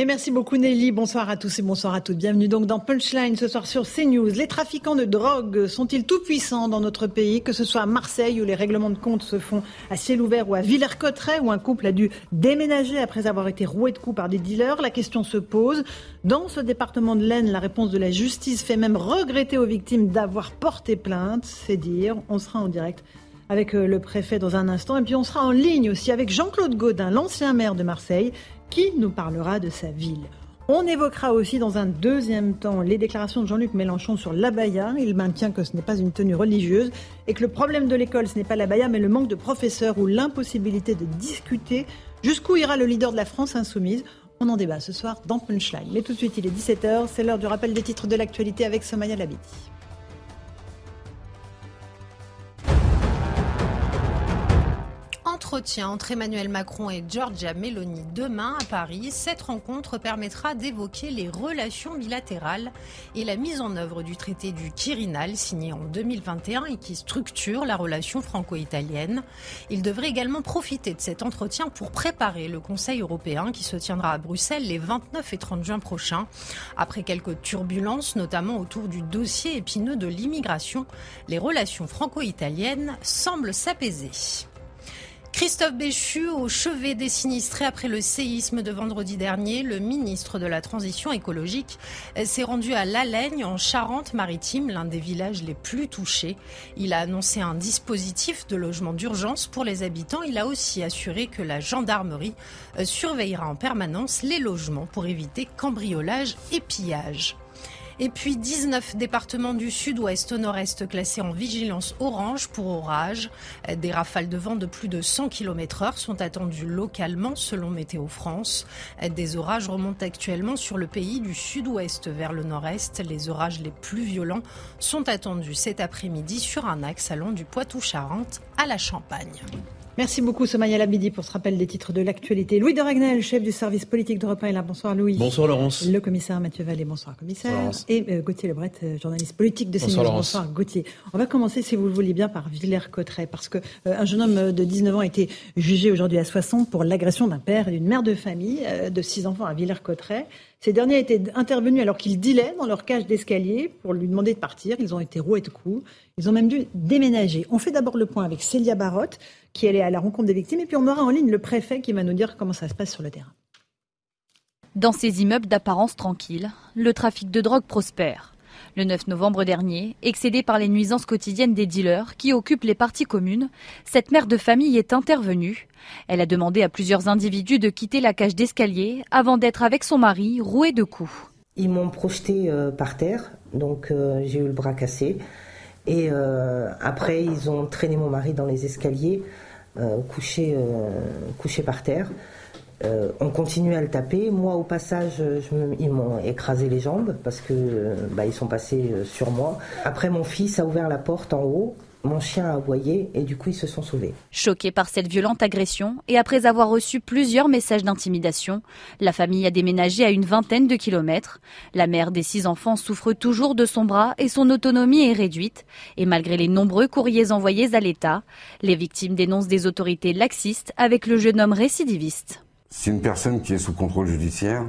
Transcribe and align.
Et 0.00 0.04
merci 0.04 0.30
beaucoup 0.30 0.56
Nelly. 0.56 0.92
Bonsoir 0.92 1.28
à 1.28 1.36
tous 1.36 1.58
et 1.58 1.62
bonsoir 1.62 1.92
à 1.92 2.00
toutes. 2.00 2.18
Bienvenue 2.18 2.46
donc 2.46 2.66
dans 2.66 2.78
Punchline 2.78 3.34
ce 3.34 3.48
soir 3.48 3.66
sur 3.66 3.82
CNews. 3.82 4.28
Les 4.28 4.46
trafiquants 4.46 4.94
de 4.94 5.04
drogue 5.04 5.66
sont-ils 5.66 6.04
tout 6.04 6.20
puissants 6.20 6.68
dans 6.68 6.78
notre 6.78 7.08
pays, 7.08 7.42
que 7.42 7.52
ce 7.52 7.64
soit 7.64 7.80
à 7.80 7.86
Marseille 7.86 8.40
où 8.40 8.44
les 8.44 8.54
règlements 8.54 8.90
de 8.90 8.96
compte 8.96 9.24
se 9.24 9.40
font 9.40 9.64
à 9.90 9.96
ciel 9.96 10.22
ouvert 10.22 10.48
ou 10.48 10.54
à 10.54 10.60
Villers-Cotterêts 10.60 11.40
où 11.40 11.50
un 11.50 11.58
couple 11.58 11.84
a 11.84 11.90
dû 11.90 12.10
déménager 12.30 13.00
après 13.00 13.26
avoir 13.26 13.48
été 13.48 13.66
roué 13.66 13.90
de 13.90 13.98
coups 13.98 14.14
par 14.14 14.28
des 14.28 14.38
dealers? 14.38 14.80
La 14.80 14.90
question 14.90 15.24
se 15.24 15.36
pose. 15.36 15.82
Dans 16.22 16.46
ce 16.46 16.60
département 16.60 17.16
de 17.16 17.24
l'Aisne, 17.24 17.50
la 17.50 17.58
réponse 17.58 17.90
de 17.90 17.98
la 17.98 18.12
justice 18.12 18.62
fait 18.62 18.76
même 18.76 18.96
regretter 18.96 19.58
aux 19.58 19.66
victimes 19.66 20.10
d'avoir 20.10 20.52
porté 20.52 20.94
plainte. 20.94 21.44
C'est 21.44 21.76
dire. 21.76 22.18
On 22.28 22.38
sera 22.38 22.60
en 22.60 22.68
direct 22.68 23.02
avec 23.48 23.74
euh, 23.74 23.86
le 23.86 23.98
préfet 23.98 24.38
dans 24.38 24.56
un 24.56 24.68
instant. 24.68 24.96
Et 24.96 25.02
puis 25.02 25.14
on 25.14 25.24
sera 25.24 25.44
en 25.44 25.50
ligne 25.50 25.90
aussi 25.90 26.12
avec 26.12 26.30
Jean-Claude 26.30 26.76
Gaudin, 26.76 27.10
l'ancien 27.10 27.52
maire 27.52 27.74
de 27.74 27.82
Marseille, 27.82 28.32
qui 28.70 28.92
nous 28.96 29.10
parlera 29.10 29.60
de 29.60 29.70
sa 29.70 29.90
ville? 29.90 30.26
On 30.68 30.86
évoquera 30.86 31.32
aussi 31.32 31.58
dans 31.58 31.78
un 31.78 31.86
deuxième 31.86 32.54
temps 32.54 32.82
les 32.82 32.98
déclarations 32.98 33.40
de 33.40 33.46
Jean-Luc 33.46 33.72
Mélenchon 33.72 34.18
sur 34.18 34.34
l'abaya. 34.34 34.94
Il 34.98 35.14
maintient 35.14 35.50
que 35.50 35.64
ce 35.64 35.74
n'est 35.74 35.82
pas 35.82 35.96
une 35.96 36.12
tenue 36.12 36.34
religieuse 36.34 36.90
et 37.26 37.32
que 37.32 37.40
le 37.40 37.48
problème 37.48 37.88
de 37.88 37.96
l'école, 37.96 38.28
ce 38.28 38.36
n'est 38.36 38.44
pas 38.44 38.56
l'abaya, 38.56 38.88
mais 38.88 38.98
le 38.98 39.08
manque 39.08 39.28
de 39.28 39.34
professeurs 39.34 39.96
ou 39.96 40.06
l'impossibilité 40.06 40.94
de 40.94 41.06
discuter. 41.06 41.86
Jusqu'où 42.22 42.56
ira 42.56 42.76
le 42.76 42.84
leader 42.84 43.12
de 43.12 43.16
la 43.16 43.24
France 43.24 43.56
insoumise? 43.56 44.04
On 44.40 44.48
en 44.50 44.56
débat 44.56 44.78
ce 44.80 44.92
soir 44.92 45.22
dans 45.26 45.38
Punchline. 45.38 45.88
Mais 45.92 46.02
tout 46.02 46.12
de 46.12 46.18
suite, 46.18 46.36
il 46.36 46.46
est 46.46 46.50
17h, 46.50 47.08
c'est 47.10 47.24
l'heure 47.24 47.38
du 47.38 47.46
rappel 47.46 47.72
des 47.72 47.82
titres 47.82 48.06
de 48.06 48.16
l'actualité 48.16 48.66
avec 48.66 48.84
Somaya 48.84 49.16
Labidi. 49.16 49.38
Entretien 55.38 55.88
entre 55.88 56.10
Emmanuel 56.10 56.48
Macron 56.48 56.90
et 56.90 57.04
Giorgia 57.08 57.54
Meloni 57.54 58.02
demain 58.12 58.56
à 58.60 58.64
Paris. 58.64 59.10
Cette 59.12 59.42
rencontre 59.42 59.96
permettra 59.96 60.56
d'évoquer 60.56 61.12
les 61.12 61.28
relations 61.28 61.94
bilatérales 61.94 62.72
et 63.14 63.24
la 63.24 63.36
mise 63.36 63.60
en 63.60 63.76
œuvre 63.76 64.02
du 64.02 64.16
traité 64.16 64.50
du 64.50 64.72
Quirinal 64.72 65.36
signé 65.36 65.72
en 65.72 65.84
2021 65.92 66.64
et 66.64 66.76
qui 66.76 66.96
structure 66.96 67.66
la 67.66 67.76
relation 67.76 68.20
franco-italienne. 68.20 69.22
Il 69.70 69.82
devrait 69.82 70.08
également 70.08 70.42
profiter 70.42 70.92
de 70.92 71.00
cet 71.00 71.22
entretien 71.22 71.68
pour 71.68 71.92
préparer 71.92 72.48
le 72.48 72.58
Conseil 72.58 73.00
européen 73.00 73.52
qui 73.52 73.62
se 73.62 73.76
tiendra 73.76 74.10
à 74.10 74.18
Bruxelles 74.18 74.66
les 74.66 74.78
29 74.78 75.32
et 75.32 75.38
30 75.38 75.62
juin 75.62 75.78
prochains. 75.78 76.26
Après 76.76 77.04
quelques 77.04 77.40
turbulences, 77.42 78.16
notamment 78.16 78.58
autour 78.58 78.88
du 78.88 79.02
dossier 79.02 79.56
épineux 79.56 79.94
de 79.94 80.08
l'immigration, 80.08 80.84
les 81.28 81.38
relations 81.38 81.86
franco-italiennes 81.86 82.98
semblent 83.02 83.54
s'apaiser. 83.54 84.10
Christophe 85.38 85.74
Béchu, 85.74 86.28
au 86.28 86.48
chevet 86.48 86.96
des 86.96 87.08
sinistrés 87.08 87.64
après 87.64 87.86
le 87.86 88.00
séisme 88.00 88.60
de 88.60 88.72
vendredi 88.72 89.16
dernier, 89.16 89.62
le 89.62 89.78
ministre 89.78 90.40
de 90.40 90.46
la 90.46 90.60
Transition 90.60 91.12
écologique 91.12 91.78
s'est 92.24 92.42
rendu 92.42 92.74
à 92.74 92.84
Lalagne, 92.84 93.44
en 93.44 93.56
Charente-Maritime, 93.56 94.68
l'un 94.68 94.84
des 94.84 94.98
villages 94.98 95.44
les 95.44 95.54
plus 95.54 95.86
touchés. 95.86 96.36
Il 96.76 96.92
a 96.92 96.98
annoncé 96.98 97.40
un 97.40 97.54
dispositif 97.54 98.48
de 98.48 98.56
logement 98.56 98.92
d'urgence 98.92 99.46
pour 99.46 99.62
les 99.62 99.84
habitants. 99.84 100.22
Il 100.22 100.38
a 100.38 100.46
aussi 100.48 100.82
assuré 100.82 101.28
que 101.28 101.42
la 101.42 101.60
gendarmerie 101.60 102.34
surveillera 102.82 103.46
en 103.46 103.54
permanence 103.54 104.24
les 104.24 104.40
logements 104.40 104.86
pour 104.86 105.06
éviter 105.06 105.46
cambriolage 105.56 106.34
et 106.50 106.58
pillage. 106.58 107.36
Et 108.00 108.10
puis 108.10 108.36
19 108.36 108.94
départements 108.94 109.54
du 109.54 109.72
sud-ouest 109.72 110.30
au 110.30 110.38
nord-est 110.38 110.88
classés 110.88 111.20
en 111.20 111.32
vigilance 111.32 111.96
orange 111.98 112.46
pour 112.46 112.66
orage. 112.66 113.28
Des 113.76 113.90
rafales 113.90 114.28
de 114.28 114.36
vent 114.36 114.54
de 114.54 114.66
plus 114.66 114.86
de 114.86 115.02
100 115.02 115.28
km 115.30 115.82
heure 115.82 115.98
sont 115.98 116.22
attendues 116.22 116.66
localement 116.66 117.34
selon 117.34 117.70
Météo 117.70 118.06
France. 118.06 118.68
Des 119.16 119.36
orages 119.36 119.68
remontent 119.68 120.06
actuellement 120.06 120.54
sur 120.54 120.78
le 120.78 120.86
pays 120.86 121.20
du 121.20 121.34
sud-ouest 121.34 122.06
vers 122.06 122.32
le 122.32 122.44
nord-est. 122.44 123.00
Les 123.00 123.28
orages 123.28 123.60
les 123.60 123.72
plus 123.72 124.04
violents 124.04 124.42
sont 124.78 125.08
attendus 125.08 125.54
cet 125.54 125.80
après-midi 125.80 126.38
sur 126.38 126.66
un 126.66 126.84
axe 126.84 127.10
allant 127.10 127.32
du 127.32 127.44
Poitou-Charentes 127.44 128.40
à 128.58 128.66
la 128.66 128.78
Champagne. 128.78 129.42
Merci 129.98 130.22
beaucoup, 130.22 130.46
Somaya 130.46 130.78
Labidi, 130.78 131.10
pour 131.10 131.24
ce 131.24 131.32
rappel 131.32 131.58
des 131.58 131.66
titres 131.66 131.92
de 131.92 132.00
l'actualité. 132.00 132.60
Louis 132.60 132.72
de 132.72 132.80
Ragnel, 132.80 133.20
chef 133.20 133.42
du 133.42 133.50
service 133.50 133.84
politique 133.84 134.20
d'Europe 134.20 134.44
1, 134.44 134.46
est 134.46 134.52
là. 134.52 134.62
Bonsoir, 134.62 134.94
Louis. 134.94 135.16
Bonsoir, 135.18 135.48
Laurence. 135.48 135.84
Le 135.84 135.98
commissaire 135.98 136.38
Mathieu 136.38 136.62
Vallée, 136.62 136.84
bonsoir, 136.84 137.16
commissaire. 137.16 137.50
Bonsoir, 137.64 137.84
Et 137.88 138.04
euh, 138.08 138.22
Gauthier 138.22 138.48
Lebret, 138.48 138.70
euh, 138.84 138.96
journaliste 139.02 139.36
politique 139.36 139.72
de 139.72 139.78
CNews. 139.80 139.88
Bonsoir, 139.88 140.12
bonsoir, 140.12 140.52
Gauthier. 140.52 140.84
On 141.12 141.18
va 141.18 141.26
commencer, 141.26 141.62
si 141.62 141.74
vous 141.74 141.86
le 141.86 141.92
voulez 141.92 142.12
bien, 142.12 142.28
par 142.28 142.48
Villers-Cotterêts, 142.48 143.26
parce 143.26 143.48
que 143.48 143.58
euh, 143.58 143.98
un 143.98 144.04
jeune 144.04 144.22
homme 144.22 144.52
de 144.52 144.64
19 144.64 144.94
ans 144.94 145.00
a 145.00 145.06
été 145.06 145.28
jugé 145.56 145.90
aujourd'hui 145.90 146.18
à 146.18 146.24
60 146.24 146.70
pour 146.70 146.84
l'agression 146.84 147.26
d'un 147.26 147.40
père 147.40 147.66
et 147.66 147.72
d'une 147.72 147.88
mère 147.88 148.04
de 148.04 148.14
famille 148.14 148.64
de 148.92 149.02
six 149.02 149.26
enfants 149.26 149.46
à 149.46 149.54
Villers-Cotterêts. 149.54 150.28
Ces 150.60 150.72
derniers 150.72 150.98
étaient 150.98 151.22
intervenus 151.36 151.82
alors 151.82 151.96
qu'ils 151.96 152.18
dealaient 152.18 152.54
dans 152.58 152.66
leur 152.66 152.84
cage 152.84 153.06
d'escalier 153.06 153.72
pour 153.82 153.94
lui 153.94 154.08
demander 154.08 154.34
de 154.34 154.40
partir. 154.40 154.76
Ils 154.80 154.92
ont 154.92 154.98
été 154.98 155.20
roués 155.20 155.40
de 155.40 155.50
coups. 155.50 155.84
Ils 156.16 156.28
ont 156.28 156.32
même 156.32 156.48
dû 156.48 156.66
déménager. 156.74 157.46
On 157.50 157.58
fait 157.58 157.70
d'abord 157.70 157.96
le 157.96 158.06
point 158.06 158.24
avec 158.24 158.42
Célia 158.42 158.74
Barotte, 158.74 159.18
qui 159.52 159.66
est 159.66 159.80
à 159.80 159.90
la 159.90 160.00
rencontre 160.00 160.26
des 160.26 160.34
victimes, 160.34 160.60
et 160.60 160.66
puis 160.66 160.76
on 160.76 160.86
aura 160.88 161.02
en 161.02 161.10
ligne 161.10 161.30
le 161.30 161.38
préfet 161.38 161.80
qui 161.80 161.92
va 161.92 162.02
nous 162.02 162.12
dire 162.12 162.36
comment 162.36 162.52
ça 162.52 162.68
se 162.68 162.74
passe 162.74 162.90
sur 162.90 163.04
le 163.04 163.10
terrain. 163.10 163.32
Dans 164.74 164.92
ces 164.92 165.22
immeubles 165.22 165.46
d'apparence 165.46 165.94
tranquille, 165.94 166.50
le 166.74 166.92
trafic 166.92 167.30
de 167.30 167.40
drogue 167.40 167.64
prospère. 167.64 168.34
Le 168.76 168.84
9 168.84 169.08
novembre 169.08 169.44
dernier, 169.44 169.96
excédée 170.02 170.42
par 170.42 170.58
les 170.58 170.68
nuisances 170.68 171.06
quotidiennes 171.06 171.54
des 171.54 171.66
dealers 171.66 172.16
qui 172.16 172.32
occupent 172.32 172.64
les 172.64 172.74
parties 172.74 173.04
communes, 173.04 173.50
cette 173.84 174.10
mère 174.10 174.26
de 174.26 174.36
famille 174.36 174.78
est 174.78 174.92
intervenue. 174.92 175.68
Elle 176.06 176.20
a 176.20 176.26
demandé 176.26 176.62
à 176.62 176.68
plusieurs 176.68 177.08
individus 177.08 177.58
de 177.58 177.70
quitter 177.70 178.00
la 178.00 178.14
cage 178.14 178.34
d'escalier 178.34 179.04
avant 179.10 179.38
d'être 179.38 179.62
avec 179.62 179.84
son 179.84 179.98
mari 179.98 180.40
roué 180.40 180.72
de 180.72 180.84
coups. 180.84 181.10
Ils 181.56 181.68
m'ont 181.68 181.90
projeté 181.90 182.50
euh, 182.50 182.70
par 182.70 182.96
terre, 182.96 183.32
donc 183.52 183.90
euh, 183.90 184.22
j'ai 184.24 184.38
eu 184.38 184.46
le 184.46 184.52
bras 184.52 184.74
cassé. 184.74 185.18
Et 185.86 186.08
euh, 186.12 186.70
après, 186.80 187.24
ils 187.24 187.50
ont 187.50 187.66
traîné 187.66 187.96
mon 187.96 188.10
mari 188.10 188.32
dans 188.32 188.46
les 188.46 188.64
escaliers, 188.64 189.22
couché, 190.08 190.56
couché 191.38 191.62
par 191.62 191.84
terre. 191.84 192.10
Euh, 192.84 193.10
on 193.20 193.30
continue 193.30 193.74
à 193.74 193.80
le 193.80 193.88
taper. 193.88 194.30
Moi, 194.30 194.54
au 194.54 194.62
passage, 194.62 195.14
je 195.18 195.56
ils 195.78 195.90
m'ont 195.90 196.18
écrasé 196.20 196.68
les 196.68 196.80
jambes 196.80 197.16
parce 197.24 197.40
que 197.40 197.52
euh, 197.52 197.94
bah, 198.12 198.26
ils 198.26 198.32
sont 198.32 198.46
passés 198.46 198.90
euh, 198.92 199.04
sur 199.04 199.30
moi. 199.30 199.58
Après, 199.84 200.10
mon 200.10 200.24
fils 200.24 200.58
a 200.58 200.66
ouvert 200.66 200.88
la 200.88 200.98
porte 200.98 201.34
en 201.34 201.42
haut. 201.42 201.76
Mon 202.04 202.20
chien 202.20 202.46
a 202.46 202.54
aboyé 202.54 203.10
et 203.12 203.22
du 203.22 203.36
coup 203.36 203.50
ils 203.50 203.54
se 203.54 203.66
sont 203.66 203.82
sauvés. 203.82 204.14
Choquée 204.30 204.70
par 204.70 204.88
cette 204.88 205.08
violente 205.08 205.42
agression 205.42 205.96
et 206.06 206.16
après 206.16 206.46
avoir 206.46 206.68
reçu 206.68 207.00
plusieurs 207.00 207.48
messages 207.48 207.82
d'intimidation, 207.82 208.62
la 209.00 209.12
famille 209.12 209.44
a 209.46 209.50
déménagé 209.50 210.04
à 210.04 210.10
une 210.10 210.24
vingtaine 210.24 210.68
de 210.68 210.76
kilomètres. 210.76 211.40
La 211.74 211.88
mère 211.88 212.12
des 212.12 212.22
six 212.22 212.46
enfants 212.46 212.76
souffre 212.76 213.12
toujours 213.12 213.56
de 213.56 213.66
son 213.66 213.84
bras 213.84 214.14
et 214.16 214.28
son 214.28 214.48
autonomie 214.48 215.10
est 215.10 215.12
réduite. 215.12 215.66
Et 215.96 216.06
malgré 216.06 216.36
les 216.36 216.48
nombreux 216.48 216.86
courriers 216.86 217.32
envoyés 217.32 217.74
à 217.74 217.80
l'État, 217.80 218.22
les 218.62 218.76
victimes 218.76 219.16
dénoncent 219.16 219.48
des 219.48 219.66
autorités 219.66 220.12
laxistes 220.12 220.72
avec 220.76 221.08
le 221.08 221.18
jeune 221.18 221.40
homme 221.40 221.52
récidiviste. 221.52 222.44
C'est 222.70 222.90
une 222.90 223.00
personne 223.00 223.40
qui 223.40 223.54
est 223.54 223.58
sous 223.58 223.72
contrôle 223.72 224.06
judiciaire, 224.06 224.64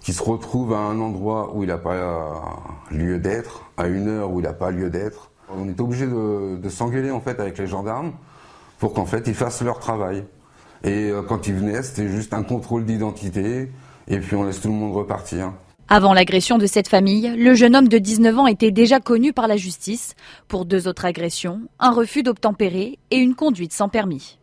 qui 0.00 0.14
se 0.14 0.22
retrouve 0.22 0.72
à 0.72 0.78
un 0.78 0.98
endroit 1.00 1.54
où 1.54 1.62
il 1.62 1.66
n'a 1.66 1.76
pas 1.76 2.42
lieu 2.90 3.18
d'être, 3.18 3.70
à 3.76 3.88
une 3.88 4.08
heure 4.08 4.30
où 4.30 4.40
il 4.40 4.44
n'a 4.44 4.54
pas 4.54 4.70
lieu 4.70 4.88
d'être. 4.88 5.30
On 5.54 5.68
est 5.68 5.78
obligé 5.80 6.06
de, 6.06 6.68
s'engueuler 6.68 7.10
en 7.10 7.20
fait 7.20 7.38
avec 7.38 7.58
les 7.58 7.66
gendarmes 7.66 8.12
pour 8.78 8.94
qu'en 8.94 9.04
fait 9.04 9.26
ils 9.26 9.34
fassent 9.34 9.60
leur 9.60 9.80
travail. 9.80 10.24
Et 10.82 11.10
euh, 11.10 11.20
quand 11.20 11.46
ils 11.46 11.54
venaient, 11.54 11.82
c'était 11.82 12.08
juste 12.08 12.32
un 12.32 12.42
contrôle 12.42 12.86
d'identité 12.86 13.70
et 14.08 14.18
puis 14.18 14.34
on 14.34 14.44
laisse 14.44 14.62
tout 14.62 14.68
le 14.68 14.74
monde 14.74 14.94
repartir. 14.94 15.52
Avant 15.88 16.14
l'agression 16.14 16.56
de 16.56 16.64
cette 16.64 16.88
famille, 16.88 17.34
le 17.36 17.52
jeune 17.52 17.76
homme 17.76 17.88
de 17.88 17.98
19 17.98 18.38
ans 18.38 18.46
était 18.46 18.70
déjà 18.70 18.98
connu 18.98 19.34
par 19.34 19.46
la 19.46 19.58
justice 19.58 20.14
pour 20.48 20.64
deux 20.64 20.88
autres 20.88 21.04
agressions, 21.04 21.60
un 21.80 21.90
refus 21.90 22.22
d'obtempérer 22.22 22.98
et 23.10 23.18
une 23.18 23.34
conduite 23.34 23.74
sans 23.74 23.90
permis. 23.90 24.39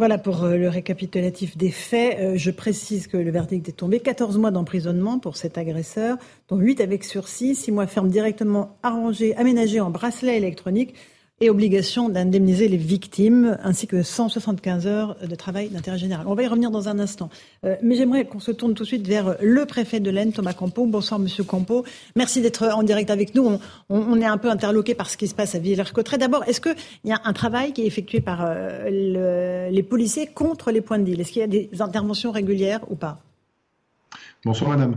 Voilà 0.00 0.16
pour 0.16 0.44
euh, 0.44 0.56
le 0.56 0.68
récapitulatif 0.68 1.56
des 1.56 1.72
faits. 1.72 2.20
Euh, 2.20 2.34
je 2.36 2.52
précise 2.52 3.08
que 3.08 3.16
le 3.16 3.32
verdict 3.32 3.68
est 3.68 3.72
tombé. 3.72 3.98
14 3.98 4.38
mois 4.38 4.52
d'emprisonnement 4.52 5.18
pour 5.18 5.36
cet 5.36 5.58
agresseur, 5.58 6.18
dont 6.48 6.56
8 6.56 6.80
avec 6.80 7.02
sursis, 7.02 7.56
6 7.56 7.72
mois 7.72 7.88
ferme 7.88 8.08
directement 8.08 8.78
arrangés, 8.84 9.34
aménagés 9.34 9.80
en 9.80 9.90
bracelet 9.90 10.36
électronique. 10.36 10.94
Et 11.40 11.50
obligation 11.50 12.08
d'indemniser 12.08 12.68
les 12.68 12.76
victimes, 12.76 13.58
ainsi 13.62 13.86
que 13.86 14.02
175 14.02 14.86
heures 14.86 15.16
de 15.24 15.34
travail 15.34 15.68
d'intérêt 15.68 15.98
général. 15.98 16.26
On 16.26 16.34
va 16.34 16.42
y 16.42 16.46
revenir 16.46 16.70
dans 16.70 16.88
un 16.88 16.98
instant. 16.98 17.30
Euh, 17.64 17.76
mais 17.82 17.94
j'aimerais 17.94 18.26
qu'on 18.26 18.40
se 18.40 18.50
tourne 18.50 18.74
tout 18.74 18.82
de 18.82 18.88
suite 18.88 19.06
vers 19.06 19.36
le 19.40 19.64
préfet 19.66 20.00
de 20.00 20.10
l'Aisne, 20.10 20.32
Thomas 20.32 20.52
Campo. 20.52 20.86
Bonsoir, 20.86 21.20
Monsieur 21.20 21.44
Campo. 21.44 21.84
Merci 22.16 22.40
d'être 22.40 22.64
en 22.64 22.82
direct 22.82 23.10
avec 23.10 23.34
nous. 23.34 23.58
On, 23.88 24.20
est 24.20 24.26
un 24.26 24.38
peu 24.38 24.50
interloqué 24.50 24.94
par 24.94 25.08
ce 25.08 25.16
qui 25.16 25.28
se 25.28 25.34
passe 25.34 25.54
à 25.54 25.58
Villers-Cotterêts. 25.58 26.18
D'abord, 26.18 26.44
est-ce 26.48 26.60
qu'il 26.60 26.74
y 27.04 27.12
a 27.12 27.20
un 27.24 27.32
travail 27.32 27.72
qui 27.72 27.82
est 27.82 27.86
effectué 27.86 28.20
par 28.20 28.44
euh, 28.44 29.70
les 29.70 29.82
policiers 29.82 30.26
contre 30.26 30.72
les 30.72 30.80
points 30.80 30.98
de 30.98 31.04
deal? 31.04 31.20
Est-ce 31.20 31.32
qu'il 31.32 31.40
y 31.40 31.44
a 31.44 31.48
des 31.48 31.70
interventions 31.80 32.32
régulières 32.32 32.80
ou 32.90 32.96
pas? 32.96 33.20
Bonsoir, 34.44 34.70
Madame. 34.70 34.96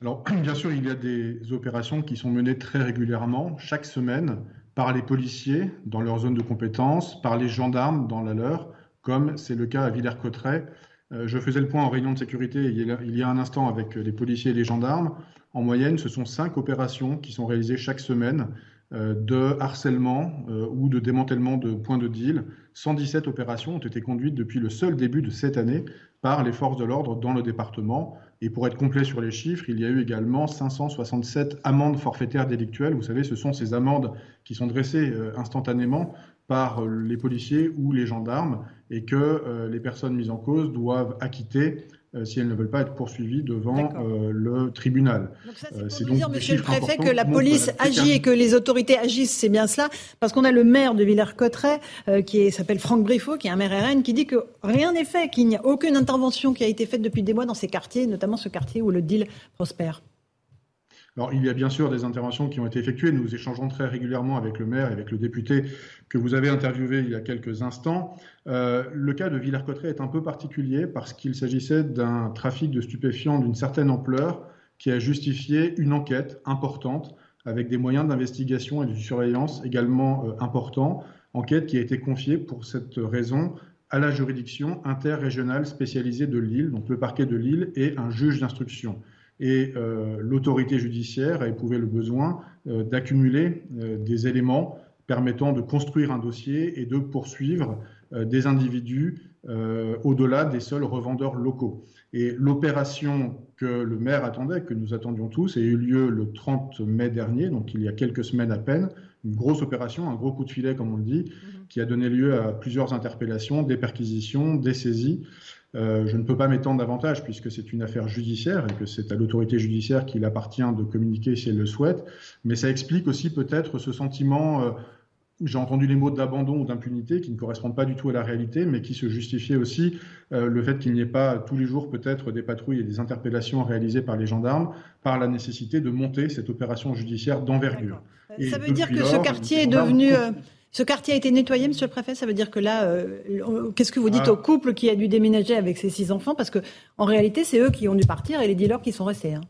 Alors, 0.00 0.24
bien 0.42 0.54
sûr, 0.54 0.72
il 0.72 0.86
y 0.86 0.90
a 0.90 0.94
des 0.94 1.52
opérations 1.52 2.02
qui 2.02 2.16
sont 2.16 2.30
menées 2.30 2.58
très 2.58 2.82
régulièrement, 2.82 3.56
chaque 3.58 3.84
semaine, 3.84 4.38
par 4.74 4.92
les 4.92 5.02
policiers 5.02 5.70
dans 5.86 6.00
leur 6.00 6.20
zone 6.20 6.34
de 6.34 6.42
compétence, 6.42 7.20
par 7.22 7.36
les 7.36 7.48
gendarmes 7.48 8.06
dans 8.08 8.22
la 8.22 8.34
leur, 8.34 8.72
comme 9.02 9.36
c'est 9.36 9.54
le 9.54 9.66
cas 9.66 9.84
à 9.84 9.90
Villers-Cotterêts. 9.90 10.66
Euh, 11.12 11.26
je 11.26 11.38
faisais 11.38 11.60
le 11.60 11.68
point 11.68 11.82
en 11.82 11.88
réunion 11.88 12.12
de 12.12 12.18
sécurité 12.18 12.64
il 12.64 13.16
y 13.16 13.22
a 13.22 13.28
un 13.28 13.38
instant 13.38 13.68
avec 13.68 13.94
les 13.94 14.12
policiers 14.12 14.52
et 14.52 14.54
les 14.54 14.64
gendarmes. 14.64 15.14
En 15.52 15.62
moyenne, 15.62 15.98
ce 15.98 16.08
sont 16.08 16.24
cinq 16.24 16.56
opérations 16.56 17.16
qui 17.16 17.32
sont 17.32 17.46
réalisées 17.46 17.76
chaque 17.76 18.00
semaine 18.00 18.46
euh, 18.92 19.14
de 19.14 19.56
harcèlement 19.60 20.44
euh, 20.48 20.66
ou 20.68 20.88
de 20.88 20.98
démantèlement 20.98 21.56
de 21.56 21.72
points 21.72 21.98
de 21.98 22.08
deal. 22.08 22.44
117 22.74 23.28
opérations 23.28 23.76
ont 23.76 23.78
été 23.78 24.00
conduites 24.00 24.34
depuis 24.34 24.58
le 24.58 24.68
seul 24.68 24.96
début 24.96 25.22
de 25.22 25.30
cette 25.30 25.56
année 25.56 25.84
par 26.22 26.42
les 26.42 26.52
forces 26.52 26.76
de 26.76 26.84
l'ordre 26.84 27.14
dans 27.14 27.32
le 27.32 27.42
département. 27.42 28.18
Et 28.42 28.48
pour 28.48 28.66
être 28.66 28.76
complet 28.76 29.04
sur 29.04 29.20
les 29.20 29.30
chiffres, 29.30 29.66
il 29.68 29.78
y 29.80 29.84
a 29.84 29.88
eu 29.88 30.00
également 30.00 30.46
567 30.46 31.58
amendes 31.62 31.98
forfaitaires 31.98 32.46
délictuelles. 32.46 32.94
Vous 32.94 33.02
savez, 33.02 33.22
ce 33.22 33.36
sont 33.36 33.52
ces 33.52 33.74
amendes 33.74 34.12
qui 34.44 34.54
sont 34.54 34.66
dressées 34.66 35.10
euh, 35.10 35.36
instantanément 35.36 36.14
par 36.46 36.82
euh, 36.82 37.02
les 37.02 37.18
policiers 37.18 37.70
ou 37.76 37.92
les 37.92 38.06
gendarmes 38.06 38.64
et 38.90 39.04
que 39.04 39.14
euh, 39.16 39.68
les 39.68 39.78
personnes 39.78 40.16
mises 40.16 40.30
en 40.30 40.38
cause 40.38 40.72
doivent 40.72 41.16
acquitter 41.20 41.86
si 42.24 42.40
elles 42.40 42.48
ne 42.48 42.54
veulent 42.54 42.70
pas 42.70 42.80
être 42.80 42.94
poursuivies 42.94 43.42
devant 43.42 43.92
le 44.32 44.70
tribunal. 44.72 45.30
c'est 45.88 46.04
donc 46.04 46.16
dire, 46.16 46.28
Monsieur 46.28 46.56
le 46.56 46.62
Préfet, 46.62 46.96
que 46.96 47.08
la 47.08 47.24
police 47.24 47.70
agit 47.78 48.12
et 48.12 48.20
que 48.20 48.30
les 48.30 48.54
autorités 48.54 48.98
agissent, 48.98 49.36
c'est 49.36 49.48
bien 49.48 49.66
cela, 49.66 49.88
parce 50.18 50.32
qu'on 50.32 50.44
a 50.44 50.52
le 50.52 50.64
maire 50.64 50.94
de 50.94 51.04
Villers-Cotterêts 51.04 51.80
qui 52.26 52.50
s'appelle 52.50 52.78
Franck 52.78 53.04
Briffaut, 53.04 53.36
qui 53.36 53.48
est 53.48 53.50
un 53.50 53.56
maire 53.56 53.70
RN, 53.70 54.02
qui 54.02 54.12
dit 54.12 54.26
que 54.26 54.44
rien 54.62 54.92
n'est 54.92 55.04
fait, 55.04 55.30
qu'il 55.30 55.46
n'y 55.46 55.56
a 55.56 55.64
aucune 55.64 55.96
intervention 55.96 56.52
qui 56.52 56.64
a 56.64 56.66
été 56.66 56.86
faite 56.86 57.02
depuis 57.02 57.22
des 57.22 57.34
mois 57.34 57.46
dans 57.46 57.54
ces 57.54 57.68
quartiers, 57.68 58.06
notamment 58.06 58.36
ce 58.36 58.48
quartier 58.48 58.82
où 58.82 58.90
le 58.90 59.02
deal 59.02 59.26
prospère. 59.54 60.02
Alors, 61.16 61.34
il 61.34 61.44
y 61.44 61.48
a 61.48 61.54
bien 61.54 61.70
sûr 61.70 61.90
des 61.90 62.04
interventions 62.04 62.48
qui 62.48 62.60
ont 62.60 62.66
été 62.66 62.78
effectuées. 62.78 63.10
Nous 63.10 63.34
échangeons 63.34 63.68
très 63.68 63.86
régulièrement 63.86 64.36
avec 64.36 64.58
le 64.58 64.66
maire 64.66 64.90
et 64.90 64.92
avec 64.92 65.10
le 65.10 65.18
député 65.18 65.64
que 66.08 66.18
vous 66.18 66.34
avez 66.34 66.48
interviewé 66.48 67.00
il 67.00 67.10
y 67.10 67.14
a 67.14 67.20
quelques 67.20 67.62
instants. 67.62 68.16
Euh, 68.46 68.84
le 68.94 69.12
cas 69.12 69.28
de 69.28 69.36
Villers-Cotterêts 69.36 69.90
est 69.90 70.00
un 70.00 70.06
peu 70.06 70.22
particulier 70.22 70.86
parce 70.86 71.12
qu'il 71.12 71.34
s'agissait 71.34 71.82
d'un 71.82 72.30
trafic 72.30 72.70
de 72.70 72.80
stupéfiants 72.80 73.40
d'une 73.40 73.54
certaine 73.54 73.90
ampleur 73.90 74.46
qui 74.78 74.90
a 74.90 74.98
justifié 74.98 75.74
une 75.78 75.92
enquête 75.92 76.40
importante 76.44 77.14
avec 77.44 77.68
des 77.68 77.76
moyens 77.76 78.06
d'investigation 78.06 78.82
et 78.82 78.86
de 78.86 78.94
surveillance 78.94 79.62
également 79.64 80.26
euh, 80.26 80.32
importants. 80.40 81.02
Enquête 81.34 81.66
qui 81.66 81.76
a 81.76 81.80
été 81.80 81.98
confiée 81.98 82.38
pour 82.38 82.64
cette 82.64 82.96
raison 82.96 83.54
à 83.90 83.98
la 83.98 84.12
juridiction 84.12 84.80
interrégionale 84.84 85.66
spécialisée 85.66 86.28
de 86.28 86.38
Lille, 86.38 86.70
donc 86.70 86.88
le 86.88 86.98
parquet 86.98 87.26
de 87.26 87.36
Lille 87.36 87.72
et 87.74 87.94
un 87.96 88.10
juge 88.10 88.40
d'instruction 88.40 89.00
et 89.40 89.72
euh, 89.74 90.18
l'autorité 90.20 90.78
judiciaire 90.78 91.42
a 91.42 91.48
éprouvé 91.48 91.78
le 91.78 91.86
besoin 91.86 92.42
euh, 92.68 92.84
d'accumuler 92.84 93.64
euh, 93.80 93.96
des 93.96 94.26
éléments 94.28 94.78
permettant 95.06 95.52
de 95.52 95.62
construire 95.62 96.12
un 96.12 96.18
dossier 96.18 96.80
et 96.80 96.86
de 96.86 96.98
poursuivre 96.98 97.82
des 98.12 98.46
individus 98.46 99.22
au-delà 100.04 100.44
des 100.44 100.60
seuls 100.60 100.84
revendeurs 100.84 101.34
locaux. 101.34 101.84
Et 102.12 102.32
l'opération 102.36 103.36
que 103.56 103.66
le 103.66 103.98
maire 103.98 104.24
attendait, 104.24 104.62
que 104.62 104.74
nous 104.74 104.94
attendions 104.94 105.28
tous, 105.28 105.56
a 105.56 105.60
eu 105.60 105.76
lieu 105.76 106.10
le 106.10 106.32
30 106.32 106.80
mai 106.80 107.08
dernier, 107.08 107.48
donc 107.48 107.74
il 107.74 107.82
y 107.82 107.88
a 107.88 107.92
quelques 107.92 108.24
semaines 108.24 108.52
à 108.52 108.58
peine, 108.58 108.88
une 109.24 109.34
grosse 109.34 109.62
opération, 109.62 110.08
un 110.08 110.14
gros 110.14 110.32
coup 110.32 110.44
de 110.44 110.50
filet 110.50 110.76
comme 110.76 110.92
on 110.92 110.96
le 110.96 111.02
dit, 111.02 111.24
mhm. 111.24 111.66
qui 111.68 111.80
a 111.80 111.86
donné 111.86 112.08
lieu 112.08 112.40
à 112.40 112.52
plusieurs 112.52 112.92
interpellations, 112.92 113.62
des 113.62 113.76
perquisitions, 113.76 114.54
des 114.54 114.74
saisies. 114.74 115.26
Euh, 115.76 116.06
je 116.06 116.16
ne 116.16 116.24
peux 116.24 116.36
pas 116.36 116.48
m'étendre 116.48 116.80
davantage 116.80 117.22
puisque 117.22 117.50
c'est 117.50 117.72
une 117.72 117.82
affaire 117.82 118.08
judiciaire 118.08 118.66
et 118.68 118.74
que 118.74 118.86
c'est 118.86 119.12
à 119.12 119.14
l'autorité 119.14 119.58
judiciaire 119.58 120.04
qu'il 120.04 120.24
appartient 120.24 120.62
de 120.62 120.82
communiquer 120.82 121.36
si 121.36 121.48
elle 121.48 121.58
le 121.58 121.66
souhaite. 121.66 122.04
Mais 122.44 122.56
ça 122.56 122.68
explique 122.68 123.06
aussi 123.06 123.30
peut-être 123.32 123.78
ce 123.78 123.92
sentiment, 123.92 124.62
euh, 124.62 124.70
j'ai 125.44 125.58
entendu 125.58 125.86
les 125.86 125.94
mots 125.94 126.10
d'abandon 126.10 126.58
ou 126.58 126.64
d'impunité 126.64 127.20
qui 127.20 127.30
ne 127.30 127.36
correspondent 127.36 127.76
pas 127.76 127.84
du 127.84 127.94
tout 127.94 128.10
à 128.10 128.12
la 128.12 128.24
réalité, 128.24 128.66
mais 128.66 128.82
qui 128.82 128.94
se 128.94 129.08
justifiait 129.08 129.54
aussi 129.54 130.00
euh, 130.32 130.46
le 130.46 130.62
fait 130.62 130.78
qu'il 130.78 130.92
n'y 130.92 131.02
ait 131.02 131.06
pas 131.06 131.38
tous 131.38 131.56
les 131.56 131.66
jours 131.66 131.88
peut-être 131.88 132.32
des 132.32 132.42
patrouilles 132.42 132.80
et 132.80 132.84
des 132.84 132.98
interpellations 132.98 133.62
réalisées 133.62 134.02
par 134.02 134.16
les 134.16 134.26
gendarmes, 134.26 134.74
par 135.04 135.20
la 135.20 135.28
nécessité 135.28 135.80
de 135.80 135.90
monter 135.90 136.28
cette 136.30 136.50
opération 136.50 136.94
judiciaire 136.94 137.42
d'envergure. 137.42 138.02
Ça 138.50 138.58
veut 138.58 138.72
dire 138.72 138.88
que 138.88 139.04
ce 139.04 139.16
quartier 139.16 139.62
est 139.62 139.66
devenu... 139.68 140.10
Ce 140.72 140.84
quartier 140.84 141.14
a 141.14 141.16
été 141.16 141.30
nettoyé, 141.32 141.66
monsieur 141.66 141.86
le 141.86 141.90
préfet? 141.90 142.14
Ça 142.14 142.26
veut 142.26 142.34
dire 142.34 142.50
que 142.50 142.60
là, 142.60 142.84
euh, 142.84 143.72
qu'est-ce 143.74 143.90
que 143.90 143.98
vous 143.98 144.10
dites 144.10 144.22
ah. 144.26 144.32
au 144.32 144.36
couple 144.36 144.72
qui 144.74 144.88
a 144.88 144.94
dû 144.94 145.08
déménager 145.08 145.56
avec 145.56 145.78
ses 145.78 145.90
six 145.90 146.12
enfants? 146.12 146.36
Parce 146.36 146.50
que 146.50 146.60
en 146.96 147.04
réalité, 147.04 147.42
c'est 147.42 147.58
eux 147.58 147.70
qui 147.70 147.88
ont 147.88 147.94
dû 147.94 148.06
partir 148.06 148.40
et 148.40 148.46
les 148.46 148.54
dealers 148.54 148.80
qui 148.80 148.92
sont 148.92 149.04
restés. 149.04 149.34
Hein. 149.34 149.40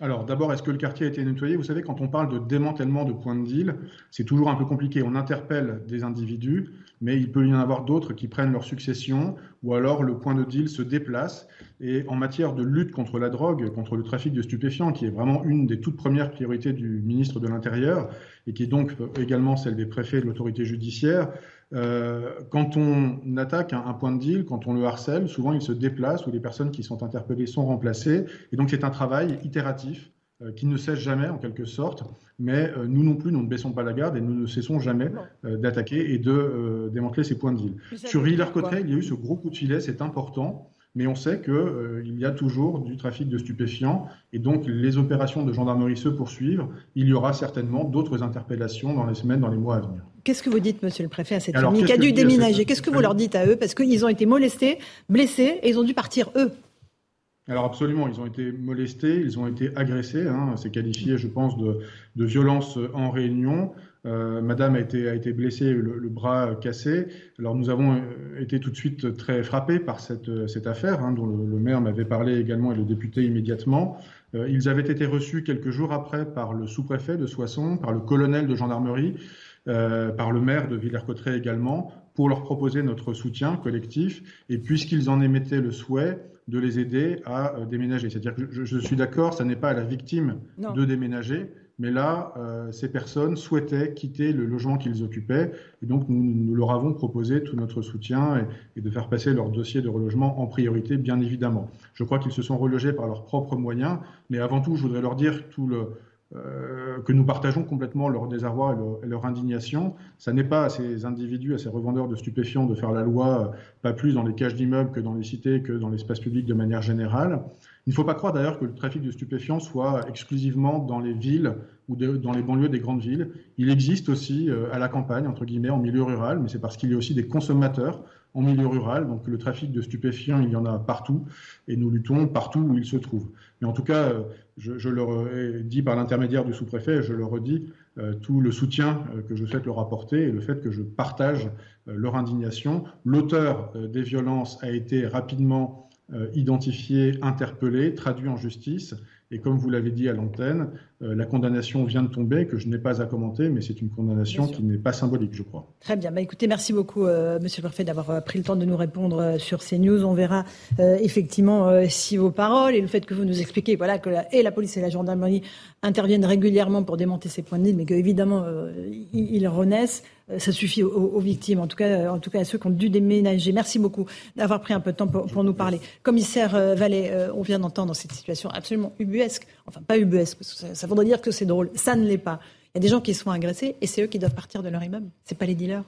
Alors 0.00 0.24
d'abord, 0.24 0.52
est-ce 0.52 0.62
que 0.64 0.72
le 0.72 0.76
quartier 0.76 1.06
a 1.06 1.08
été 1.08 1.24
nettoyé? 1.24 1.54
Vous 1.54 1.62
savez, 1.62 1.82
quand 1.82 2.00
on 2.00 2.08
parle 2.08 2.28
de 2.28 2.40
démantèlement 2.40 3.04
de 3.04 3.12
points 3.12 3.36
de 3.36 3.44
deal, 3.44 3.76
c'est 4.10 4.24
toujours 4.24 4.50
un 4.50 4.56
peu 4.56 4.64
compliqué. 4.64 5.04
On 5.04 5.14
interpelle 5.14 5.82
des 5.86 6.02
individus, 6.02 6.70
mais 7.00 7.16
il 7.16 7.30
peut 7.30 7.46
y 7.46 7.54
en 7.54 7.60
avoir 7.60 7.84
d'autres 7.84 8.12
qui 8.12 8.26
prennent 8.26 8.50
leur 8.50 8.64
succession, 8.64 9.36
ou 9.62 9.72
alors 9.74 10.02
le 10.02 10.18
point 10.18 10.34
de 10.34 10.42
deal 10.42 10.68
se 10.68 10.82
déplace. 10.82 11.46
Et 11.80 12.04
en 12.08 12.16
matière 12.16 12.54
de 12.54 12.64
lutte 12.64 12.90
contre 12.90 13.20
la 13.20 13.28
drogue, 13.28 13.72
contre 13.72 13.94
le 13.94 14.02
trafic 14.02 14.32
de 14.32 14.42
stupéfiants, 14.42 14.90
qui 14.90 15.06
est 15.06 15.10
vraiment 15.10 15.44
une 15.44 15.68
des 15.68 15.78
toutes 15.78 15.96
premières 15.96 16.32
priorités 16.32 16.72
du 16.72 17.00
ministre 17.04 17.38
de 17.38 17.46
l'Intérieur, 17.46 18.08
et 18.48 18.52
qui 18.52 18.64
est 18.64 18.66
donc 18.66 18.96
également 19.16 19.56
celle 19.56 19.76
des 19.76 19.86
préfets 19.86 20.18
et 20.18 20.22
de 20.22 20.26
l'autorité 20.26 20.64
judiciaire, 20.64 21.28
euh, 21.72 22.30
quand 22.50 22.76
on 22.76 23.36
attaque 23.36 23.72
un, 23.72 23.92
point 23.94 24.12
de 24.12 24.18
deal, 24.18 24.44
quand 24.44 24.66
on 24.66 24.74
le 24.74 24.84
harcèle, 24.84 25.28
souvent 25.28 25.52
il 25.52 25.62
se 25.62 25.72
déplace 25.72 26.26
ou 26.26 26.30
les 26.30 26.40
personnes 26.40 26.70
qui 26.70 26.82
sont 26.82 27.02
interpellées 27.02 27.46
sont 27.46 27.64
remplacées. 27.64 28.26
Et 28.52 28.56
donc 28.56 28.70
c'est 28.70 28.84
un 28.84 28.90
travail 28.90 29.38
itératif 29.42 30.10
euh, 30.42 30.52
qui 30.52 30.66
ne 30.66 30.76
cesse 30.76 30.98
jamais 30.98 31.28
en 31.28 31.38
quelque 31.38 31.64
sorte. 31.64 32.04
Mais 32.38 32.70
euh, 32.76 32.86
nous 32.86 33.02
non 33.02 33.14
plus, 33.14 33.32
nous 33.32 33.42
ne 33.42 33.48
baissons 33.48 33.72
pas 33.72 33.82
la 33.82 33.92
garde 33.92 34.16
et 34.16 34.20
nous 34.20 34.34
ne 34.34 34.46
cessons 34.46 34.78
jamais 34.80 35.10
d'attaquer 35.42 36.12
et 36.12 36.18
de 36.18 36.90
démanteler 36.92 37.24
ces 37.24 37.38
points 37.38 37.52
de 37.52 37.58
deal. 37.58 37.74
Sur 37.96 38.22
Villers-Cotterêts, 38.22 38.82
il 38.82 38.90
y 38.90 38.94
a 38.94 38.96
eu 38.96 39.02
ce 39.02 39.14
gros 39.14 39.36
coup 39.36 39.50
de 39.50 39.56
filet, 39.56 39.80
c'est 39.80 40.02
important 40.02 40.70
mais 40.94 41.06
on 41.06 41.14
sait 41.14 41.40
qu'il 41.40 41.52
euh, 41.52 42.02
y 42.04 42.24
a 42.24 42.30
toujours 42.30 42.80
du 42.80 42.96
trafic 42.96 43.28
de 43.28 43.38
stupéfiants 43.38 44.06
et 44.32 44.38
donc 44.38 44.64
les 44.66 44.96
opérations 44.96 45.44
de 45.44 45.52
gendarmerie 45.52 45.96
se 45.96 46.08
poursuivent. 46.08 46.66
Il 46.94 47.08
y 47.08 47.12
aura 47.12 47.32
certainement 47.32 47.84
d'autres 47.84 48.22
interpellations 48.22 48.94
dans 48.94 49.06
les 49.06 49.14
semaines, 49.14 49.40
dans 49.40 49.48
les 49.48 49.58
mois 49.58 49.76
à 49.76 49.80
venir. 49.80 50.02
Qu'est-ce 50.24 50.42
que 50.42 50.50
vous 50.50 50.60
dites, 50.60 50.82
monsieur 50.82 51.04
le 51.04 51.10
préfet, 51.10 51.34
à 51.34 51.40
cette 51.40 51.58
famille 51.58 51.84
qui 51.84 51.92
a 51.92 51.98
dû 51.98 52.12
déménager 52.12 52.64
Qu'est-ce 52.64 52.82
que 52.82 52.90
vous 52.90 53.00
leur 53.00 53.14
dites 53.14 53.34
à 53.34 53.46
eux 53.46 53.56
Parce 53.56 53.74
qu'ils 53.74 54.04
ont 54.04 54.08
été 54.08 54.24
molestés, 54.26 54.78
blessés 55.08 55.60
et 55.62 55.68
ils 55.68 55.78
ont 55.78 55.84
dû 55.84 55.94
partir 55.94 56.30
eux. 56.36 56.50
Alors 57.46 57.66
absolument, 57.66 58.08
ils 58.08 58.18
ont 58.20 58.26
été 58.26 58.52
molestés, 58.52 59.16
ils 59.16 59.38
ont 59.38 59.46
été 59.46 59.70
agressés. 59.76 60.26
Hein, 60.26 60.54
C'est 60.56 60.70
qualifié, 60.70 61.18
je 61.18 61.28
pense, 61.28 61.58
de, 61.58 61.80
de 62.16 62.24
violence 62.24 62.78
en 62.94 63.10
réunion. 63.10 63.72
Euh, 64.06 64.42
madame 64.42 64.74
a 64.76 64.80
été, 64.80 65.08
a 65.08 65.14
été 65.14 65.32
blessée, 65.32 65.72
le, 65.72 66.08
bras 66.08 66.54
cassé. 66.56 67.06
Alors 67.38 67.54
nous 67.54 67.70
avons 67.70 67.94
euh, 67.94 68.40
été 68.40 68.60
tout 68.60 68.70
de 68.70 68.76
suite 68.76 69.16
très 69.16 69.42
frappés 69.42 69.78
par 69.78 70.00
cette, 70.00 70.46
cette 70.46 70.66
affaire, 70.66 71.02
hein, 71.02 71.12
dont 71.12 71.26
le, 71.26 71.58
maire 71.58 71.80
m'avait 71.80 72.04
parlé 72.04 72.38
également 72.38 72.72
et 72.72 72.76
le 72.76 72.84
député 72.84 73.22
immédiatement. 73.24 73.98
Euh, 74.34 74.48
ils 74.48 74.68
avaient 74.68 74.82
été 74.82 75.06
reçus 75.06 75.42
quelques 75.42 75.70
jours 75.70 75.92
après 75.92 76.26
par 76.26 76.52
le 76.52 76.66
sous-préfet 76.66 77.16
de 77.16 77.26
Soissons, 77.26 77.78
par 77.78 77.92
le 77.92 78.00
colonel 78.00 78.46
de 78.46 78.54
gendarmerie, 78.54 79.14
par 79.64 80.30
le 80.30 80.40
maire 80.40 80.68
de 80.68 80.76
Villers-Cotterêts 80.76 81.36
également, 81.36 81.92
pour 82.14 82.28
leur 82.28 82.42
proposer 82.42 82.82
notre 82.82 83.12
soutien 83.14 83.56
collectif. 83.56 84.44
Et 84.48 84.58
puisqu'ils 84.58 85.08
en 85.10 85.20
émettaient 85.20 85.60
le 85.60 85.70
souhait, 85.70 86.18
de 86.46 86.58
les 86.58 86.78
aider 86.78 87.22
à 87.24 87.54
déménager. 87.70 88.10
C'est-à-dire 88.10 88.34
que 88.34 88.46
je, 88.50 88.64
je 88.64 88.78
suis 88.78 88.96
d'accord, 88.96 89.32
ça 89.32 89.44
n'est 89.44 89.56
pas 89.56 89.70
à 89.70 89.74
la 89.74 89.82
victime 89.82 90.40
de 90.58 90.84
déménager, 90.84 91.50
mais 91.78 91.90
là, 91.90 92.32
euh, 92.36 92.70
ces 92.70 92.88
personnes 92.88 93.36
souhaitaient 93.36 93.94
quitter 93.94 94.32
le 94.32 94.46
logement 94.46 94.78
qu'ils 94.78 95.02
occupaient, 95.02 95.52
et 95.82 95.86
donc 95.86 96.08
nous, 96.08 96.54
leur 96.54 96.70
avons 96.70 96.92
proposé 96.92 97.42
tout 97.42 97.56
notre 97.56 97.82
soutien 97.82 98.46
et, 98.76 98.80
de 98.80 98.90
faire 98.90 99.08
passer 99.08 99.32
leur 99.32 99.50
dossier 99.50 99.82
de 99.82 99.88
relogement 99.88 100.40
en 100.40 100.46
priorité, 100.46 100.96
bien 100.96 101.20
évidemment. 101.20 101.68
Je 101.94 102.04
crois 102.04 102.18
qu'ils 102.18 102.32
se 102.32 102.42
sont 102.42 102.56
relogés 102.56 102.92
par 102.92 103.06
leurs 103.06 103.24
propres 103.24 103.56
moyens, 103.56 103.98
mais 104.30 104.38
avant 104.38 104.60
tout, 104.60 104.76
je 104.76 104.82
voudrais 104.82 105.00
leur 105.00 105.16
dire 105.16 105.48
tout 105.48 105.66
le, 105.66 105.88
euh, 106.36 107.00
que 107.02 107.12
nous 107.12 107.24
partageons 107.24 107.62
complètement 107.62 108.08
leur 108.08 108.26
désarroi 108.26 108.76
et 109.02 109.06
leur, 109.06 109.24
indignation. 109.24 109.94
Ça 110.18 110.32
n'est 110.32 110.44
pas 110.44 110.64
à 110.64 110.68
ces 110.68 111.04
individus, 111.04 111.54
à 111.54 111.58
ces 111.58 111.68
revendeurs 111.68 112.08
de 112.08 112.16
stupéfiants 112.16 112.66
de 112.66 112.74
faire 112.74 112.90
la 112.90 113.02
loi, 113.02 113.52
euh, 113.52 113.56
pas 113.82 113.92
plus 113.92 114.14
dans 114.14 114.24
les 114.24 114.34
cages 114.34 114.54
d'immeubles 114.54 114.90
que 114.90 115.00
dans 115.00 115.14
les 115.14 115.22
cités, 115.22 115.62
que 115.62 115.72
dans 115.72 115.88
l'espace 115.88 116.18
public 116.18 116.44
de 116.44 116.54
manière 116.54 116.82
générale. 116.82 117.40
Il 117.86 117.90
ne 117.90 117.94
faut 117.94 118.04
pas 118.04 118.14
croire 118.14 118.32
d'ailleurs 118.32 118.58
que 118.58 118.64
le 118.64 118.74
trafic 118.74 119.02
de 119.02 119.10
stupéfiants 119.10 119.60
soit 119.60 120.08
exclusivement 120.08 120.78
dans 120.78 120.98
les 120.98 121.12
villes 121.12 121.54
ou 121.88 121.96
dans 121.96 122.32
les 122.32 122.42
banlieues 122.42 122.68
des 122.68 122.80
grandes 122.80 123.02
villes. 123.02 123.30
Il 123.58 123.70
existe 123.70 124.08
aussi 124.08 124.50
euh, 124.50 124.72
à 124.72 124.78
la 124.78 124.88
campagne, 124.88 125.26
entre 125.26 125.44
guillemets, 125.44 125.70
en 125.70 125.78
milieu 125.78 126.02
rural, 126.02 126.40
mais 126.40 126.48
c'est 126.48 126.60
parce 126.60 126.76
qu'il 126.76 126.90
y 126.90 126.94
a 126.94 126.96
aussi 126.96 127.14
des 127.14 127.28
consommateurs 127.28 128.02
en 128.34 128.42
milieu 128.42 128.66
rural. 128.66 129.06
Donc 129.06 129.26
le 129.26 129.38
trafic 129.38 129.72
de 129.72 129.80
stupéfiants, 129.80 130.40
il 130.40 130.50
y 130.50 130.56
en 130.56 130.66
a 130.66 130.78
partout 130.78 131.24
et 131.68 131.76
nous 131.76 131.90
luttons 131.90 132.26
partout 132.26 132.60
où 132.60 132.76
il 132.76 132.84
se 132.84 132.96
trouve. 132.96 133.30
Mais 133.60 133.68
en 133.68 133.72
tout 133.72 133.84
cas, 133.84 134.10
euh, 134.10 134.22
je, 134.58 134.76
je 134.78 134.88
le 134.88 135.62
dit 135.62 135.82
par 135.82 135.96
l'intermédiaire 135.96 136.44
du 136.44 136.52
sous-préfet, 136.52 137.02
je 137.02 137.14
le 137.14 137.24
redis, 137.24 137.72
euh, 137.96 138.12
tout 138.14 138.40
le 138.40 138.50
soutien 138.50 139.04
euh, 139.14 139.22
que 139.22 139.36
je 139.36 139.46
souhaite 139.46 139.66
leur 139.66 139.78
apporter 139.78 140.22
et 140.22 140.32
le 140.32 140.40
fait 140.40 140.60
que 140.60 140.70
je 140.70 140.82
partage 140.82 141.48
leur 141.86 142.16
indignation. 142.16 142.84
L'auteur 143.04 143.72
des 143.76 144.00
violences 144.02 144.58
a 144.62 144.70
été 144.70 145.06
rapidement 145.06 145.90
identifié, 146.32 147.18
interpellé, 147.20 147.94
traduit 147.94 148.28
en 148.28 148.38
justice. 148.38 148.94
Et 149.30 149.40
comme 149.40 149.56
vous 149.56 149.68
l'avez 149.68 149.90
dit 149.90 150.08
à 150.08 150.12
l'antenne, 150.12 150.68
euh, 150.93 150.93
la 151.04 151.26
condamnation 151.26 151.84
vient 151.84 152.02
de 152.02 152.08
tomber, 152.08 152.46
que 152.46 152.56
je 152.56 152.68
n'ai 152.68 152.78
pas 152.78 153.02
à 153.02 153.06
commenter, 153.06 153.48
mais 153.48 153.60
c'est 153.60 153.80
une 153.80 153.90
condamnation 153.90 154.46
qui 154.46 154.62
n'est 154.62 154.78
pas 154.78 154.92
symbolique, 154.92 155.34
je 155.34 155.42
crois. 155.42 155.66
Très 155.80 155.96
bien. 155.96 156.10
Bah, 156.10 156.20
écoutez, 156.20 156.46
merci 156.46 156.72
beaucoup, 156.72 157.04
euh, 157.04 157.38
Monsieur 157.40 157.62
le 157.62 157.68
Préfet, 157.68 157.84
d'avoir 157.84 158.10
euh, 158.10 158.20
pris 158.20 158.38
le 158.38 158.44
temps 158.44 158.56
de 158.56 158.64
nous 158.64 158.76
répondre 158.76 159.38
sur 159.38 159.62
ces 159.62 159.78
news. 159.78 160.04
On 160.04 160.14
verra 160.14 160.44
effectivement 160.78 161.70
si 161.88 162.16
vos 162.16 162.30
paroles 162.30 162.74
et 162.74 162.80
le 162.80 162.86
fait 162.86 163.04
que 163.04 163.14
vous 163.14 163.24
nous 163.24 163.40
expliquez 163.40 163.76
voilà, 163.76 163.98
que 163.98 164.08
la, 164.08 164.32
et 164.34 164.42
la 164.42 164.50
police 164.50 164.76
et 164.76 164.80
la 164.80 164.88
gendarmerie 164.88 165.42
interviennent 165.82 166.24
régulièrement 166.24 166.82
pour 166.82 166.96
démonter 166.96 167.28
ces 167.28 167.42
points 167.42 167.58
de 167.58 167.64
vue, 167.64 167.74
mais 167.74 167.84
qu'évidemment, 167.84 168.44
ils 169.12 169.46
renaissent. 169.48 170.02
Ça 170.38 170.52
suffit 170.52 170.82
aux, 170.82 171.20
victimes, 171.20 171.60
en 171.60 171.66
tout, 171.66 171.76
cas, 171.76 172.10
en 172.10 172.18
tout 172.18 172.30
cas 172.30 172.40
à 172.40 172.44
ceux 172.44 172.56
qui 172.56 172.66
ont 172.66 172.70
dû 172.70 172.88
déménager. 172.88 173.52
Merci 173.52 173.78
beaucoup 173.78 174.06
d'avoir 174.36 174.62
pris 174.62 174.72
un 174.72 174.80
peu 174.80 174.92
de 174.92 174.96
temps 174.96 175.06
pour, 175.06 175.44
nous 175.44 175.52
parler. 175.52 175.80
Commissaire 176.02 176.52
Vallée, 176.74 177.10
on 177.34 177.42
vient 177.42 177.58
d'entendre 177.58 177.94
cette 177.94 178.12
situation 178.12 178.48
absolument 178.48 178.92
ubuesque. 178.98 179.46
Enfin, 179.66 179.82
pas 179.86 179.98
ubuesque, 179.98 180.38
parce 180.38 180.54
que 180.54 180.60
ça 180.60 180.74
ça 180.74 180.86
voudrait 180.94 181.06
dire 181.06 181.20
que 181.20 181.30
c'est 181.30 181.46
drôle. 181.46 181.70
Ça 181.74 181.96
ne 181.96 182.06
l'est 182.06 182.18
pas. 182.18 182.40
Il 182.74 182.78
y 182.78 182.80
a 182.80 182.82
des 182.82 182.88
gens 182.88 183.00
qui 183.00 183.14
sont 183.14 183.30
agressés 183.30 183.76
et 183.80 183.86
c'est 183.86 184.02
eux 184.02 184.06
qui 184.06 184.18
doivent 184.18 184.34
partir 184.34 184.62
de 184.62 184.68
leur 184.68 184.82
immeuble. 184.82 185.06
C'est 185.24 185.38
pas 185.38 185.46
les 185.46 185.54
dealers. 185.54 185.84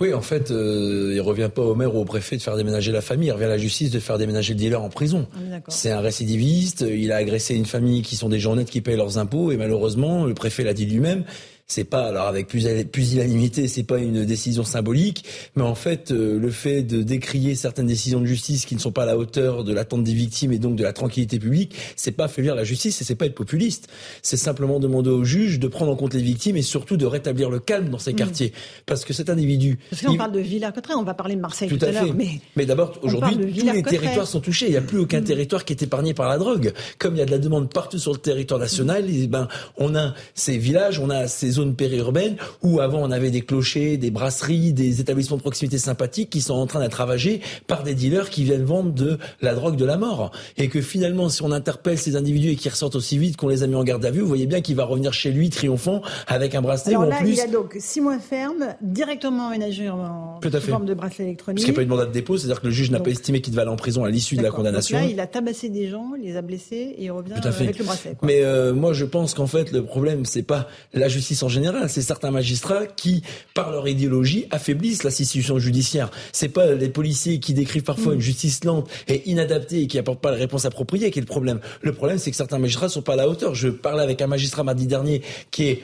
Oui, 0.00 0.14
en 0.14 0.22
fait, 0.22 0.50
euh, 0.50 1.12
il 1.14 1.20
revient 1.20 1.50
pas 1.54 1.60
au 1.60 1.74
maire 1.74 1.94
ou 1.94 2.00
au 2.00 2.06
préfet 2.06 2.38
de 2.38 2.40
faire 2.40 2.56
déménager 2.56 2.90
la 2.90 3.02
famille, 3.02 3.28
il 3.28 3.32
revient 3.32 3.44
à 3.44 3.48
la 3.48 3.58
justice 3.58 3.90
de 3.90 3.98
faire 3.98 4.16
déménager 4.16 4.54
le 4.54 4.58
dealer 4.58 4.82
en 4.82 4.88
prison. 4.88 5.28
C'est 5.68 5.90
un 5.90 6.00
récidiviste, 6.00 6.80
il 6.80 7.12
a 7.12 7.16
agressé 7.16 7.54
une 7.54 7.66
famille 7.66 8.00
qui 8.00 8.16
sont 8.16 8.30
des 8.30 8.38
gens 8.38 8.56
nets 8.56 8.70
qui 8.70 8.80
payent 8.80 8.96
leurs 8.96 9.18
impôts 9.18 9.52
et 9.52 9.58
malheureusement, 9.58 10.24
le 10.24 10.32
préfet 10.32 10.64
l'a 10.64 10.72
dit 10.72 10.86
lui-même, 10.86 11.24
c'est 11.70 11.84
pas 11.84 12.08
alors 12.08 12.26
avec 12.26 12.48
pusillanimité, 12.48 13.68
c'est 13.68 13.84
pas 13.84 13.98
une 13.98 14.24
décision 14.24 14.64
symbolique, 14.64 15.24
mais 15.54 15.62
en 15.62 15.76
fait 15.76 16.10
euh, 16.10 16.36
le 16.36 16.50
fait 16.50 16.82
de 16.82 17.02
décrier 17.02 17.54
certaines 17.54 17.86
décisions 17.86 18.20
de 18.20 18.26
justice 18.26 18.66
qui 18.66 18.74
ne 18.74 18.80
sont 18.80 18.90
pas 18.90 19.04
à 19.04 19.06
la 19.06 19.16
hauteur 19.16 19.62
de 19.62 19.72
l'attente 19.72 20.02
des 20.02 20.12
victimes 20.12 20.52
et 20.52 20.58
donc 20.58 20.74
de 20.74 20.82
la 20.82 20.92
tranquillité 20.92 21.38
publique, 21.38 21.76
c'est 21.94 22.10
pas 22.10 22.24
affaiblir 22.24 22.56
la 22.56 22.64
justice 22.64 23.00
et 23.00 23.04
c'est 23.04 23.14
pas 23.14 23.26
être 23.26 23.36
populiste. 23.36 23.86
C'est 24.20 24.36
simplement 24.36 24.80
demander 24.80 25.10
aux 25.10 25.22
juges 25.22 25.60
de 25.60 25.68
prendre 25.68 25.92
en 25.92 25.96
compte 25.96 26.12
les 26.12 26.22
victimes 26.22 26.56
et 26.56 26.62
surtout 26.62 26.96
de 26.96 27.06
rétablir 27.06 27.50
le 27.50 27.60
calme 27.60 27.88
dans 27.88 27.98
ces 27.98 28.14
mmh. 28.14 28.16
quartiers, 28.16 28.52
parce 28.86 29.04
que 29.04 29.12
cet 29.12 29.30
individu. 29.30 29.78
Parce 29.90 30.02
qu'on 30.02 30.16
parle 30.16 30.32
de 30.32 30.40
Villers-Cotterêts, 30.40 30.94
on 30.94 31.04
va 31.04 31.14
parler 31.14 31.36
de 31.36 31.40
Marseille 31.40 31.68
tout, 31.68 31.78
à, 31.82 31.92
l'heure, 31.92 32.12
mais. 32.14 32.40
Mais 32.56 32.66
d'abord 32.66 32.98
aujourd'hui 33.02 33.36
tous 33.36 33.72
les 33.72 33.82
territoires 33.84 34.26
sont 34.26 34.40
touchés. 34.40 34.66
Il 34.66 34.72
n'y 34.72 34.76
a 34.76 34.82
plus 34.82 34.98
aucun 34.98 35.20
mmh. 35.20 35.24
territoire 35.24 35.64
qui 35.64 35.72
est 35.72 35.82
épargné 35.84 36.14
par 36.14 36.28
la 36.28 36.38
drogue. 36.38 36.72
Comme 36.98 37.14
il 37.14 37.18
y 37.18 37.22
a 37.22 37.26
de 37.26 37.30
la 37.30 37.38
demande 37.38 37.72
partout 37.72 38.00
sur 38.00 38.12
le 38.12 38.18
territoire 38.18 38.58
national, 38.58 39.08
et 39.08 39.28
ben 39.28 39.46
on 39.76 39.94
a 39.94 40.14
ces 40.34 40.58
villages, 40.58 40.98
on 40.98 41.10
a 41.10 41.28
ces 41.28 41.50
zones 41.50 41.59
périurbaines 41.68 42.36
où 42.62 42.80
avant 42.80 43.00
on 43.00 43.10
avait 43.10 43.30
des 43.30 43.42
clochers, 43.42 43.96
des 43.96 44.10
brasseries, 44.10 44.72
des 44.72 45.00
établissements 45.00 45.36
de 45.36 45.42
proximité 45.42 45.78
sympathiques 45.78 46.30
qui 46.30 46.40
sont 46.40 46.54
en 46.54 46.66
train 46.66 46.80
d'être 46.80 46.94
ravagés 46.94 47.40
par 47.66 47.82
des 47.82 47.94
dealers 47.94 48.30
qui 48.30 48.44
viennent 48.44 48.64
vendre 48.64 48.92
de 48.92 49.18
la 49.40 49.54
drogue 49.54 49.76
de 49.76 49.84
la 49.84 49.96
mort. 49.96 50.30
Et 50.56 50.68
que 50.68 50.80
finalement, 50.80 51.28
si 51.28 51.42
on 51.42 51.52
interpelle 51.52 51.98
ces 51.98 52.16
individus 52.16 52.50
et 52.50 52.56
qu'ils 52.56 52.70
ressortent 52.70 52.96
aussi 52.96 53.18
vite 53.18 53.36
qu'on 53.36 53.48
les 53.48 53.62
a 53.62 53.66
mis 53.66 53.74
en 53.74 53.84
garde 53.84 54.04
à 54.04 54.10
vue, 54.10 54.20
vous 54.20 54.28
voyez 54.28 54.46
bien 54.46 54.60
qu'il 54.60 54.76
va 54.76 54.84
revenir 54.84 55.12
chez 55.12 55.30
lui 55.30 55.50
triomphant 55.50 56.02
avec 56.26 56.54
un 56.54 56.62
bracelet. 56.62 56.94
Alors 56.94 57.06
là, 57.06 57.16
en 57.16 57.20
plus... 57.20 57.34
il 57.34 57.40
a 57.40 57.46
donc 57.46 57.76
six 57.78 58.00
mois 58.00 58.18
ferme, 58.18 58.74
directement 58.80 59.48
aménagé 59.48 59.88
en 59.88 60.40
forme 60.60 60.86
de 60.86 60.94
bracelet 60.94 61.24
électronique. 61.24 61.58
Parce 61.58 61.64
qu'il 61.64 61.72
n'y 61.72 61.76
a 61.76 61.78
pas 61.78 61.82
eu 61.82 61.86
de 61.86 61.90
mandat 61.90 62.06
de 62.06 62.12
dépôt, 62.12 62.36
c'est-à-dire 62.36 62.60
que 62.60 62.66
le 62.66 62.72
juge 62.72 62.90
n'a 62.90 63.00
pas 63.00 63.10
estimé 63.10 63.40
qu'il 63.40 63.52
devait 63.52 63.62
aller 63.62 63.70
en 63.70 63.76
prison 63.76 64.04
à 64.04 64.10
l'issue 64.10 64.36
de 64.36 64.42
la 64.42 64.50
condamnation. 64.50 64.98
Donc 64.98 65.06
là, 65.06 65.12
il 65.12 65.20
a 65.20 65.26
tabassé 65.26 65.68
des 65.68 65.88
gens, 65.88 66.12
il 66.16 66.24
les 66.24 66.36
a 66.36 66.42
blessés 66.42 66.94
et 66.96 67.04
il 67.04 67.10
revient 67.10 67.34
avec 67.34 67.78
le 67.78 67.84
bracelet. 67.84 68.16
Mais 68.22 68.42
euh, 68.44 68.72
moi, 68.72 68.92
je 68.92 69.04
pense 69.04 69.34
qu'en 69.34 69.46
fait, 69.46 69.72
le 69.72 69.84
problème, 69.84 70.24
c'est 70.24 70.42
pas 70.42 70.68
la 70.94 71.08
justice 71.08 71.42
en 71.42 71.48
général, 71.50 71.90
c'est 71.90 72.02
certains 72.02 72.30
magistrats 72.30 72.86
qui, 72.86 73.22
par 73.54 73.70
leur 73.70 73.86
idéologie, 73.86 74.46
affaiblissent 74.50 75.02
l'institution 75.02 75.58
judiciaire. 75.58 76.10
C'est 76.32 76.48
pas 76.48 76.72
les 76.72 76.88
policiers 76.88 77.40
qui 77.40 77.52
décrivent 77.52 77.82
parfois 77.82 78.12
mm. 78.12 78.16
une 78.16 78.20
justice 78.20 78.64
lente 78.64 78.88
et 79.08 79.28
inadaptée 79.28 79.82
et 79.82 79.86
qui 79.86 79.98
apportent 79.98 80.20
pas 80.20 80.30
la 80.30 80.38
réponse 80.38 80.64
appropriée 80.64 81.10
qui 81.10 81.18
est 81.18 81.22
le 81.22 81.26
problème. 81.26 81.60
Le 81.82 81.92
problème, 81.92 82.18
c'est 82.18 82.30
que 82.30 82.36
certains 82.36 82.58
magistrats 82.58 82.88
sont 82.88 83.02
pas 83.02 83.12
à 83.12 83.16
la 83.16 83.28
hauteur. 83.28 83.54
Je 83.54 83.68
parlais 83.68 84.02
avec 84.02 84.22
un 84.22 84.26
magistrat 84.26 84.64
mardi 84.64 84.86
dernier 84.86 85.22
qui 85.50 85.64
est 85.64 85.82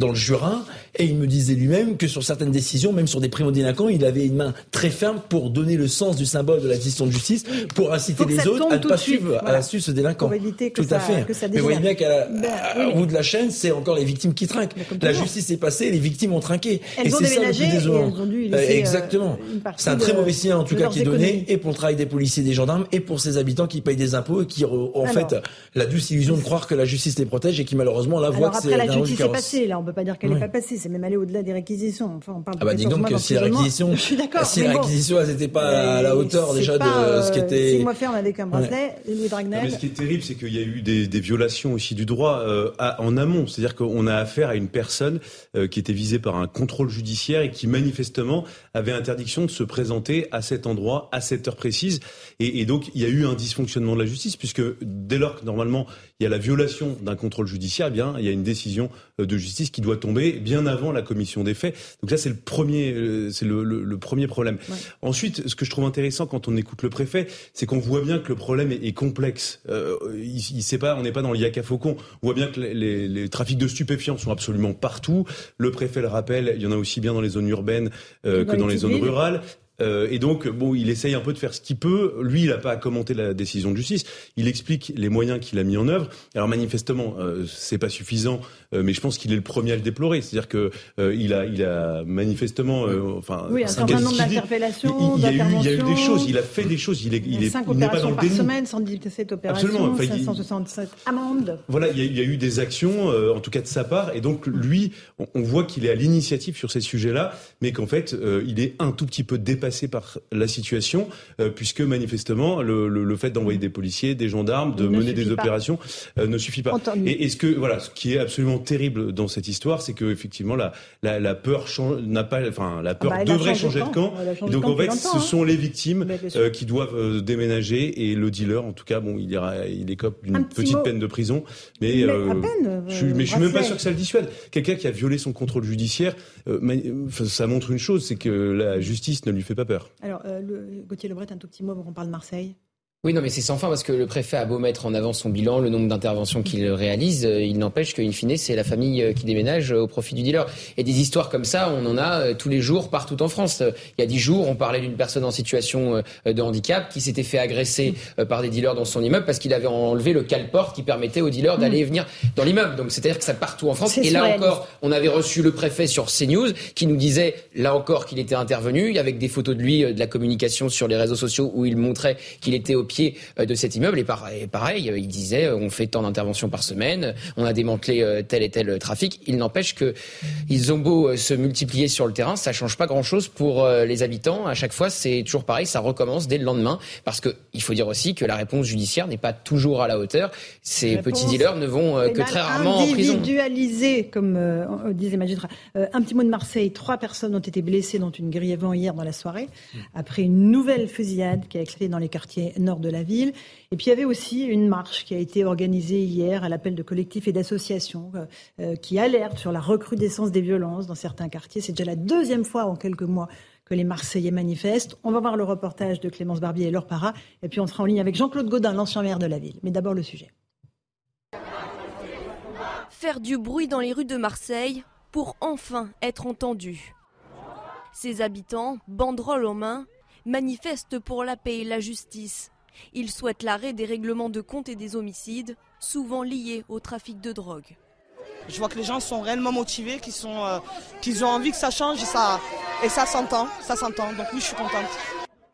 dans 0.00 0.08
le 0.08 0.14
Jura, 0.16 0.64
et 0.96 1.04
il 1.04 1.16
me 1.16 1.26
disait 1.28 1.54
lui-même 1.54 1.96
que 1.96 2.08
sur 2.08 2.24
certaines 2.24 2.50
décisions, 2.50 2.92
même 2.92 3.06
sur 3.06 3.20
des 3.20 3.28
primo-délinquants, 3.28 3.88
il 3.88 4.04
avait 4.04 4.26
une 4.26 4.34
main 4.34 4.52
très 4.72 4.90
ferme 4.90 5.20
pour 5.28 5.50
donner 5.50 5.76
le 5.76 5.86
sens 5.86 6.16
du 6.16 6.26
symbole 6.26 6.62
de 6.62 6.68
la 6.68 6.74
décision 6.74 7.06
de 7.06 7.12
justice, 7.12 7.44
pour 7.76 7.92
inciter 7.92 8.24
les 8.24 8.44
autres 8.48 8.66
à 8.72 8.78
ne 8.78 8.88
pas 8.88 8.96
suivre, 8.96 9.40
à 9.46 9.62
suivre 9.62 9.84
ce 9.84 9.92
délinquant. 9.92 10.26
Pour 10.26 10.34
éviter 10.34 10.72
que 10.72 10.82
tout 10.82 10.88
ça, 10.88 10.96
à 10.96 11.00
fait. 11.00 11.24
Que 11.24 11.32
ça 11.32 11.46
Mais 11.46 11.58
vous 11.58 11.64
voyez 11.64 11.78
bien 11.78 11.94
qu'à 11.94 12.26
ben, 12.26 12.92
bout 12.96 13.06
de 13.06 13.12
la 13.12 13.22
chaîne, 13.22 13.52
c'est 13.52 13.70
encore 13.70 13.94
les 13.94 14.04
victimes 14.04 14.34
qui 14.34 14.48
trinquent. 14.48 14.74
La 15.00 15.12
justice 15.12 15.48
est 15.50 15.58
passée, 15.58 15.92
les 15.92 16.00
victimes 16.00 16.32
ont 16.32 16.40
trinqué. 16.40 16.80
Elles 16.98 17.06
et 17.06 17.10
c'est 17.10 17.26
ça 17.26 17.40
le 17.40 17.52
plus 17.52 17.66
désolant. 17.68 18.12
Euh, 18.52 18.68
exactement. 18.68 19.38
C'est 19.76 19.90
un 19.90 19.96
très 19.96 20.12
mauvais 20.12 20.32
signal 20.32 20.58
en 20.58 20.64
tout 20.64 20.74
cas 20.74 20.88
qui 20.88 21.00
est 21.00 21.04
donné, 21.04 21.44
et 21.46 21.56
pour 21.56 21.70
le 21.70 21.76
travail 21.76 21.94
des 21.94 22.06
policiers 22.06 22.42
et 22.42 22.46
des 22.46 22.52
gendarmes, 22.52 22.86
et 22.90 22.98
pour 22.98 23.20
ces 23.20 23.38
habitants 23.38 23.68
qui 23.68 23.80
payent 23.80 23.94
des 23.94 24.16
impôts 24.16 24.42
et 24.42 24.46
qui 24.46 24.64
ont 24.64 24.90
en 24.96 25.06
fait 25.06 25.36
la 25.76 25.86
douce 25.86 26.10
illusion 26.10 26.36
de 26.36 26.42
croire 26.42 26.66
que 26.66 26.74
la 26.74 26.84
justice 26.84 27.16
les 27.16 27.26
protège 27.26 27.60
et 27.60 27.64
qui 27.64 27.76
malheureusement 27.76 28.18
la 28.18 28.30
voient 28.30 28.50
que 28.50 28.56
c'est 28.60 28.76
la 28.76 28.90
justice 28.90 29.20
est 29.20 29.28
passée, 29.28 29.66
là 29.68 29.83
on 29.84 29.86
peut 29.86 29.92
pas 29.92 30.04
dire 30.04 30.18
qu'elle 30.18 30.32
n'est 30.32 30.40
pas 30.40 30.48
passée, 30.48 30.78
c'est 30.78 30.88
même 30.88 31.04
allé 31.04 31.18
au-delà 31.18 31.42
des 31.42 31.52
réquisitions. 31.52 32.16
Enfin, 32.16 32.32
on 32.38 32.40
parle 32.40 32.56
ah 32.60 32.64
bah 32.64 32.74
dis 32.74 32.86
donc 32.86 33.06
que 33.06 33.18
si 33.18 33.34
la 33.34 33.42
réquisition, 33.42 33.94
si 33.96 34.16
la 34.16 34.72
réquisition, 34.72 35.20
elles 35.20 35.28
n'étaient 35.28 35.48
pas 35.48 35.98
à 35.98 36.02
la 36.02 36.16
hauteur 36.16 36.54
déjà 36.54 36.78
de 36.78 37.22
ce 37.22 37.30
qui 37.30 37.38
était. 37.38 37.72
Six 37.76 37.82
mois 37.82 37.94
ferme 37.94 38.14
avec 38.14 38.40
un 38.40 38.46
bracelet, 38.46 38.96
Louis 39.06 39.28
Dragnel. 39.28 39.60
Mais 39.64 39.70
ce 39.70 39.76
qui 39.76 39.86
est 39.86 39.90
terrible, 39.90 40.22
c'est 40.22 40.36
qu'il 40.36 40.54
y 40.54 40.58
a 40.58 40.62
eu 40.62 40.80
des, 40.80 41.06
des, 41.06 41.20
violations 41.20 41.74
aussi 41.74 41.94
du 41.94 42.06
droit 42.06 42.38
euh, 42.38 42.70
en 42.98 43.16
amont. 43.18 43.46
C'est-à-dire 43.46 43.74
qu'on 43.74 44.06
a 44.06 44.14
affaire 44.14 44.48
à 44.48 44.54
une 44.54 44.68
personne 44.68 45.20
euh, 45.54 45.66
qui 45.66 45.80
était 45.80 45.92
visée 45.92 46.18
par 46.18 46.36
un 46.36 46.46
contrôle 46.46 46.88
judiciaire 46.88 47.42
et 47.42 47.50
qui 47.50 47.66
manifestement 47.66 48.44
avait 48.72 48.92
interdiction 48.92 49.44
de 49.44 49.50
se 49.50 49.64
présenter 49.64 50.28
à 50.32 50.40
cet 50.40 50.66
endroit 50.66 51.10
à 51.12 51.20
cette 51.20 51.46
heure 51.46 51.56
précise. 51.56 52.00
Et, 52.40 52.60
et 52.60 52.64
donc 52.64 52.90
il 52.94 53.02
y 53.02 53.04
a 53.04 53.08
eu 53.08 53.26
un 53.26 53.34
dysfonctionnement 53.34 53.94
de 53.94 54.00
la 54.00 54.06
justice 54.06 54.36
puisque 54.36 54.62
dès 54.80 55.18
lors 55.18 55.40
que 55.40 55.44
normalement 55.44 55.86
il 56.20 56.24
y 56.24 56.26
a 56.26 56.30
la 56.30 56.38
violation 56.38 56.96
d'un 57.02 57.16
contrôle 57.16 57.46
judiciaire, 57.46 57.88
eh 57.88 57.90
bien 57.90 58.14
il 58.18 58.24
y 58.24 58.28
a 58.28 58.32
une 58.32 58.42
décision 58.42 58.88
euh, 59.13 59.13
de 59.22 59.36
justice 59.38 59.70
qui 59.70 59.80
doit 59.80 59.96
tomber 59.96 60.32
bien 60.32 60.66
avant 60.66 60.90
la 60.90 61.02
commission 61.02 61.44
des 61.44 61.54
faits. 61.54 61.76
Donc 62.02 62.10
ça, 62.10 62.16
c'est 62.16 62.28
le 62.28 62.34
premier, 62.34 62.92
euh, 62.92 63.30
c'est 63.30 63.44
le, 63.44 63.62
le, 63.62 63.98
premier 63.98 64.26
problème. 64.26 64.58
Ensuite, 65.02 65.46
ce 65.48 65.54
que 65.54 65.64
je 65.64 65.70
trouve 65.70 65.84
intéressant 65.84 66.26
quand 66.26 66.48
on 66.48 66.56
écoute 66.56 66.82
le 66.82 66.90
préfet, 66.90 67.28
c'est 67.52 67.64
qu'on 67.64 67.78
voit 67.78 68.00
bien 68.00 68.18
que 68.18 68.28
le 68.28 68.34
problème 68.34 68.72
est, 68.72 68.92
complexe. 68.92 69.60
Euh, 69.68 69.96
il, 70.16 70.38
il 70.38 70.62
sait 70.62 70.78
pas, 70.78 70.96
on 70.96 71.02
n'est 71.02 71.12
pas 71.12 71.22
dans 71.22 71.32
l'IACA 71.32 71.62
Faucon. 71.62 71.96
On 72.22 72.26
voit 72.26 72.34
bien 72.34 72.48
que 72.48 72.60
les, 72.60 73.06
les, 73.06 73.28
trafics 73.28 73.58
de 73.58 73.68
stupéfiants 73.68 74.18
sont 74.18 74.32
absolument 74.32 74.74
partout. 74.74 75.24
Le 75.58 75.70
préfet 75.70 76.00
le 76.00 76.08
rappelle, 76.08 76.52
il 76.56 76.62
y 76.62 76.66
en 76.66 76.72
a 76.72 76.76
aussi 76.76 77.00
bien 77.00 77.14
dans 77.14 77.20
les 77.20 77.30
zones 77.30 77.48
urbaines 77.48 77.90
euh, 78.26 78.44
que 78.44 78.56
dans 78.56 78.66
les 78.66 78.78
zones 78.78 78.96
rurales. 78.96 79.42
Euh, 79.80 80.08
et 80.10 80.18
donc, 80.18 80.48
bon, 80.48 80.74
il 80.74 80.88
essaye 80.90 81.14
un 81.14 81.20
peu 81.20 81.32
de 81.32 81.38
faire 81.38 81.54
ce 81.54 81.60
qu'il 81.60 81.76
peut. 81.76 82.14
Lui, 82.22 82.42
il 82.42 82.48
n'a 82.48 82.58
pas 82.58 82.72
à 82.72 82.76
commenter 82.76 83.14
la 83.14 83.34
décision 83.34 83.70
de 83.72 83.76
justice. 83.76 84.04
Il 84.36 84.48
explique 84.48 84.92
les 84.96 85.08
moyens 85.08 85.40
qu'il 85.40 85.58
a 85.58 85.64
mis 85.64 85.76
en 85.76 85.88
œuvre. 85.88 86.08
Alors, 86.34 86.48
manifestement, 86.48 87.16
euh, 87.18 87.44
c'est 87.46 87.78
pas 87.78 87.88
suffisant, 87.88 88.40
euh, 88.40 88.63
mais 88.82 88.92
je 88.92 89.00
pense 89.00 89.18
qu'il 89.18 89.32
est 89.32 89.36
le 89.36 89.42
premier 89.42 89.72
à 89.72 89.76
le 89.76 89.82
déplorer. 89.82 90.20
C'est-à-dire 90.20 90.48
que 90.48 90.70
euh, 90.98 91.14
il 91.14 91.32
a, 91.32 91.46
il 91.46 91.62
a 91.62 92.02
manifestement, 92.04 92.86
enfin, 93.16 93.46
oui, 93.50 93.64
un 93.64 93.66
certain 93.66 94.00
nombre 94.00 94.16
d'interpellations, 94.16 95.16
il, 95.16 95.22
il, 95.22 95.46
il, 95.58 95.64
y 95.64 95.68
a 95.68 95.72
eu 95.72 95.82
des 95.82 95.96
choses. 95.96 96.26
Il 96.28 96.38
a 96.38 96.42
fait 96.42 96.64
des 96.64 96.76
choses. 96.76 97.04
Il 97.04 97.14
est, 97.14 97.22
il 97.26 97.42
est, 97.44 97.50
cinq 97.50 97.66
il 97.68 97.76
opérations 97.76 98.14
pas 98.14 98.22
dans 98.22 98.28
par 98.28 98.36
semaine, 98.36 98.66
117 98.66 99.32
opérations, 99.32 99.68
Absolument. 99.68 99.96
567 99.96 100.88
amendes. 101.06 101.58
Voilà, 101.68 101.88
il 101.88 101.98
y, 101.98 102.02
a, 102.02 102.04
il 102.04 102.16
y, 102.16 102.20
a, 102.20 102.24
eu 102.24 102.36
des 102.36 102.58
actions, 102.58 103.08
en 103.08 103.40
tout 103.40 103.50
cas 103.50 103.60
de 103.60 103.66
sa 103.66 103.84
part, 103.84 104.14
et 104.14 104.20
donc 104.20 104.46
lui, 104.46 104.92
on, 105.18 105.26
on 105.34 105.42
voit 105.42 105.64
qu'il 105.64 105.86
est 105.86 105.90
à 105.90 105.94
l'initiative 105.94 106.56
sur 106.56 106.70
ces 106.70 106.80
sujets-là, 106.80 107.32
mais 107.60 107.72
qu'en 107.72 107.86
fait, 107.86 108.16
il 108.46 108.60
est 108.60 108.74
un 108.78 108.92
tout 108.92 109.06
petit 109.06 109.24
peu 109.24 109.38
dépassé 109.38 109.88
par 109.88 110.18
la 110.32 110.48
situation, 110.48 111.08
puisque 111.54 111.80
manifestement, 111.80 112.62
le, 112.62 113.16
fait 113.16 113.30
d'envoyer 113.30 113.58
des 113.58 113.68
policiers, 113.68 114.14
des 114.14 114.28
gendarmes, 114.28 114.74
de 114.74 114.88
mener 114.88 115.12
des 115.12 115.30
opérations 115.30 115.78
ne 116.16 116.38
suffit 116.38 116.62
pas. 116.62 116.74
Et, 117.06 117.28
ce 117.28 117.36
que 117.36 117.46
voilà, 117.46 117.80
ce 117.80 117.90
qui 117.90 118.14
est 118.14 118.18
absolument 118.18 118.58
terrible 118.64 119.12
dans 119.12 119.28
cette 119.28 119.48
histoire, 119.48 119.82
c'est 119.82 119.94
que 119.94 120.10
effectivement 120.10 120.56
la, 120.56 120.72
la, 121.02 121.34
peur 121.34 121.66
n'a 122.06 122.24
pas, 122.24 122.46
enfin 122.48 122.82
la 122.82 122.94
peur 122.94 123.12
ah 123.14 123.18
bah, 123.18 123.24
devrait 123.24 123.54
changer 123.54 123.80
de 123.80 123.88
camp. 123.88 124.14
Donc 124.50 124.64
en 124.64 124.76
fait, 124.76 124.90
ce 124.90 125.18
sont 125.18 125.42
hein. 125.42 125.46
les 125.46 125.56
victimes 125.56 126.06
qui 126.52 126.66
doivent 126.66 127.22
déménager 127.22 128.10
et 128.10 128.14
le 128.14 128.30
dealer, 128.30 128.64
en 128.64 128.72
tout 128.72 128.84
cas, 128.84 129.00
bon, 129.00 129.16
il 129.18 129.30
ira, 129.30 129.66
il 129.66 129.90
écope 129.90 130.24
d'une 130.24 130.46
petite 130.46 130.82
peine 130.82 130.98
de 130.98 131.06
prison, 131.06 131.44
mais, 131.80 132.04
mais 132.06 132.10
à 132.10 132.34
peine, 132.34 132.84
je, 132.88 133.06
mais 133.06 133.26
je 133.26 133.32
suis 133.32 133.40
même 133.40 133.52
pas 133.52 133.62
sûr 133.62 133.76
que 133.76 133.82
ça 133.82 133.90
le 133.90 133.96
dissuade. 133.96 134.28
Quelqu'un 134.50 134.74
qui 134.74 134.86
a 134.86 134.90
violé 134.90 135.18
son 135.18 135.32
contrôle 135.32 135.64
judiciaire, 135.64 136.14
euh, 136.48 137.08
ça 137.08 137.46
montre 137.46 137.70
une 137.70 137.78
chose, 137.78 138.06
c'est 138.06 138.16
que 138.16 138.30
la 138.30 138.80
justice 138.80 139.26
ne 139.26 139.32
lui 139.32 139.42
fait 139.42 139.54
pas 139.54 139.64
peur. 139.64 139.90
Alors, 140.02 140.22
euh, 140.24 140.40
le, 140.40 140.84
Gauthier 140.86 141.08
Lebret, 141.08 141.26
un 141.30 141.36
tout 141.36 141.48
petit 141.48 141.62
mot, 141.62 141.76
on 141.86 141.92
parle 141.92 142.08
de 142.08 142.12
Marseille. 142.12 142.56
Oui, 143.04 143.12
non, 143.12 143.20
mais 143.20 143.28
c'est 143.28 143.42
sans 143.42 143.58
fin 143.58 143.68
parce 143.68 143.82
que 143.82 143.92
le 143.92 144.06
préfet 144.06 144.38
a 144.38 144.46
beau 144.46 144.58
mettre 144.58 144.86
en 144.86 144.94
avant 144.94 145.12
son 145.12 145.28
bilan, 145.28 145.58
le 145.58 145.68
nombre 145.68 145.88
d'interventions 145.88 146.42
qu'il 146.42 146.66
réalise, 146.70 147.26
euh, 147.26 147.42
il 147.42 147.58
n'empêche 147.58 147.92
qu'in 147.92 148.10
fine, 148.12 148.34
c'est 148.38 148.56
la 148.56 148.64
famille 148.64 149.02
euh, 149.02 149.12
qui 149.12 149.26
déménage 149.26 149.72
euh, 149.72 149.80
au 149.80 149.86
profit 149.86 150.14
du 150.14 150.22
dealer. 150.22 150.46
Et 150.78 150.84
des 150.84 151.00
histoires 151.00 151.28
comme 151.28 151.44
ça, 151.44 151.70
on 151.70 151.84
en 151.84 151.98
a 151.98 152.32
tous 152.32 152.48
les 152.48 152.62
jours 152.62 152.88
partout 152.88 153.22
en 153.22 153.28
France. 153.28 153.62
Il 153.98 154.00
y 154.00 154.02
a 154.02 154.06
dix 154.06 154.18
jours, 154.18 154.48
on 154.48 154.54
parlait 154.54 154.80
d'une 154.80 154.94
personne 154.94 155.24
en 155.24 155.30
situation 155.30 156.02
de 156.24 156.42
handicap 156.42 156.88
qui 156.88 157.02
s'était 157.02 157.22
fait 157.22 157.38
agresser 157.38 157.94
par 158.28 158.40
des 158.40 158.48
dealers 158.48 158.74
dans 158.74 158.86
son 158.86 159.02
immeuble 159.02 159.26
parce 159.26 159.38
qu'il 159.38 159.52
avait 159.52 159.66
enlevé 159.66 160.14
le 160.14 160.22
cale-porte 160.22 160.74
qui 160.74 160.82
permettait 160.82 161.20
aux 161.20 161.28
dealers 161.28 161.58
d'aller 161.58 161.80
et 161.80 161.84
venir 161.84 162.06
dans 162.36 162.44
l'immeuble. 162.44 162.76
Donc 162.76 162.90
c'est-à-dire 162.90 163.18
que 163.18 163.24
ça 163.24 163.34
partout 163.34 163.68
en 163.68 163.74
France. 163.74 163.98
Et 163.98 164.10
là 164.10 164.24
encore, 164.24 164.66
on 164.80 164.92
avait 164.92 165.08
reçu 165.08 165.42
le 165.42 165.50
préfet 165.50 165.86
sur 165.86 166.06
CNews 166.06 166.52
qui 166.74 166.86
nous 166.86 166.96
disait 166.96 167.34
là 167.54 167.74
encore 167.74 168.06
qu'il 168.06 168.18
était 168.18 168.34
intervenu 168.34 168.96
avec 168.98 169.18
des 169.18 169.28
photos 169.28 169.56
de 169.56 169.62
lui, 169.62 169.82
de 169.82 169.98
la 169.98 170.06
communication 170.06 170.68
sur 170.68 170.88
les 170.88 170.96
réseaux 170.96 171.16
sociaux 171.16 171.50
où 171.54 171.66
il 171.66 171.76
montrait 171.76 172.16
qu'il 172.40 172.54
était 172.54 172.74
au 172.74 172.84
pied 172.94 173.16
euh, 173.38 173.44
de 173.44 173.54
cet 173.54 173.74
immeuble. 173.74 173.98
Et 173.98 174.04
pareil, 174.04 174.90
euh, 174.90 174.98
il 174.98 175.08
disait 175.08 175.50
on 175.50 175.70
fait 175.70 175.86
tant 175.86 176.02
d'interventions 176.02 176.48
par 176.48 176.62
semaine, 176.62 177.14
on 177.36 177.44
a 177.44 177.52
démantelé 177.52 178.02
euh, 178.02 178.22
tel 178.22 178.42
et 178.42 178.50
tel 178.50 178.78
trafic. 178.78 179.20
Il 179.26 179.36
n'empêche 179.36 179.74
que 179.74 179.94
ils 180.48 180.72
ont 180.72 180.78
beau 180.78 181.16
se 181.16 181.34
multiplier 181.34 181.88
sur 181.88 182.06
le 182.06 182.12
terrain, 182.12 182.36
ça 182.36 182.52
change 182.52 182.76
pas 182.76 182.86
grand-chose 182.86 183.28
pour 183.28 183.66
les 183.68 184.02
habitants. 184.02 184.46
À 184.46 184.54
chaque 184.54 184.72
fois, 184.72 184.90
c'est 184.90 185.22
toujours 185.24 185.44
pareil, 185.44 185.66
ça 185.66 185.80
recommence 185.80 186.28
dès 186.28 186.38
le 186.38 186.44
lendemain. 186.44 186.78
Parce 187.04 187.20
qu'il 187.20 187.62
faut 187.62 187.74
dire 187.74 187.88
aussi 187.88 188.14
que 188.14 188.24
la 188.24 188.36
réponse 188.36 188.66
judiciaire 188.66 189.06
n'est 189.06 189.16
pas 189.16 189.32
toujours 189.32 189.82
à 189.82 189.88
la 189.88 189.98
hauteur. 189.98 190.30
Ces 190.62 190.98
petits 190.98 191.26
dealers 191.26 191.56
ne 191.56 191.66
vont 191.66 191.94
que 192.10 192.22
très 192.22 192.40
rarement 192.40 192.78
en 192.78 192.86
prison. 192.92 193.14
Individualisé, 193.14 194.04
comme 194.06 194.38
disait 194.92 195.16
magistrat. 195.16 195.48
un 195.74 196.02
petit 196.02 196.14
mot 196.14 196.22
de 196.22 196.28
Marseille. 196.28 196.70
Trois 196.72 196.98
personnes 196.98 197.34
ont 197.34 197.40
été 197.40 197.62
blessées, 197.62 197.98
dont 197.98 198.10
une 198.10 198.30
grièvement 198.30 198.74
hier 198.74 198.94
dans 198.94 199.04
la 199.04 199.12
soirée, 199.12 199.48
après 199.94 200.22
une 200.22 200.50
nouvelle 200.50 200.88
fusillade 200.88 201.48
qui 201.48 201.58
a 201.58 201.62
éclaté 201.62 201.88
dans 201.88 201.98
les 201.98 202.08
quartiers 202.08 202.52
nord 202.58 202.80
de 202.80 202.83
la 202.88 203.02
ville. 203.02 203.32
Et 203.70 203.76
puis 203.76 203.86
il 203.86 203.88
y 203.90 203.92
avait 203.92 204.04
aussi 204.04 204.44
une 204.44 204.68
marche 204.68 205.04
qui 205.04 205.14
a 205.14 205.18
été 205.18 205.44
organisée 205.44 206.02
hier 206.02 206.44
à 206.44 206.48
l'appel 206.48 206.74
de 206.74 206.82
collectifs 206.82 207.28
et 207.28 207.32
d'associations 207.32 208.12
euh, 208.14 208.24
euh, 208.60 208.76
qui 208.76 208.98
alertent 208.98 209.38
sur 209.38 209.52
la 209.52 209.60
recrudescence 209.60 210.30
des 210.30 210.40
violences 210.40 210.86
dans 210.86 210.94
certains 210.94 211.28
quartiers. 211.28 211.60
C'est 211.60 211.72
déjà 211.72 211.84
la 211.84 211.96
deuxième 211.96 212.44
fois 212.44 212.64
en 212.64 212.76
quelques 212.76 213.02
mois 213.02 213.28
que 213.64 213.74
les 213.74 213.84
Marseillais 213.84 214.30
manifestent. 214.30 214.96
On 215.04 215.10
va 215.10 215.20
voir 215.20 215.36
le 215.36 215.44
reportage 215.44 216.00
de 216.00 216.08
Clémence 216.08 216.40
Barbier 216.40 216.68
et 216.68 216.70
Laure 216.70 216.86
Para, 216.86 217.14
et 217.42 217.48
puis 217.48 217.60
on 217.60 217.66
sera 217.66 217.82
en 217.82 217.86
ligne 217.86 218.00
avec 218.00 218.14
Jean-Claude 218.14 218.48
Gaudin, 218.48 218.72
l'ancien 218.72 219.02
maire 219.02 219.18
de 219.18 219.26
la 219.26 219.38
ville. 219.38 219.58
Mais 219.62 219.70
d'abord 219.70 219.94
le 219.94 220.02
sujet. 220.02 220.30
Faire 222.90 223.20
du 223.20 223.38
bruit 223.38 223.68
dans 223.68 223.80
les 223.80 223.92
rues 223.92 224.04
de 224.04 224.16
Marseille 224.16 224.84
pour 225.10 225.36
enfin 225.40 225.90
être 226.02 226.26
entendu. 226.26 226.94
Ses 227.92 228.22
habitants, 228.22 228.78
banderoles 228.88 229.46
en 229.46 229.54
main, 229.54 229.86
manifestent 230.26 230.98
pour 230.98 231.22
la 231.22 231.36
paix 231.36 231.58
et 231.58 231.64
la 231.64 231.80
justice. 231.80 232.50
Ils 232.92 233.10
souhaitent 233.10 233.42
l'arrêt 233.42 233.72
des 233.72 233.84
règlements 233.84 234.30
de 234.30 234.40
compte 234.40 234.68
et 234.68 234.76
des 234.76 234.96
homicides, 234.96 235.56
souvent 235.80 236.22
liés 236.22 236.64
au 236.68 236.80
trafic 236.80 237.20
de 237.20 237.32
drogue. 237.32 237.76
Je 238.48 238.58
vois 238.58 238.68
que 238.68 238.76
les 238.76 238.84
gens 238.84 239.00
sont 239.00 239.20
réellement 239.20 239.52
motivés, 239.52 239.98
qu'ils 240.00 240.14
euh, 240.26 240.60
ont 241.22 241.28
envie 241.28 241.50
que 241.50 241.56
ça 241.56 241.70
change 241.70 242.02
et 242.02 242.06
ça, 242.06 242.40
et 242.82 242.88
ça 242.88 243.06
s'entend, 243.06 243.48
ça 243.60 243.76
s'entend. 243.76 244.12
Donc 244.12 244.26
oui, 244.32 244.40
je 244.40 244.46
suis 244.46 244.56
contente. 244.56 244.88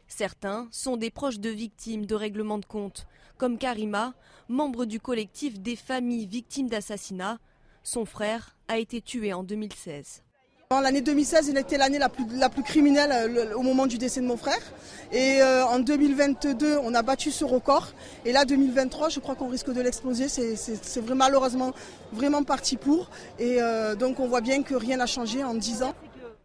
Certains 0.09 0.69
sont 0.73 0.97
des 0.97 1.11
proches 1.11 1.39
de 1.39 1.51
victimes 1.51 2.05
de 2.05 2.15
règlements 2.15 2.59
de 2.59 2.67
compte, 2.67 3.07
comme 3.39 3.59
Karima, 3.59 4.13
membre 4.49 4.85
du 4.85 5.01
collectif 5.01 5.61
des 5.61 5.77
familles 5.77 6.27
victimes 6.27 6.69
d'assassinat. 6.69 7.39
Son 7.85 8.05
frère 8.05 8.57
a 8.69 8.79
été 8.79 9.01
tué 9.01 9.33
en 9.33 9.45
2016. 9.45 10.23
L'année 10.73 11.01
2016, 11.01 11.49
il 11.49 11.59
était 11.59 11.77
l'année 11.77 11.99
la 11.99 12.09
plus, 12.09 12.25
la 12.39 12.49
plus 12.49 12.63
criminelle 12.63 13.11
euh, 13.13 13.57
au 13.57 13.63
moment 13.63 13.89
du 13.89 13.99
décès 13.99 14.21
de 14.21 14.27
mon 14.27 14.37
frère. 14.37 14.61
Et 15.11 15.43
euh, 15.43 15.65
en 15.65 15.81
2022, 15.81 16.79
on 16.85 16.95
a 16.95 17.03
battu 17.03 17.33
ce 17.33 17.45
record. 17.45 17.89
Et 18.25 18.31
là, 18.31 18.45
2023, 18.45 19.09
je 19.09 19.19
crois 19.19 19.35
qu'on 19.35 19.49
risque 19.49 19.73
de 19.73 19.81
l'exploser. 19.81 20.29
C'est 20.29 21.01
vraiment 21.01 21.25
malheureusement 21.25 21.73
vraiment 22.13 22.45
parti 22.45 22.77
pour. 22.77 23.11
Et 23.41 23.61
euh, 23.61 23.97
donc 23.97 24.21
on 24.21 24.29
voit 24.29 24.43
bien 24.43 24.63
que 24.63 24.77
rien 24.77 24.99
n'a 24.99 25.07
changé 25.07 25.43
en 25.43 25.55
10 25.55 25.83
ans. 25.83 25.95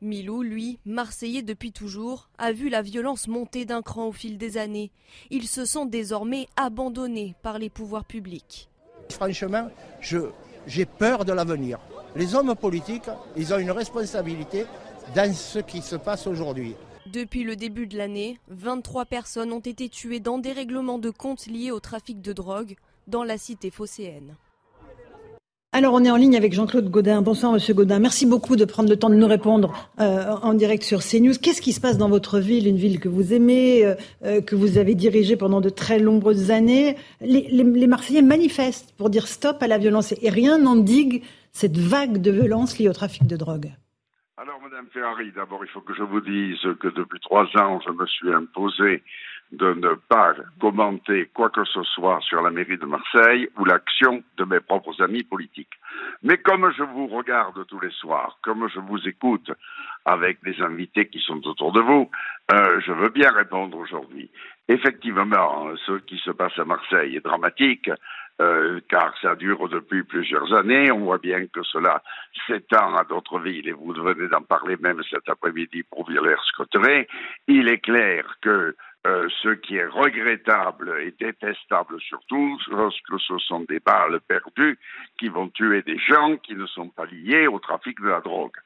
Milou, 0.01 0.41
lui, 0.41 0.79
marseillais 0.87 1.43
depuis 1.43 1.71
toujours, 1.71 2.27
a 2.39 2.51
vu 2.51 2.69
la 2.69 2.81
violence 2.81 3.27
monter 3.27 3.65
d'un 3.65 3.83
cran 3.83 4.07
au 4.07 4.11
fil 4.11 4.39
des 4.39 4.57
années. 4.57 4.91
Il 5.29 5.47
se 5.47 5.65
sent 5.65 5.85
désormais 5.85 6.47
abandonné 6.57 7.35
par 7.43 7.59
les 7.59 7.69
pouvoirs 7.69 8.05
publics. 8.05 8.71
Franchement, 9.11 9.69
j'ai 10.01 10.85
peur 10.85 11.25
de 11.25 11.31
l'avenir 11.31 11.77
les 12.15 12.35
hommes 12.35 12.55
politiques, 12.55 13.09
ils 13.35 13.53
ont 13.53 13.57
une 13.57 13.71
responsabilité 13.71 14.65
dans 15.15 15.33
ce 15.33 15.59
qui 15.59 15.81
se 15.81 15.95
passe 15.95 16.27
aujourd'hui. 16.27 16.75
Depuis 17.11 17.43
le 17.43 17.55
début 17.55 17.85
de 17.87 17.97
l'année, 17.97 18.39
23 18.49 19.05
personnes 19.05 19.51
ont 19.51 19.59
été 19.59 19.89
tuées 19.89 20.19
dans 20.19 20.39
des 20.39 20.51
règlements 20.51 20.97
de 20.97 21.11
compte 21.11 21.45
liés 21.45 21.71
au 21.71 21.79
trafic 21.79 22.21
de 22.21 22.33
drogue 22.33 22.75
dans 23.07 23.23
la 23.23 23.37
cité 23.37 23.69
phocéenne. 23.69 24.35
Alors, 25.71 25.93
on 25.93 26.05
est 26.05 26.09
en 26.09 26.15
ligne 26.15 26.37
avec 26.37 26.53
Jean-Claude 26.53 26.89
Godin. 26.89 27.21
Bonsoir, 27.21 27.51
Monsieur 27.51 27.73
Godin. 27.73 27.99
Merci 27.99 28.25
beaucoup 28.25 28.55
de 28.55 28.63
prendre 28.63 28.87
le 28.87 28.95
temps 28.95 29.09
de 29.09 29.15
nous 29.15 29.27
répondre 29.27 29.73
euh, 29.99 30.33
en 30.41 30.53
direct 30.53 30.83
sur 30.83 31.03
CNews. 31.03 31.33
Qu'est-ce 31.41 31.61
qui 31.61 31.73
se 31.73 31.81
passe 31.81 31.97
dans 31.97 32.07
votre 32.07 32.39
ville, 32.39 32.65
une 32.65 32.77
ville 32.77 32.97
que 32.97 33.09
vous 33.09 33.33
aimez, 33.33 33.85
euh, 33.85 33.95
euh, 34.23 34.39
que 34.39 34.55
vous 34.55 34.77
avez 34.77 34.95
dirigée 34.95 35.35
pendant 35.35 35.59
de 35.59 35.67
très 35.67 35.99
nombreuses 35.99 36.49
années? 36.49 36.95
Les, 37.19 37.49
les, 37.51 37.87
Marseillais 37.87 38.21
manifestent 38.21 38.93
pour 38.95 39.09
dire 39.09 39.27
stop 39.27 39.61
à 39.61 39.67
la 39.67 39.77
violence 39.77 40.13
et 40.21 40.29
rien 40.29 40.59
n'endigue 40.59 41.23
cette 41.55 41.77
vague 41.77 42.21
de 42.21 42.31
violence 42.31 42.77
liée 42.77 42.89
au 42.89 42.93
trafic 42.93 43.25
de 43.27 43.37
drogue. 43.37 43.71
Alors, 44.35 44.59
Madame 44.61 44.87
Ferrari, 44.91 45.31
d'abord, 45.33 45.63
il 45.63 45.69
faut 45.69 45.79
que 45.79 45.95
je 45.95 46.03
vous 46.03 46.19
dise 46.19 46.59
que 46.81 46.89
depuis 46.89 47.21
trois 47.21 47.45
ans, 47.55 47.79
je 47.79 47.91
me 47.91 48.05
suis 48.05 48.33
imposé 48.33 49.01
de 49.53 49.73
ne 49.73 49.93
pas 50.09 50.33
commenter 50.59 51.29
quoi 51.33 51.49
que 51.49 51.63
ce 51.63 51.81
soit 51.83 52.19
sur 52.21 52.41
la 52.41 52.49
mairie 52.49 52.77
de 52.77 52.85
Marseille 52.85 53.47
ou 53.57 53.63
l'action 53.63 54.21
de 54.35 54.43
mes 54.43 54.59
propres 54.59 55.01
amis 55.01 55.23
politiques. 55.23 55.79
Mais 56.23 56.37
comme 56.37 56.69
je 56.77 56.83
vous 56.83 57.07
regarde 57.07 57.65
tous 57.67 57.79
les 57.79 57.91
soirs, 57.91 58.37
comme 58.43 58.67
je 58.67 58.79
vous 58.79 59.07
écoute 59.07 59.49
avec 60.03 60.39
les 60.43 60.61
invités 60.61 61.07
qui 61.07 61.19
sont 61.19 61.47
autour 61.47 61.71
de 61.71 61.79
vous, 61.79 62.09
euh, 62.51 62.81
je 62.85 62.91
veux 62.91 63.09
bien 63.09 63.31
répondre 63.31 63.77
aujourd'hui. 63.77 64.29
Effectivement, 64.67 65.69
ce 65.85 65.99
qui 65.99 66.17
se 66.17 66.31
passe 66.31 66.57
à 66.57 66.65
Marseille 66.65 67.15
est 67.15 67.23
dramatique. 67.23 67.89
Euh, 68.41 68.81
car 68.89 69.13
ça 69.21 69.35
dure 69.35 69.69
depuis 69.69 70.03
plusieurs 70.03 70.53
années. 70.53 70.91
On 70.91 71.05
voit 71.05 71.19
bien 71.19 71.47
que 71.47 71.63
cela 71.63 72.03
s'étend 72.45 72.93
à 72.95 73.05
d'autres 73.05 73.39
villes, 73.39 73.69
et 73.69 73.71
vous 73.71 73.93
venez 73.93 74.27
d'en 74.27 74.41
parler 74.41 74.75
même 74.75 75.01
cet 75.09 75.29
après-midi 75.29 75.83
pour 75.83 76.05
Villers-Cotterêts. 76.09 77.07
Il 77.47 77.69
est 77.69 77.77
clair 77.77 78.25
que 78.41 78.75
euh, 79.07 79.29
ce 79.41 79.49
qui 79.49 79.77
est 79.77 79.85
regrettable 79.85 80.99
et 80.99 81.13
détestable 81.17 82.01
surtout, 82.01 82.59
lorsque 82.71 83.19
ce 83.19 83.37
sont 83.37 83.61
des 83.69 83.79
balles 83.79 84.19
perdues 84.27 84.79
qui 85.17 85.29
vont 85.29 85.47
tuer 85.47 85.83
des 85.83 85.97
gens 85.99 86.35
qui 86.37 86.55
ne 86.55 86.65
sont 86.65 86.89
pas 86.89 87.05
liés 87.05 87.47
au 87.47 87.59
trafic 87.59 88.01
de 88.01 88.09
la 88.09 88.19
drogue. 88.19 88.57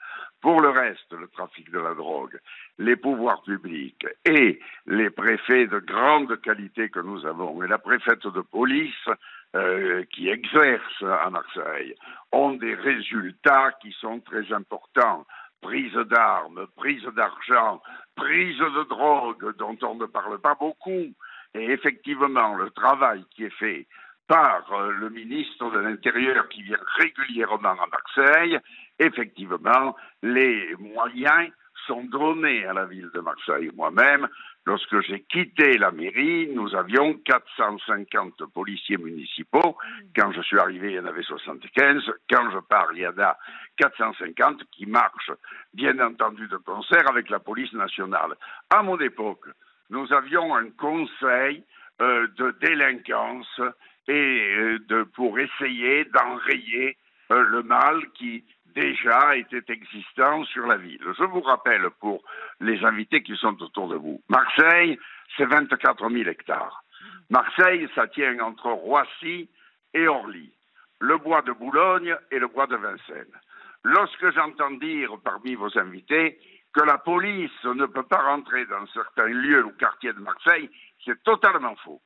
Pour 0.42 0.62
le 0.62 0.70
reste, 0.70 1.12
le 1.12 1.28
trafic 1.28 1.70
de 1.70 1.80
la 1.80 1.94
drogue, 1.94 2.40
les 2.78 2.96
pouvoirs 2.96 3.44
publics 3.44 4.08
et 4.24 4.60
les 4.88 5.10
préfets 5.10 5.68
de 5.68 5.80
grande 5.80 6.40
qualité 6.42 6.90
que 6.90 7.02
nous 7.02 7.26
avons 7.26 7.62
et 7.62 7.68
la 7.68 7.78
préfète 7.78 8.26
de 8.26 8.42
police 8.42 9.10
euh, 9.56 10.04
qui 10.12 10.30
exercent 10.30 11.04
à 11.04 11.30
Marseille 11.30 11.96
ont 12.32 12.52
des 12.52 12.76
résultats 12.76 13.72
qui 13.82 13.92
sont 14.00 14.20
très 14.20 14.54
importants 14.54 15.26
prise 15.62 15.94
d'armes, 15.94 16.68
prise 16.76 17.04
d'argent, 17.16 17.82
prise 18.16 18.58
de 18.58 18.88
drogue 18.90 19.56
dont 19.58 19.78
on 19.84 19.96
ne 19.96 20.06
parle 20.06 20.40
pas 20.40 20.56
beaucoup. 20.56 21.14
Et 21.54 21.72
effectivement, 21.72 22.56
le 22.56 22.70
travail 22.72 23.24
qui 23.32 23.46
est 23.46 23.58
fait 23.58 23.88
par 24.28 24.72
euh, 24.72 24.92
le 24.92 25.10
ministre 25.10 25.72
de 25.72 25.80
l'Intérieur 25.80 26.48
qui 26.50 26.62
vient 26.62 26.78
régulièrement 26.98 27.76
à 27.76 27.88
Marseille, 27.88 28.60
effectivement, 29.00 29.96
les 30.22 30.76
moyens 30.78 31.50
sont 31.88 32.04
donnés 32.04 32.66
à 32.66 32.74
la 32.74 32.86
ville 32.86 33.10
de 33.14 33.20
Marseille. 33.20 33.72
Moi-même, 33.76 34.28
Lorsque 34.70 35.02
j'ai 35.02 35.22
quitté 35.22 35.80
la 35.80 35.90
mairie, 35.90 36.48
nous 36.54 36.76
avions 36.76 37.16
450 37.26 38.46
policiers 38.54 38.98
municipaux. 38.98 39.76
Quand 40.16 40.32
je 40.32 40.44
suis 40.44 40.60
arrivé, 40.60 40.92
il 40.92 40.94
y 40.98 41.00
en 41.00 41.08
avait 41.08 41.24
75. 41.24 42.04
Quand 42.30 42.52
je 42.52 42.60
pars, 42.60 42.90
il 42.94 43.00
y 43.00 43.08
en 43.08 43.18
a 43.18 43.36
450 43.78 44.66
qui 44.72 44.86
marchent, 44.86 45.32
bien 45.74 45.98
entendu, 46.00 46.48
de 46.48 46.58
concert 46.58 47.10
avec 47.10 47.32
la 47.32 47.40
police 47.40 47.74
nationale. 47.74 48.36
À 48.70 48.84
mon 48.84 49.00
époque, 49.00 49.48
nous 49.90 50.14
avions 50.14 50.56
un 50.56 50.70
conseil 50.70 51.64
euh, 52.00 52.28
de 52.38 52.56
délinquance 52.62 53.62
et 54.08 54.56
euh, 54.92 55.06
pour 55.16 55.40
essayer 55.40 56.06
d'enrayer 56.06 56.96
euh, 57.32 57.42
le 57.42 57.64
mal 57.64 58.08
qui 58.14 58.44
déjà 58.80 59.36
était 59.36 59.74
existant 59.74 60.46
sur 60.46 60.66
la 60.66 60.78
ville. 60.78 61.04
Je 61.18 61.24
vous 61.24 61.42
rappelle 61.42 61.90
pour 62.00 62.24
les 62.62 62.84
invités 62.86 63.22
qui 63.22 63.36
sont 63.36 63.62
autour 63.62 63.90
de 63.90 63.96
vous, 63.96 64.22
Marseille, 64.30 64.98
c'est 65.36 65.46
24 65.46 66.10
000 66.10 66.30
hectares. 66.30 66.84
Marseille, 67.30 67.88
ça 67.94 68.08
tient 68.08 68.40
entre 68.40 68.72
Roissy 68.72 69.50
et 69.94 70.08
Orly, 70.08 70.52
le 71.00 71.18
bois 71.18 71.42
de 71.42 71.52
Boulogne 71.52 72.16
et 72.32 72.40
le 72.40 72.48
bois 72.48 72.68
de 72.68 72.78
Vincennes. 72.78 73.38
Lorsque 73.84 74.32
j'entends 74.32 74.72
dire 74.72 75.12
parmi 75.24 75.56
vos 75.56 75.78
invités 75.78 76.40
que 76.74 76.84
la 76.84 76.98
police 76.98 77.64
ne 77.64 77.86
peut 77.86 78.04
pas 78.04 78.22
rentrer 78.22 78.66
dans 78.66 78.86
certains 78.88 79.28
lieux 79.28 79.66
ou 79.66 79.72
quartiers 79.72 80.14
de 80.14 80.20
Marseille, 80.20 80.70
c'est 81.06 81.22
totalement 81.24 81.76
faux. 81.78 82.02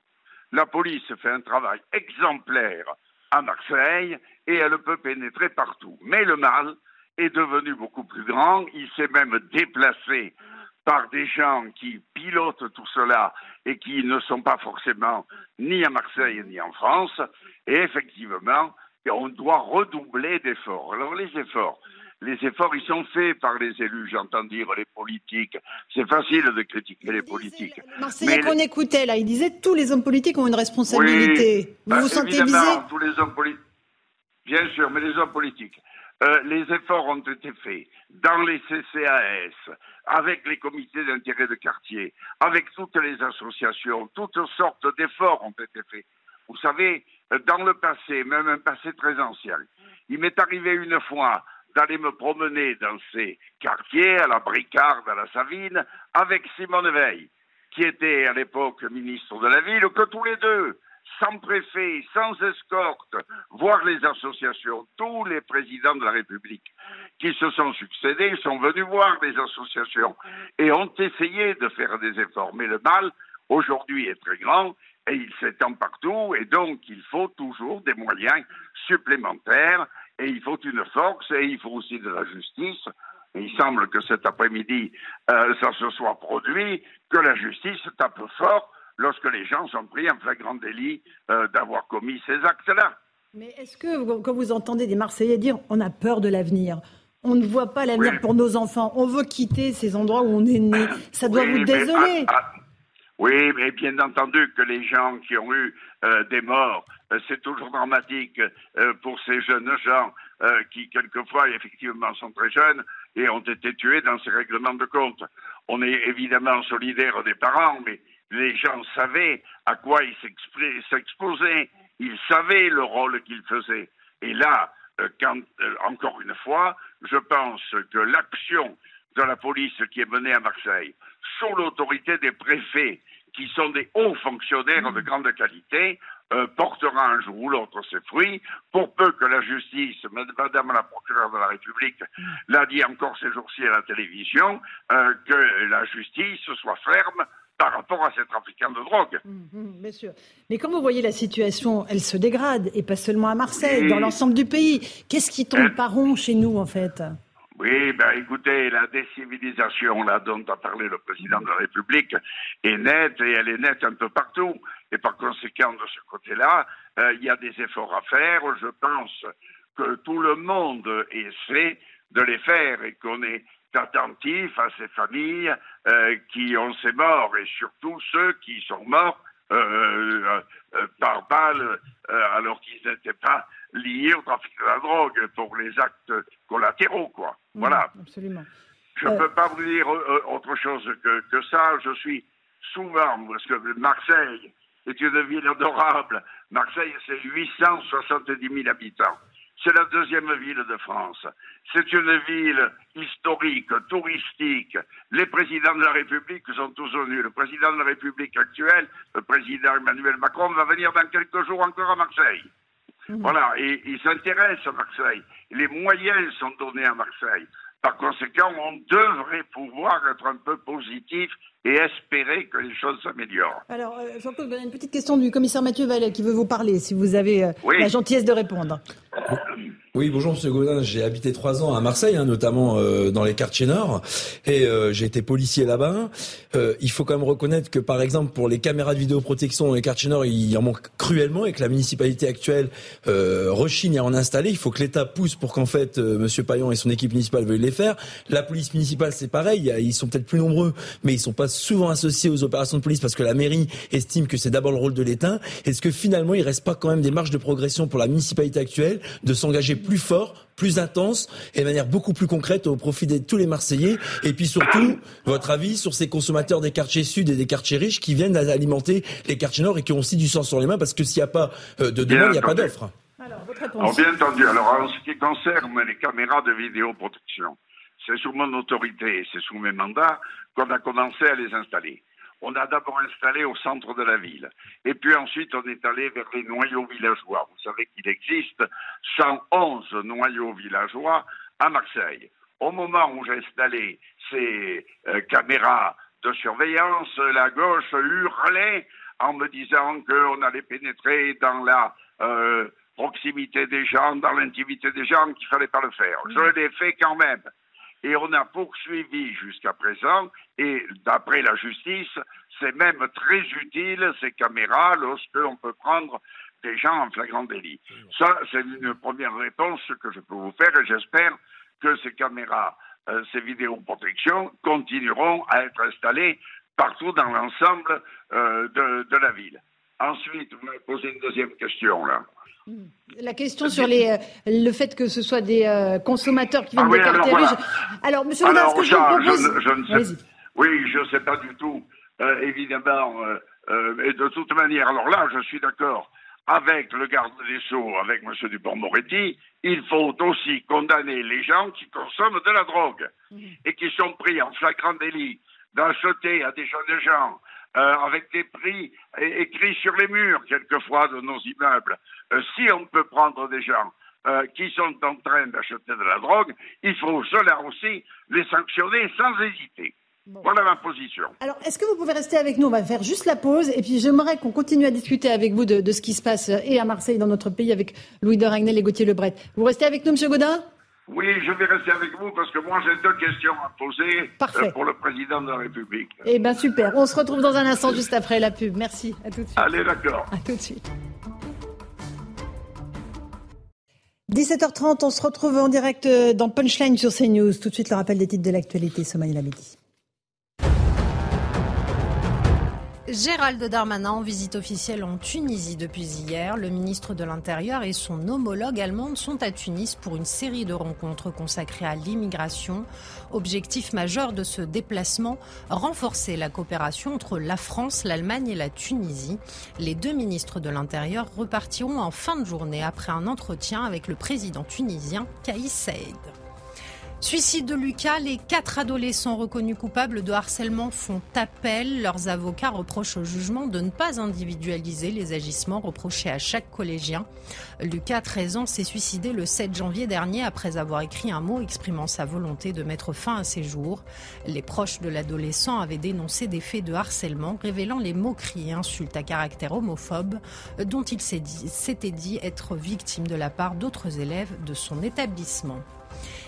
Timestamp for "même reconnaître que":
237.16-237.78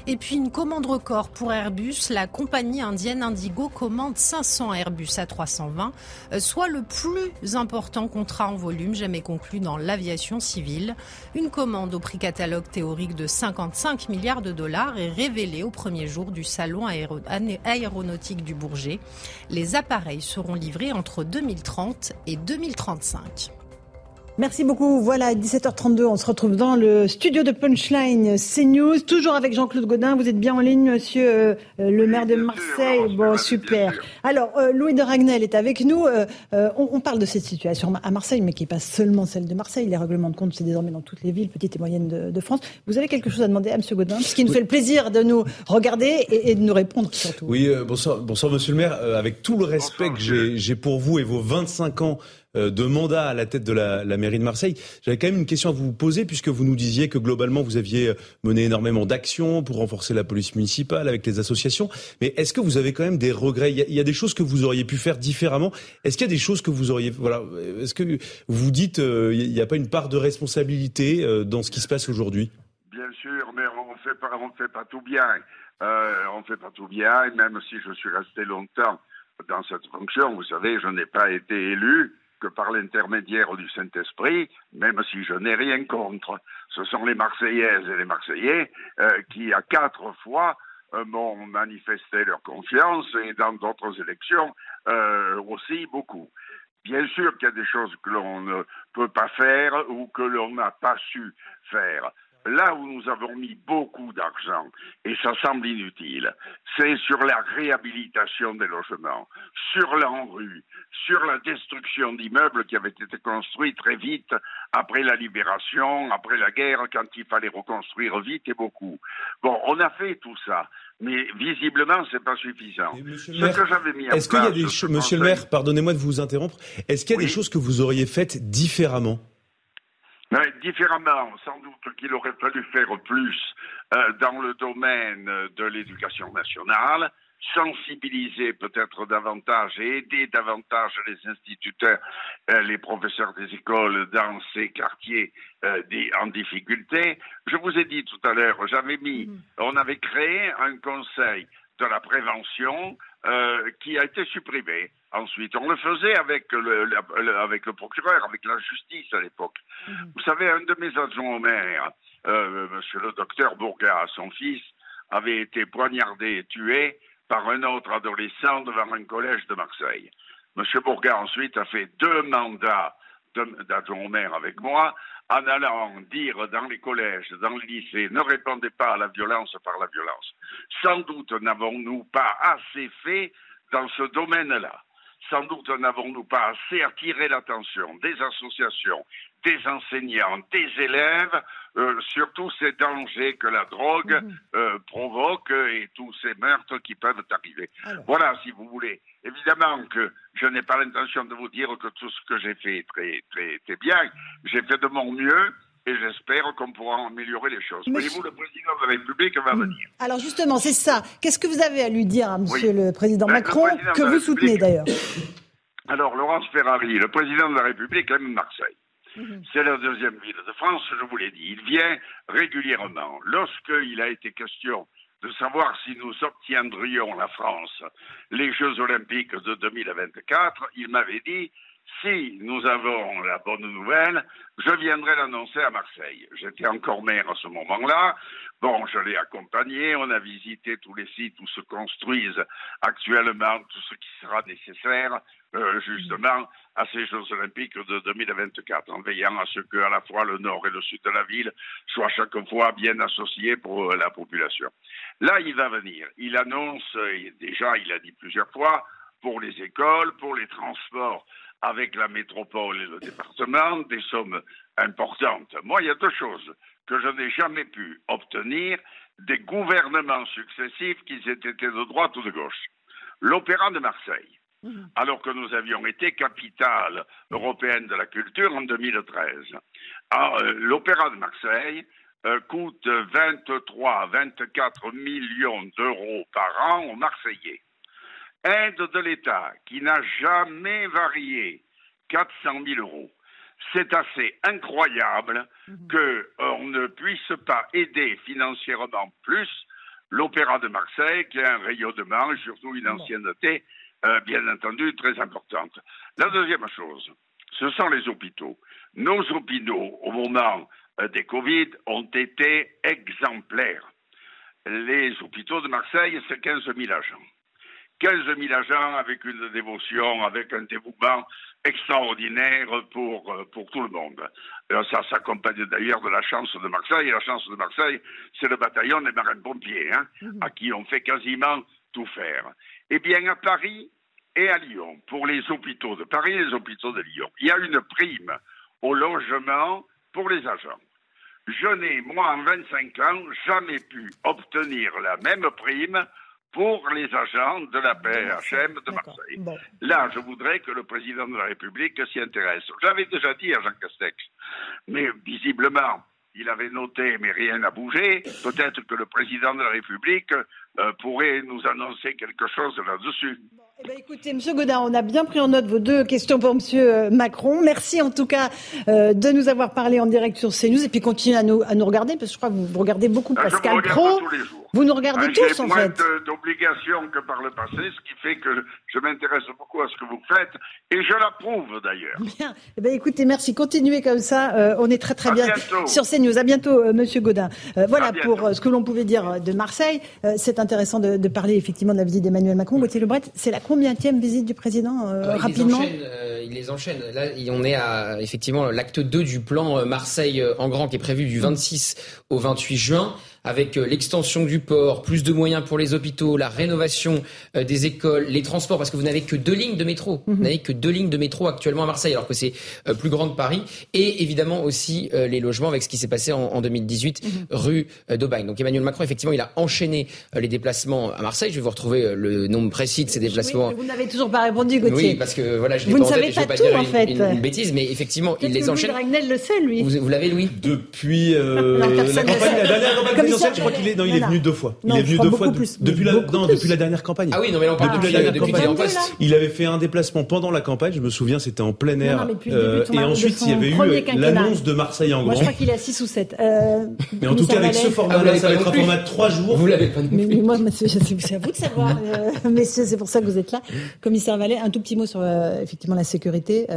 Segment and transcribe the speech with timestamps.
[0.08, 2.10] Et puis une commande record pour Airbus.
[2.10, 5.92] La compagnie indienne Indigo commande 500 Airbus A320,
[6.34, 10.96] euh, soit le plus important contrat en volume jamais conclu dans l'aviation civile.
[11.34, 16.08] Une commande au prix catalogue théorique de 55 milliards de dollars est révélée au premier
[16.08, 19.00] jour du salon aéronautique du Bourget.
[19.50, 23.55] Les appareils seront livrés entre 2030 et 2035.
[24.38, 25.00] Merci beaucoup.
[25.00, 30.18] Voilà, 17h32, on se retrouve dans le studio de Punchline CNews, toujours avec Jean-Claude Godin.
[30.18, 33.16] Vous êtes bien en ligne, monsieur euh, le maire de Marseille.
[33.16, 33.94] bon, super.
[34.24, 36.06] Alors, euh, Louis de Ragnel est avec nous.
[36.06, 36.26] Euh,
[36.76, 39.88] on, parle de cette situation à Marseille, mais qui n'est pas seulement celle de Marseille.
[39.88, 42.60] Les règlements de compte, c'est désormais dans toutes les villes, petites et moyennes de, France.
[42.88, 45.12] Vous avez quelque chose à demander à monsieur Godin, ce qui nous fait le plaisir
[45.12, 47.46] de nous regarder et, de nous répondre surtout.
[47.48, 48.94] Oui, bonsoir, bonsoir, monsieur le maire.
[49.16, 53.30] avec tout le respect que j'ai pour vous et vos 25 ans euh, de mandat
[53.30, 54.76] à la tête de la, mairie de Marseille.
[55.02, 57.78] J'avais quand même une question à vous poser puisque vous nous disiez que globalement vous
[57.78, 58.14] aviez
[58.44, 61.90] mené énormément d'actions pour renforcer la police municipale avec les associations.
[62.22, 63.72] Mais est-ce que vous avez quand même des regrets?
[63.72, 65.72] Il y, a, des choses que vous auriez pu faire différemment.
[66.04, 67.42] Est-ce qu'il y a des choses que vous auriez voilà
[67.80, 71.64] Est-ce que vous dites euh, il n'y a pas une part de responsabilité euh, dans
[71.64, 72.52] ce qui se passe aujourd'hui?
[72.92, 75.28] Bien sûr, mais on ne fait, pas, fait pas tout bien.
[75.82, 79.00] Euh, on ne fait pas tout bien, même si je suis resté longtemps
[79.50, 80.34] dans cette fonction.
[80.36, 82.14] Vous savez, je n'ai pas été élu
[82.50, 86.40] par l'intermédiaire du Saint-Esprit, même si je n'ai rien contre.
[86.70, 90.58] Ce sont les Marseillaises et les Marseillais euh, qui, à quatre fois,
[90.94, 94.56] euh, m'ont manifesté leur confiance et dans d'autres élections
[94.88, 96.30] euh, aussi beaucoup.
[96.84, 100.22] Bien sûr qu'il y a des choses que l'on ne peut pas faire ou que
[100.22, 101.34] l'on n'a pas su
[101.72, 102.12] faire.
[102.46, 104.70] Là où nous avons mis beaucoup d'argent,
[105.04, 106.32] et ça semble inutile,
[106.78, 109.28] c'est sur la réhabilitation des logements,
[109.74, 110.64] sur l'enrue,
[111.08, 114.30] sur la destruction d'immeubles qui avaient été construits très vite
[114.74, 119.00] après la libération, après la guerre, quand il fallait reconstruire vite et beaucoup.
[119.42, 120.70] Bon, on a fait tout ça,
[121.02, 122.94] mais visiblement, c'est pas suffisant.
[123.04, 126.58] Monsieur maire, est-ce qu'il y a des choses, Monsieur le maire, pardonnez-moi de vous interrompre,
[126.88, 129.20] est-ce qu'il y a des choses que vous auriez faites différemment?
[130.62, 133.56] Différemment, sans doute qu'il aurait fallu faire plus
[133.94, 137.12] euh, dans le domaine de l'éducation nationale,
[137.54, 142.00] sensibiliser peut-être davantage et aider davantage les instituteurs,
[142.50, 145.32] euh, les professeurs des écoles dans ces quartiers
[145.64, 145.84] euh,
[146.20, 147.20] en difficulté.
[147.48, 149.42] Je vous ai dit tout à l'heure, j'avais mis, mm.
[149.60, 152.98] on avait créé un conseil de la prévention
[153.82, 154.92] qui a été supprimé.
[155.16, 156.90] Ensuite, on le faisait avec le,
[157.40, 159.56] avec le procureur, avec la justice à l'époque.
[159.88, 160.12] Mhm.
[160.14, 161.92] Vous savez, un de mes adjoints au maire,
[162.28, 164.62] euh, monsieur le docteur Bourgas, son fils,
[165.10, 167.00] avait été poignardé et tué
[167.30, 170.12] par un autre adolescent devant un collège de Marseille.
[170.58, 172.96] Monsieur Bourgas ensuite a fait deux mandats
[173.70, 174.96] d'adjoint au maire avec moi,
[175.30, 179.56] en allant dire dans les collèges, dans les lycées, ne répondez pas à la violence
[179.64, 180.34] par la violence.
[180.82, 183.34] Sans doute n'avons-nous pas assez fait
[183.72, 184.82] dans ce domaine-là.
[185.30, 189.06] Sans doute n'avons-nous pas assez attiré l'attention des associations,
[189.44, 191.42] des enseignants, des élèves
[191.78, 194.40] euh, sur tous ces dangers que la drogue mhm.
[194.56, 197.70] euh, provoque et tous ces meurtres qui peuvent arriver.
[198.08, 199.02] Voilà, si vous voulez.
[199.24, 202.78] Évidemment que je n'ai pas l'intention de vous dire que tout ce que j'ai fait
[202.78, 203.98] est très, très, très bien.
[204.46, 205.54] J'ai fait de mon mieux
[205.86, 207.84] et j'espère qu'on pourra améliorer les choses.
[207.88, 209.62] Voyez-vous, le président de la République va hmm.
[209.62, 209.88] venir.
[210.00, 211.04] Alors justement, c'est ça.
[211.22, 214.20] Qu'est-ce que vous avez à lui dire à Monsieur le président ben, Macron, que vous
[214.20, 214.86] soutenez d'ailleurs
[215.88, 218.76] Alors, Laurence Ferrari, le président de la République aime Marseille.
[219.16, 219.44] Mhm.
[219.54, 221.52] C'est la deuxième ville de France, je vous l'ai dit.
[221.52, 223.20] Il vient régulièrement.
[223.24, 224.88] Lorsqu'il a été question
[225.22, 227.84] de savoir si nous obtiendrions la France
[228.32, 231.52] les Jeux olympiques de 2024, il m'avait dit
[232.02, 234.24] si nous avons la bonne nouvelle,
[234.58, 236.28] je viendrai l'annoncer à Marseille.
[236.40, 238.16] J'étais encore maire à ce moment-là.
[238.62, 242.44] Bon, je l'ai accompagné, on a visité tous les sites où se construisent
[242.82, 245.20] actuellement tout ce qui sera nécessaire,
[245.56, 250.02] euh, justement, à ces Jeux Olympiques de 2024, en veillant à ce que, à la
[250.02, 251.52] fois, le nord et le sud de la ville
[251.88, 254.70] soient chaque fois bien associés pour euh, la population.
[255.22, 256.08] Là, il va venir.
[256.18, 256.98] Il annonce,
[257.40, 258.86] déjà, il a dit plusieurs fois,
[259.22, 261.26] pour les écoles, pour les transports,
[261.66, 264.40] avec la métropole et le département des sommes
[264.78, 265.56] importantes.
[265.64, 266.54] Moi, il y a deux choses
[266.86, 268.78] que je n'ai jamais pu obtenir
[269.20, 272.66] des gouvernements successifs, qu'ils aient été de droite ou de gauche.
[273.20, 274.90] L'Opéra de Marseille, mhm.
[274.96, 279.56] alors que nous avions été capitale européenne de la culture en 2013.
[280.12, 281.84] Ah, euh, L'Opéra de Marseille
[282.28, 287.65] euh, coûte 23 24 millions d'euros par an aux Marseillais
[288.46, 291.64] aide de l'État qui n'a jamais varié,
[292.10, 293.12] 400 000 euros.
[293.74, 295.88] C'est assez incroyable mhm.
[295.90, 299.50] qu'on ne puisse pas aider financièrement plus
[300.10, 303.64] l'Opéra de Marseille, qui a un rayonnement et surtout une ancienneté,
[304.06, 305.80] euh, bien entendu, très importante.
[306.18, 307.12] La deuxième chose,
[307.60, 308.58] ce sont les hôpitaux.
[308.96, 310.70] Nos hôpitaux, au moment
[311.02, 313.92] euh, des Covid, ont été exemplaires.
[314.68, 317.26] Les hôpitaux de Marseille, c'est 15 000 agents.
[318.00, 321.26] 15 000 agents avec une dévotion, avec un dévouement
[321.64, 324.22] extraordinaire pour, euh, pour tout le monde.
[324.72, 327.08] Euh, ça s'accompagne d'ailleurs de la chance de Marseille.
[327.08, 328.02] Et la chance de Marseille,
[328.40, 330.40] c'est le bataillon des marins-pompiers, hein, mhm.
[330.42, 332.52] à qui on fait quasiment tout faire.
[332.90, 333.90] Eh bien, à Paris
[334.36, 337.52] et à Lyon, pour les hôpitaux de Paris et les hôpitaux de Lyon, il y
[337.52, 338.38] a une prime
[338.82, 340.80] au logement pour les agents.
[341.48, 346.06] Je n'ai, moi, en 25 ans, jamais pu obtenir la même prime
[346.56, 349.60] pour les agents de la PHM de Marseille.
[349.82, 352.64] Là, je voudrais que le président de la République s'y intéresse.
[352.82, 354.16] J'avais déjà dit à Jean Castex,
[354.88, 356.02] mais visiblement,
[356.34, 358.24] il avait noté, mais rien n'a bougé.
[358.42, 360.32] Peut-être que le président de la République
[361.00, 363.40] pourrait nous annoncer quelque chose là-dessus.
[363.84, 366.56] Eh ben, écoutez, Monsieur Godin, on a bien pris en note vos deux questions pour
[366.56, 367.62] Monsieur euh, Macron.
[367.62, 368.50] Merci en tout cas
[368.88, 371.76] euh, de nous avoir parlé en direct sur CNews et puis continuez à nous, à
[371.76, 374.22] nous regarder parce que je crois que vous regardez beaucoup ah, Pascal Pro.
[374.74, 375.92] Vous nous regardez ah, tous en fait.
[375.98, 379.88] J'ai moins d'obligations que par le passé, ce qui fait que je m'intéresse beaucoup à
[379.90, 380.52] ce que vous faites
[380.92, 382.18] et je l'approuve d'ailleurs.
[382.38, 382.56] Bien.
[382.78, 383.54] Eh ben, écoutez, merci.
[383.54, 384.56] Continuez comme ça.
[384.56, 385.48] Euh, on est très très bien
[385.86, 386.38] sur CNews.
[386.38, 387.50] À bientôt, Monsieur Godin.
[387.90, 390.00] voilà pour ce que l'on pouvait dire de Marseille.
[390.38, 392.80] c'est intéressant de, de, parler effectivement de la visite d'Emmanuel Macron.
[392.80, 395.82] Gauthier Lebret, c'est la combienième visite du président euh, euh, rapidement
[396.44, 400.70] il les, enchaîne, Là, on est à effectivement l'acte 2 du plan euh, Marseille en
[400.70, 401.96] grand qui est prévu du 26
[402.30, 406.50] au 28 juin avec euh, l'extension du port, plus de moyens pour les hôpitaux, la
[406.50, 407.24] rénovation
[407.56, 410.24] euh, des écoles, les transports, parce que vous n'avez que deux lignes de métro.
[410.26, 410.42] Vous mhm.
[410.42, 412.54] n'avez que deux lignes de métro actuellement à Marseille, alors que c'est
[412.88, 413.62] euh, plus grand que Paris.
[413.94, 417.30] Et évidemment aussi les logements avec ce qui s'est passé en, 2018 mhm.
[417.52, 418.48] rue d'Aubagne.
[418.48, 421.52] Donc Emmanuel Macron, effectivement, il a enchaîné les déplacements à Marseille.
[421.52, 423.72] Je vais vous retrouver le nombre précis de ces déplacements.
[423.74, 425.10] vous n'avez toujours pas répondu, Gauthier.
[425.10, 427.06] Oui, parce que voilà, je vous pas ne savez pas, tout, en fait.
[427.12, 428.92] Une, bêtise, mais effectivement, il les enchaîne.
[428.92, 429.84] Louis le sait, lui.
[429.84, 430.50] Vous, l'avez, Louis?
[430.62, 434.76] Depuis la, campagne, la dernière campagne je crois qu'il est, il est venu deux fois.
[434.84, 435.48] il est venu deux fois
[435.80, 437.30] depuis la, non, depuis la dernière campagne.
[437.32, 438.90] Ah oui, non, mais on depuis, la dernière campagne.
[439.20, 440.94] Il avait fait un déplacement pendant la campagne.
[440.94, 442.28] Je me souviens, c'était en plein air.
[442.48, 445.28] Euh, et ensuite, il y avait eu l'annonce de Marseille en grand.
[445.28, 446.36] Moi, je crois qu'il est à 6 ou 7.
[446.40, 446.86] Euh,
[447.22, 449.30] mais en tout cas, avec ce format-là, ah, ça va être un format de 3
[449.30, 449.58] jours.
[449.58, 450.86] Vous l'avez pas Mais moi, c'est
[451.36, 452.00] à vous de savoir.
[452.06, 453.62] Euh, mais c'est pour ça que vous êtes là.
[454.02, 455.24] Commissaire Vallet, un tout petit mot sur
[455.62, 456.68] effectivement la sécurité.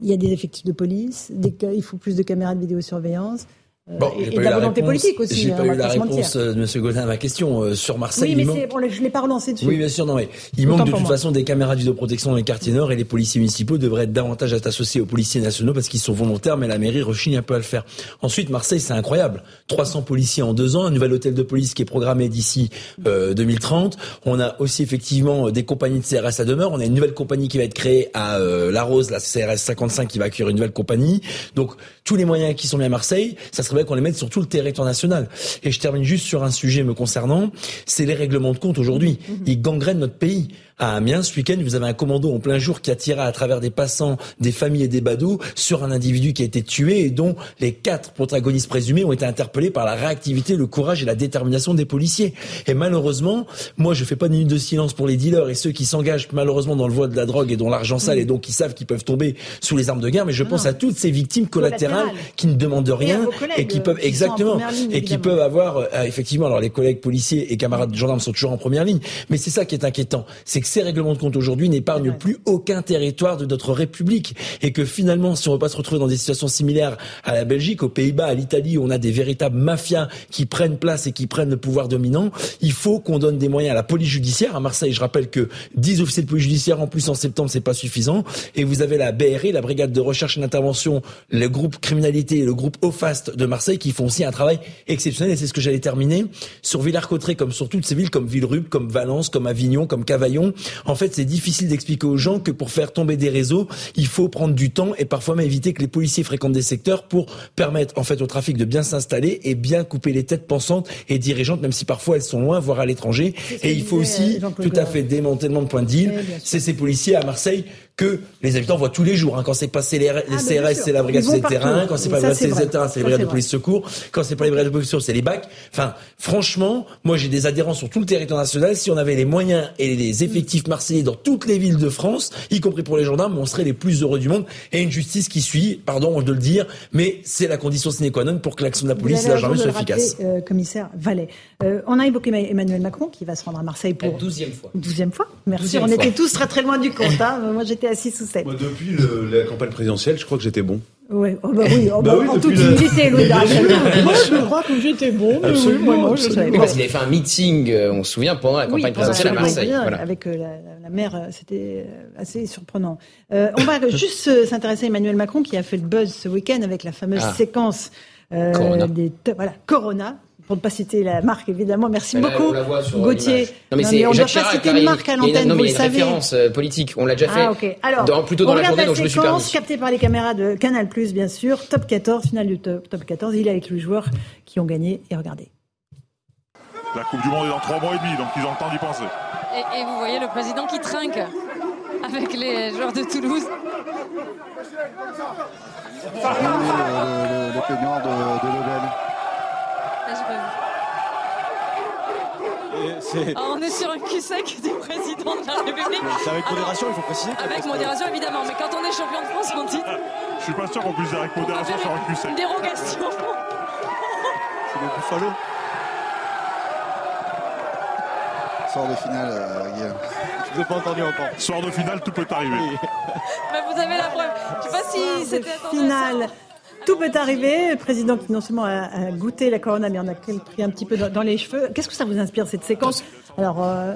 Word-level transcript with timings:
Il 0.00 0.08
y 0.08 0.12
a 0.12 0.16
des 0.16 0.32
effectifs 0.32 0.64
de 0.64 0.72
police. 0.72 1.32
Il 1.72 1.82
faut 1.82 1.96
plus 1.96 2.14
de 2.16 2.22
caméras 2.22 2.54
de 2.54 2.60
vidéosurveillance. 2.60 3.46
Euh, 3.88 3.98
bon, 4.00 4.12
et, 4.18 4.30
de 4.30 4.40
la, 4.40 4.58
volonté 4.58 4.82
politique 4.82 5.20
aussi. 5.20 5.36
J'ai 5.36 5.50
pas 5.50 5.60
hein, 5.60 5.74
eu 5.74 5.76
la 5.76 5.86
réponse 5.86 6.36
de 6.36 6.60
M. 6.60 6.82
Godin 6.82 7.02
à 7.02 7.06
ma 7.06 7.16
question 7.16 7.62
euh, 7.62 7.74
sur 7.76 7.98
Marseille. 7.98 8.34
Oui, 8.34 8.44
mais 8.44 8.66
bon, 8.66 8.80
je 8.88 9.00
l'ai 9.00 9.10
pas 9.10 9.20
relancé 9.20 9.52
dessus. 9.52 9.64
Oui, 9.64 9.76
bien 9.76 9.88
sûr, 9.88 10.04
non, 10.04 10.16
mais 10.16 10.28
il 10.58 10.66
manque 10.66 10.86
de 10.86 10.90
toute 10.90 11.06
façon 11.06 11.30
des 11.30 11.44
caméras 11.44 11.76
de 11.76 11.80
vidéoprotection 11.80 12.30
dans 12.30 12.36
les 12.36 12.42
quartiers 12.42 12.72
nord 12.72 12.90
et 12.90 12.96
les 12.96 13.04
policiers 13.04 13.38
municipaux 13.38 13.78
devraient 13.78 14.02
être 14.02 14.12
davantage 14.12 14.52
associés 14.54 15.00
aux 15.00 15.06
policiers 15.06 15.40
nationaux 15.40 15.72
parce 15.72 15.86
qu'ils 15.86 16.00
sont 16.00 16.12
volontaires, 16.12 16.56
mais 16.56 16.66
la 16.66 16.78
mairie 16.78 17.02
rechigne 17.02 17.36
un 17.36 17.42
peu 17.42 17.54
à 17.54 17.58
le 17.58 17.62
faire. 17.62 17.84
Ensuite, 18.22 18.50
Marseille, 18.50 18.80
c'est 18.80 18.92
incroyable. 18.92 19.44
300 19.68 20.02
policiers 20.02 20.42
en 20.42 20.52
deux 20.52 20.74
ans, 20.74 20.84
un 20.84 20.90
nouvel 20.90 21.12
hôtel 21.12 21.34
de 21.34 21.42
police 21.42 21.72
qui 21.72 21.82
est 21.82 21.86
programmé 21.86 22.28
d'ici 22.28 22.70
euh, 23.06 23.34
2030. 23.34 23.98
On 24.24 24.40
a 24.40 24.60
aussi 24.60 24.82
effectivement 24.82 25.50
des 25.52 25.64
compagnies 25.64 26.00
de 26.00 26.04
CRS 26.04 26.40
à 26.40 26.44
demeure. 26.44 26.72
On 26.72 26.80
a 26.80 26.84
une 26.84 26.94
nouvelle 26.94 27.14
compagnie 27.14 27.46
qui 27.46 27.58
va 27.58 27.62
être 27.62 27.74
créée 27.74 28.08
à 28.14 28.38
euh, 28.38 28.72
La 28.72 28.82
Rose, 28.82 29.12
la 29.12 29.20
CRS 29.20 29.58
55 29.58 30.08
qui 30.08 30.18
va 30.18 30.24
accueillir 30.24 30.48
une 30.48 30.56
nouvelle 30.56 30.72
compagnie. 30.72 31.20
Donc 31.54 31.74
tous 32.02 32.16
les 32.16 32.24
moyens 32.24 32.56
qui 32.56 32.66
sont 32.66 32.78
mis 32.78 32.84
à 32.84 32.88
Marseille, 32.88 33.36
ça 33.52 33.62
serait 33.62 33.75
qu'on 33.84 33.94
les 33.94 34.00
mette 34.00 34.16
sur 34.16 34.30
tout 34.30 34.40
le 34.40 34.46
territoire 34.46 34.86
national. 34.86 35.28
Et 35.62 35.70
je 35.70 35.80
termine 35.80 36.04
juste 36.04 36.26
sur 36.26 36.44
un 36.44 36.50
sujet 36.50 36.82
me 36.82 36.94
concernant, 36.94 37.50
c'est 37.84 38.06
les 38.06 38.14
règlements 38.14 38.52
de 38.52 38.58
compte 38.58 38.78
aujourd'hui. 38.78 39.18
Mhm. 39.28 39.36
Ils 39.46 39.60
gangrènent 39.60 39.98
notre 39.98 40.14
pays 40.18 40.48
à 40.78 40.96
Amiens 40.96 41.22
ce 41.22 41.34
week-end, 41.34 41.56
vous 41.62 41.74
avez 41.74 41.86
un 41.86 41.94
commando 41.94 42.34
en 42.34 42.38
plein 42.38 42.58
jour 42.58 42.82
qui 42.82 42.90
attira 42.90 43.24
à 43.24 43.32
travers 43.32 43.60
des 43.60 43.70
passants, 43.70 44.18
des 44.40 44.52
familles 44.52 44.82
et 44.82 44.88
des 44.88 45.00
badauds 45.00 45.38
sur 45.54 45.82
un 45.84 45.90
individu 45.90 46.34
qui 46.34 46.42
a 46.42 46.44
été 46.44 46.62
tué 46.62 47.00
et 47.00 47.10
dont 47.10 47.34
les 47.60 47.72
quatre 47.72 48.12
protagonistes 48.12 48.68
présumés 48.68 49.02
ont 49.02 49.12
été 49.12 49.24
interpellés 49.24 49.70
par 49.70 49.86
la 49.86 49.94
réactivité, 49.94 50.54
le 50.54 50.66
courage 50.66 51.02
et 51.02 51.06
la 51.06 51.14
détermination 51.14 51.72
des 51.72 51.86
policiers. 51.86 52.34
Et 52.66 52.74
malheureusement, 52.74 53.46
moi 53.78 53.94
je 53.94 54.04
fais 54.04 54.16
pas 54.16 54.28
de 54.28 54.34
minute 54.34 54.48
de 54.48 54.58
silence 54.58 54.92
pour 54.92 55.06
les 55.06 55.16
dealers 55.16 55.48
et 55.48 55.54
ceux 55.54 55.70
qui 55.70 55.86
s'engagent 55.86 56.28
malheureusement 56.32 56.76
dans 56.76 56.88
le 56.88 56.92
voie 56.92 57.08
de 57.08 57.16
la 57.16 57.24
drogue 57.24 57.50
et 57.52 57.56
dont 57.56 57.70
l'argent 57.70 57.98
sale 57.98 58.18
et 58.18 58.26
donc 58.26 58.42
qui 58.42 58.52
savent 58.52 58.74
qu'ils 58.74 58.86
peuvent 58.86 59.04
tomber 59.04 59.36
sous 59.62 59.78
les 59.78 59.88
armes 59.88 60.00
de 60.00 60.10
guerre, 60.10 60.26
mais 60.26 60.34
je 60.34 60.44
pense 60.44 60.66
à 60.66 60.74
toutes 60.74 60.98
ces 60.98 61.10
victimes 61.10 61.46
collatérales 61.46 62.08
qui 62.36 62.48
ne 62.48 62.54
demandent 62.54 62.88
rien 62.90 63.26
et, 63.56 63.66
qui 63.66 63.80
peuvent 63.80 64.00
exactement 64.02 64.60
et 64.90 65.02
qui 65.02 65.16
peuvent 65.16 65.40
avoir 65.40 65.78
euh, 65.78 66.02
effectivement 66.04 66.46
alors 66.46 66.60
les 66.60 66.70
collègues 66.70 67.00
policiers 67.00 67.50
et 67.50 67.56
camarades 67.56 67.94
gendarmes 67.94 68.20
sont 68.20 68.32
toujours 68.32 68.52
en 68.52 68.58
première 68.58 68.84
ligne, 68.84 69.00
mais 69.30 69.38
c'est 69.38 69.50
ça 69.50 69.64
qui 69.64 69.74
est 69.74 69.84
inquiétant, 69.84 70.26
c'est 70.44 70.65
ces 70.66 70.82
règlements 70.82 71.12
de 71.12 71.18
compte 71.18 71.36
aujourd'hui 71.36 71.68
n'épargnent 71.68 72.12
plus 72.12 72.38
aucun 72.44 72.82
territoire 72.82 73.36
de 73.36 73.46
notre 73.46 73.72
République 73.72 74.34
et 74.62 74.72
que 74.72 74.84
finalement, 74.84 75.36
si 75.36 75.48
on 75.48 75.52
ne 75.52 75.56
veut 75.56 75.60
pas 75.60 75.68
se 75.68 75.76
retrouver 75.76 75.98
dans 75.98 76.06
des 76.06 76.16
situations 76.16 76.48
similaires 76.48 76.96
à 77.24 77.34
la 77.34 77.44
Belgique, 77.44 77.82
aux 77.82 77.88
Pays-Bas, 77.88 78.26
à 78.26 78.34
l'Italie, 78.34 78.78
où 78.78 78.84
on 78.84 78.90
a 78.90 78.98
des 78.98 79.10
véritables 79.10 79.56
mafias 79.56 80.08
qui 80.30 80.46
prennent 80.46 80.78
place 80.78 81.06
et 81.06 81.12
qui 81.12 81.26
prennent 81.26 81.50
le 81.50 81.56
pouvoir 81.56 81.88
dominant, 81.88 82.30
il 82.60 82.72
faut 82.72 83.00
qu'on 83.00 83.18
donne 83.18 83.38
des 83.38 83.48
moyens 83.48 83.72
à 83.72 83.74
la 83.74 83.82
police 83.82 84.08
judiciaire. 84.08 84.56
À 84.56 84.60
Marseille, 84.60 84.92
je 84.92 85.00
rappelle 85.00 85.28
que 85.28 85.48
10 85.76 86.00
officiers 86.00 86.22
de 86.22 86.28
police 86.28 86.44
judiciaire 86.44 86.80
en 86.80 86.86
plus 86.86 87.08
en 87.08 87.14
septembre, 87.14 87.50
c'est 87.50 87.60
pas 87.60 87.74
suffisant. 87.74 88.24
Et 88.54 88.64
vous 88.64 88.82
avez 88.82 88.96
la 88.96 89.12
BRI, 89.12 89.52
la 89.52 89.60
brigade 89.60 89.92
de 89.92 90.00
recherche 90.00 90.36
et 90.36 90.40
d'intervention, 90.40 91.02
le 91.30 91.48
groupe 91.48 91.78
criminalité 91.80 92.38
et 92.38 92.44
le 92.44 92.54
groupe 92.54 92.76
OFAST 92.82 93.36
de 93.36 93.46
Marseille 93.46 93.78
qui 93.78 93.92
font 93.92 94.06
aussi 94.06 94.24
un 94.24 94.32
travail 94.32 94.58
exceptionnel. 94.88 95.32
Et 95.32 95.36
c'est 95.36 95.46
ce 95.46 95.52
que 95.52 95.60
j'allais 95.60 95.80
terminer 95.80 96.26
sur 96.62 96.82
Villars-Cotterêts, 96.82 97.34
comme 97.34 97.52
sur 97.52 97.68
toutes 97.68 97.86
ces 97.86 97.94
villes, 97.94 98.10
comme 98.10 98.26
Villerupt, 98.26 98.68
comme 98.68 98.88
Valence, 98.88 99.28
comme 99.28 99.46
Avignon, 99.46 99.86
comme 99.86 100.04
Cavaillon. 100.04 100.52
En 100.84 100.94
fait, 100.94 101.14
c'est 101.14 101.24
difficile 101.24 101.68
d'expliquer 101.68 102.06
aux 102.06 102.16
gens 102.16 102.40
que 102.40 102.50
pour 102.50 102.70
faire 102.70 102.92
tomber 102.92 103.16
des 103.16 103.28
réseaux, 103.28 103.68
il 103.96 104.06
faut 104.06 104.28
prendre 104.28 104.54
du 104.54 104.70
temps 104.70 104.94
et 104.98 105.04
parfois 105.04 105.34
même 105.34 105.46
éviter 105.46 105.72
que 105.72 105.80
les 105.80 105.88
policiers 105.88 106.24
fréquentent 106.24 106.52
des 106.52 106.62
secteurs 106.62 107.04
pour 107.04 107.26
permettre 107.54 107.98
en 107.98 108.02
fait 108.02 108.20
au 108.22 108.26
trafic 108.26 108.56
de 108.56 108.64
bien 108.64 108.82
s'installer 108.82 109.40
et 109.44 109.54
bien 109.54 109.84
couper 109.84 110.12
les 110.12 110.24
têtes 110.24 110.46
pensantes 110.46 110.88
et 111.08 111.18
dirigeantes, 111.18 111.60
même 111.60 111.72
si 111.72 111.84
parfois 111.84 112.16
elles 112.16 112.22
sont 112.22 112.40
loin, 112.40 112.60
voire 112.60 112.80
à 112.80 112.86
l'étranger. 112.86 113.34
Et 113.62 113.72
il 113.72 113.84
faut 113.84 113.96
aussi 113.96 114.38
tout 114.62 114.72
à 114.76 114.86
fait 114.86 115.02
démantèlement 115.02 115.62
de 115.62 115.68
point 115.68 115.82
de 115.82 115.88
deal. 115.88 116.24
C'est 116.42 116.60
ces 116.60 116.74
policiers 116.74 117.16
à 117.16 117.24
Marseille 117.24 117.64
que 117.96 118.20
les 118.42 118.56
habitants 118.56 118.76
voient 118.76 118.90
tous 118.90 119.04
les 119.04 119.16
jours. 119.16 119.38
Hein. 119.38 119.42
Quand 119.42 119.54
c'est 119.54 119.68
pas 119.68 119.80
les, 119.92 119.98
les 119.98 120.10
ah, 120.10 120.36
CRS, 120.36 120.74
c'est 120.84 120.92
la 120.92 121.02
brigade 121.02 121.24
de 121.24 121.48
terrain. 121.48 121.86
Quand 121.86 121.96
c'est 121.96 122.10
pas 122.10 122.20
la 122.20 122.30
brigade 122.30 122.58
de 122.58 122.64
terrain, 122.64 122.88
c'est 122.88 123.00
les 123.00 123.04
brigades 123.04 123.22
de 123.22 123.26
police 123.26 123.48
secours. 123.48 123.88
Quand 124.12 124.22
c'est 124.22 124.36
pas 124.36 124.44
les 124.44 124.50
brigades 124.50 124.66
de 124.66 124.72
police 124.72 124.88
secours, 124.88 125.02
c'est 125.02 125.14
les 125.14 125.22
bacs. 125.22 125.48
Enfin, 125.72 125.94
franchement, 126.18 126.86
moi 127.04 127.16
j'ai 127.16 127.28
des 127.28 127.46
adhérents 127.46 127.72
sur 127.72 127.88
tout 127.88 128.00
le 128.00 128.06
territoire 128.06 128.38
national. 128.40 128.76
Si 128.76 128.90
on 128.90 128.98
avait 128.98 129.14
les 129.14 129.24
moyens 129.24 129.70
et 129.78 129.96
les 129.96 130.24
effectifs 130.24 130.68
marseillais 130.68 131.02
dans 131.02 131.14
toutes 131.14 131.46
les 131.46 131.58
villes 131.58 131.78
de 131.78 131.88
France, 131.88 132.30
y 132.50 132.60
compris 132.60 132.82
pour 132.82 132.98
les 132.98 133.04
gendarmes, 133.04 133.38
on 133.38 133.46
serait 133.46 133.64
les 133.64 133.72
plus 133.72 134.02
heureux 134.02 134.18
du 134.18 134.28
monde. 134.28 134.44
Et 134.72 134.82
une 134.82 134.90
justice 134.90 135.28
qui 135.28 135.40
suit, 135.40 135.80
pardon 135.84 136.20
de 136.20 136.32
le 136.32 136.38
dire, 136.38 136.66
mais 136.92 137.20
c'est 137.24 137.48
la 137.48 137.56
condition 137.56 137.90
sine 137.90 138.10
qua 138.10 138.24
non 138.24 138.38
pour 138.38 138.56
que 138.56 138.62
l'action 138.62 138.84
de 138.84 138.90
la 138.90 138.96
police 138.96 139.24
et 139.24 139.28
la 139.28 139.36
gendarmerie 139.36 139.60
soit 139.60 139.70
efficace. 139.70 140.16
Euh, 140.20 140.40
commissaire 140.40 140.90
Vallet. 140.96 141.28
Euh, 141.62 141.80
on 141.86 141.98
a 141.98 142.06
évoqué 142.06 142.30
Emmanuel 142.50 142.80
Macron 142.80 143.08
qui 143.08 143.24
va 143.24 143.36
se 143.36 143.44
rendre 143.44 143.58
à 143.58 143.62
Marseille 143.62 143.94
pour... 143.94 144.12
La 144.12 144.18
douzième 144.18 144.52
fois. 144.52 144.70
Douzième 144.74 145.12
fois 145.12 145.28
Merci, 145.46 145.78
on 145.78 145.86
était 145.86 146.10
tous 146.10 146.32
très 146.32 146.46
très 146.46 146.62
loin 146.62 146.78
du 146.78 146.90
compte. 146.90 147.20
Hein. 147.20 147.40
moi 147.54 147.64
j'étais 147.64 147.85
à 147.86 147.94
6 147.94 148.20
ou 148.20 148.26
7 148.26 148.46
depuis 148.46 148.96
la 149.30 149.44
campagne 149.44 149.70
présidentielle, 149.70 150.18
je 150.18 150.24
crois 150.24 150.38
que 150.38 150.44
j'étais 150.44 150.62
bon. 150.62 150.80
Ouais. 151.08 151.36
Oh 151.44 151.52
bah 151.52 151.62
oui, 151.68 151.88
oh 151.94 152.02
bah, 152.02 152.16
bah 152.16 152.32
en 152.32 152.38
toute 152.40 152.52
humilité, 152.52 153.10
Louis 153.10 153.28
Moi, 154.02 154.12
je 154.28 154.44
crois 154.44 154.62
que 154.64 154.80
j'étais 154.80 155.12
bon. 155.12 155.40
Absolument. 155.40 156.10
Oui, 156.10 156.12
absolument. 156.12 156.58
Parce 156.58 156.72
qu'il 156.72 156.82
avait 156.82 156.90
fait 156.90 156.98
un 156.98 157.06
meeting, 157.06 157.70
euh, 157.70 157.92
on 157.92 158.02
se 158.02 158.12
souvient, 158.12 158.34
pendant 158.34 158.58
la 158.58 158.66
campagne 158.66 158.92
présidentielle 158.92 159.28
à 159.28 159.32
Marseille. 159.32 159.68
Voilà. 159.68 160.00
Avec 160.00 160.26
euh, 160.26 160.36
la, 160.36 160.48
la, 160.82 160.90
maire, 160.90 161.14
euh, 161.14 161.28
c'était 161.30 161.86
assez 162.16 162.46
surprenant. 162.46 162.98
Euh, 163.32 163.50
on 163.56 163.62
va 163.62 163.88
juste 163.88 164.46
s'intéresser 164.46 164.86
à 164.86 164.88
Emmanuel 164.88 165.14
Macron 165.14 165.44
qui 165.44 165.56
a 165.56 165.62
fait 165.62 165.76
le 165.76 165.84
buzz 165.84 166.12
ce 166.12 166.28
week-end 166.28 166.62
avec 166.62 166.82
la 166.82 166.90
fameuse 166.90 167.22
ah. 167.22 167.34
séquence 167.34 167.92
euh, 168.32 168.52
Corona. 168.52 168.88
des 168.88 169.12
voilà 169.36 169.52
Corona 169.66 170.18
pour 170.46 170.56
ne 170.56 170.60
pas 170.60 170.70
citer 170.70 171.02
la 171.02 171.22
marque, 171.22 171.48
évidemment. 171.48 171.88
Merci 171.88 172.18
beaucoup, 172.18 172.54
Gauthier. 172.94 173.48
Non, 173.72 173.78
mais, 173.78 174.06
on 174.06 174.10
ne 174.10 174.16
doit 174.16 174.26
pas 174.26 174.50
citer 174.52 174.70
une 174.70 174.84
marque 174.84 175.08
à 175.08 175.16
l'antenne, 175.16 175.52
vous 175.52 175.62
le 175.62 175.68
savez. 175.68 175.96
Il 175.96 175.98
y 175.98 176.02
a 176.02 176.06
une 176.06 176.12
référence 176.12 176.32
euh, 176.32 176.50
politique. 176.50 176.94
On 176.96 177.04
l'a 177.04 177.14
déjà 177.14 177.30
fait. 177.30 177.40
Ah, 177.42 177.50
ok. 177.50 177.76
Alors, 177.82 178.04
dans, 178.04 178.22
plutôt 178.22 178.44
dans 178.44 178.54
la 178.54 178.62
journée, 178.62 178.86
donc 178.86 178.94
je 178.94 179.02
me 179.02 179.08
suis 179.08 179.20
permis. 179.20 179.42
capté 179.52 179.76
par 179.76 179.90
les 179.90 179.98
caméras 179.98 180.34
de 180.34 180.54
Canal+, 180.54 180.88
bien 181.12 181.28
sûr. 181.28 181.66
Top 181.68 181.86
14, 181.86 182.28
finale 182.28 182.46
du 182.46 182.58
top, 182.60 183.04
14. 183.04 183.34
Il 183.34 183.48
est 183.48 183.50
avec 183.50 183.68
les 183.70 183.78
joueurs 183.78 184.06
qui 184.44 184.60
ont 184.60 184.64
gagné. 184.64 185.02
Et 185.10 185.16
regardez. 185.16 185.50
La 186.94 187.02
Coupe 187.02 187.22
du 187.22 187.28
Monde 187.28 187.46
est 187.46 187.50
dans 187.50 187.58
trois 187.58 187.80
mois 187.80 187.94
et 187.94 187.98
demi, 187.98 188.16
donc 188.16 188.28
ils 188.36 188.42
ont 188.42 188.52
le 188.52 188.58
temps 188.58 188.70
d'y 188.70 188.78
penser. 188.78 189.04
Et, 189.54 189.84
vous 189.84 189.98
voyez 189.98 190.18
le 190.20 190.28
président 190.28 190.66
qui 190.66 190.78
trinque 190.78 191.18
avec 192.04 192.32
les 192.32 192.70
joueurs 192.70 192.92
de 192.92 193.02
Toulouse. 193.02 193.44
le, 196.04 196.22
le, 197.18 197.52
le, 197.52 197.62
de, 197.62 197.72
de 198.52 199.15
Ah, 203.36 203.40
on 203.50 203.60
est 203.62 203.70
sur 203.70 203.90
un 203.90 203.98
cul 203.98 204.20
sec 204.20 204.56
du 204.62 204.70
président 204.70 205.36
de 205.36 205.46
la 205.46 205.54
République. 205.54 206.02
C'est 206.22 206.30
avec 206.30 206.50
modération, 206.50 206.86
il 206.90 206.94
faut 206.94 207.00
préciser. 207.02 207.32
Avec 207.42 207.64
modération, 207.64 208.06
évidemment. 208.08 208.40
Mais 208.46 208.54
quand 208.58 208.70
on 208.76 208.84
est 208.84 208.92
champion 208.92 209.20
de 209.20 209.26
France 209.26 209.52
en 209.54 209.66
titre. 209.66 209.90
Je 210.38 210.44
suis 210.44 210.52
pas 210.52 210.66
sûr 210.66 210.82
qu'on 210.82 210.92
puisse 210.92 211.10
dire 211.10 211.20
avec 211.20 211.36
modération 211.36 211.78
sur 211.78 211.90
un 211.90 211.98
cul 212.06 212.16
sec. 212.16 212.30
Une 212.30 212.36
dérogation. 212.36 213.10
C'est 214.72 214.80
le 214.80 214.88
Buffalo. 214.96 215.32
Sort 218.72 218.88
de 218.88 218.94
finale, 218.94 219.28
euh, 219.30 219.70
Guillaume. 219.74 219.94
Je 220.50 220.54
vous 220.54 220.60
ai 220.60 220.64
pas 220.64 220.74
entendu 220.76 221.02
encore. 221.02 221.26
Soir 221.38 221.60
de 221.62 221.70
finale, 221.70 222.00
tout 222.02 222.12
peut 222.12 222.26
arriver. 222.30 222.78
Mais 223.52 223.62
vous 223.72 223.80
avez 223.80 223.96
la 223.96 224.04
preuve. 224.04 224.30
Je 224.58 224.66
sais 224.66 224.72
pas 224.72 224.82
si 224.90 225.26
c'était 225.26 225.50
attendu. 225.50 225.78
Finale. 225.78 226.28
Tout 226.86 226.96
peut 226.96 227.10
arriver. 227.14 227.70
Le 227.72 227.76
président 227.76 228.16
qui 228.16 228.32
non 228.32 228.40
seulement 228.40 228.64
a, 228.64 228.84
a 228.84 229.10
goûté 229.10 229.50
la 229.50 229.58
corona, 229.58 229.88
mais 229.88 229.98
en 229.98 230.06
a 230.08 230.14
pris 230.14 230.32
un 230.62 230.70
petit 230.70 230.84
peu 230.84 230.96
dans, 230.96 231.10
dans 231.12 231.22
les 231.22 231.36
cheveux. 231.36 231.68
Qu'est-ce 231.74 231.88
que 231.88 231.94
ça 231.94 232.04
vous 232.04 232.18
inspire 232.18 232.46
cette 232.46 232.64
séquence 232.64 233.02
Alors, 233.36 233.62
euh, 233.62 233.94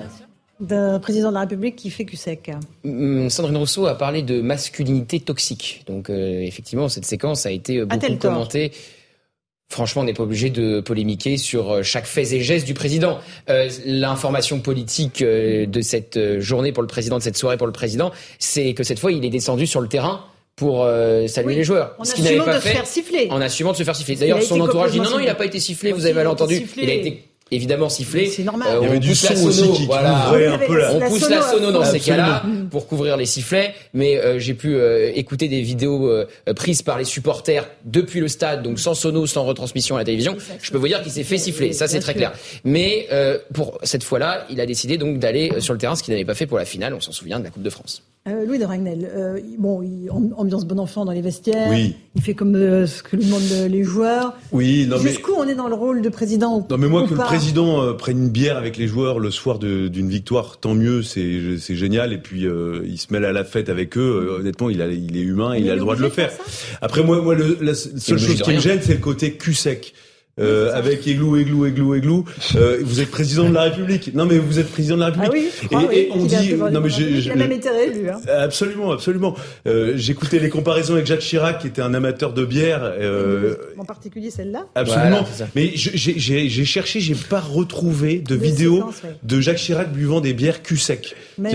d'un 0.59 0.99
président 0.99 1.29
de 1.29 1.35
la 1.35 1.41
République 1.41 1.77
qui 1.77 1.91
fait 1.91 2.05
cul 2.05 2.17
sec? 2.17 2.51
Hum, 2.85 3.31
Sandrine 3.31 3.57
Rousseau 3.57 3.87
a 3.87 3.97
parlé 3.97 4.23
de 4.23 4.41
masculinité 4.43 5.21
toxique. 5.21 5.85
Donc 5.87 6.11
euh, 6.11 6.41
effectivement, 6.43 6.89
cette 6.89 7.07
séquence 7.07 7.47
a 7.47 7.51
été 7.51 7.79
euh, 7.79 7.87
beaucoup 7.87 8.17
commentée. 8.17 8.73
Franchement, 9.73 10.03
on 10.03 10.05
n'est 10.05 10.15
pas 10.15 10.25
obligé 10.25 10.51
de 10.51 10.81
polémiquer 10.81 11.37
sur 11.37 11.71
euh, 11.71 11.83
chaque 11.85 12.07
fait 12.07 12.33
et 12.33 12.41
geste 12.41 12.67
du 12.67 12.75
président. 12.75 13.19
Euh, 13.49 13.71
L'information 13.87 14.59
politique 14.59 15.23
de 15.23 15.81
cette 15.81 16.41
journée 16.41 16.73
pour 16.73 16.83
le 16.83 16.89
président, 16.89 17.19
de 17.19 17.23
cette 17.23 17.37
soirée 17.37 17.57
pour 17.57 17.69
le 17.69 17.73
président, 17.73 18.11
c'est 18.41 18.75
que 18.75 18.83
cette 18.83 18.99
fois, 18.99 19.13
il 19.13 19.25
est 19.25 19.31
descendu 19.31 19.69
sur 19.69 19.81
le 19.81 19.87
terrain 19.87 20.25
pour 20.61 20.85
euh, 20.85 21.27
saluer 21.27 21.49
Oui, 21.49 21.55
les 21.57 21.65
joueurs. 21.65 21.95
en 21.99 22.05
Ce 22.05 22.13
assumant 22.13 22.45
pas 22.45 22.55
de 22.57 22.61
se 22.61 22.67
fait. 22.69 22.75
faire 22.75 22.87
siffler. 22.87 23.29
En 23.31 23.41
assumant 23.41 23.73
de 23.73 23.77
se 23.79 23.83
faire 23.83 23.97
siffler. 23.97 24.15
D'ailleurs, 24.15 24.43
son 24.43 24.61
entourage 24.61 24.91
dit 24.93 25.01
non, 25.01 25.09
non, 25.09 25.19
il 25.19 25.25
n'a 25.25 25.35
pas 25.35 25.47
été 25.47 25.59
sifflé, 25.59 25.91
vous 25.93 26.05
avez 26.05 26.13
mal 26.15 26.27
entendu. 26.27 26.67
Il 26.77 26.91
a 26.91 26.93
été 26.93 27.23
évidemment 27.51 27.89
sifflé. 27.89 28.27
C'est 28.27 28.45
normal. 28.45 28.69
Euh, 28.71 28.79
Il 28.81 28.85
y 28.85 28.87
on 28.87 28.91
avait 28.91 28.99
du 29.01 29.15
son 29.15 29.33
aussi 29.47 29.61
sono, 29.61 29.73
qui 29.73 29.87
voilà. 29.87 30.23
couvrait 30.27 30.47
un 30.47 30.59
peu 30.59 30.79
la- 30.79 30.95
On 30.95 30.99
La 30.99 31.07
pousse 31.09 31.29
la 31.29 31.43
sono 31.43 31.73
dans 31.73 31.85
ces 31.85 32.01
cas-là 32.01 32.43
pour 32.71 32.87
couvrir 32.87 33.17
les 33.17 33.27
sifflets, 33.27 33.75
mais 33.95 34.19
euh, 34.19 34.39
j'ai 34.39 34.55
pu 34.55 34.75
euh, 34.75 35.11
écouter 35.15 35.49
des 35.49 35.61
vidéos 35.63 36.09
euh, 36.09 36.27
prises 36.55 36.83
par 36.83 36.99
les 36.99 37.05
supporters 37.05 37.69
depuis 37.85 38.21
le 38.21 38.29
stade, 38.29 38.63
donc 38.63 38.79
sans 38.79 38.95
sono, 38.95 39.27
sans 39.27 39.45
retransmission 39.45 39.97
à 39.97 39.99
la 40.01 40.05
télévision. 40.05 40.37
Je 40.63 40.71
peux 40.71 40.79
vous 40.79 40.89
dire 40.89 41.03
qu'il 41.03 41.13
s'est 41.13 41.25
fait 41.25 41.39
siffler, 41.39 41.73
ça 41.73 41.89
c'est 41.89 42.01
très 42.01 42.15
clair. 42.15 42.33
Mais 42.65 43.07
euh, 43.13 43.39
pour 43.55 43.79
cette 43.83 44.05
fois-là, 44.05 44.47
il 44.51 44.61
a 44.61 44.67
décidé 44.67 44.99
donc 44.99 45.19
d'aller 45.19 45.53
sur 45.61 45.73
le 45.75 45.79
terrain, 45.79 45.97
ce 45.97 46.03
qu'il 46.03 46.13
n'avait 46.15 46.25
pas 46.25 46.35
fait 46.35 46.47
pour 46.47 46.59
la 46.59 46.65
finale. 46.65 46.95
On 46.95 47.01
s'en 47.01 47.13
souvient 47.13 47.39
de 47.39 47.45
la 47.45 47.51
Coupe 47.51 47.63
de 47.63 47.71
France. 47.71 48.03
Euh, 48.29 48.45
Louis 48.45 48.59
de 48.59 48.65
Ragnel, 48.67 49.11
euh, 49.17 49.41
bon, 49.59 49.81
il, 49.83 50.11
am- 50.11 50.35
ambiance 50.37 50.67
bon 50.67 50.79
enfant 50.79 51.07
dans 51.07 51.13
les 51.13 51.23
vestiaires. 51.23 51.69
Oui. 51.71 51.97
Il 52.15 52.21
fait 52.23 52.35
comme 52.35 52.55
euh, 52.55 52.87
ce 52.87 53.03
que 53.03 53.17
lui 53.17 53.25
demandent 53.25 53.71
les 53.71 53.83
joueurs. 53.83 54.35
Oui, 54.53 54.87
non 54.87 54.99
mais. 54.99 55.09
Jusqu'où 55.09 55.33
on 55.39 55.49
est 55.49 55.55
dans 55.55 55.69
le 55.69 55.75
rôle 55.75 56.03
de 56.03 56.09
président 56.11 56.67
Non 56.69 56.77
mais 56.77 56.87
moi 56.89 57.05
que 57.05 57.11
le 57.13 57.17
pas 57.17 57.25
président 57.41 57.83
euh, 57.83 57.95
prenne 57.95 58.19
une 58.25 58.29
bière 58.29 58.59
avec 58.59 58.77
les 58.77 58.87
joueurs 58.87 59.19
le 59.19 59.31
soir 59.31 59.59
de- 59.59 59.89
d'une 59.89 60.11
victoire, 60.11 60.59
tant 60.61 60.75
mieux, 60.75 61.03
c'est 61.03 61.57
c'est 61.59 61.75
génial. 61.75 62.13
Et 62.13 62.19
puis 62.19 62.47
euh, 62.47 62.83
il 62.85 62.99
se 62.99 63.11
mêle 63.13 63.25
à 63.25 63.33
la 63.33 63.45
fête 63.45 63.71
avec 63.71 63.97
eux. 63.97 64.29
euh, 64.31 64.41
honnêtement, 64.41 64.69
il, 64.69 64.83
a, 64.83 64.89
il 64.89 65.17
est 65.17 65.21
humain, 65.23 65.57
il, 65.57 65.65
il 65.65 65.71
a 65.71 65.75
le 65.75 65.81
droit 65.81 65.97
de 65.97 66.03
le 66.03 66.11
faire. 66.11 66.31
Après 66.83 67.03
moi, 67.03 67.23
moi 67.23 67.35
le, 67.35 67.57
la 67.63 67.75
seule 67.75 68.19
chose 68.19 68.43
qui 68.43 68.53
me 68.53 68.61
gêne, 68.61 68.81
c'est 68.83 68.93
le 68.95 69.01
côté 69.01 69.33
cul 69.33 69.55
sec. 69.55 69.95
Euh, 70.41 70.73
avec 70.75 71.07
églou, 71.07 71.37
églou, 71.37 71.67
églou, 71.67 71.95
églou. 71.95 72.25
Euh, 72.57 72.79
vous 72.83 73.01
êtes 73.01 73.11
président 73.11 73.49
de 73.49 73.55
la 73.55 73.63
République. 73.65 74.15
Non 74.15 74.25
mais 74.25 74.39
vous 74.39 74.59
êtes 74.59 74.71
président 74.71 74.95
de 74.97 75.01
la 75.01 75.07
Ah 75.07 75.11
République. 75.11 75.33
oui, 75.45 75.51
je 75.63 75.67
crois, 75.69 75.83
et, 75.83 75.87
oui, 75.87 75.97
et 75.97 76.09
on 76.13 76.25
dit, 76.25 76.55
non 76.73 76.81
mais 76.81 76.89
j'ai- 76.91 77.31
a 77.31 77.35
même 77.37 77.53
été 77.53 77.69
réélu. 77.69 78.09
Hein. 78.09 78.21
Absolument, 78.29 78.93
absolument. 78.93 79.35
Euh, 79.67 79.93
J'écoutais 79.97 80.39
les 80.39 80.49
comparaisons 80.49 80.95
avec 80.95 81.07
Jacques 81.07 81.21
Chirac, 81.21 81.59
qui 81.61 81.67
était 81.67 81.83
un 81.83 81.93
amateur 81.95 82.33
de 82.33 82.45
bière. 82.45 82.81
Euh, 82.83 83.55
En 83.79 83.85
particulier 83.85 84.31
celle-là. 84.31 84.67
Absolument. 84.75 85.25
Voilà. 85.37 85.51
Mais 85.55 85.73
j'ai 85.75 86.19
j'ai- 86.19 86.49
j'ai 86.49 86.65
cherché, 86.65 87.01
j'ai 87.01 87.15
pas 87.15 87.41
retrouvé 87.41 88.19
de 88.19 88.37
De 88.37 88.41
vidéo 88.41 88.79
ouais. 88.85 89.11
de 89.23 89.41
Jacques 89.41 89.59
Chirac 89.59 89.93
buvant 89.93 90.21
des 90.21 90.33
bières 90.33 90.63
cul 90.63 90.77
sec. 90.79 91.15
Oui. 91.39 91.51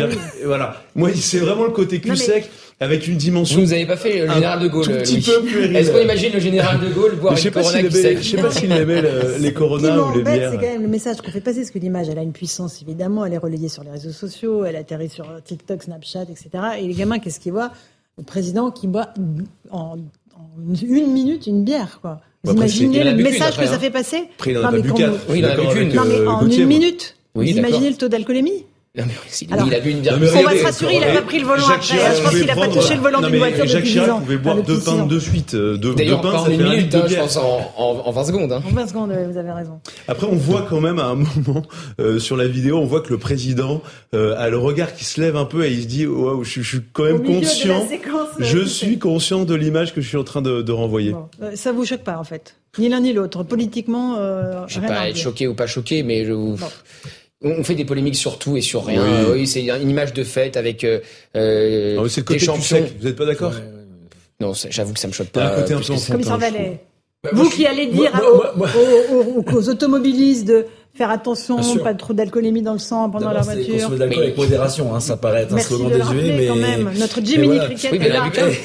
Voilà. 0.46 0.84
Moi, 0.96 1.10
c'est 1.16 1.40
vraiment 1.40 1.64
le 1.66 1.72
côté 1.72 2.00
cul 2.00 2.10
Non, 2.10 2.16
mais- 2.16 2.20
sec 2.24 2.50
avec 2.80 3.08
une 3.08 3.14
Vous 3.14 3.20
dimension. 3.20 3.62
nous 3.62 3.72
avez 3.74 3.86
pas 3.86 3.96
fait 3.98 4.26
le 4.26 4.34
général 4.34 4.60
de 4.60 4.68
Gaulle, 4.68 4.84
tout 4.86 4.92
petit 4.92 5.16
Louis. 5.16 5.24
peu 5.24 5.42
puéril. 5.44 5.76
Est-ce 5.76 5.92
qu'on 5.92 6.02
imagine 6.02 6.34
le 6.34 6.40
général 6.40 6.80
de 6.82 6.90
Gaulle 6.94 7.16
boire 7.16 7.34
une 7.38 7.52
Corona 7.52 7.84
qui 7.84 7.90
je 7.90 8.22
sais 8.32 8.38
pas 8.38 8.52
s'il 8.52 8.72
aimait 8.72 9.02
le- 9.02 9.38
les 9.40 9.54
Corona 9.54 10.02
ou 10.04 10.18
les 10.18 10.24
bières. 10.24 10.52
c'est 10.52 10.58
quand 10.58 10.74
même 10.74 10.82
le 10.82 10.88
message 10.90 11.18
qu'on 11.18 11.32
fait 11.32 11.40
passer, 11.42 11.60
parce 11.62 11.72
que 11.72 11.80
l'image, 11.80 12.08
elle 12.10 12.20
a 12.20 12.24
une 12.24 12.34
puissance, 12.34 12.82
évidemment, 12.82 13.26
elle 13.26 13.34
est 13.34 13.38
relayée 13.38 13.70
sur 13.70 13.84
les 13.84 13.92
réseaux 13.92 14.12
sociaux, 14.12 14.66
elle 14.66 14.76
atterrit 14.76 15.10
sur 15.10 15.26
TikTok, 15.44 15.84
Snapchat, 15.84 16.24
etc. 16.24 16.50
Et 16.82 16.88
les 16.88 16.94
gamins, 16.94 17.20
qu'est-ce 17.20 17.40
qu'ils 17.40 17.54
voient? 17.54 17.72
Le 18.18 18.24
président 18.24 18.72
qui 18.72 18.88
boit 18.88 19.10
en, 19.72 19.98
en 20.36 20.74
une 20.88 21.12
minute 21.14 21.48
une 21.48 21.64
bière, 21.64 22.00
quoi. 22.02 22.20
Vous 22.44 22.54
Bah, 22.54 22.62
après, 22.64 22.78
imaginez 22.78 23.04
le 23.04 23.16
message 23.24 23.50
après, 23.54 23.64
que 23.64 23.70
ça 23.70 23.76
hein. 23.76 23.80
fait 23.80 23.90
passer? 23.90 24.24
Après, 24.38 24.52
il 24.52 24.58
en 24.58 24.60
a 24.60 24.64
Non, 24.64 24.70
pas 24.70 24.76
mais 24.78 24.82
bu 24.84 24.90
quand 24.90 24.96
quatre. 24.96 25.12
vous- 25.12 25.18
Je 25.18 25.24
suis 25.24 25.32
Oui, 25.34 25.40
il 25.40 25.46
en 25.46 25.50
a. 25.50 25.56
Non, 25.96 26.06
mais 26.08 26.16
euh, 26.20 26.30
en 26.30 26.48
une 26.50 26.66
minute 26.66 27.16
Vous 27.34 27.42
imaginez 27.44 27.90
le 27.90 27.96
taux 27.96 28.08
d'alcoolémie? 28.08 28.66
Non, 28.98 29.04
mais 29.08 29.14
il, 29.42 29.54
Alors, 29.54 29.68
il 29.68 29.76
a 29.76 29.80
bu 29.82 29.90
une 29.92 30.00
bière. 30.00 30.14
Non, 30.14 30.20
mais 30.22 30.30
On 30.40 30.44
va 30.44 30.56
se 30.58 30.64
rassurer, 30.64 30.94
il 30.96 31.00
n'a 31.02 31.08
pas 31.14 31.22
pris 31.24 31.40
le 31.40 31.46
volant 31.46 31.68
Jacques 31.68 31.84
après. 31.84 31.98
Chirac 31.98 32.16
Je 32.16 32.22
pense 32.22 32.32
qu'il 32.36 32.46
n'a 32.46 32.56
pas 32.56 32.68
touché 32.70 32.96
le 32.96 33.02
volant 33.02 33.22
d'une 33.22 33.38
voiture 33.38 33.66
Jacques 33.66 33.82
depuis 33.82 33.88
10 33.90 33.92
Chirac 33.94 34.10
ans. 34.12 34.20
pouvait 34.22 34.38
boire 34.38 34.64
deux 34.64 34.80
pintes 34.80 34.88
ans. 35.02 35.06
de 35.06 35.20
suite. 35.20 35.54
euh, 35.54 35.76
Deux, 35.76 35.90
deux 35.90 35.96
D'ailleurs, 35.96 36.22
pintes, 36.22 36.32
pas 36.32 36.40
en 36.40 36.46
ça 36.46 36.52
une 36.52 36.58
fait 36.58 36.64
un 36.64 36.70
minute, 36.70 36.84
litre 36.86 36.98
de 36.98 37.02
hein, 37.04 37.08
je 37.10 37.16
pense 37.18 37.38
en, 37.38 37.74
en, 37.76 38.04
en 38.06 38.12
20 38.12 38.24
secondes. 38.24 38.52
hein. 38.54 38.64
En 38.66 38.72
20 38.74 38.88
secondes, 38.88 39.12
vous 39.30 39.38
avez 39.38 39.52
raison. 39.52 39.80
Après, 40.08 40.28
on 40.32 40.36
voit 40.36 40.62
quand 40.70 40.80
même 40.80 41.00
à 41.00 41.08
un 41.08 41.16
moment 41.46 41.64
euh, 42.00 42.20
sur 42.20 42.38
la 42.38 42.48
vidéo, 42.48 42.78
on 42.78 42.86
voit 42.86 43.02
que 43.02 43.10
le 43.10 43.18
président 43.18 43.82
euh, 44.14 44.34
a 44.38 44.50
le 44.50 44.58
regard 44.58 44.94
qui 44.94 45.04
se 45.04 45.20
lève 45.20 45.36
un 45.36 45.46
peu 45.46 45.66
et 45.66 45.72
il 45.74 45.82
se 45.82 45.88
dit 45.88 46.06
waouh, 46.08 46.44
je, 46.46 46.62
je 46.62 46.68
suis 46.68 46.82
quand 46.94 47.04
même 47.04 47.22
conscient. 47.24 47.86
séquence, 47.90 48.30
Je 48.40 48.60
suis 48.66 48.98
conscient 48.98 49.44
de 49.44 49.56
l'image 49.56 49.94
que 49.94 50.00
je 50.00 50.08
suis 50.08 50.18
en 50.18 50.24
train 50.24 50.42
de, 50.42 50.62
de 50.62 50.72
renvoyer. 50.72 51.12
Bon, 51.12 51.28
ça 51.56 51.74
vous 51.74 51.84
choque 51.86 52.04
pas 52.04 52.18
en 52.18 52.24
fait, 52.24 52.56
ni 52.80 52.88
l'un 52.88 53.02
ni 53.02 53.12
l'autre. 53.12 53.44
Politiquement, 53.44 54.16
euh, 54.20 54.64
Je 54.68 54.80
vais 54.80 54.88
rien 54.88 54.96
pas 54.96 55.10
être 55.10 55.18
choqué 55.18 55.48
ou 55.48 55.54
pas 55.54 55.68
choqué, 55.68 56.02
mais 56.04 56.24
je 56.26 56.32
vous- 56.32 56.56
Bon. 56.56 56.68
On 57.46 57.64
fait 57.64 57.76
des 57.76 57.86
polémiques 57.86 58.16
sur 58.16 58.38
tout 58.40 58.58
et 58.58 58.62
sur 58.62 58.86
rien. 58.86 59.04
Oui. 59.04 59.32
Oui, 59.42 59.48
c'est 59.48 59.64
une 59.66 59.90
image 59.90 60.14
de 60.14 60.24
fête 60.24 60.58
avec 60.58 60.84
euh, 60.84 61.00
euh, 61.36 61.96
Ah, 62.00 62.04
mais 62.04 62.10
c'est 62.10 62.22
le 62.22 62.24
des 62.24 62.28
côté 62.28 62.40
cul 62.40 62.46
champions. 62.46 62.62
sec. 62.64 62.94
Vous 63.00 63.06
n'êtes 63.08 63.16
pas 63.16 63.26
d'accord 63.26 63.54
Non, 64.40 64.54
j'avoue 64.70 64.94
que 64.94 65.00
ça 65.00 65.08
me 65.08 65.14
choque 65.14 65.28
Il 65.28 65.40
pas. 65.40 65.46
un 65.54 65.62
côté 65.62 65.74
un 65.74 65.80
peu. 65.80 65.84
Comme 66.12 66.20
il 66.20 66.26
s'en 66.26 66.38
valait. 66.38 66.80
Bah, 67.24 67.32
Vous 67.34 67.50
qui 67.50 67.66
allez 67.66 67.88
dire 67.88 68.12
moi- 68.14 68.54
aux, 68.54 68.58
moi- 68.58 68.70
aux- 69.12 69.40
aux- 69.54 69.58
aux 69.58 69.70
automobilistes 69.70 70.46
de 70.46 70.66
faire 70.94 71.10
attention, 71.10 71.58
pas 71.84 71.94
trop 71.96 72.14
d'alcoolémie 72.14 72.62
dans 72.62 72.74
le 72.74 72.80
sang 72.80 73.10
pendant 73.10 73.32
la 73.32 73.42
voiture. 73.42 73.74
consommer 73.74 73.96
de 73.96 74.00
l'alcool 74.02 74.24
avec 74.24 74.38
modération, 74.38 74.94
hein, 74.96 75.00
ça 75.00 75.18
paraît 75.18 75.42
être 75.42 75.52
un 75.52 75.56
Merci 75.56 75.74
slogan 75.74 75.92
désuet, 76.00 76.34
mais 76.38 76.46
quand 76.48 76.56
même. 76.56 76.92
Notre 77.00 77.22
Jiminy 77.26 77.48
voilà. 77.56 77.66
Cricket 77.66 77.92
Oui. 77.92 78.00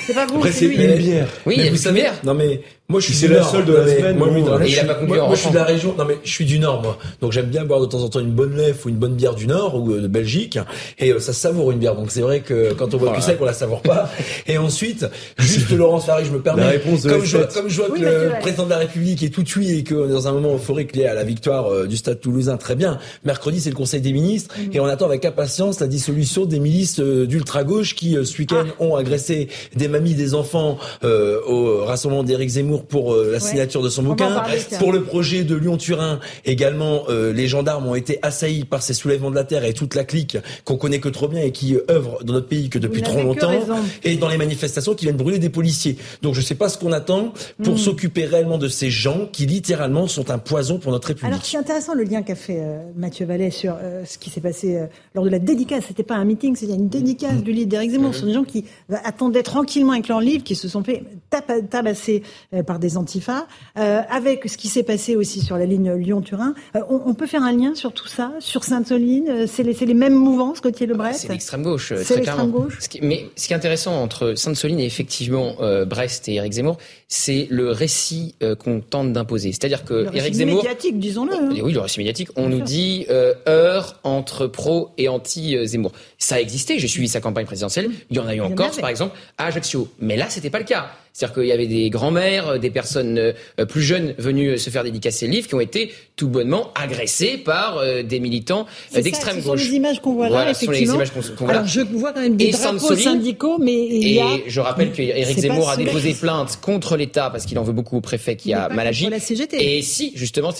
C'est 0.06 0.14
pas 0.14 0.26
vous, 0.26 0.46
c'est 0.46 0.66
lui. 0.66 0.76
une 0.84 0.96
bière. 0.96 1.28
Oui, 1.46 1.54
il 1.56 1.60
y 1.60 1.62
Mais 1.62 1.68
a 1.68 1.70
vous 1.70 1.76
une 1.76 1.82
savez, 1.82 2.00
bière. 2.02 2.14
non 2.22 2.34
mais 2.34 2.60
moi 2.91 3.01
je 3.01 3.07
suis 3.07 3.14
C'est 3.14 3.28
la 3.28 3.43
seule 3.43 3.64
de 3.64 3.72
la 3.72 3.86
semaine, 3.86 4.16
Moi, 4.18 4.28
je 4.62 4.66
suis- 4.66 4.86
pas 4.86 4.95
conclu 4.95 5.09
moi- 5.14 5.22
en 5.24 5.26
moi, 5.28 5.36
je 5.36 5.41
suis 5.41 5.51
de 5.51 5.55
la 5.57 5.64
région. 5.64 5.95
Non 5.97 6.05
mais 6.05 6.18
je 6.22 6.30
suis 6.30 6.45
du 6.45 6.59
Nord 6.59 6.82
moi, 6.82 6.99
donc 7.22 7.32
j'aime 7.32 7.47
bien 7.47 7.64
boire 7.64 7.80
de 7.80 7.86
temps 7.86 8.03
en 8.03 8.09
temps 8.09 8.20
une 8.20 8.30
bonne 8.32 8.55
lèvre 8.57 8.78
ou 8.84 8.88
une 8.91 8.97
bonne 8.97 9.14
bière 9.14 9.34
du 9.34 9.47
Nord 9.47 9.76
ou 9.76 9.93
euh, 9.93 10.01
de 10.03 10.09
Belgique, 10.09 10.59
et 10.99 11.12
euh, 11.12 11.20
ça 11.20 11.32
savoure 11.32 11.70
une 11.70 11.78
bière. 11.78 11.95
Donc 11.95 12.11
c'est 12.11 12.20
vrai 12.20 12.41
que 12.41 12.72
quand 12.74 12.93
on 12.93 12.99
boit 12.99 13.12
plus 13.12 13.22
sec, 13.22 13.38
on 13.41 13.45
la 13.47 13.53
savoure 13.55 13.80
pas. 13.82 14.11
Et 14.47 14.59
ensuite, 14.59 15.07
juste 15.38 15.70
Laurence 15.70 16.05
Farry, 16.07 16.24
je 16.26 16.32
me 16.32 16.41
permets. 16.41 16.62
La 16.64 16.68
réponse 16.70 17.03
de 17.03 17.11
comme 17.11 17.24
je, 17.24 17.36
vois, 17.36 17.47
F7. 17.47 17.55
comme 17.55 17.68
je 17.68 17.76
vois 17.80 17.91
Oui, 17.93 18.01
que 18.01 18.05
le 18.05 18.32
président 18.41 18.64
de 18.64 18.70
la 18.70 18.78
République 18.78 19.22
est 19.22 19.30
tout 19.30 19.45
tué 19.45 19.78
et 19.78 19.84
que 19.84 19.95
dans 20.12 20.28
un 20.28 20.32
moment 20.32 20.55
euphorique 20.55 20.95
lié 20.97 21.07
à 21.07 21.14
la 21.14 21.24
victoire 21.24 21.72
euh, 21.72 21.86
du 21.86 21.97
Stade 21.97 22.20
Toulousain, 22.20 22.57
très 22.57 22.74
bien. 22.74 22.99
Mercredi, 23.24 23.61
c'est 23.61 23.70
le 23.70 23.76
Conseil 23.76 24.01
des 24.01 24.12
ministres 24.12 24.55
Mm. 24.59 24.70
et 24.76 24.80
on 24.80 24.86
attend 24.86 25.07
avec 25.07 25.24
impatience 25.24 25.78
la 25.80 25.86
dissolution 25.86 26.45
des 26.45 26.59
milices 26.59 26.99
euh, 27.01 27.26
d'ultra 27.26 27.62
gauche 27.64 27.95
qui 27.95 28.16
euh, 28.16 28.24
ce 28.24 28.36
week-end 28.38 28.64
Ah. 28.68 28.82
ont 28.82 28.97
agressé 28.97 29.49
des 29.76 29.86
mamies, 29.88 30.14
des 30.14 30.34
enfants 30.34 30.78
euh, 31.05 31.38
au 31.47 31.84
rassemblement 31.84 32.22
d'Éric 32.24 32.49
Zemmour 32.51 32.79
pour 32.88 33.12
euh, 33.14 33.26
la 33.26 33.32
Ouais. 33.34 33.40
signature 33.40 33.82
de 33.82 33.88
son 33.88 34.02
bouquin. 34.02 34.42
Pour 34.78 34.92
le 34.92 35.02
projet 35.02 35.44
de 35.44 35.54
Lyon-Turin, 35.54 36.20
également, 36.44 37.02
euh, 37.08 37.32
les 37.32 37.48
gendarmes 37.48 37.86
ont 37.86 37.94
été 37.94 38.18
assaillis 38.22 38.64
par 38.64 38.82
ces 38.82 38.94
soulèvements 38.94 39.30
de 39.30 39.36
la 39.36 39.44
terre 39.44 39.64
et 39.64 39.72
toute 39.74 39.94
la 39.94 40.04
clique 40.04 40.36
qu'on 40.64 40.76
connaît 40.76 41.00
que 41.00 41.08
trop 41.08 41.28
bien 41.28 41.42
et 41.42 41.52
qui 41.52 41.74
euh, 41.76 41.84
œuvre 41.90 42.22
dans 42.24 42.32
notre 42.34 42.48
pays 42.48 42.68
que 42.68 42.78
depuis 42.78 43.02
trop 43.02 43.22
longtemps. 43.22 43.52
Et 44.04 44.16
dans 44.16 44.28
les 44.28 44.36
manifestations 44.38 44.94
qui 44.94 45.04
viennent 45.06 45.16
brûler 45.16 45.38
des 45.38 45.48
policiers. 45.50 45.96
Donc 46.22 46.34
je 46.34 46.40
sais 46.40 46.54
pas 46.54 46.68
ce 46.68 46.78
qu'on 46.78 46.92
attend 46.92 47.32
pour 47.62 47.74
Mm. 47.74 47.78
s'occuper 47.78 48.24
réellement 48.24 48.58
de 48.58 48.68
ces 48.68 48.90
gens 48.90 49.26
qui 49.32 49.46
littéralement 49.46 50.06
sont 50.06 50.30
un 50.30 50.38
poison 50.38 50.78
pour 50.78 50.92
notre 50.92 51.08
République. 51.08 51.32
Alors 51.32 51.44
c'est 51.44 51.56
intéressant 51.56 51.94
le 51.94 52.02
lien 52.04 52.22
qu'a 52.22 52.34
fait 52.34 52.58
euh, 52.60 52.78
Mathieu 52.96 53.26
Vallet 53.26 53.50
sur 53.50 53.76
ce 54.04 54.18
qui 54.18 54.30
s'est 54.30 54.40
passé 54.40 54.78
lors 55.14 55.24
de 55.24 55.30
la 55.30 55.38
dédicace. 55.38 55.84
C'était 55.88 56.02
pas 56.02 56.16
un 56.16 56.24
meeting, 56.24 56.56
c'était 56.56 56.74
une 56.74 56.88
dédicace 56.88 57.42
du 57.42 57.52
livre 57.52 57.68
d'Éric 57.68 57.92
Zemmour. 57.92 58.14
Ce 58.14 58.20
sont 58.20 58.26
des 58.26 58.32
gens 58.34 58.44
qui 58.44 58.64
attendaient 59.04 59.42
tranquillement 59.42 59.92
avec 59.92 60.08
leur 60.08 60.20
livre, 60.20 60.42
qui 60.44 60.54
se 60.54 60.68
sont 60.68 60.82
fait 60.82 61.02
tabasser 61.70 62.22
par 62.70 62.78
des 62.78 62.96
antifas. 62.96 63.46
Euh, 63.78 64.00
avec 64.08 64.48
ce 64.48 64.56
qui 64.56 64.68
s'est 64.68 64.84
passé 64.84 65.16
aussi 65.16 65.40
sur 65.40 65.56
la 65.58 65.66
ligne 65.66 65.92
Lyon-Turin, 65.92 66.54
Euh, 66.76 66.80
on, 66.88 67.00
on 67.06 67.14
peut 67.14 67.26
faire 67.26 67.42
un 67.42 67.50
lien 67.50 67.74
sur 67.74 67.92
tout 67.92 68.06
ça, 68.06 68.30
sur 68.38 68.62
Sainte-Soline. 68.62 69.28
euh, 69.28 69.46
c'est 69.48 69.64
les, 69.64 69.72
les 69.74 69.94
mêmes 69.94 70.14
mouvances, 70.14 70.60
Gauthier 70.60 70.86
Lebret. 70.86 71.14
C'est 71.14 71.28
l'extrême 71.30 71.64
gauche, 71.64 71.88
C'est 71.88 71.94
très 72.04 72.14
l'extrême 72.16 72.22
clairement. 72.36 72.46
gauche. 72.66 72.78
Ce 72.80 72.88
qui- 72.88 73.00
mais 73.02 73.26
ce 73.34 73.48
qui 73.48 73.52
est 73.54 73.56
intéressant 73.56 74.00
entre 74.00 74.34
Sainte-Soline 74.36 74.78
et 74.78 74.86
effectivement 74.86 75.56
euh, 75.60 75.84
Brest 75.84 76.28
et 76.28 76.34
Éric 76.34 76.52
Zemmour, 76.52 76.78
c'est 77.08 77.48
le 77.50 77.72
récit 77.72 78.36
qu'on 78.62 78.80
tente 78.80 79.12
d'imposer. 79.12 79.50
C'est-à-dire 79.50 79.84
que 79.84 79.94
Le 79.94 80.00
récit 80.10 80.18
Éric 80.18 80.34
Zemmour, 80.34 80.62
médiatique, 80.62 81.00
disons-le. 81.00 81.34
hein. 81.34 81.50
Et 81.56 81.62
oui, 81.62 81.72
le 81.72 81.80
récit 81.80 81.98
médiatique, 81.98 82.28
on 82.36 82.42
Bien 82.42 82.50
nous 82.50 82.56
sûr. 82.58 82.66
dit 82.66 83.06
heure 83.48 83.98
entre 84.04 84.46
pro 84.46 84.90
et 84.96 85.08
anti-Zemmour. 85.08 85.90
Ça 86.18 86.36
a 86.36 86.38
existé, 86.40 86.78
j'ai 86.78 86.86
suivi 86.86 87.08
sa 87.08 87.20
campagne 87.20 87.46
présidentielle, 87.46 87.90
il 88.10 88.16
y 88.16 88.20
en 88.20 88.28
a 88.28 88.34
eu 88.36 88.40
en 88.40 88.52
Corse 88.52 88.78
par 88.78 88.90
exemple, 88.90 89.16
à 89.38 89.46
Ajaccio. 89.46 89.88
Mais 89.98 90.16
là, 90.16 90.26
c'était 90.28 90.50
pas 90.50 90.58
le 90.60 90.64
cas. 90.64 90.92
C'est-à-dire 91.12 91.34
qu'il 91.34 91.46
y 91.46 91.52
avait 91.52 91.66
des 91.66 91.90
grands-mères, 91.90 92.58
des 92.58 92.70
personnes 92.70 93.32
plus 93.68 93.82
jeunes 93.82 94.14
venues 94.18 94.58
se 94.58 94.70
faire 94.70 94.84
dédicacer 94.84 95.26
le 95.26 95.32
livre 95.32 95.48
qui 95.48 95.54
ont 95.54 95.61
été 95.61 95.92
tout 96.16 96.28
bonnement 96.28 96.72
agressés 96.74 97.36
par 97.36 97.82
des 98.04 98.20
militants 98.20 98.66
d'extrême 98.94 99.40
gauche. 99.40 99.61
Ce 99.61 99.66
sont 99.66 99.70
les 99.70 99.76
images 99.76 100.00
qu'on 100.00 100.14
voit 100.14 100.26
là, 100.26 100.30
voilà, 100.30 100.50
effectivement. 100.50 100.76
Ce 100.76 100.86
sont 100.86 100.92
les 100.92 100.94
images 100.94 101.36
qu'on 101.36 101.44
voit 101.44 101.54
là. 101.54 101.61
Alors 101.61 101.68
je 101.68 101.80
vois 101.80 102.12
quand 102.12 102.20
même 102.20 102.36
des 102.36 102.52
drapeaux 102.52 102.94
syndicaux, 102.94 103.58
mais 103.58 103.86
il 103.86 104.08
y 104.08 104.20
a... 104.20 104.34
Et 104.34 104.44
je 104.46 104.61
rappelle 104.61 104.92
qu'Éric 104.92 105.38
Zemmour 105.38 105.70
a 105.70 105.76
déposé 105.76 106.14
plainte 106.14 106.58
contre 106.61 106.96
l'État 106.96 107.30
parce 107.30 107.46
qu'il 107.46 107.58
en 107.58 107.64
veut 107.64 107.72
beaucoup 107.72 107.96
au 107.96 108.00
préfet 108.00 108.36
qui 108.36 108.54
a 108.54 108.68
mal 108.68 108.86
agi. 108.86 109.08
Et 109.52 109.82
si, 109.82 110.12
justement, 110.14 110.52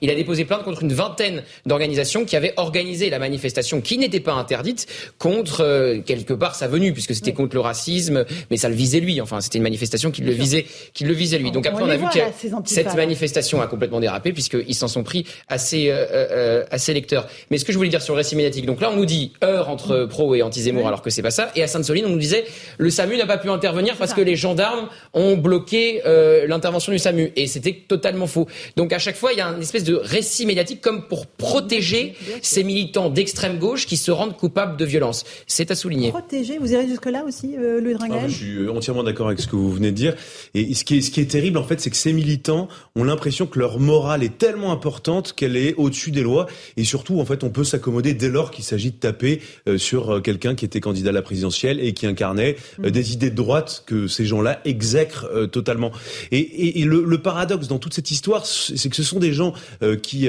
il 0.00 0.10
a 0.10 0.14
déposé 0.14 0.44
plainte 0.44 0.64
contre 0.64 0.82
une 0.82 0.92
vingtaine 0.92 1.42
d'organisations 1.66 2.24
qui 2.24 2.34
avaient 2.36 2.54
organisé 2.56 3.10
la 3.10 3.18
manifestation 3.18 3.80
qui 3.80 3.98
n'était 3.98 4.20
pas 4.20 4.32
interdite 4.32 4.86
contre 5.18 5.62
euh, 5.62 6.00
quelque 6.04 6.32
part 6.32 6.54
sa 6.54 6.66
venue 6.66 6.92
puisque 6.92 7.14
c'était 7.14 7.32
contre 7.32 7.54
le 7.54 7.60
racisme, 7.60 8.24
mais 8.50 8.56
ça 8.56 8.68
le 8.68 8.74
visait 8.74 9.00
lui. 9.00 9.20
Enfin, 9.20 9.40
c'était 9.40 9.58
une 9.58 9.64
manifestation 9.68 10.10
qui 10.10 10.22
le 10.22 10.32
visait, 10.32 10.66
qui 10.92 11.04
le 11.04 11.14
visait 11.14 11.38
lui. 11.38 11.50
Donc 11.50 11.66
après, 11.66 11.82
on, 11.82 11.88
a 11.88 11.96
vu 11.96 12.04
que 12.06 12.18
cette 12.64 12.94
manifestation 12.94 13.60
a 13.60 13.66
complètement 13.66 14.00
dérapé 14.00 14.32
puisqu'ils 14.32 14.74
s'en 14.74 14.88
sont 14.88 15.02
pris 15.02 15.26
assez, 15.48 15.90
euh, 15.90 16.06
euh, 16.10 16.64
assez 16.70 16.92
lecteurs. 16.94 17.28
Mais 17.50 17.58
ce 17.58 17.64
que 17.64 17.72
je 17.72 17.78
voulais 17.78 17.90
dire 17.90 18.02
sur 18.02 18.14
le 18.14 18.18
récit 18.18 18.36
médiatique, 18.36 18.66
donc 18.66 18.80
là, 18.80 18.90
on 18.92 18.96
nous 18.96 19.06
dit 19.06 19.32
heure 19.44 19.68
entre 19.68 20.06
pro 20.06 20.34
et 20.34 20.42
anti-Zemmour 20.42 20.86
alors 20.86 21.02
que 21.02 21.10
c'est 21.10 21.22
pas 21.22 21.30
ça. 21.30 21.50
Et 21.54 21.62
à 21.62 21.66
Sainte-Soline, 21.66 22.06
on 22.06 22.10
nous 22.10 22.18
disait 22.18 22.44
le 22.78 22.90
SAMU 22.90 23.16
n'a 23.16 23.26
pas 23.26 23.38
pu 23.38 23.50
intervenir 23.50 23.96
parce 23.96 24.14
que 24.14 24.20
les 24.20 24.36
gendarmes 24.36 24.88
ont 25.14 25.36
bloqué 25.36 26.02
l'intervention 26.46 26.92
du 26.92 26.98
SAMU. 26.98 27.32
Et 27.36 27.46
c'était 27.46 27.74
totalement 27.86 28.26
faux. 28.26 28.46
Donc 28.76 28.92
à 28.92 28.98
chaque 28.98 29.16
fois, 29.16 29.32
il 29.32 29.38
y 29.38 29.40
a 29.40 29.48
une 29.48 29.62
espèce 29.62 29.84
de 29.84 29.94
récit 29.94 30.46
médiatique 30.46 30.80
comme 30.80 31.02
pour 31.06 31.26
protéger 31.26 32.14
ces 32.42 32.64
militants 32.64 33.10
d'extrême 33.10 33.58
gauche 33.58 33.86
qui 33.86 33.96
se 33.96 34.10
rendent 34.10 34.36
coupables 34.36 34.76
de 34.76 34.84
violence. 34.84 35.24
C'est 35.46 35.70
à 35.70 35.74
souligner. 35.74 36.10
Protéger, 36.10 36.58
vous 36.58 36.72
irez 36.72 36.86
jusque-là 36.86 37.24
aussi, 37.26 37.56
euh, 37.56 37.80
Louis 37.80 37.94
Dringal 37.94 38.20
ah, 38.24 38.28
Je 38.28 38.34
suis 38.34 38.68
entièrement 38.68 39.02
d'accord 39.02 39.28
avec 39.28 39.40
ce 39.40 39.46
que 39.46 39.56
vous 39.58 39.72
venez 39.72 39.90
de 39.90 39.96
dire. 39.96 40.14
Et 40.54 40.74
ce 40.74 40.84
qui 40.84 40.98
est, 40.98 41.00
ce 41.00 41.10
qui 41.10 41.20
est 41.20 41.30
terrible, 41.30 41.58
en 41.58 41.64
fait, 41.64 41.80
c'est 41.80 41.90
que 41.90 41.96
ces 41.96 42.12
militants 42.12 42.68
ont 42.96 43.04
l'impression 43.04 43.46
que 43.46 43.58
leur 43.58 43.78
morale 43.80 44.22
est 44.22 44.38
tellement 44.38 44.72
importante 44.72 45.32
qu'elle 45.34 45.56
est 45.56 45.74
au-dessus 45.76 46.10
des 46.10 46.22
lois. 46.22 46.46
Et 46.76 46.84
surtout, 46.84 47.20
en 47.20 47.24
fait, 47.24 47.44
on 47.44 47.50
peut 47.50 47.64
s'accommoder 47.64 48.14
dès 48.14 48.28
lors 48.28 48.50
qu'il 48.50 48.64
s'agit 48.64 48.90
de 48.90 48.96
taper 48.96 49.40
euh, 49.68 49.78
sur 49.78 50.10
euh, 50.10 50.20
quelqu'un 50.20 50.54
qui 50.54 50.64
était 50.64 50.80
candidat 50.80 51.10
à 51.10 51.12
la 51.12 51.22
présidentielle 51.22 51.80
et 51.80 51.92
qui 51.92 52.06
incarnait 52.06 52.56
mm. 52.78 52.90
des 52.90 53.12
idées 53.12 53.30
de 53.30 53.36
droite 53.36 53.84
que 53.86 54.06
ces 54.06 54.24
gens-là 54.24 54.60
exècrent 54.64 55.48
totalement. 55.50 55.92
Et, 56.30 56.80
et, 56.80 56.84
le, 56.84 57.04
le, 57.04 57.18
paradoxe 57.18 57.68
dans 57.68 57.78
toute 57.78 57.94
cette 57.94 58.10
histoire, 58.10 58.46
c'est 58.46 58.88
que 58.88 58.96
ce 58.96 59.02
sont 59.02 59.18
des 59.18 59.32
gens 59.32 59.52
qui 60.02 60.28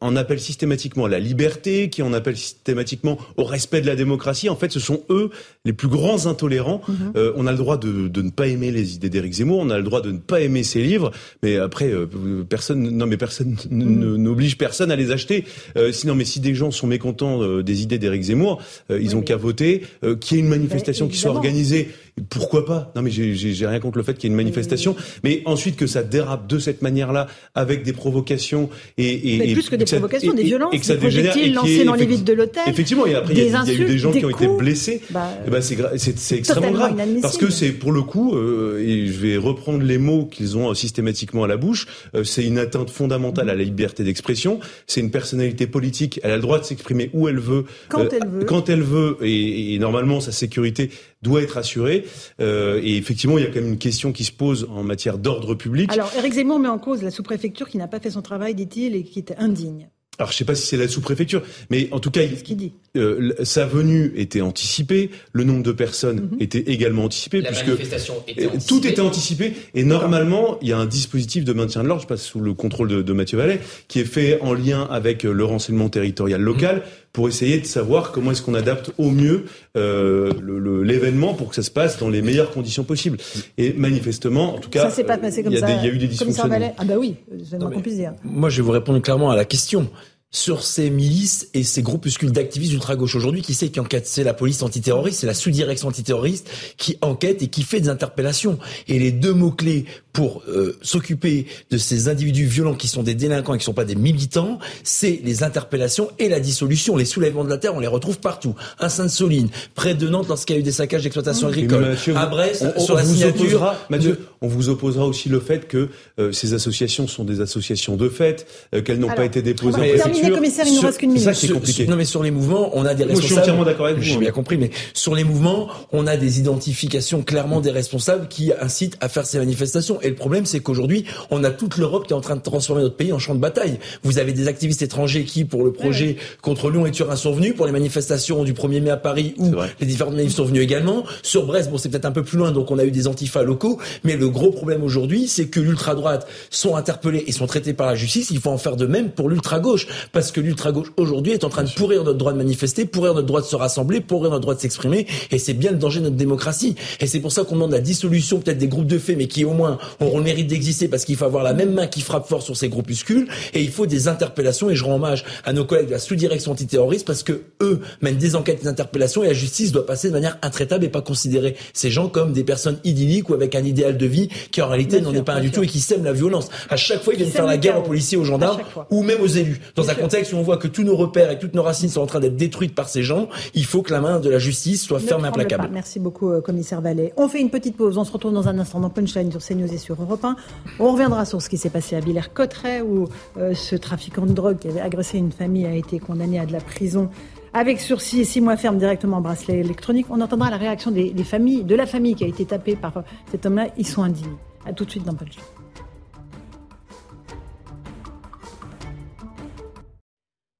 en 0.00 0.16
appellent 0.16 0.40
systématiquement 0.40 1.06
à 1.06 1.08
la 1.08 1.18
liberté, 1.18 1.90
qui 1.90 2.02
en 2.02 2.12
appellent 2.12 2.36
systématiquement 2.36 3.18
au 3.36 3.44
respect 3.44 3.80
de 3.80 3.86
la 3.86 3.96
démocratie. 3.96 4.48
En 4.48 4.56
fait, 4.56 4.70
ce 4.70 4.80
sont 4.80 5.02
eux 5.10 5.30
les 5.64 5.72
plus 5.72 5.88
grands 5.88 6.26
intolérants. 6.26 6.82
Mhm. 6.86 7.12
Euh, 7.16 7.32
on 7.36 7.46
a 7.46 7.52
le 7.52 7.58
droit 7.58 7.76
de, 7.76 8.08
de, 8.08 8.22
ne 8.22 8.30
pas 8.30 8.46
aimer 8.46 8.70
les 8.70 8.94
idées 8.94 9.10
d'Éric 9.10 9.34
Zemmour, 9.34 9.58
on 9.58 9.70
a 9.70 9.76
le 9.76 9.82
droit 9.82 10.00
de 10.00 10.12
ne 10.12 10.18
pas 10.18 10.40
aimer 10.40 10.62
ses 10.62 10.82
livres, 10.82 11.10
mais 11.42 11.56
après, 11.56 11.90
euh, 11.90 12.06
personne, 12.48 12.90
non 12.90 13.06
mais 13.06 13.16
personne 13.16 13.56
mhm. 13.70 14.16
n'oblige 14.16 14.58
personne 14.58 14.90
à 14.90 14.96
les 14.96 15.10
acheter. 15.10 15.44
Euh, 15.76 15.92
sinon, 15.92 16.14
mais 16.14 16.24
si 16.24 16.40
des 16.40 16.54
gens 16.54 16.70
sont 16.70 16.86
mécontents 16.86 17.42
euh, 17.42 17.62
des 17.62 17.82
idées 17.82 17.98
d'Éric 17.98 18.22
Zemmour, 18.22 18.62
ils 18.90 19.16
ont 19.16 19.22
qu'à 19.22 19.36
voter, 19.36 19.82
qu'il 20.20 20.36
y 20.36 20.40
ait 20.40 20.42
une 20.42 20.48
manifestation 20.48 21.06
bah, 21.06 21.12
qui 21.12 21.18
soit 21.18 21.30
organisée 21.30 21.88
pourquoi 22.18 22.64
pas? 22.64 22.92
Non, 22.96 23.02
mais 23.02 23.10
j'ai 23.10 23.66
rien 23.66 23.80
contre 23.80 23.98
le 23.98 24.04
fait 24.04 24.14
qu'il 24.14 24.24
y 24.24 24.26
ait 24.26 24.34
une 24.34 24.36
manifestation, 24.36 24.96
mais 25.24 25.42
ensuite 25.44 25.76
que 25.76 25.86
ça 25.86 26.02
dérape 26.02 26.46
de 26.46 26.58
cette 26.58 26.82
manière-là, 26.82 27.26
avec 27.54 27.82
des 27.82 27.92
provocations 27.92 28.68
et, 28.96 29.50
et, 29.50 29.52
plus 29.52 29.68
que 29.68 29.76
des 29.76 29.84
provocations, 29.84 30.34
des 30.34 30.42
violences, 30.42 30.74
et 30.74 30.78
que 30.78 30.86
ça 30.86 30.94
des 30.94 31.00
projectiles 31.00 31.54
lancés 31.54 31.84
dans 31.84 31.94
les 31.94 32.06
vides 32.06 32.24
de 32.24 32.32
l'hôtel. 32.32 32.62
Effectivement, 32.66 33.06
et 33.06 33.14
après 33.14 33.34
il 33.34 33.38
y, 33.38 33.54
a 33.54 33.72
eu 33.72 33.84
des 33.84 33.98
gens 33.98 34.12
qui 34.12 34.24
ont 34.24 34.30
été 34.30 34.48
blessés. 34.48 35.00
Bah, 35.10 35.30
eh 35.46 35.50
ben, 35.50 35.60
c'est 35.62 36.36
extrêmement 36.36 36.72
grave 36.72 36.96
parce 37.22 37.38
que 37.38 37.50
c'est 37.50 37.72
pour 37.72 37.92
le 37.92 38.02
coup, 38.02 38.34
euh, 38.34 38.84
et 38.84 39.06
je 39.06 39.18
vais 39.18 39.36
reprendre 39.36 39.82
les 39.82 39.98
mots 39.98 40.26
qu'ils 40.26 40.56
ont 40.56 40.72
systématiquement 40.74 41.44
à 41.44 41.46
la 41.46 41.56
bouche, 41.56 41.86
euh, 42.14 42.24
c'est 42.24 42.44
une 42.44 42.58
atteinte 42.58 42.90
fondamentale 42.90 43.50
à 43.50 43.54
la 43.54 43.64
liberté 43.64 44.04
d'expression. 44.04 44.60
C'est 44.86 45.00
une 45.00 45.10
personnalité 45.10 45.66
politique, 45.66 46.20
elle 46.22 46.32
a 46.32 46.36
le 46.36 46.42
droit 46.42 46.58
de 46.58 46.64
s'exprimer 46.64 47.10
où 47.12 47.28
elle 47.28 47.38
veut, 47.38 47.64
quand 47.88 48.00
euh, 48.00 48.08
elle 48.12 48.28
veut, 48.28 48.44
quand 48.44 48.68
elle 48.68 48.82
veut, 48.82 49.16
et, 49.22 49.74
et 49.74 49.78
normalement 49.78 50.20
sa 50.20 50.32
sécurité 50.32 50.90
doit 51.22 51.42
être 51.42 51.56
assurée. 51.56 52.04
Euh, 52.40 52.80
et 52.82 52.96
effectivement, 52.96 53.38
il 53.38 53.44
y 53.44 53.46
a 53.46 53.50
quand 53.50 53.60
même 53.60 53.68
une 53.68 53.78
question 53.78 54.12
qui 54.12 54.24
se 54.24 54.32
pose 54.32 54.68
en 54.70 54.82
matière 54.82 55.18
d'ordre 55.18 55.54
public. 55.54 55.92
Alors, 55.92 56.10
Éric 56.16 56.34
Zemmour 56.34 56.58
met 56.58 56.68
en 56.68 56.78
cause 56.78 57.02
la 57.02 57.10
sous-préfecture 57.10 57.68
qui 57.68 57.78
n'a 57.78 57.88
pas 57.88 58.00
fait 58.00 58.10
son 58.10 58.22
travail, 58.22 58.54
dit-il, 58.54 58.94
et 58.94 59.02
qui 59.02 59.18
était 59.18 59.36
indigne. 59.36 59.88
Alors 60.18 60.32
je 60.32 60.36
sais 60.36 60.44
pas 60.44 60.56
si 60.56 60.66
c'est 60.66 60.76
la 60.76 60.88
sous-préfecture, 60.88 61.42
mais 61.70 61.88
en 61.92 62.00
tout 62.00 62.10
cas, 62.10 62.22
dit. 62.24 62.72
Euh, 62.96 63.32
sa 63.44 63.66
venue 63.66 64.12
était 64.16 64.40
anticipée, 64.40 65.10
le 65.32 65.44
nombre 65.44 65.62
de 65.62 65.70
personnes 65.70 66.30
mhm. 66.32 66.36
était 66.40 66.58
également 66.58 67.04
anticipé, 67.04 67.40
la 67.40 67.50
puisque 67.50 67.68
manifestation 67.68 68.14
était 68.26 68.46
anticipée. 68.46 68.66
tout 68.66 68.86
était 68.86 69.00
anticipé. 69.00 69.52
Et 69.74 69.84
normalement, 69.84 70.58
il 70.60 70.68
y 70.68 70.72
a 70.72 70.78
un 70.78 70.86
dispositif 70.86 71.44
de 71.44 71.52
maintien 71.52 71.84
de 71.84 71.88
l'ordre, 71.88 72.02
je 72.02 72.08
passe 72.08 72.24
sous 72.24 72.40
le 72.40 72.52
contrôle 72.52 72.88
de, 72.88 73.02
de, 73.02 73.12
Mathieu 73.12 73.38
Vallet, 73.38 73.60
qui 73.86 74.00
est 74.00 74.04
fait 74.04 74.40
en 74.40 74.54
lien 74.54 74.88
avec 74.90 75.22
le 75.22 75.44
renseignement 75.44 75.88
territorial 75.88 76.40
local. 76.40 76.78
Mhm 76.78 76.82
pour 77.18 77.26
essayer 77.26 77.58
de 77.58 77.66
savoir 77.66 78.12
comment 78.12 78.30
est-ce 78.30 78.42
qu'on 78.42 78.54
adapte 78.54 78.92
au 78.96 79.10
mieux 79.10 79.46
euh, 79.76 80.30
l'événement 80.84 81.34
pour 81.34 81.48
que 81.48 81.56
ça 81.56 81.64
se 81.64 81.70
passe 81.72 81.98
dans 81.98 82.08
les 82.08 82.22
meilleures 82.22 82.52
conditions 82.52 82.84
possibles. 82.84 83.18
Et 83.56 83.72
manifestement, 83.72 84.54
en 84.54 84.58
tout 84.60 84.70
cas, 84.70 84.88
ça 84.88 84.94
s'est 84.94 85.02
pas 85.02 85.18
passé 85.18 85.42
comme 85.42 85.52
il 85.52 85.58
ça. 85.58 85.68
Il 85.68 85.84
y 85.84 85.90
a 85.90 85.92
eu 85.92 85.98
des 85.98 86.06
dysfonctionnements. 86.06 86.72
Ah 86.78 86.84
bah 86.84 86.94
oui, 86.96 87.16
c'est 87.50 87.58
qu'on 87.58 87.80
puisse 87.80 87.96
dire. 87.96 88.12
Moi, 88.22 88.50
je 88.50 88.58
vais 88.58 88.62
vous 88.62 88.70
répondre 88.70 89.00
clairement 89.02 89.30
à 89.30 89.34
la 89.34 89.44
question 89.44 89.90
sur 90.30 90.62
ces 90.62 90.90
milices 90.90 91.48
et 91.54 91.64
ces 91.64 91.82
groupuscules 91.82 92.32
d'activistes 92.32 92.74
ultra-gauche 92.74 93.16
aujourd'hui, 93.16 93.42
qui 93.42 93.54
sait 93.54 93.70
qui 93.70 93.80
enquête? 93.80 94.06
C'est 94.06 94.24
la 94.24 94.34
police 94.34 94.62
antiterroriste, 94.62 95.20
c'est 95.20 95.26
la 95.26 95.34
sous-direction 95.34 95.88
antiterroriste 95.88 96.48
qui 96.76 96.98
enquête 97.00 97.42
et 97.42 97.48
qui 97.48 97.62
fait 97.62 97.80
des 97.80 97.88
interpellations. 97.88 98.58
Et 98.88 98.98
les 98.98 99.10
deux 99.10 99.32
mots-clés 99.32 99.86
pour 100.18 100.42
euh, 100.48 100.76
s'occuper 100.82 101.46
de 101.70 101.78
ces 101.78 102.08
individus 102.08 102.44
violents 102.44 102.74
qui 102.74 102.88
sont 102.88 103.04
des 103.04 103.14
délinquants 103.14 103.54
et 103.54 103.58
qui 103.58 103.64
sont 103.64 103.72
pas 103.72 103.84
des 103.84 103.94
militants, 103.94 104.58
c'est 104.82 105.20
les 105.22 105.44
interpellations 105.44 106.10
et 106.18 106.28
la 106.28 106.40
dissolution. 106.40 106.96
Les 106.96 107.04
soulèvements 107.04 107.44
de 107.44 107.50
la 107.50 107.56
terre, 107.56 107.76
on 107.76 107.78
les 107.78 107.86
retrouve 107.86 108.18
partout. 108.18 108.56
À 108.80 108.88
Sainte-Soline, 108.88 109.48
près 109.76 109.94
de 109.94 110.08
Nantes, 110.08 110.26
lorsqu'il 110.28 110.56
y 110.56 110.58
a 110.58 110.60
eu 110.60 110.64
des 110.64 110.72
saccages 110.72 111.04
d'exploitation 111.04 111.46
mmh. 111.46 111.50
agricole. 111.52 111.96
à 112.16 112.26
Brest, 112.26 112.80
sur 112.80 112.96
la 112.96 113.04
signature. 113.04 113.76
Mathieu, 113.90 114.18
on 114.40 114.48
vous 114.48 114.68
opposera 114.70 115.06
aussi 115.06 115.28
le 115.28 115.38
fait 115.38 115.68
que 115.68 115.88
euh, 116.18 116.32
ces 116.32 116.52
associations 116.52 117.06
sont 117.06 117.22
des 117.22 117.40
associations 117.40 117.94
de 117.94 118.08
fait, 118.08 118.48
euh, 118.74 118.82
qu'elles 118.82 118.98
n'ont 118.98 119.14
pas 119.14 119.24
été 119.24 119.40
déposées 119.40 119.76
en 119.76 120.00
préfecture. 120.00 120.34
commissaire, 120.34 120.64
il 120.66 120.74
nous 120.74 120.80
reste 120.80 120.98
qu'une 120.98 121.10
minute. 121.10 121.22
C'est 121.22 121.32
ça 121.32 121.38
qui 121.38 121.46
est 121.46 121.54
compliqué. 121.54 121.86
non, 121.86 121.94
mais 121.94 122.04
sur 122.04 122.24
les 122.24 122.32
mouvements, 122.32 122.76
on 122.76 122.84
a 122.84 122.94
des 122.94 123.04
responsables. 123.04 123.12
Moi, 123.12 123.20
je 123.20 123.26
suis 123.26 123.38
entièrement 123.38 123.64
d'accord 123.64 123.86
avec 123.86 123.98
vous. 123.98 124.02
J'ai 124.02 124.16
hein. 124.16 124.18
bien 124.18 124.32
compris, 124.32 124.58
mais 124.58 124.70
sur 124.94 125.14
les 125.14 125.22
mouvements, 125.22 125.68
on 125.92 126.08
a 126.08 126.16
des 126.16 126.40
identifications 126.40 127.22
clairement 127.22 127.60
des 127.60 127.70
responsables 127.70 128.26
qui 128.26 128.50
incitent 128.60 128.96
à 129.00 129.08
faire 129.08 129.24
ces 129.24 129.38
manifestations. 129.38 130.00
Et 130.00 130.07
le 130.10 130.16
problème, 130.16 130.46
c'est 130.46 130.60
qu'aujourd'hui, 130.60 131.04
on 131.30 131.44
a 131.44 131.50
toute 131.50 131.76
l'Europe 131.76 132.06
qui 132.06 132.12
est 132.12 132.16
en 132.16 132.20
train 132.20 132.36
de 132.36 132.42
transformer 132.42 132.82
notre 132.82 132.96
pays 132.96 133.12
en 133.12 133.18
champ 133.18 133.34
de 133.34 133.40
bataille. 133.40 133.78
Vous 134.02 134.18
avez 134.18 134.32
des 134.32 134.48
activistes 134.48 134.82
étrangers 134.82 135.24
qui, 135.24 135.44
pour 135.44 135.64
le 135.64 135.72
projet 135.72 136.16
contre 136.42 136.70
Lyon 136.70 136.86
et 136.86 136.90
Turin, 136.90 137.16
sont 137.16 137.32
venus, 137.32 137.54
pour 137.54 137.66
les 137.66 137.72
manifestations 137.72 138.44
du 138.44 138.52
1er 138.52 138.80
mai 138.80 138.90
à 138.90 138.96
Paris, 138.96 139.34
où 139.38 139.54
les 139.80 139.86
différentes 139.86 140.14
manifs 140.14 140.34
sont 140.34 140.44
venus 140.44 140.62
également. 140.62 141.04
Sur 141.22 141.46
Brest, 141.46 141.70
bon, 141.70 141.78
c'est 141.78 141.88
peut-être 141.88 142.04
un 142.04 142.12
peu 142.12 142.22
plus 142.22 142.38
loin, 142.38 142.52
donc 142.52 142.70
on 142.70 142.78
a 142.78 142.84
eu 142.84 142.90
des 142.90 143.06
antifas 143.06 143.42
locaux, 143.42 143.78
mais 144.04 144.16
le 144.16 144.28
gros 144.28 144.50
problème 144.50 144.82
aujourd'hui, 144.82 145.28
c'est 145.28 145.46
que 145.46 145.60
l'ultra-droite 145.60 146.26
sont 146.50 146.76
interpellés 146.76 147.24
et 147.26 147.32
sont 147.32 147.46
traités 147.46 147.72
par 147.72 147.86
la 147.86 147.94
justice. 147.94 148.30
Il 148.30 148.40
faut 148.40 148.50
en 148.50 148.58
faire 148.58 148.76
de 148.76 148.86
même 148.86 149.10
pour 149.10 149.28
l'ultra-gauche, 149.28 149.86
parce 150.12 150.32
que 150.32 150.40
l'ultra-gauche 150.40 150.92
aujourd'hui 150.96 151.32
est 151.32 151.44
en 151.44 151.48
train 151.48 151.64
de 151.64 151.70
pourrir 151.70 152.04
notre 152.04 152.18
droit 152.18 152.32
de 152.32 152.38
manifester, 152.38 152.84
pourrir 152.84 153.14
notre 153.14 153.26
droit 153.26 153.40
de 153.40 153.46
se 153.46 153.56
rassembler, 153.56 154.00
pourrir 154.00 154.30
notre 154.30 154.42
droit 154.42 154.54
de 154.54 154.60
s'exprimer, 154.60 155.06
et 155.30 155.38
c'est 155.38 155.54
bien 155.54 155.70
le 155.70 155.78
danger 155.78 156.00
de 156.00 156.04
notre 156.04 156.16
démocratie. 156.16 156.74
Et 157.00 157.06
c'est 157.06 157.20
pour 157.20 157.32
ça 157.32 157.44
qu'on 157.44 157.54
demande 157.54 157.72
la 157.72 157.80
dissolution 157.80 158.40
peut-être 158.40 158.58
des 158.58 158.68
groupes 158.68 158.86
de 158.86 158.98
faits, 158.98 159.16
mais 159.16 159.26
qui 159.26 159.44
au 159.44 159.52
moins 159.52 159.78
auront 160.00 160.18
le 160.18 160.24
mérite 160.24 160.46
d'exister 160.46 160.88
parce 160.88 161.04
qu'il 161.04 161.16
faut 161.16 161.24
avoir 161.24 161.42
la 161.42 161.54
même 161.54 161.72
main 161.72 161.86
qui 161.86 162.00
frappe 162.00 162.26
fort 162.26 162.42
sur 162.42 162.56
ces 162.56 162.68
groupuscules 162.68 163.28
et 163.54 163.62
il 163.62 163.70
faut 163.70 163.86
des 163.86 164.08
interpellations 164.08 164.70
et 164.70 164.74
je 164.74 164.84
rends 164.84 164.96
hommage 164.96 165.24
à 165.44 165.52
nos 165.52 165.64
collègues 165.64 165.86
de 165.86 165.92
la 165.92 165.98
sous-direction 165.98 166.52
antiterroriste 166.52 167.06
parce 167.06 167.22
que 167.22 167.42
eux 167.62 167.80
mènent 168.00 168.16
des 168.16 168.36
enquêtes, 168.36 168.62
des 168.62 168.68
interpellations 168.68 169.22
et 169.22 169.28
la 169.28 169.32
justice 169.32 169.72
doit 169.72 169.86
passer 169.86 170.08
de 170.08 170.12
manière 170.12 170.38
intraitable 170.42 170.84
et 170.84 170.88
pas 170.88 171.02
considérer 171.02 171.56
ces 171.72 171.90
gens 171.90 172.08
comme 172.08 172.32
des 172.32 172.44
personnes 172.44 172.78
idylliques 172.84 173.28
ou 173.30 173.34
avec 173.34 173.54
un 173.54 173.64
idéal 173.64 173.96
de 173.96 174.06
vie 174.06 174.28
qui 174.50 174.62
en 174.62 174.68
réalité 174.68 175.00
n'en 175.00 175.14
est 175.14 175.22
pas 175.22 175.34
un 175.34 175.40
du 175.40 175.50
tout 175.50 175.62
et 175.62 175.66
qui 175.66 175.80
sèment 175.80 176.04
la 176.04 176.12
violence. 176.12 176.48
À 176.70 176.76
chaque 176.76 177.02
fois, 177.02 177.14
ils 177.14 177.18
viennent 177.18 177.30
faire 177.30 177.46
la 177.46 177.56
guerre 177.56 177.78
aux 177.78 177.82
policiers, 177.82 178.18
aux 178.18 178.24
gendarmes 178.24 178.60
ou 178.90 179.02
même 179.02 179.20
aux 179.20 179.26
élus. 179.26 179.60
Dans 179.74 179.90
un 179.90 179.94
contexte 179.94 180.32
où 180.32 180.36
on 180.36 180.42
voit 180.42 180.56
que 180.56 180.68
tous 180.68 180.82
nos 180.82 180.96
repères 180.96 181.30
et 181.30 181.38
toutes 181.38 181.54
nos 181.54 181.62
racines 181.62 181.88
sont 181.88 182.00
en 182.00 182.06
train 182.06 182.20
d'être 182.20 182.36
détruites 182.36 182.74
par 182.74 182.88
ces 182.88 183.02
gens, 183.02 183.28
il 183.54 183.64
faut 183.64 183.82
que 183.82 183.92
la 183.92 184.00
main 184.00 184.20
de 184.20 184.30
la 184.30 184.38
justice 184.38 184.82
soit 184.84 185.00
ferme 185.00 185.24
et 185.24 185.28
implacable. 185.28 185.68
Merci 185.72 186.00
beaucoup, 186.00 186.30
euh, 186.30 186.40
commissaire 186.40 186.80
Vallée. 186.80 187.12
On 187.16 187.28
fait 187.28 187.40
une 187.40 187.50
petite 187.50 187.76
pause. 187.76 187.98
On 187.98 188.04
se 188.04 188.12
retrouve 188.12 188.32
dans 188.32 188.48
un 188.48 188.58
instant 188.58 188.80
dans 188.80 188.90
Punchline 188.90 189.30
sur 189.30 189.40
CNews 189.40 189.72
sur 189.78 190.00
Europe 190.00 190.24
1. 190.24 190.36
On 190.80 190.92
reviendra 190.92 191.24
sur 191.24 191.40
ce 191.40 191.48
qui 191.48 191.56
s'est 191.56 191.70
passé 191.70 191.96
à 191.96 192.00
Villers-Cotterêts, 192.00 192.82
où 192.82 193.08
euh, 193.36 193.54
ce 193.54 193.76
trafiquant 193.76 194.26
de 194.26 194.32
drogue 194.32 194.58
qui 194.58 194.68
avait 194.68 194.80
agressé 194.80 195.18
une 195.18 195.32
famille 195.32 195.66
a 195.66 195.74
été 195.74 195.98
condamné 195.98 196.38
à 196.38 196.46
de 196.46 196.52
la 196.52 196.60
prison 196.60 197.10
avec 197.52 197.80
sursis 197.80 198.20
et 198.20 198.24
six 198.24 198.40
mois 198.40 198.56
ferme 198.56 198.78
directement 198.78 199.20
bracelet 199.20 199.58
électronique. 199.58 200.06
On 200.10 200.20
entendra 200.20 200.50
la 200.50 200.56
réaction 200.56 200.90
des, 200.90 201.12
familles, 201.24 201.64
de 201.64 201.74
la 201.74 201.86
famille 201.86 202.14
qui 202.14 202.24
a 202.24 202.28
été 202.28 202.44
tapée 202.44 202.76
par 202.76 203.02
cet 203.30 203.46
homme-là. 203.46 203.68
Ils 203.76 203.86
sont 203.86 204.02
indignes. 204.02 204.36
À 204.66 204.72
tout 204.72 204.84
de 204.84 204.90
suite 204.90 205.04
dans 205.04 205.14
Punch. 205.14 205.38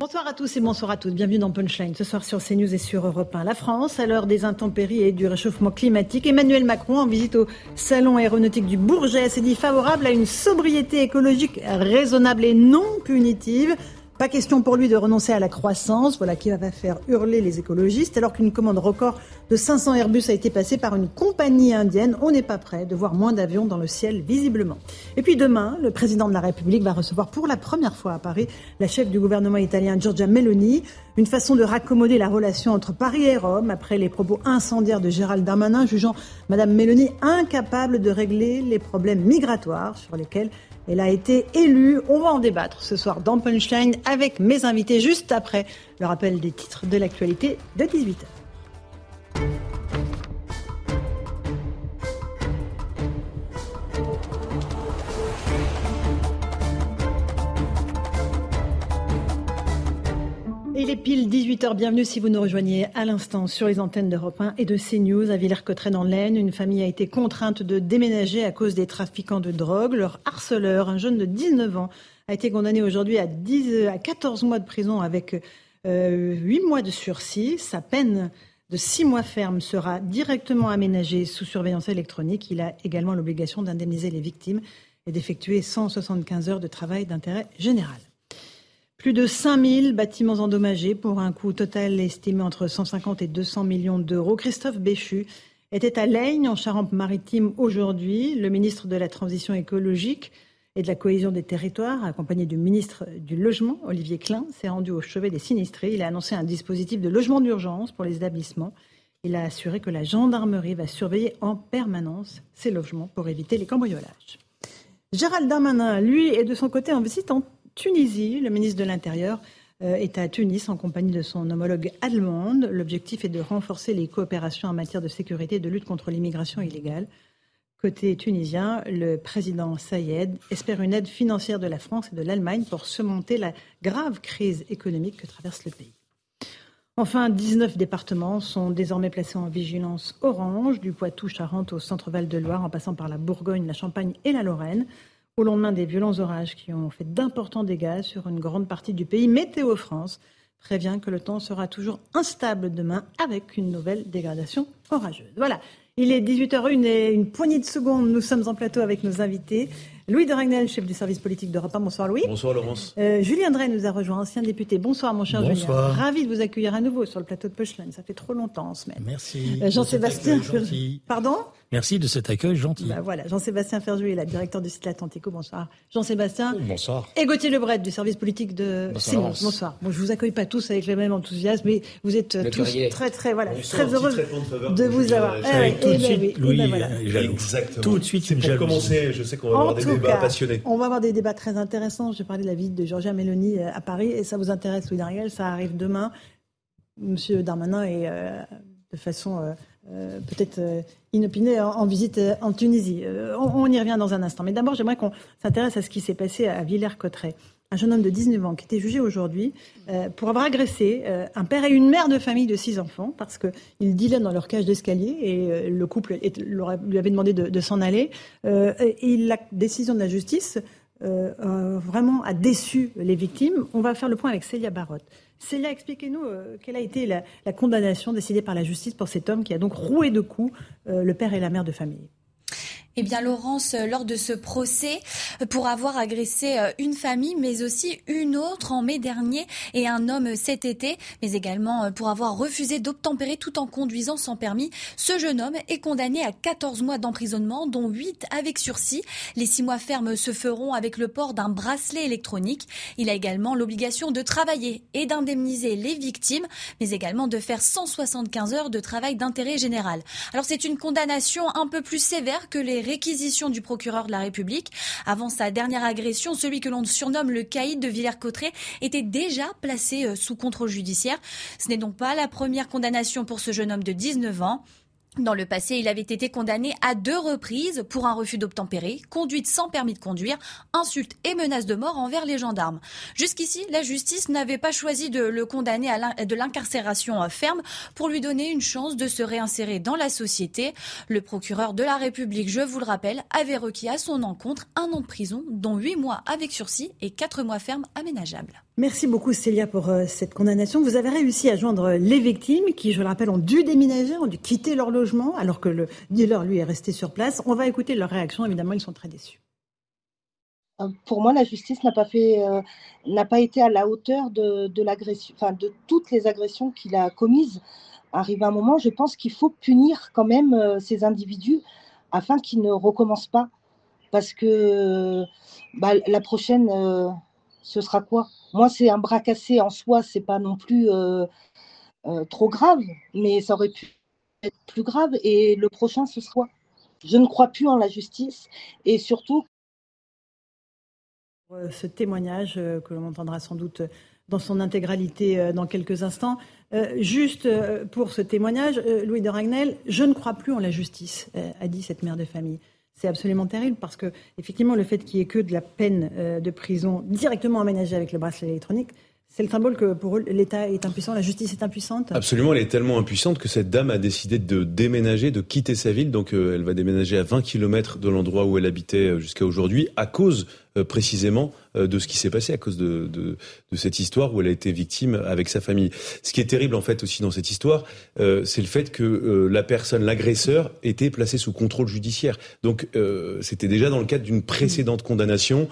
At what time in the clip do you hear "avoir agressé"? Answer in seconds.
210.31-211.05, 235.69-236.59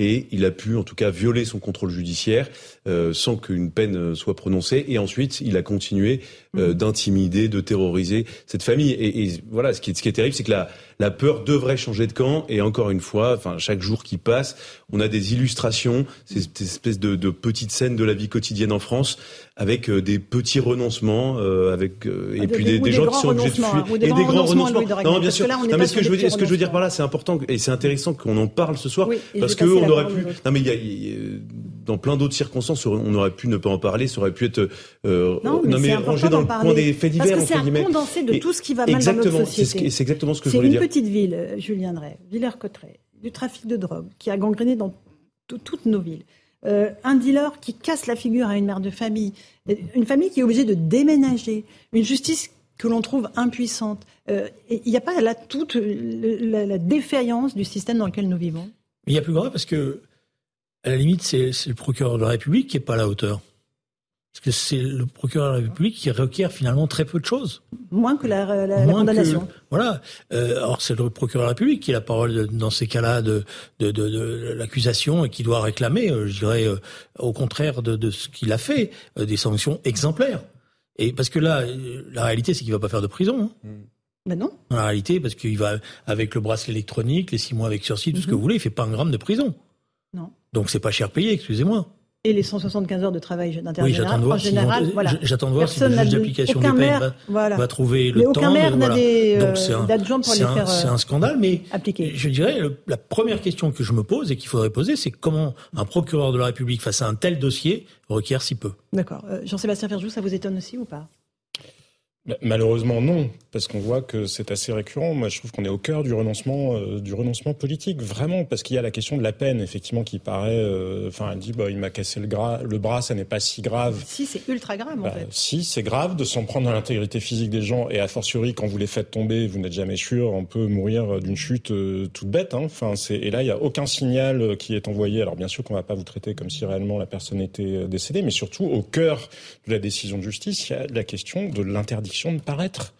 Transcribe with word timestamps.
et 0.00 0.26
il 0.32 0.46
a 0.46 0.50
pu 0.50 0.76
en 0.76 0.82
tout 0.82 0.94
cas 0.94 1.10
violer 1.10 1.44
son 1.44 1.58
contrôle 1.58 1.90
judiciaire 1.90 2.48
euh, 2.88 3.12
sans 3.12 3.36
qu'une 3.36 3.70
peine 3.70 4.14
soit 4.14 4.34
prononcée. 4.34 4.86
Et 4.88 4.98
ensuite 4.98 5.42
il 5.42 5.56
a 5.58 5.62
continué 5.62 6.22
euh, 6.56 6.70
mmh. 6.70 6.74
d'intimider, 6.74 7.48
de 7.48 7.60
terroriser 7.60 8.26
cette 8.46 8.62
famille. 8.62 8.90
Et, 8.92 9.24
et 9.24 9.42
voilà 9.50 9.72
ce 9.72 9.80
qui 9.80 9.90
est, 9.90 9.94
ce 9.94 10.02
qui 10.02 10.08
est 10.08 10.12
terrible 10.12 10.34
c'est 10.34 10.42
que 10.44 10.50
la, 10.50 10.68
la 10.98 11.10
peur 11.10 11.44
devrait 11.44 11.76
changer 11.76 12.06
de 12.06 12.12
camp. 12.12 12.44
Et 12.48 12.60
encore 12.60 12.90
une 12.90 13.00
fois 13.00 13.34
enfin 13.36 13.56
chaque 13.58 13.80
jour 13.82 14.02
qui 14.02 14.16
passe 14.16 14.56
on 14.92 15.00
a 15.00 15.08
des 15.08 15.32
illustrations 15.32 16.06
cette 16.24 16.60
espèce 16.60 16.98
de, 16.98 17.16
de 17.16 17.30
petites 17.30 17.70
scènes 17.72 17.96
de 17.96 18.04
la 18.04 18.14
vie 18.14 18.28
quotidienne 18.28 18.72
en 18.72 18.78
France 18.80 19.18
avec 19.56 19.90
des 19.90 20.18
petits 20.18 20.60
renoncements 20.60 21.38
avec 21.72 22.06
et 22.06 22.46
puis 22.46 22.64
des, 22.64 22.80
des 22.80 22.92
gens 22.92 23.06
qui 23.06 23.18
sont 23.20 23.28
obligés 23.28 23.50
de 23.50 23.54
fuir. 23.54 23.66
hein, 23.74 23.84
et 23.96 23.98
des 23.98 24.08
grands 24.08 24.44
renoncements 24.44 24.82
non 25.04 25.20
bien 25.20 25.30
sûr. 25.30 25.46
non, 25.48 25.78
mais 25.78 25.86
ce 25.86 25.94
que 25.94 26.02
je 26.02 26.10
veux 26.10 26.16
dire 26.16 26.30
ce 26.32 26.36
que 26.36 26.44
je 26.44 26.50
veux 26.50 26.56
dire 26.56 26.70
par 26.72 26.80
là 26.80 26.90
c'est 26.90 27.02
important 27.02 27.38
et 27.48 27.58
c'est 27.58 27.70
intéressant 27.70 28.14
qu'on 28.14 28.36
en 28.36 28.46
parle 28.46 28.76
ce 28.76 28.88
soir 28.88 29.08
parce 29.38 29.54
que 29.54 29.64
on 29.64 29.88
aurait 29.88 30.06
pu. 30.06 30.24
Non, 30.44 30.50
mais 30.52 30.60
il 30.60 30.66
y 30.66 30.70
a, 30.70 30.74
dans 31.90 31.98
plein 31.98 32.16
d'autres 32.16 32.34
circonstances, 32.34 32.86
on 32.86 33.14
aurait 33.14 33.32
pu 33.32 33.48
ne 33.48 33.56
pas 33.56 33.68
en 33.68 33.78
parler. 33.78 34.06
Ça 34.06 34.20
aurait 34.20 34.32
pu 34.32 34.44
être 34.44 34.68
euh, 35.04 35.40
non, 35.42 35.60
mais, 35.64 35.96
rangé 35.96 36.28
dans 36.28 36.40
le 36.40 36.46
coin 36.46 36.72
des 36.72 36.92
faits 36.92 37.10
divers. 37.10 37.36
Parce 37.36 37.50
que 37.50 37.54
c'est 37.54 37.78
un 37.78 37.82
condensé 37.84 38.22
de 38.22 38.38
tout 38.38 38.52
ce 38.52 38.62
qui 38.62 38.74
va 38.74 38.86
mal 38.86 39.02
dans 39.02 39.12
notre 39.14 39.46
société. 39.46 39.90
C'est 39.90 40.04
exactement 40.04 40.34
ce 40.34 40.40
que 40.40 40.50
je 40.50 40.56
voulais 40.56 40.68
dire. 40.68 40.78
C'est 40.78 40.84
une 40.84 40.88
petite 40.88 41.06
ville, 41.06 41.34
euh, 41.34 41.58
Julien 41.58 41.92
Drey, 41.92 42.16
Villers-Cotterêts, 42.30 43.00
du 43.20 43.32
trafic 43.32 43.66
de 43.66 43.76
drogue 43.76 44.06
qui 44.20 44.30
a 44.30 44.36
gangréné 44.36 44.76
dans 44.76 44.94
toutes 45.48 45.86
nos 45.86 46.00
villes. 46.00 46.22
Euh, 46.64 46.90
un 47.02 47.16
dealer 47.16 47.58
qui 47.60 47.74
casse 47.74 48.06
la 48.06 48.14
figure 48.14 48.46
à 48.46 48.56
une 48.56 48.66
mère 48.66 48.80
de 48.80 48.90
famille, 48.90 49.32
une 49.96 50.06
famille 50.06 50.30
qui 50.30 50.40
est 50.40 50.42
obligée 50.44 50.64
de 50.64 50.74
déménager, 50.74 51.64
une 51.92 52.04
justice 52.04 52.50
que 52.78 52.86
l'on 52.86 53.00
trouve 53.00 53.28
impuissante. 53.34 54.06
Il 54.28 54.80
n'y 54.86 54.96
a 54.96 55.00
pas 55.00 55.20
là 55.20 55.34
toute 55.34 55.74
la, 55.74 56.66
la 56.66 56.78
défaillance 56.78 57.56
du 57.56 57.64
système 57.64 57.98
dans 57.98 58.06
lequel 58.06 58.28
nous 58.28 58.36
vivons 58.36 58.70
il 59.06 59.14
y 59.14 59.18
a 59.18 59.22
plus 59.22 59.32
grave 59.32 59.50
parce 59.50 59.64
que, 59.64 60.00
à 60.84 60.90
la 60.90 60.96
limite, 60.96 61.22
c'est 61.22 61.66
le 61.66 61.74
procureur 61.74 62.16
de 62.16 62.22
la 62.22 62.28
République 62.28 62.68
qui 62.68 62.76
n'est 62.76 62.84
pas 62.84 62.94
à 62.94 62.98
la 62.98 63.08
hauteur. 63.08 63.40
Parce 64.32 64.44
que 64.44 64.50
c'est 64.52 64.80
le 64.80 65.06
procureur 65.06 65.54
de 65.54 65.58
la 65.58 65.64
République 65.64 65.96
qui 65.96 66.10
requiert 66.10 66.52
finalement 66.52 66.86
très 66.86 67.04
peu 67.04 67.18
de 67.18 67.24
choses. 67.24 67.62
Moins 67.90 68.16
que 68.16 68.28
la, 68.28 68.66
la, 68.66 68.86
condamnation. 68.86 69.48
voilà. 69.70 70.00
Euh, 70.32 70.58
alors 70.58 70.80
c'est 70.80 70.96
le 70.96 71.10
procureur 71.10 71.42
de 71.42 71.46
la 71.46 71.48
République 71.48 71.82
qui 71.82 71.90
a 71.90 71.94
la 71.94 72.00
parole 72.00 72.46
dans 72.46 72.70
ces 72.70 72.86
cas-là 72.86 73.22
de, 73.22 73.44
de, 73.80 73.90
de, 73.90 74.08
de 74.08 74.52
l'accusation 74.52 75.24
et 75.24 75.30
qui 75.30 75.42
doit 75.42 75.60
réclamer, 75.60 76.10
euh, 76.10 76.28
je 76.28 76.38
dirais, 76.38 76.64
euh, 76.64 76.76
au 77.18 77.32
contraire 77.32 77.82
de, 77.82 77.96
de 77.96 78.10
ce 78.12 78.28
qu'il 78.28 78.52
a 78.52 78.58
fait, 78.58 78.92
des 79.16 79.36
sanctions 79.36 79.80
exemplaires. 79.82 80.42
Et 80.96 81.12
parce 81.12 81.28
que 81.28 81.40
là, 81.40 81.64
la 82.12 82.24
réalité, 82.24 82.54
c'est 82.54 82.62
qu'il 82.62 82.72
va 82.72 82.78
pas 82.78 82.88
faire 82.88 83.02
de 83.02 83.08
prison. 83.08 83.50
Hein. 83.64 83.68
Mm. 83.68 83.82
Ben 84.26 84.38
non. 84.38 84.52
En 84.70 84.76
réalité, 84.76 85.18
parce 85.18 85.34
qu'il 85.34 85.56
va 85.58 85.78
avec 86.06 86.34
le 86.34 86.40
bracelet 86.40 86.74
électronique, 86.74 87.32
les 87.32 87.38
six 87.38 87.54
mois 87.54 87.66
avec 87.66 87.84
sursis, 87.84 88.12
tout 88.12 88.20
ce 88.20 88.26
que 88.26 88.32
mhm. 88.32 88.36
vous 88.36 88.42
voulez, 88.42 88.54
il 88.56 88.60
fait 88.60 88.70
pas 88.70 88.84
un 88.84 88.90
gramme 88.90 89.10
de 89.10 89.16
prison. 89.16 89.54
Donc 90.52 90.70
c'est 90.70 90.80
pas 90.80 90.90
cher 90.90 91.10
payé, 91.10 91.32
excusez-moi. 91.32 91.86
Et 92.22 92.34
les 92.34 92.42
175 92.42 93.02
heures 93.02 93.12
de 93.12 93.18
travail 93.18 93.62
d'intérêt 93.62 93.88
oui, 93.88 93.94
j'attends 93.94 94.18
de 94.18 94.24
voir, 94.24 94.38
si, 94.38 94.54
voilà. 94.92 95.12
j'attends 95.22 95.48
de 95.48 95.54
voir 95.54 95.66
si 95.70 95.80
le 95.80 95.88
juge 95.88 96.08
d'application 96.10 96.60
des 96.60 96.70
peines 96.72 97.14
va, 97.28 97.66
trouver 97.66 98.10
le 98.10 98.18
mais 98.18 98.24
temps. 98.24 98.30
Aucun 98.32 98.52
maire 98.52 98.76
n'a 98.76 98.90
des 98.90 99.38
euh, 99.40 99.54
faire 99.54 100.68
C'est 100.68 100.86
un 100.86 100.98
scandale, 100.98 101.38
mais 101.38 101.62
appliquer. 101.70 102.12
je 102.14 102.28
dirais, 102.28 102.60
la 102.86 102.98
première 102.98 103.40
question 103.40 103.72
que 103.72 103.82
je 103.82 103.94
me 103.94 104.02
pose 104.02 104.30
et 104.30 104.36
qu'il 104.36 104.50
faudrait 104.50 104.68
poser, 104.68 104.96
c'est 104.96 105.10
comment 105.10 105.54
un 105.74 105.86
procureur 105.86 106.32
de 106.32 106.38
la 106.38 106.46
République 106.46 106.82
face 106.82 107.00
à 107.00 107.08
un 107.08 107.14
tel 107.14 107.38
dossier 107.38 107.86
requiert 108.10 108.42
si 108.42 108.54
peu. 108.54 108.72
D'accord. 108.92 109.24
Euh, 109.30 109.40
Jean-Sébastien 109.46 109.88
Ferjou, 109.88 110.10
ça 110.10 110.20
vous 110.20 110.34
étonne 110.34 110.58
aussi 110.58 110.76
ou 110.76 110.84
pas? 110.84 111.08
Malheureusement 112.42 113.00
non, 113.00 113.30
parce 113.52 113.66
qu'on 113.66 113.80
voit 113.80 114.02
que 114.02 114.26
c'est 114.26 114.50
assez 114.50 114.72
récurrent. 114.72 115.14
Moi, 115.14 115.28
je 115.28 115.38
trouve 115.38 115.50
qu'on 115.50 115.64
est 115.64 115.70
au 115.70 115.78
cœur 115.78 116.02
du 116.02 116.12
renoncement, 116.12 116.76
euh, 116.76 117.00
du 117.00 117.14
renoncement 117.14 117.54
politique, 117.54 118.00
vraiment, 118.00 118.44
parce 118.44 118.62
qu'il 118.62 118.76
y 118.76 118.78
a 118.78 118.82
la 118.82 118.90
question 118.90 119.16
de 119.16 119.22
la 119.22 119.32
peine, 119.32 119.60
effectivement, 119.60 120.04
qui 120.04 120.18
paraît. 120.18 120.58
Euh, 120.58 121.08
enfin, 121.08 121.30
elle 121.32 121.38
dit, 121.38 121.52
bah, 121.52 121.66
il 121.68 121.76
m'a 121.76 121.90
cassé 121.90 122.20
le, 122.20 122.28
le 122.28 122.78
bras, 122.78 123.02
ça 123.02 123.14
n'est 123.14 123.24
pas 123.24 123.40
si 123.40 123.62
grave. 123.62 124.02
Si, 124.06 124.26
c'est 124.26 124.46
ultra 124.48 124.76
grave, 124.76 124.98
en 124.98 125.02
bah, 125.02 125.10
fait. 125.10 125.26
Si, 125.30 125.64
c'est 125.64 125.82
grave 125.82 126.16
de 126.16 126.24
s'en 126.24 126.44
prendre 126.44 126.68
à 126.68 126.72
l'intégrité 126.72 127.18
physique 127.18 127.50
des 127.50 127.62
gens, 127.62 127.88
et 127.90 127.98
a 127.98 128.08
fortiori, 128.08 128.54
quand 128.54 128.66
vous 128.66 128.78
les 128.78 128.86
faites 128.86 129.10
tomber, 129.10 129.46
vous 129.46 129.58
n'êtes 129.58 129.72
jamais 129.72 129.96
sûr, 129.96 130.32
on 130.32 130.44
peut 130.44 130.66
mourir 130.66 131.20
d'une 131.20 131.36
chute 131.36 131.70
euh, 131.70 132.06
toute 132.12 132.28
bête. 132.28 132.54
Hein. 132.54 132.62
Enfin, 132.64 132.94
c'est 132.94 133.16
et 133.16 133.30
là, 133.30 133.42
il 133.42 133.46
y 133.46 133.50
a 133.50 133.60
aucun 133.60 133.86
signal 133.86 134.56
qui 134.56 134.74
est 134.74 134.88
envoyé. 134.88 135.22
Alors, 135.22 135.36
bien 135.36 135.48
sûr, 135.48 135.64
qu'on 135.64 135.74
va 135.74 135.82
pas 135.82 135.94
vous 135.94 136.04
traiter 136.04 136.34
comme 136.34 136.50
si 136.50 136.64
réellement 136.64 136.98
la 136.98 137.06
personne 137.06 137.40
était 137.40 137.86
décédée, 137.86 138.22
mais 138.22 138.30
surtout 138.30 138.64
au 138.64 138.82
cœur 138.82 139.28
de 139.66 139.72
la 139.72 139.78
décision 139.78 140.18
de 140.18 140.22
justice, 140.22 140.68
il 140.68 140.72
y 140.72 140.76
a 140.76 140.86
la 140.86 141.04
question 141.04 141.48
de 141.48 141.62
l'interdiction 141.62 142.19
de 142.32 142.40
paraître 142.40 142.94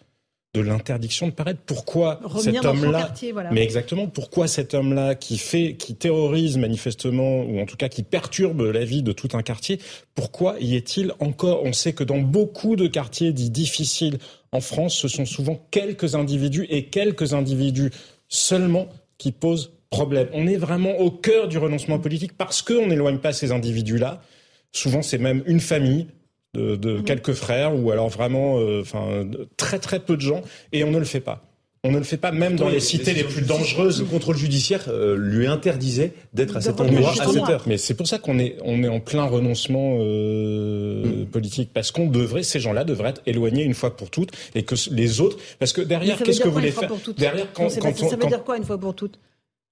de 0.53 0.59
l'interdiction 0.59 1.27
de 1.27 1.31
paraître. 1.31 1.61
Pourquoi 1.65 2.19
cet 2.41 2.65
homme-là 2.65 3.13
Mais 3.51 3.63
exactement, 3.63 4.07
pourquoi 4.07 4.47
cet 4.47 4.73
homme-là 4.73 5.15
qui 5.15 5.37
fait, 5.37 5.75
qui 5.75 5.95
terrorise 5.95 6.57
manifestement, 6.57 7.43
ou 7.43 7.61
en 7.61 7.65
tout 7.65 7.77
cas 7.77 7.87
qui 7.87 8.03
perturbe 8.03 8.61
la 8.61 8.83
vie 8.83 9.01
de 9.01 9.13
tout 9.13 9.29
un 9.33 9.43
quartier, 9.43 9.79
pourquoi 10.13 10.55
y 10.59 10.75
est-il 10.75 11.13
encore? 11.19 11.63
On 11.63 11.71
sait 11.71 11.93
que 11.93 12.03
dans 12.03 12.19
beaucoup 12.19 12.75
de 12.75 12.87
quartiers 12.87 13.31
dits 13.31 13.49
difficiles 13.49 14.17
en 14.51 14.59
France, 14.59 14.95
ce 14.95 15.07
sont 15.07 15.25
souvent 15.25 15.65
quelques 15.71 16.15
individus 16.15 16.67
et 16.69 16.85
quelques 16.85 17.33
individus 17.33 17.91
seulement 18.27 18.89
qui 19.17 19.31
posent 19.31 19.71
problème. 19.89 20.27
On 20.33 20.47
est 20.47 20.57
vraiment 20.57 20.97
au 20.99 21.11
cœur 21.11 21.47
du 21.47 21.57
renoncement 21.57 21.99
politique 21.99 22.35
parce 22.37 22.61
qu'on 22.61 22.87
n'éloigne 22.87 23.19
pas 23.19 23.31
ces 23.31 23.53
individus-là. 23.53 24.21
Souvent, 24.73 25.01
c'est 25.01 25.17
même 25.17 25.43
une 25.45 25.59
famille, 25.61 26.07
de, 26.53 26.97
mhm. 26.97 27.03
quelques 27.03 27.33
frères 27.33 27.77
ou 27.77 27.91
alors 27.91 28.09
vraiment, 28.09 28.59
euh, 28.59 28.81
enfin, 28.81 29.25
très 29.57 29.79
très 29.79 29.99
peu 29.99 30.15
de 30.15 30.21
gens, 30.21 30.41
et 30.71 30.83
on 30.83 30.91
ne 30.91 30.99
le 30.99 31.05
fait 31.05 31.19
pas. 31.19 31.43
On 31.83 31.91
ne 31.91 31.97
le 31.97 32.03
fait 32.03 32.17
pas 32.17 32.31
même 32.31 32.57
dans 32.57 32.69
les 32.69 32.79
cités 32.79 33.11
les 33.11 33.23
plus 33.23 33.41
dangereuses. 33.41 34.01
Le 34.01 34.05
contrôle 34.05 34.37
judiciaire 34.37 34.83
euh, 34.87 35.17
lui 35.17 35.47
interdisait 35.47 36.13
d'être 36.31 36.57
à 36.57 36.61
cet 36.61 36.79
endroit 36.79 37.09
à 37.09 37.27
cette 37.27 37.49
heure. 37.49 37.63
Mais 37.65 37.79
c'est 37.79 37.95
pour 37.95 38.07
ça 38.07 38.19
qu'on 38.19 38.37
est 38.37 38.57
on 38.63 38.83
est 38.83 38.87
en 38.87 38.99
plein 38.99 39.23
renoncement 39.23 39.97
euh, 39.99 41.23
mm. 41.23 41.25
politique 41.25 41.71
parce 41.73 41.89
qu'on 41.89 42.05
devrait 42.05 42.43
ces 42.43 42.59
gens-là 42.59 42.83
devraient 42.83 43.09
être 43.09 43.23
éloignés 43.25 43.63
une 43.63 43.73
fois 43.73 43.97
pour 43.97 44.11
toutes 44.11 44.29
et 44.53 44.61
que 44.61 44.75
les 44.91 45.21
autres 45.21 45.37
parce 45.57 45.73
que 45.73 45.81
derrière 45.81 46.19
qu'est-ce 46.21 46.41
que 46.41 46.49
vous 46.49 46.53
voulez 46.53 46.69
faire 46.69 46.91
derrière 47.17 47.51
quand, 47.51 47.63
quand, 47.79 47.97
ça 47.97 48.15
veut 48.15 48.27
dire 48.27 48.43
quoi 48.43 48.57
une 48.57 48.63
fois 48.63 48.77
pour 48.77 48.93
toutes? 48.93 49.17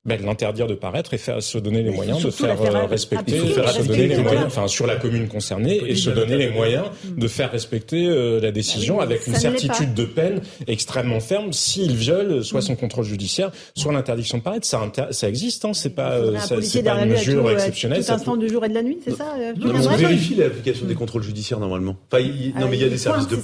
Ben, 0.06 0.18
l'interdire 0.26 0.66
de 0.66 0.76
paraître 0.76 1.14
et 1.14 1.18
faire, 1.18 1.44
se 1.44 1.58
donner 1.58 1.84
les 1.84 1.92
moyens 1.92 2.24
de 2.24 2.32
faire 2.32 2.62
euh, 2.62 2.86
respecter, 2.86 3.38
faire 3.38 3.70
se 3.70 3.82
donner 3.82 4.08
les 4.08 4.18
moyens, 4.20 4.46
enfin 4.46 4.70
sur 4.70 4.88
la 4.88 4.96
commune 4.96 5.28
concernée 5.28 5.82
et 5.88 5.96
se 5.96 6.10
donner 6.10 6.38
les 6.38 6.50
moyens 6.50 6.86
de 7.06 7.28
faire 7.28 7.52
respecter 7.52 8.08
euh, 8.08 8.40
la 8.40 8.52
décision 8.52 8.98
bah 8.98 9.04
avec 9.04 9.28
une 9.28 9.36
certitude 9.36 9.94
de 9.94 10.06
peine 10.06 10.40
extrêmement 10.68 11.20
ferme 11.20 11.52
s'il 11.52 11.98
viole 11.98 12.46
soit 12.46 12.62
son 12.62 12.78
contrôle 12.78 13.04
judiciaire, 13.04 13.52
soit 13.76 13.92
l'interdiction 13.92 14.38
de 14.38 14.44
paraître. 14.44 14.66
Ça, 14.66 14.90
ça 15.12 15.28
existe, 15.28 15.66
hein, 15.66 15.74
c'est 15.74 15.90
pas, 15.90 16.18
c'est 16.62 16.82
pas 16.82 17.04
une 17.04 17.10
mesure 17.10 17.52
exceptionnelle. 17.52 18.06
Tout 18.06 18.14
instant 18.14 18.38
du 18.38 18.48
jour 18.48 18.64
et 18.64 18.70
de 18.70 18.76
la 18.76 18.84
nuit, 18.84 19.00
c'est 19.04 19.18
ça 19.18 19.36
On 19.62 19.96
vérifie 19.98 20.36
l'application 20.36 20.86
des 20.86 20.96
contrôles 20.96 21.24
judiciaires 21.24 21.60
normalement. 21.60 21.98
Enfin, 22.10 22.24
non, 22.58 22.70
mais 22.70 22.78
il 22.78 22.84
y 22.84 22.86
a 22.86 22.90
des 22.90 22.98
services 22.98 23.28
de. 23.28 23.38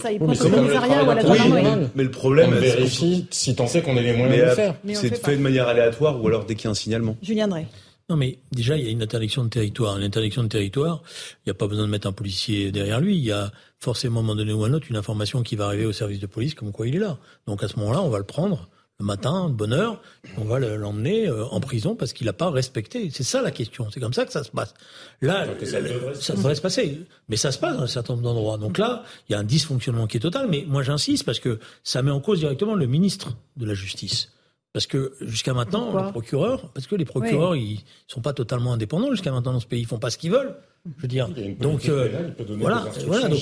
Mais 1.95 2.03
le 2.03 2.11
problème, 2.11 2.53
on 2.55 2.61
vérifie 2.61 3.27
si 3.29 3.55
t'en 3.55 3.67
sais 3.67 3.81
qu'on 3.81 3.97
ait 3.97 4.03
les 4.03 4.13
moyens 4.13 4.39
de 4.39 4.45
le 4.45 4.51
faire. 4.51 4.75
C'est 4.93 5.21
fait 5.21 5.35
de 5.35 5.41
manière 5.41 5.67
aléatoire 5.67 6.23
ou 6.23 6.27
alors 6.27 6.44
dès 6.47 6.55
qu'il 6.55 6.65
y 6.65 6.67
a 6.67 6.71
un 6.71 6.75
signalement. 6.75 7.17
Julien 7.21 7.47
Drey. 7.47 7.67
Non, 8.07 8.17
mais 8.17 8.37
déjà, 8.51 8.77
il 8.77 8.85
y 8.85 8.87
a 8.87 8.91
une 8.91 9.01
interdiction 9.01 9.43
de 9.43 9.49
territoire. 9.49 9.97
L'interdiction 9.97 10.43
de 10.43 10.47
territoire, 10.47 11.01
il 11.39 11.49
n'y 11.49 11.51
a 11.51 11.55
pas 11.55 11.67
besoin 11.67 11.85
de 11.85 11.89
mettre 11.89 12.07
un 12.07 12.11
policier 12.11 12.71
derrière 12.71 13.01
lui. 13.01 13.17
Il 13.17 13.23
y 13.23 13.31
a 13.31 13.51
forcément, 13.79 14.19
à 14.19 14.23
un 14.23 14.25
moment 14.25 14.35
donné 14.35 14.53
ou 14.53 14.63
à 14.63 14.67
un 14.67 14.73
autre, 14.73 14.87
une 14.89 14.95
information 14.95 15.41
qui 15.41 15.55
va 15.55 15.65
arriver 15.65 15.85
au 15.85 15.91
service 15.91 16.19
de 16.19 16.27
police 16.27 16.53
comme 16.53 16.71
quoi 16.71 16.87
il 16.87 16.95
est 16.95 16.99
là. 16.99 17.17
Donc 17.47 17.63
à 17.63 17.67
ce 17.67 17.77
moment-là, 17.79 18.01
on 18.01 18.09
va 18.09 18.19
le 18.19 18.23
prendre 18.23 18.69
le 18.99 19.05
matin, 19.05 19.49
de 19.49 19.53
bonne 19.53 19.73
heure, 19.73 20.01
on 20.37 20.45
va 20.45 20.57
l'emmener 20.59 21.27
euh, 21.27 21.45
en 21.47 21.59
prison 21.59 21.95
parce 21.95 22.13
qu'il 22.13 22.27
n'a 22.27 22.33
pas 22.33 22.49
respecté. 22.49 23.09
C'est 23.11 23.23
ça 23.23 23.41
la 23.41 23.51
question. 23.51 23.89
C'est 23.91 23.99
comme 23.99 24.13
ça 24.13 24.25
que 24.25 24.31
ça 24.31 24.43
se 24.43 24.51
passe. 24.51 24.73
Là, 25.21 25.47
ça, 25.63 25.81
devrait 25.81 26.55
se 26.55 26.61
passer. 26.61 27.01
Mais 27.27 27.35
ça 27.35 27.51
se 27.51 27.59
passe 27.59 27.75
dans 27.75 27.83
un 27.83 27.87
certain 27.87 28.13
nombre 28.13 28.23
d'endroits. 28.23 28.57
Donc 28.57 28.77
là, 28.77 29.03
il 29.27 29.33
y 29.33 29.35
a 29.35 29.39
un 29.39 29.43
dysfonctionnement 29.43 30.07
qui 30.07 30.17
est 30.17 30.21
total. 30.21 30.47
Mais 30.49 30.63
moi, 30.65 30.81
j'insiste 30.81 31.25
parce 31.25 31.39
que 31.39 31.59
ça 31.83 32.03
met 32.03 32.11
en 32.11 32.21
cause 32.21 32.39
directement 32.39 32.75
le 32.75 32.87
ministre 32.87 33.35
de 33.57 33.65
la 33.65 33.73
Justice. 33.73 34.31
Parce 34.75 34.87
que 34.87 35.13
jusqu'à 35.21 35.53
maintenant, 35.53 36.05
les 36.05 36.11
procureurs, 36.11 36.69
parce 36.73 36.85
que 36.85 36.97
les 36.97 37.05
procureurs, 37.05 37.55
ils 37.55 37.81
sont 38.07 38.19
pas 38.19 38.33
totalement 38.33 38.73
indépendants 38.73 39.09
jusqu'à 39.09 39.31
maintenant 39.31 39.53
dans 39.53 39.61
ce 39.61 39.67
pays, 39.67 39.79
ils 39.79 39.87
font 39.87 39.99
pas 39.99 40.09
ce 40.09 40.17
qu'ils 40.17 40.31
veulent. 40.31 40.53
Je 40.97 41.01
veux 41.01 41.07
dire, 41.07 41.29
donc 41.61 41.87
euh, 41.87 42.33
voilà, 42.59 42.85
voilà, 43.07 43.29
donc, 43.29 43.39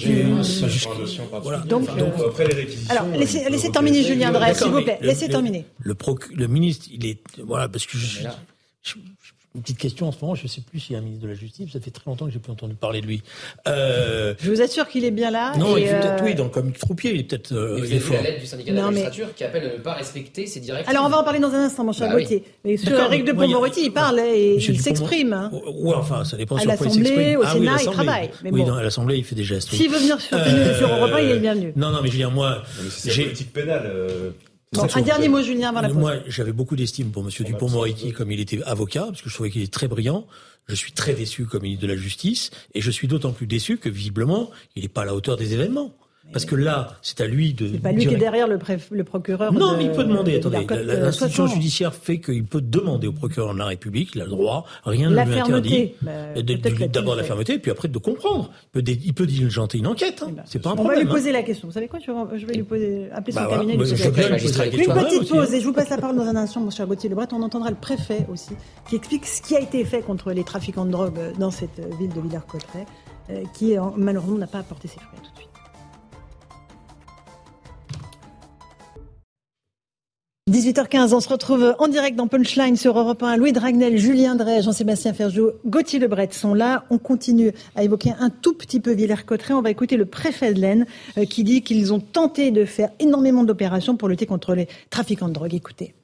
voilà. 1.42 1.58
donc, 1.66 1.90
après 2.24 2.48
les 2.50 2.54
réquisitions. 2.54 2.96
Alors 2.96 3.18
laissez, 3.18 3.50
laissez 3.50 3.72
terminer 3.72 4.04
Julien 4.04 4.32
Drey, 4.32 4.54
s'il 4.54 4.68
vous 4.68 4.84
plaît, 4.84 5.00
laissez 5.02 5.28
terminer. 5.28 5.66
Le, 5.80 5.96
le 6.36 6.48
ministre, 6.48 6.86
il 6.92 7.04
est 7.08 7.24
voilà, 7.44 7.68
parce 7.68 7.88
que 7.88 7.98
je 7.98 8.28
une 9.56 9.62
petite 9.62 9.78
question 9.78 10.08
en 10.08 10.12
ce 10.12 10.18
moment, 10.20 10.34
je 10.34 10.44
ne 10.44 10.48
sais 10.48 10.62
plus 10.62 10.80
s'il 10.80 10.94
y 10.94 10.96
a 10.96 11.00
un 11.00 11.04
ministre 11.04 11.24
de 11.24 11.30
la 11.30 11.36
Justice, 11.36 11.72
ça 11.72 11.80
fait 11.80 11.92
très 11.92 12.04
longtemps 12.08 12.26
que 12.26 12.32
j'ai 12.32 12.40
plus 12.40 12.52
entendu 12.52 12.74
parler 12.74 13.02
de 13.02 13.06
lui. 13.06 13.22
Euh... 13.68 14.34
Je 14.40 14.50
vous 14.50 14.62
assure 14.62 14.88
qu'il 14.88 15.06
est 15.06 15.12
bien 15.12 15.30
là. 15.30 15.56
Non, 15.58 15.78
il 15.78 15.86
fait 15.86 16.00
peut-être, 16.00 16.24
oui, 16.24 16.34
donc, 16.34 16.52
comme 16.54 16.72
troupier, 16.74 17.14
il 17.14 17.20
est 17.20 17.24
peut-être. 17.24 17.52
Euh, 17.52 17.80
il 17.84 17.94
est 17.94 18.10
la 18.10 18.22
lettre 18.22 18.40
du 18.40 18.48
syndicat 18.48 18.72
de 18.72 18.78
la 18.78 18.84
magistrature 18.86 19.36
qui 19.36 19.44
appelle 19.44 19.70
à 19.70 19.74
ne 19.74 19.78
pas 19.78 19.94
respecter 19.94 20.48
ses 20.48 20.60
directives. 20.60 20.90
Alors 20.90 21.06
on 21.06 21.10
va 21.10 21.20
en 21.20 21.24
parler 21.24 21.40
dans 21.40 21.52
un 21.52 21.66
instant, 21.66 21.84
mon 21.84 21.92
cher 21.92 22.10
bah 22.10 22.20
Gauthier. 22.20 22.44
Mais 22.66 22.78
sur 22.78 23.00
Eric 23.00 23.26
de 23.26 23.32
Pont-Moretti, 23.32 23.86
il 23.86 23.94
parle 23.94 24.20
et 24.22 24.56
il 24.56 24.82
s'exprime. 24.82 25.34
Hein. 25.34 25.52
Oui, 25.52 25.94
enfin, 25.96 26.26
ça 26.26 26.36
dépend 26.36 26.56
à 26.56 26.62
sur 26.62 26.76
quoi 26.76 26.88
il 26.88 26.94
s'exprime. 26.94 27.38
Au 27.38 27.44
ah 27.44 27.54
Sénat, 27.54 27.78
il 27.80 27.92
travaille. 27.92 28.30
oui, 28.52 28.64
à 28.64 28.82
l'Assemblée, 28.82 29.18
il 29.18 29.24
fait 29.24 29.36
des 29.36 29.44
gestes. 29.44 29.70
S'il 29.70 29.90
veut 29.90 30.00
venir 30.00 30.20
sur, 30.20 30.38
sur 30.78 30.88
Europe 30.88 31.12
1, 31.14 31.20
il 31.20 31.32
est 31.32 31.40
bienvenu. 31.40 31.74
Non, 31.76 31.92
non, 31.92 32.00
mais 32.02 32.08
je 32.08 32.14
veux 32.14 32.18
dire, 32.18 32.32
moi. 32.32 32.64
C'est 32.90 33.14
politique 33.14 33.54
pénale. 33.54 33.92
Un 34.78 35.02
dernier 35.02 35.30
mot, 35.30 35.42
Julien, 35.42 35.70
avant 35.70 35.82
la 35.82 35.90
pause. 35.90 35.98
Moi, 35.98 36.16
j'avais 36.28 36.52
beaucoup 36.52 36.76
d'estime 36.76 37.12
pour 37.12 37.24
Monsieur 37.24 37.44
Dupont-Moretti, 37.44 38.12
comme 38.12 38.32
il 38.32 38.40
était 38.40 38.62
avocat, 38.64 39.06
parce 39.08 39.22
que 39.22 39.30
je 39.30 39.34
trouvais 39.34 39.52
qu'il 39.52 39.62
est 39.62 39.74
très 39.74 39.88
brillant. 39.88 40.26
Je 40.68 40.76
suis 40.76 40.94
très 40.94 41.14
déçu 41.14 41.46
comme 41.46 41.64
ministre 41.64 41.86
de 41.86 41.92
la 41.92 41.98
Justice, 41.98 42.52
et 42.74 42.82
je 42.82 42.90
suis 42.90 43.08
d'autant 43.08 43.34
plus 43.34 43.48
déçu 43.48 43.78
que 43.78 43.90
visiblement, 43.90 44.50
il 44.76 44.84
n'est 44.84 44.90
pas 44.90 45.02
à 45.02 45.06
la 45.06 45.14
hauteur 45.14 45.36
des 45.36 45.54
événements. 45.54 45.94
Parce 46.32 46.46
que 46.46 46.56
là, 46.56 46.98
c'est 47.02 47.22
à 47.22 47.28
lui 47.28 47.54
de. 47.54 47.68
C'est 47.68 47.80
pas 47.80 47.92
lui 47.92 48.08
qui 48.08 48.14
est 48.14 48.18
derrière 48.18 48.48
le, 48.48 48.58
le 48.92 49.04
procureur. 49.04 49.52
Non, 49.52 49.78
mais 49.78 49.86
il 49.86 49.92
peut 49.92 50.04
demander. 50.04 50.38
Attendez, 50.38 50.66
l'institution 50.86 51.48
judiciaire 51.48 51.94
fait 51.94 52.20
qu'il 52.20 52.46
peut 52.46 52.62
demander 52.62 53.08
au 53.08 53.12
procureur 53.12 53.54
de 53.54 53.60
la 53.60 53.66
République, 53.66 54.12
il 54.16 54.22
a 54.22 54.24
le 54.26 54.32
droit, 54.32 54.66
rien 54.86 55.10
ne 55.10 55.16
lui 55.16 55.40
interdit. 55.40 55.94
Bah, 56.02 56.12
d'abord 56.88 57.16
la 57.16 57.24
fermeté, 57.24 57.60
puis 57.60 57.72
après 57.72 57.88
de 57.88 57.98
comprendre. 57.98 58.52
Il 58.74 58.84
peut, 58.84 58.92
il 58.92 59.14
peut 59.14 59.28
diligenter 59.28 59.78
une 59.78 59.88
enquête. 59.88 60.24
Hein. 60.24 60.28
Eh 60.30 60.34
ben, 60.34 60.44
c'est 60.46 60.62
pas 60.62 60.72
un 60.72 60.76
problème. 60.76 60.94
On 60.94 61.00
va 61.00 61.04
lui 61.04 61.12
poser 61.12 61.30
hein. 61.30 61.34
la 61.34 61.44
question. 61.44 61.68
Vous 61.68 61.74
savez 61.74 61.88
quoi 61.88 62.00
Je 62.00 62.46
vais 62.46 62.54
lui 62.54 62.64
poser, 62.64 63.10
appeler 63.12 63.34
son 63.34 63.42
bah, 63.42 63.50
cabinet. 63.50 63.78
Bah, 63.78 63.84
une 63.84 63.90
petite 63.90 65.30
pause 65.30 65.52
hein. 65.52 65.56
et 65.56 65.60
je 65.60 65.66
vous 65.66 65.74
passe 65.74 65.90
la 65.90 65.98
parole 65.98 66.16
dans 66.16 66.28
un 66.28 66.36
instant, 66.36 66.62
mon 66.62 66.72
cher 66.72 66.88
Gauthier 66.88 67.10
Lebret. 67.10 67.28
On 67.34 67.42
entendra 67.42 67.70
le 67.70 67.76
préfet 67.76 68.26
aussi 68.32 68.54
qui 68.90 68.96
explique 68.96 69.26
ce 69.26 69.42
qui 69.42 69.56
a 69.56 69.60
été 69.60 69.84
fait 69.86 70.02
contre 70.02 70.32
les 70.32 70.44
trafiquants 70.44 70.86
de 70.86 70.92
drogue 70.92 71.20
dans 71.38 71.52
cette 71.52 71.82
ville 72.00 72.14
de 72.14 72.22
Villers-Cotterêts, 72.22 72.86
euh, 73.30 73.44
qui 73.54 73.76
malheureusement 73.98 74.38
n'a 74.38 74.48
pas 74.48 74.60
apporté 74.60 74.88
ses 74.88 75.00
fruits 75.00 75.20
tout 75.24 75.32
de 75.32 75.38
suite. 75.38 75.53
18h15, 80.52 81.14
on 81.14 81.22
se 81.22 81.30
retrouve 81.30 81.74
en 81.80 81.88
direct 81.88 82.18
dans 82.18 82.28
Punchline 82.28 82.76
sur 82.76 83.00
Europe 83.00 83.24
1. 83.24 83.38
Louis 83.38 83.54
Dragnel, 83.54 83.98
Julien 83.98 84.36
Drey, 84.36 84.62
Jean-Sébastien 84.62 85.14
Ferjou, 85.14 85.52
Gauthier 85.66 86.00
Lebret 86.00 86.28
sont 86.32 86.54
là. 86.54 86.84
On 86.90 86.98
continue 86.98 87.54
à 87.78 87.84
évoquer 87.84 88.12
un 88.20 88.30
tout 88.30 88.54
petit 88.54 88.82
peu 88.82 88.92
Villers-Cotterêts. 88.92 89.54
On 89.54 89.62
va 89.62 89.72
écouter 89.72 89.96
le 89.96 90.04
préfet 90.06 90.54
de 90.54 90.60
l'Aisne 90.60 90.86
euh, 91.18 91.24
qui 91.24 91.46
dit 91.46 91.62
qu'ils 91.62 91.94
ont 91.94 92.02
tenté 92.02 92.52
de 92.52 92.66
faire 92.66 92.90
énormément 93.00 93.46
d'opérations 93.46 93.96
pour 93.96 94.10
lutter 94.10 94.26
contre 94.26 94.54
les 94.54 94.68
trafiquants 94.90 95.30
de 95.30 95.34
drogue. 95.34 95.54
Écoutez. 95.54 95.96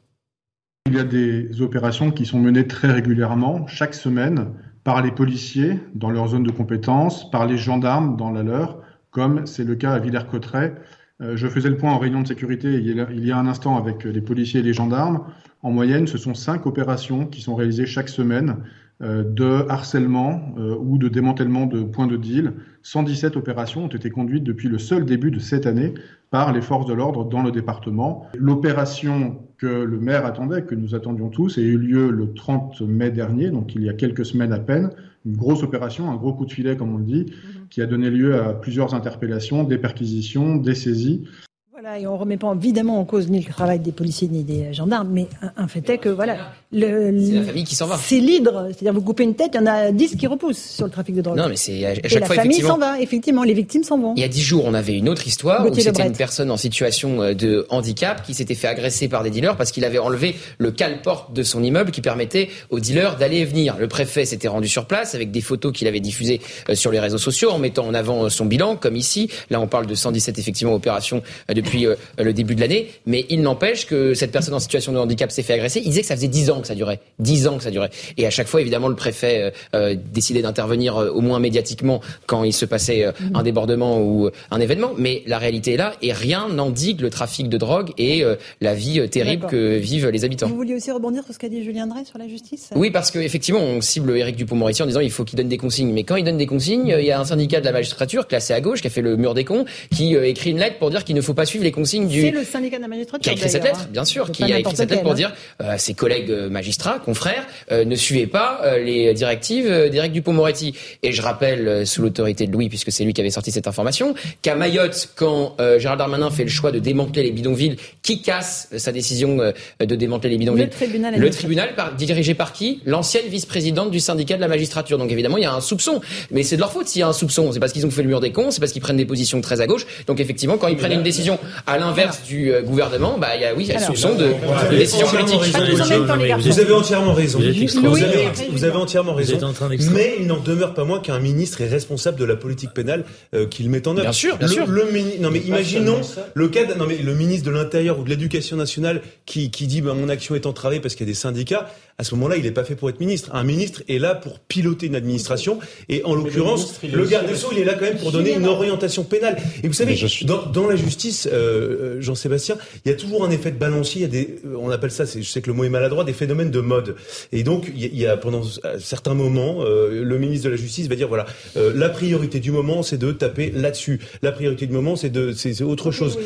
Il 0.86 0.96
y 0.96 1.00
a 1.00 1.04
des 1.04 1.62
opérations 1.62 2.10
qui 2.10 2.26
sont 2.26 2.40
menées 2.40 2.66
très 2.66 2.90
régulièrement, 2.90 3.68
chaque 3.68 3.94
semaine, 3.94 4.54
par 4.86 5.02
les 5.02 5.12
policiers 5.12 5.82
dans 5.96 6.12
leur 6.12 6.30
zone 6.30 6.44
de 6.44 6.52
compétence, 6.52 7.30
par 7.30 7.46
les 7.46 7.58
gendarmes 7.58 8.16
dans 8.16 8.32
la 8.32 8.44
leur, 8.44 8.80
comme 9.12 9.46
c'est 9.46 9.66
le 9.66 9.76
cas 9.76 9.92
à 9.92 10.00
Villers-Cotterêts 10.00 10.76
je 11.22 11.48
faisais 11.48 11.70
le 11.70 11.78
point 11.78 11.92
en 11.92 11.98
réunion 11.98 12.22
de 12.22 12.28
sécurité 12.28 12.76
il 12.76 13.26
y 13.26 13.32
a 13.32 13.38
un 13.38 13.48
instant 13.48 13.78
avec 13.78 14.06
les 14.06 14.22
policiers 14.22 14.62
et 14.62 14.64
les 14.64 14.74
gendarmes. 14.74 15.26
En 15.62 15.72
moyenne, 15.72 16.08
ce 16.08 16.18
sont 16.18 16.34
cinq 16.34 16.66
opérations 16.66 17.26
qui 17.26 17.42
sont 17.42 17.56
réalisées 17.56 17.86
chaque 17.86 18.08
semaine 18.08 18.56
euh, 19.02 19.24
de 19.24 19.66
harcèlement 19.70 20.54
euh, 20.58 20.76
ou 20.78 20.98
de 20.98 21.08
démantèlement 21.08 21.66
de 21.66 21.84
points 21.84 22.06
de 22.08 22.18
deal. 22.18 22.52
117 22.84 23.38
opérations 23.38 23.86
ont 23.86 23.90
été 23.90 24.10
conduites 24.10 24.44
depuis 24.44 24.68
le 24.68 24.78
seul 24.78 25.06
début 25.06 25.32
de 25.32 25.40
cette 25.40 25.66
année 25.66 25.94
par 26.32 26.52
les 26.52 26.62
forces 26.62 26.86
de 26.86 26.94
l'ordre 26.94 27.24
dans 27.24 27.42
le 27.42 27.52
département. 27.52 28.26
L'opération 28.38 29.38
que 29.58 29.68
le 29.68 30.00
maire 30.00 30.26
attendait, 30.26 30.64
que 30.64 30.76
nous 30.76 30.96
attendions 30.96 31.30
tous, 31.30 31.58
a 31.58 31.62
eu 31.62 31.78
lieu 31.78 32.10
le 32.10 32.34
30 32.34 32.82
mai 32.82 33.10
dernier, 33.10 33.52
donc 33.52 33.74
il 33.74 33.84
y 33.84 33.90
a 33.90 33.94
quelques 33.94 34.26
semaines 34.26 34.52
à 34.52 34.60
peine. 34.60 34.90
Une 35.26 35.38
grosse 35.38 35.64
opération, 35.64 36.12
un 36.12 36.16
gros 36.16 36.34
coup 36.34 36.46
de 36.46 36.52
filet, 36.52 36.76
comme 36.76 36.94
on 36.94 36.98
le 36.98 37.04
dit, 37.04 37.26
qui 37.70 37.82
a 37.82 37.86
donné 37.86 38.10
lieu 38.10 38.36
à 38.42 38.54
plusieurs 38.54 38.94
interpellations, 38.96 39.64
des 39.64 39.78
perquisitions, 39.78 40.56
des 40.56 40.76
saisies. 40.76 41.28
Voilà, 41.82 41.98
et 41.98 42.06
on 42.08 42.16
ne 42.16 42.20
remet 42.20 42.36
pas 42.36 42.54
évidemment 42.54 43.00
en 43.00 43.06
cause 43.06 43.30
ni 43.30 43.40
le 43.40 43.50
travail 43.50 43.80
des 43.80 43.94
policiers 43.94 44.28
ni 44.28 44.44
des 44.44 44.74
gendarmes, 44.74 45.08
mais 45.14 45.28
un, 45.56 45.70
fait 45.70 45.90
est 45.90 45.98
que 45.98 46.10
voilà, 46.10 46.52
le, 46.74 47.18
c'est 47.18 47.36
la 47.36 47.44
famille 47.44 47.64
qui 47.64 47.76
s'en 47.76 47.88
va. 47.88 47.98
C'est 47.98 48.20
l'hydre, 48.20 48.68
c'est-à-dire 48.68 48.92
vous 48.92 49.02
coupez 49.02 49.24
une 49.24 49.34
tête, 49.34 49.52
il 49.54 49.62
y 49.62 49.64
en 49.64 49.66
a 49.66 49.92
10 49.94 50.18
qui 50.18 50.28
repoussent 50.28 50.58
sur 50.58 50.84
le 50.84 50.92
trafic 50.92 51.16
de 51.16 51.22
drogue. 51.22 51.38
Non, 51.38 51.48
mais 51.48 51.56
c'est 51.56 51.86
à, 51.86 51.96
chaque 51.96 52.12
et 52.12 52.20
la 52.20 52.26
famille 52.26 52.60
s'en 52.60 52.78
va, 52.78 53.00
effectivement, 53.00 53.44
les 53.44 53.54
victimes 53.54 53.84
s'en 53.84 53.98
vont. 53.98 54.14
Il 54.18 54.22
y 54.22 54.26
a 54.26 54.28
10 54.28 54.42
jours, 54.42 54.66
on 54.66 54.74
avait 54.74 54.98
une 54.98 55.08
autre 55.08 55.26
histoire 55.26 55.66
où 55.66 55.74
c'était 55.74 56.06
une 56.06 56.18
personne 56.18 56.52
en 56.52 56.58
situation 56.58 57.22
euh, 57.22 57.34
de 57.34 57.66
handicap 57.70 58.24
qui 58.24 58.34
s'était 58.34 58.56
fait 58.56 58.68
agresser 58.68 59.08
par 59.08 59.24
des 59.24 59.30
dealers 59.30 59.56
parce 59.56 59.72
qu'il 59.72 59.86
avait 59.86 60.00
enlevé 60.00 60.36
le 60.58 60.72
cale-porte 60.72 61.32
de 61.32 61.44
son 61.44 61.64
immeuble 61.64 61.92
qui 61.92 62.02
permettait 62.02 62.50
aux 62.72 62.82
dealers 62.82 63.16
d'aller 63.16 63.38
et 63.38 63.46
venir. 63.46 63.78
Le 63.80 63.88
préfet 63.88 64.26
s'était 64.26 64.50
rendu 64.50 64.68
sur 64.68 64.86
place 64.86 65.16
avec 65.16 65.32
des 65.32 65.42
photos 65.42 65.72
qu'il 65.72 65.88
avait 65.88 66.02
diffusées 66.02 66.42
euh, 66.68 66.76
sur 66.76 66.92
les 66.92 67.00
réseaux 67.00 67.18
sociaux 67.18 67.52
en 67.52 67.58
mettant 67.58 67.88
en 67.88 67.94
avant 67.94 68.26
euh, 68.26 68.30
son 68.30 68.46
bilan, 68.46 68.76
comme 68.76 68.98
ici. 68.98 69.30
Là, 69.50 69.62
on 69.62 69.68
parle 69.68 69.88
de 69.88 69.96
117 69.96 70.38
effectivement 70.40 70.74
opérations 70.74 71.24
depuis 71.48 71.69
le 71.74 72.34
début 72.34 72.56
de 72.56 72.62
l'année, 72.62 72.90
mais 73.06 73.26
il 73.30 73.42
n'empêche 73.42 73.86
que 73.86 74.14
cette 74.14 74.32
personne 74.32 74.54
en 74.54 74.60
situation 74.60 74.92
de 74.92 74.98
handicap 74.98 75.32
s'est 75.32 75.44
fait 75.44 75.54
agresser. 75.54 75.82
Il 75.84 75.90
disait 75.90 76.02
que 76.02 76.08
ça 76.08 76.16
faisait 76.16 76.28
10 76.28 76.50
ans 76.52 76.62
que 76.62 76.68
ça 76.68 76.76
durait. 76.76 77.00
10 77.20 77.48
ans 77.48 77.58
que 77.58 77.64
ça 77.64 77.72
durait. 77.72 77.90
Et 78.18 78.26
à 78.26 78.30
chaque 78.30 78.48
fois, 78.48 78.62
évidemment, 78.62 78.88
le 78.88 78.96
préfet 78.96 79.42
euh, 79.42 79.52
euh 79.76 79.96
décidait 80.14 80.42
d'intervenir 80.42 80.98
euh, 80.98 81.10
au 81.10 81.22
moins 81.22 81.40
médiatiquement 81.40 82.02
quand 82.26 82.44
il 82.44 82.54
se 82.54 82.66
passait 82.66 83.06
euh, 83.06 83.12
un 83.34 83.44
débordement 83.44 84.00
ou 84.02 84.30
un 84.52 84.60
événement. 84.60 84.92
Mais 84.98 85.24
la 85.26 85.38
réalité 85.38 85.74
est 85.74 85.78
là 85.78 85.94
et 86.02 86.14
rien 86.14 86.48
n'endigue 86.50 87.02
le 87.02 87.10
trafic 87.10 87.50
de 87.50 87.58
drogue 87.58 87.92
et 87.98 88.24
la 88.62 88.74
vie 88.74 89.08
terrible 89.10 89.48
que 89.48 89.78
vivent 89.78 90.10
les 90.10 90.26
habitants. 90.26 90.48
Vous 90.48 90.56
vouliez 90.56 90.76
aussi 90.76 90.92
rebondir 90.92 91.24
sur 91.24 91.34
ce 91.34 91.40
qu'a 91.40 91.50
dit 91.50 91.64
Julien 91.64 91.88
Drey 91.88 92.06
sur 92.06 92.18
la 92.18 92.28
justice? 92.28 92.70
Oui, 92.76 92.92
parce 92.92 93.12
qu'effectivement, 93.12 93.62
on 93.62 93.82
cible 93.82 94.16
Éric 94.18 94.36
Dupont-Moretti 94.36 94.84
en 94.84 94.86
disant 94.86 95.00
il 95.00 95.12
faut 95.12 95.24
qu'il 95.24 95.38
donne 95.38 95.48
des 95.48 95.58
consignes. 95.58 95.92
Mais 95.94 96.04
quand 96.04 96.16
il 96.16 96.24
donne 96.24 96.38
des 96.38 96.46
consignes, 96.46 96.96
il 96.98 97.06
y 97.06 97.12
a 97.12 97.20
un 97.20 97.26
syndicat 97.26 97.60
de 97.60 97.66
la 97.66 97.72
magistrature 97.72 98.28
classé 98.28 98.54
à 98.54 98.62
gauche 98.62 98.82
qui 98.82 98.88
a 98.88 98.90
fait 98.90 99.02
le 99.02 99.18
mur 99.18 99.34
des 99.34 99.44
cons, 99.44 99.66
qui 99.92 100.16
écrit 100.16 100.52
une 100.52 100.60
lettre 100.60 100.78
pour 100.78 100.90
dire 100.90 101.04
qu'il 101.04 101.16
ne 101.16 101.22
faut 101.22 101.34
pas 101.34 101.46
suivre 101.46 101.59
les 101.64 101.72
consignes 101.72 102.08
du. 102.08 102.22
C'est 102.22 102.32
le 102.32 102.44
syndicat 102.44 102.78
de 102.78 102.82
la 102.84 102.88
magistrature. 102.88 103.22
Qui 103.22 103.30
a 103.30 103.34
écrit 103.34 103.50
cette 103.50 103.64
lettre, 103.64 103.82
hein. 103.84 103.90
bien 103.92 104.06
sûr, 104.06 104.32
qui 104.32 104.44
a 104.44 104.60
écrit 104.60 104.76
cette 104.76 104.90
lettre 104.90 105.04
pour 105.04 105.16
dire 105.16 105.34
euh, 105.62 105.76
ses 105.78 105.94
collègues 105.94 106.32
magistrats, 106.50 107.00
confrères, 107.00 107.46
euh, 107.72 107.86
ne 107.86 107.96
suivaient 107.96 108.28
pas 108.28 108.62
euh, 108.64 108.80
les 108.80 109.14
directives 109.14 109.68
euh, 109.68 109.90
d'Éric 109.90 110.14
Dupont-Moretti. 110.14 110.74
Et 111.04 111.12
je 111.12 111.22
rappelle, 111.22 111.86
sous 111.86 112.02
l'autorité 112.02 112.48
de 112.48 112.52
Louis, 112.52 112.70
puisque 112.70 112.92
c'est 112.92 113.04
lui 113.04 113.14
qui 113.14 113.22
avait 113.22 113.30
sorti 113.30 113.52
cette 113.52 113.68
information, 113.68 114.14
qu'à 114.42 114.56
Mayotte, 114.56 115.10
quand 115.16 115.56
Gérald 115.78 116.00
Darmanin 116.00 116.30
fait 116.30 116.44
le 116.44 116.50
choix 116.50 116.72
de 116.72 116.80
démanteler 116.80 117.24
les 117.24 117.32
bidonvilles, 117.32 117.78
qui 118.02 118.22
casse 118.22 118.70
sa 118.78 118.92
décision 118.92 119.38
de 119.80 119.96
démanteler 119.96 120.32
les 120.32 120.38
bidonvilles? 120.38 120.66
Le 120.66 120.70
tribunal. 120.70 121.20
Le 121.20 121.30
tribunal 121.30 121.76
par, 121.76 121.96
dirigé 121.96 122.34
par 122.34 122.54
qui? 122.54 122.82
L'ancienne 122.86 123.28
vice-présidente 123.28 123.92
du 123.92 124.00
syndicat 124.00 124.36
de 124.36 124.42
la 124.42 124.48
magistrature. 124.48 124.98
Donc 124.98 125.12
évidemment, 125.12 125.38
il 125.38 125.44
y 125.44 125.48
a 125.48 125.54
un 125.54 125.62
soupçon. 125.62 126.02
Mais 126.32 126.44
c'est 126.44 126.56
de 126.56 126.62
leur 126.62 126.72
faute 126.72 126.88
s'il 126.88 127.00
y 127.00 127.04
a 127.04 127.08
un 127.08 127.14
soupçon. 127.14 127.52
C'est 127.52 127.60
parce 127.60 127.74
qu'ils 127.74 127.86
ont 127.86 127.92
fait 127.92 128.04
le 128.04 128.10
mur 128.10 128.20
des 128.20 128.32
cons, 128.32 128.52
c'est 128.52 128.60
parce 128.60 128.72
qu'ils 128.72 128.82
prennent 128.82 128.98
des 128.98 129.06
positions 129.06 129.42
très 129.42 129.62
à 129.62 129.68
gauche. 129.68 129.86
Donc 130.08 130.20
effectivement, 130.20 130.58
quand 130.58 130.68
ils 130.68 130.78
prennent 130.78 130.94
une 130.94 131.04
décision 131.04 131.40
À 131.68 131.78
l'inverse 131.78 132.24
du 132.24 132.52
euh, 132.52 132.62
gouvernement, 132.62 133.18
bah, 133.18 133.36
il 133.36 133.42
y 133.42 133.46
a, 133.46 133.54
oui, 133.54 133.66
il 133.68 133.74
y 133.74 133.76
a 133.76 133.80
soupçon 133.80 134.16
de, 134.16 134.26
de 134.26 134.78
décision 134.78 135.08
politique. 135.08 135.40
Vous 136.40 136.60
avez 136.60 136.74
entièrement 136.74 137.14
raison. 137.14 137.40
Vous 137.40 138.04
avez, 138.04 138.30
vous 138.52 138.64
avez 138.64 138.78
entièrement 138.78 139.14
raison. 139.14 139.38
Mais 139.92 140.16
il 140.20 140.28
n'en 140.28 140.40
demeure 140.40 140.74
pas 140.74 140.84
moins 140.84 141.00
qu'un 141.00 141.20
ministre 141.20 141.62
est 141.62 141.68
responsable 141.68 142.18
de 142.18 142.26
la 142.26 142.36
politique 142.36 142.74
pénale 142.74 143.06
euh, 143.34 143.48
qu'il 143.48 143.70
met 143.70 143.88
en 143.88 143.92
œuvre. 143.92 144.02
Bien 144.02 144.12
sûr, 144.12 144.38
bien 144.38 144.48
sûr. 144.48 144.68
Le, 144.68 144.90
non 145.20 145.30
mais 145.32 145.40
imaginons 145.40 146.02
le 146.34 146.48
cas, 146.48 146.62
non 146.76 146.86
mais 146.88 146.98
le 146.98 147.16
ministre 147.16 147.46
de 147.46 147.52
l'Intérieur 147.52 148.00
ou 148.00 148.04
de 148.04 148.10
l'Éducation 148.10 148.58
nationale 148.58 149.02
qui, 149.26 149.52
qui 149.52 149.68
dit 149.68 149.82
bah, 149.82 149.94
mon 149.94 150.10
action 150.10 150.36
est 150.36 150.46
entravée 150.46 150.80
parce 150.80 150.96
qu'il 150.96 151.06
y 151.06 151.10
a 151.10 151.14
des 151.14 151.20
syndicats 151.20 151.70
à 152.00 152.06
ce 152.06 152.16
moment-là, 152.16 152.38
il 152.38 152.44
n'est 152.44 152.52
pas 152.52 152.64
fait 152.64 152.76
pour 152.76 152.90
être 152.90 153.02
ministre. 153.02 153.30
Un 153.34 153.44
ministre 153.44 153.84
est 153.90 154.00
là 154.00 154.16
pour 154.16 154.40
piloter 154.40 154.88
une 154.88 154.96
administration, 154.96 155.60
et 155.90 156.02
en 156.06 156.16
l'occurrence, 156.16 156.80
le, 156.82 157.06
garde 157.06 157.28
des 157.28 157.36
Sceaux, 157.36 157.50
il 157.52 157.60
est 157.60 157.66
là 157.66 157.74
quand 157.74 157.86
même 157.86 157.98
pour 157.98 158.14
donner 158.14 158.34
une 158.34 158.48
orientation 158.48 159.04
pénale. 159.04 159.38
Et 159.64 159.68
vous 159.68 159.74
savez, 159.74 160.00
dans, 160.24 160.46
dans, 160.46 160.68
la 160.68 160.78
justice, 160.78 161.28
euh, 161.40 161.98
euh, 161.98 162.02
Jean-Sébastien, 162.02 162.58
il 162.86 162.92
y 162.92 162.94
a 162.94 162.98
toujours 162.98 163.26
un 163.26 163.32
effet 163.32 163.52
de 163.52 163.58
balancier. 163.58 164.02
Il 164.02 164.04
y 164.04 164.06
a 164.06 164.08
des, 164.08 164.40
euh, 164.46 164.56
on 164.60 164.70
appelle 164.70 164.92
ça, 164.92 165.06
je 165.06 165.22
sais 165.22 165.42
que 165.42 165.50
le 165.50 165.56
mot 165.56 165.64
est 165.64 165.70
maladroit, 165.70 166.04
des 166.04 166.14
phénomènes 166.14 166.52
de 166.52 166.60
mode. 166.60 166.96
Et 167.32 167.44
donc, 167.44 167.72
il 167.76 167.98
y 167.98 168.06
a 168.06 168.18
pendant 168.18 168.44
certains 168.80 169.14
moments, 169.14 169.64
euh, 169.64 170.04
le 170.04 170.18
ministre 170.18 170.46
de 170.46 170.52
la 170.52 170.58
Justice 170.58 170.88
va 170.88 170.96
dire 170.96 171.08
voilà, 171.08 171.26
euh, 171.58 171.72
la 171.76 171.90
priorité 171.90 172.40
du 172.40 172.52
moment, 172.52 172.84
c'est 172.84 172.98
de 172.98 173.12
taper 173.12 173.52
là-dessus. 173.52 174.00
La 174.22 174.32
priorité 174.32 174.68
du 174.68 174.74
moment, 174.74 174.96
c'est 174.96 175.10
de, 175.10 175.32
c'est 175.32 175.62
autre 175.64 175.92
chose. 175.92 176.18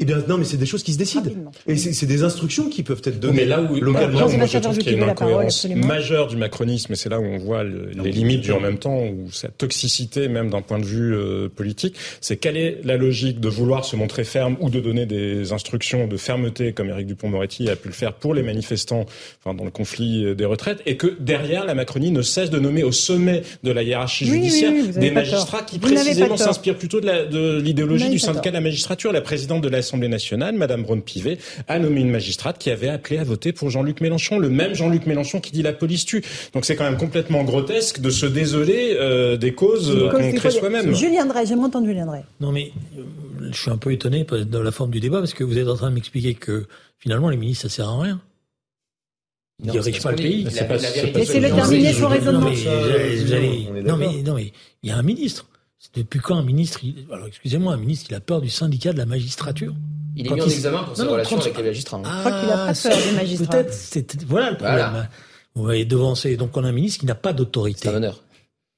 Eh 0.00 0.04
bien, 0.04 0.20
non, 0.26 0.38
mais 0.38 0.44
c'est 0.44 0.56
des 0.56 0.66
choses 0.66 0.82
qui 0.82 0.92
se 0.92 0.98
décident. 0.98 1.30
Et 1.68 1.76
c'est 1.76 2.06
des 2.06 2.24
instructions 2.24 2.68
qui 2.68 2.82
peuvent 2.82 3.02
être 3.04 3.20
données. 3.20 3.42
Mais 3.42 3.44
là 3.44 3.62
où, 3.62 3.76
localement, 3.76 4.28
moi, 4.28 4.46
je 4.46 4.58
trouve 4.58 4.76
qu'il 4.76 4.90
y 4.90 4.94
a 4.96 4.98
une 4.98 5.08
incohérence 5.08 5.68
majeure 5.68 6.26
du 6.26 6.36
macronisme, 6.36 6.92
et 6.94 6.96
c'est 6.96 7.08
là 7.08 7.20
où 7.20 7.24
on 7.24 7.38
voit 7.38 7.62
les 7.62 8.10
limites 8.10 8.40
du 8.40 8.50
en 8.50 8.58
même 8.58 8.78
temps, 8.78 8.98
ou 8.98 9.30
sa 9.30 9.48
toxicité, 9.48 10.26
même 10.26 10.50
d'un 10.50 10.62
point 10.62 10.80
de 10.80 10.84
vue 10.84 11.14
euh, 11.14 11.48
politique, 11.48 11.94
c'est 12.20 12.36
quelle 12.36 12.56
est 12.56 12.80
la 12.82 12.96
logique 12.96 13.38
de 13.38 13.48
vouloir 13.48 13.84
se 13.84 13.94
montrer 13.94 14.24
ferme 14.24 14.56
ou 14.58 14.68
de 14.68 14.80
donner 14.80 15.06
des 15.06 15.52
instructions 15.52 16.08
de 16.08 16.16
fermeté, 16.16 16.72
comme 16.72 16.88
Éric 16.88 17.06
Dupont-Moretti 17.06 17.70
a 17.70 17.76
pu 17.76 17.86
le 17.86 17.94
faire 17.94 18.14
pour 18.14 18.34
les 18.34 18.42
manifestants, 18.42 19.06
enfin, 19.44 19.54
dans 19.54 19.64
le 19.64 19.70
conflit 19.70 20.24
euh, 20.24 20.34
des 20.34 20.44
retraites, 20.44 20.82
et 20.86 20.96
que 20.96 21.16
derrière, 21.20 21.66
la 21.66 21.76
Macronie 21.76 22.10
ne 22.10 22.22
cesse 22.22 22.50
de 22.50 22.58
nommer 22.58 22.82
au 22.82 22.90
sommet 22.90 23.42
de 23.62 23.70
la 23.70 23.84
hiérarchie 23.84 24.26
judiciaire 24.26 24.72
des 24.96 25.12
magistrats 25.12 25.62
qui 25.62 25.78
précisément 25.78 26.36
s'inspirent 26.36 26.78
plutôt 26.78 27.00
de 27.00 27.60
l'idéologie 27.60 28.10
du 28.10 28.18
syndicat 28.18 28.50
de 28.50 28.54
la 28.54 28.60
magistrature. 28.60 29.12
La 29.12 29.20
présidente 29.20 29.62
de 29.62 29.68
la 29.68 29.83
l'Assemblée 29.84 30.08
nationale, 30.08 30.54
Madame 30.56 30.82
Braun-Pivet, 30.82 31.36
a 31.68 31.78
nommé 31.78 32.00
une 32.00 32.10
magistrate 32.10 32.56
qui 32.58 32.70
avait 32.70 32.88
appelé 32.88 33.18
à 33.18 33.24
voter 33.24 33.52
pour 33.52 33.68
Jean-Luc 33.68 34.00
Mélenchon, 34.00 34.38
le 34.38 34.48
même 34.48 34.74
Jean-Luc 34.74 35.06
Mélenchon 35.06 35.40
qui 35.40 35.52
dit 35.52 35.62
la 35.62 35.74
police 35.74 36.06
tue. 36.06 36.22
Donc 36.54 36.64
c'est 36.64 36.74
quand 36.74 36.84
même 36.84 36.96
complètement 36.96 37.44
grotesque 37.44 38.00
de 38.00 38.08
se 38.08 38.24
désoler 38.24 38.96
euh, 38.98 39.36
des 39.36 39.52
causes 39.52 39.94
qu'on 40.10 40.32
crée 40.32 40.50
soi-même. 40.50 40.94
Julien 40.94 41.26
Drey, 41.26 41.44
j'aimerais 41.44 41.66
entendre 41.66 41.86
Julien 41.86 42.06
Drey. 42.06 42.24
Non 42.40 42.50
mais 42.50 42.72
euh, 42.98 43.02
je 43.52 43.60
suis 43.60 43.70
un 43.70 43.76
peu 43.76 43.92
étonné 43.92 44.24
de 44.24 44.58
la 44.58 44.72
forme 44.72 44.90
du 44.90 45.00
débat 45.00 45.18
parce 45.18 45.34
que 45.34 45.44
vous 45.44 45.58
êtes 45.58 45.68
en 45.68 45.76
train 45.76 45.90
de 45.90 45.94
m'expliquer 45.94 46.34
que 46.34 46.64
finalement 46.98 47.28
les 47.28 47.36
ministres 47.36 47.68
ça 47.68 47.76
sert 47.76 47.88
à 47.88 48.00
rien. 48.00 48.20
Ils 49.62 49.70
dirigent 49.70 50.02
pas 50.02 50.10
le 50.12 50.16
pays. 50.16 50.44
Laissez-le 50.44 51.48
terminer 51.50 51.92
son 51.92 52.08
raisonnement. 52.08 52.50
Non 53.84 53.96
mais, 53.98 54.22
non 54.22 54.34
mais 54.34 54.52
il 54.82 54.88
y 54.88 54.92
a 54.92 54.96
un 54.96 55.02
ministre. 55.02 55.46
Depuis 55.94 56.20
quand 56.20 56.36
un 56.36 56.42
ministre, 56.42 56.80
alors 57.12 57.26
excusez-moi, 57.26 57.74
un 57.74 57.76
ministre, 57.76 58.06
il 58.10 58.14
a 58.14 58.20
peur 58.20 58.40
du 58.40 58.50
syndicat 58.50 58.92
de 58.92 58.98
la 58.98 59.06
magistrature 59.06 59.74
Il 60.16 60.26
est 60.26 60.30
mis 60.30 60.40
en 60.40 60.46
examen 60.46 60.82
pour 60.82 60.96
ses 60.96 61.02
relations 61.02 61.40
avec 61.40 61.56
les 61.56 61.62
magistrats. 61.62 61.98
Hein. 61.98 62.02
Je 62.04 62.20
crois 62.20 62.40
qu'il 62.40 62.50
a 62.50 62.66
pas 62.66 62.74
peur 62.74 63.10
des 63.10 63.16
magistrats. 63.16 63.64
Peut-être, 63.64 64.24
voilà 64.26 64.50
le 64.50 64.56
problème. 64.56 65.08
Vous 65.54 65.62
voyez, 65.62 65.84
devancer. 65.84 66.36
Donc 66.36 66.56
on 66.56 66.64
a 66.64 66.68
un 66.68 66.72
ministre 66.72 67.00
qui 67.00 67.06
n'a 67.06 67.14
pas 67.14 67.32
d'autorité. 67.32 67.82
C'est 67.82 67.88
un 67.88 67.94
honneur. 67.94 68.20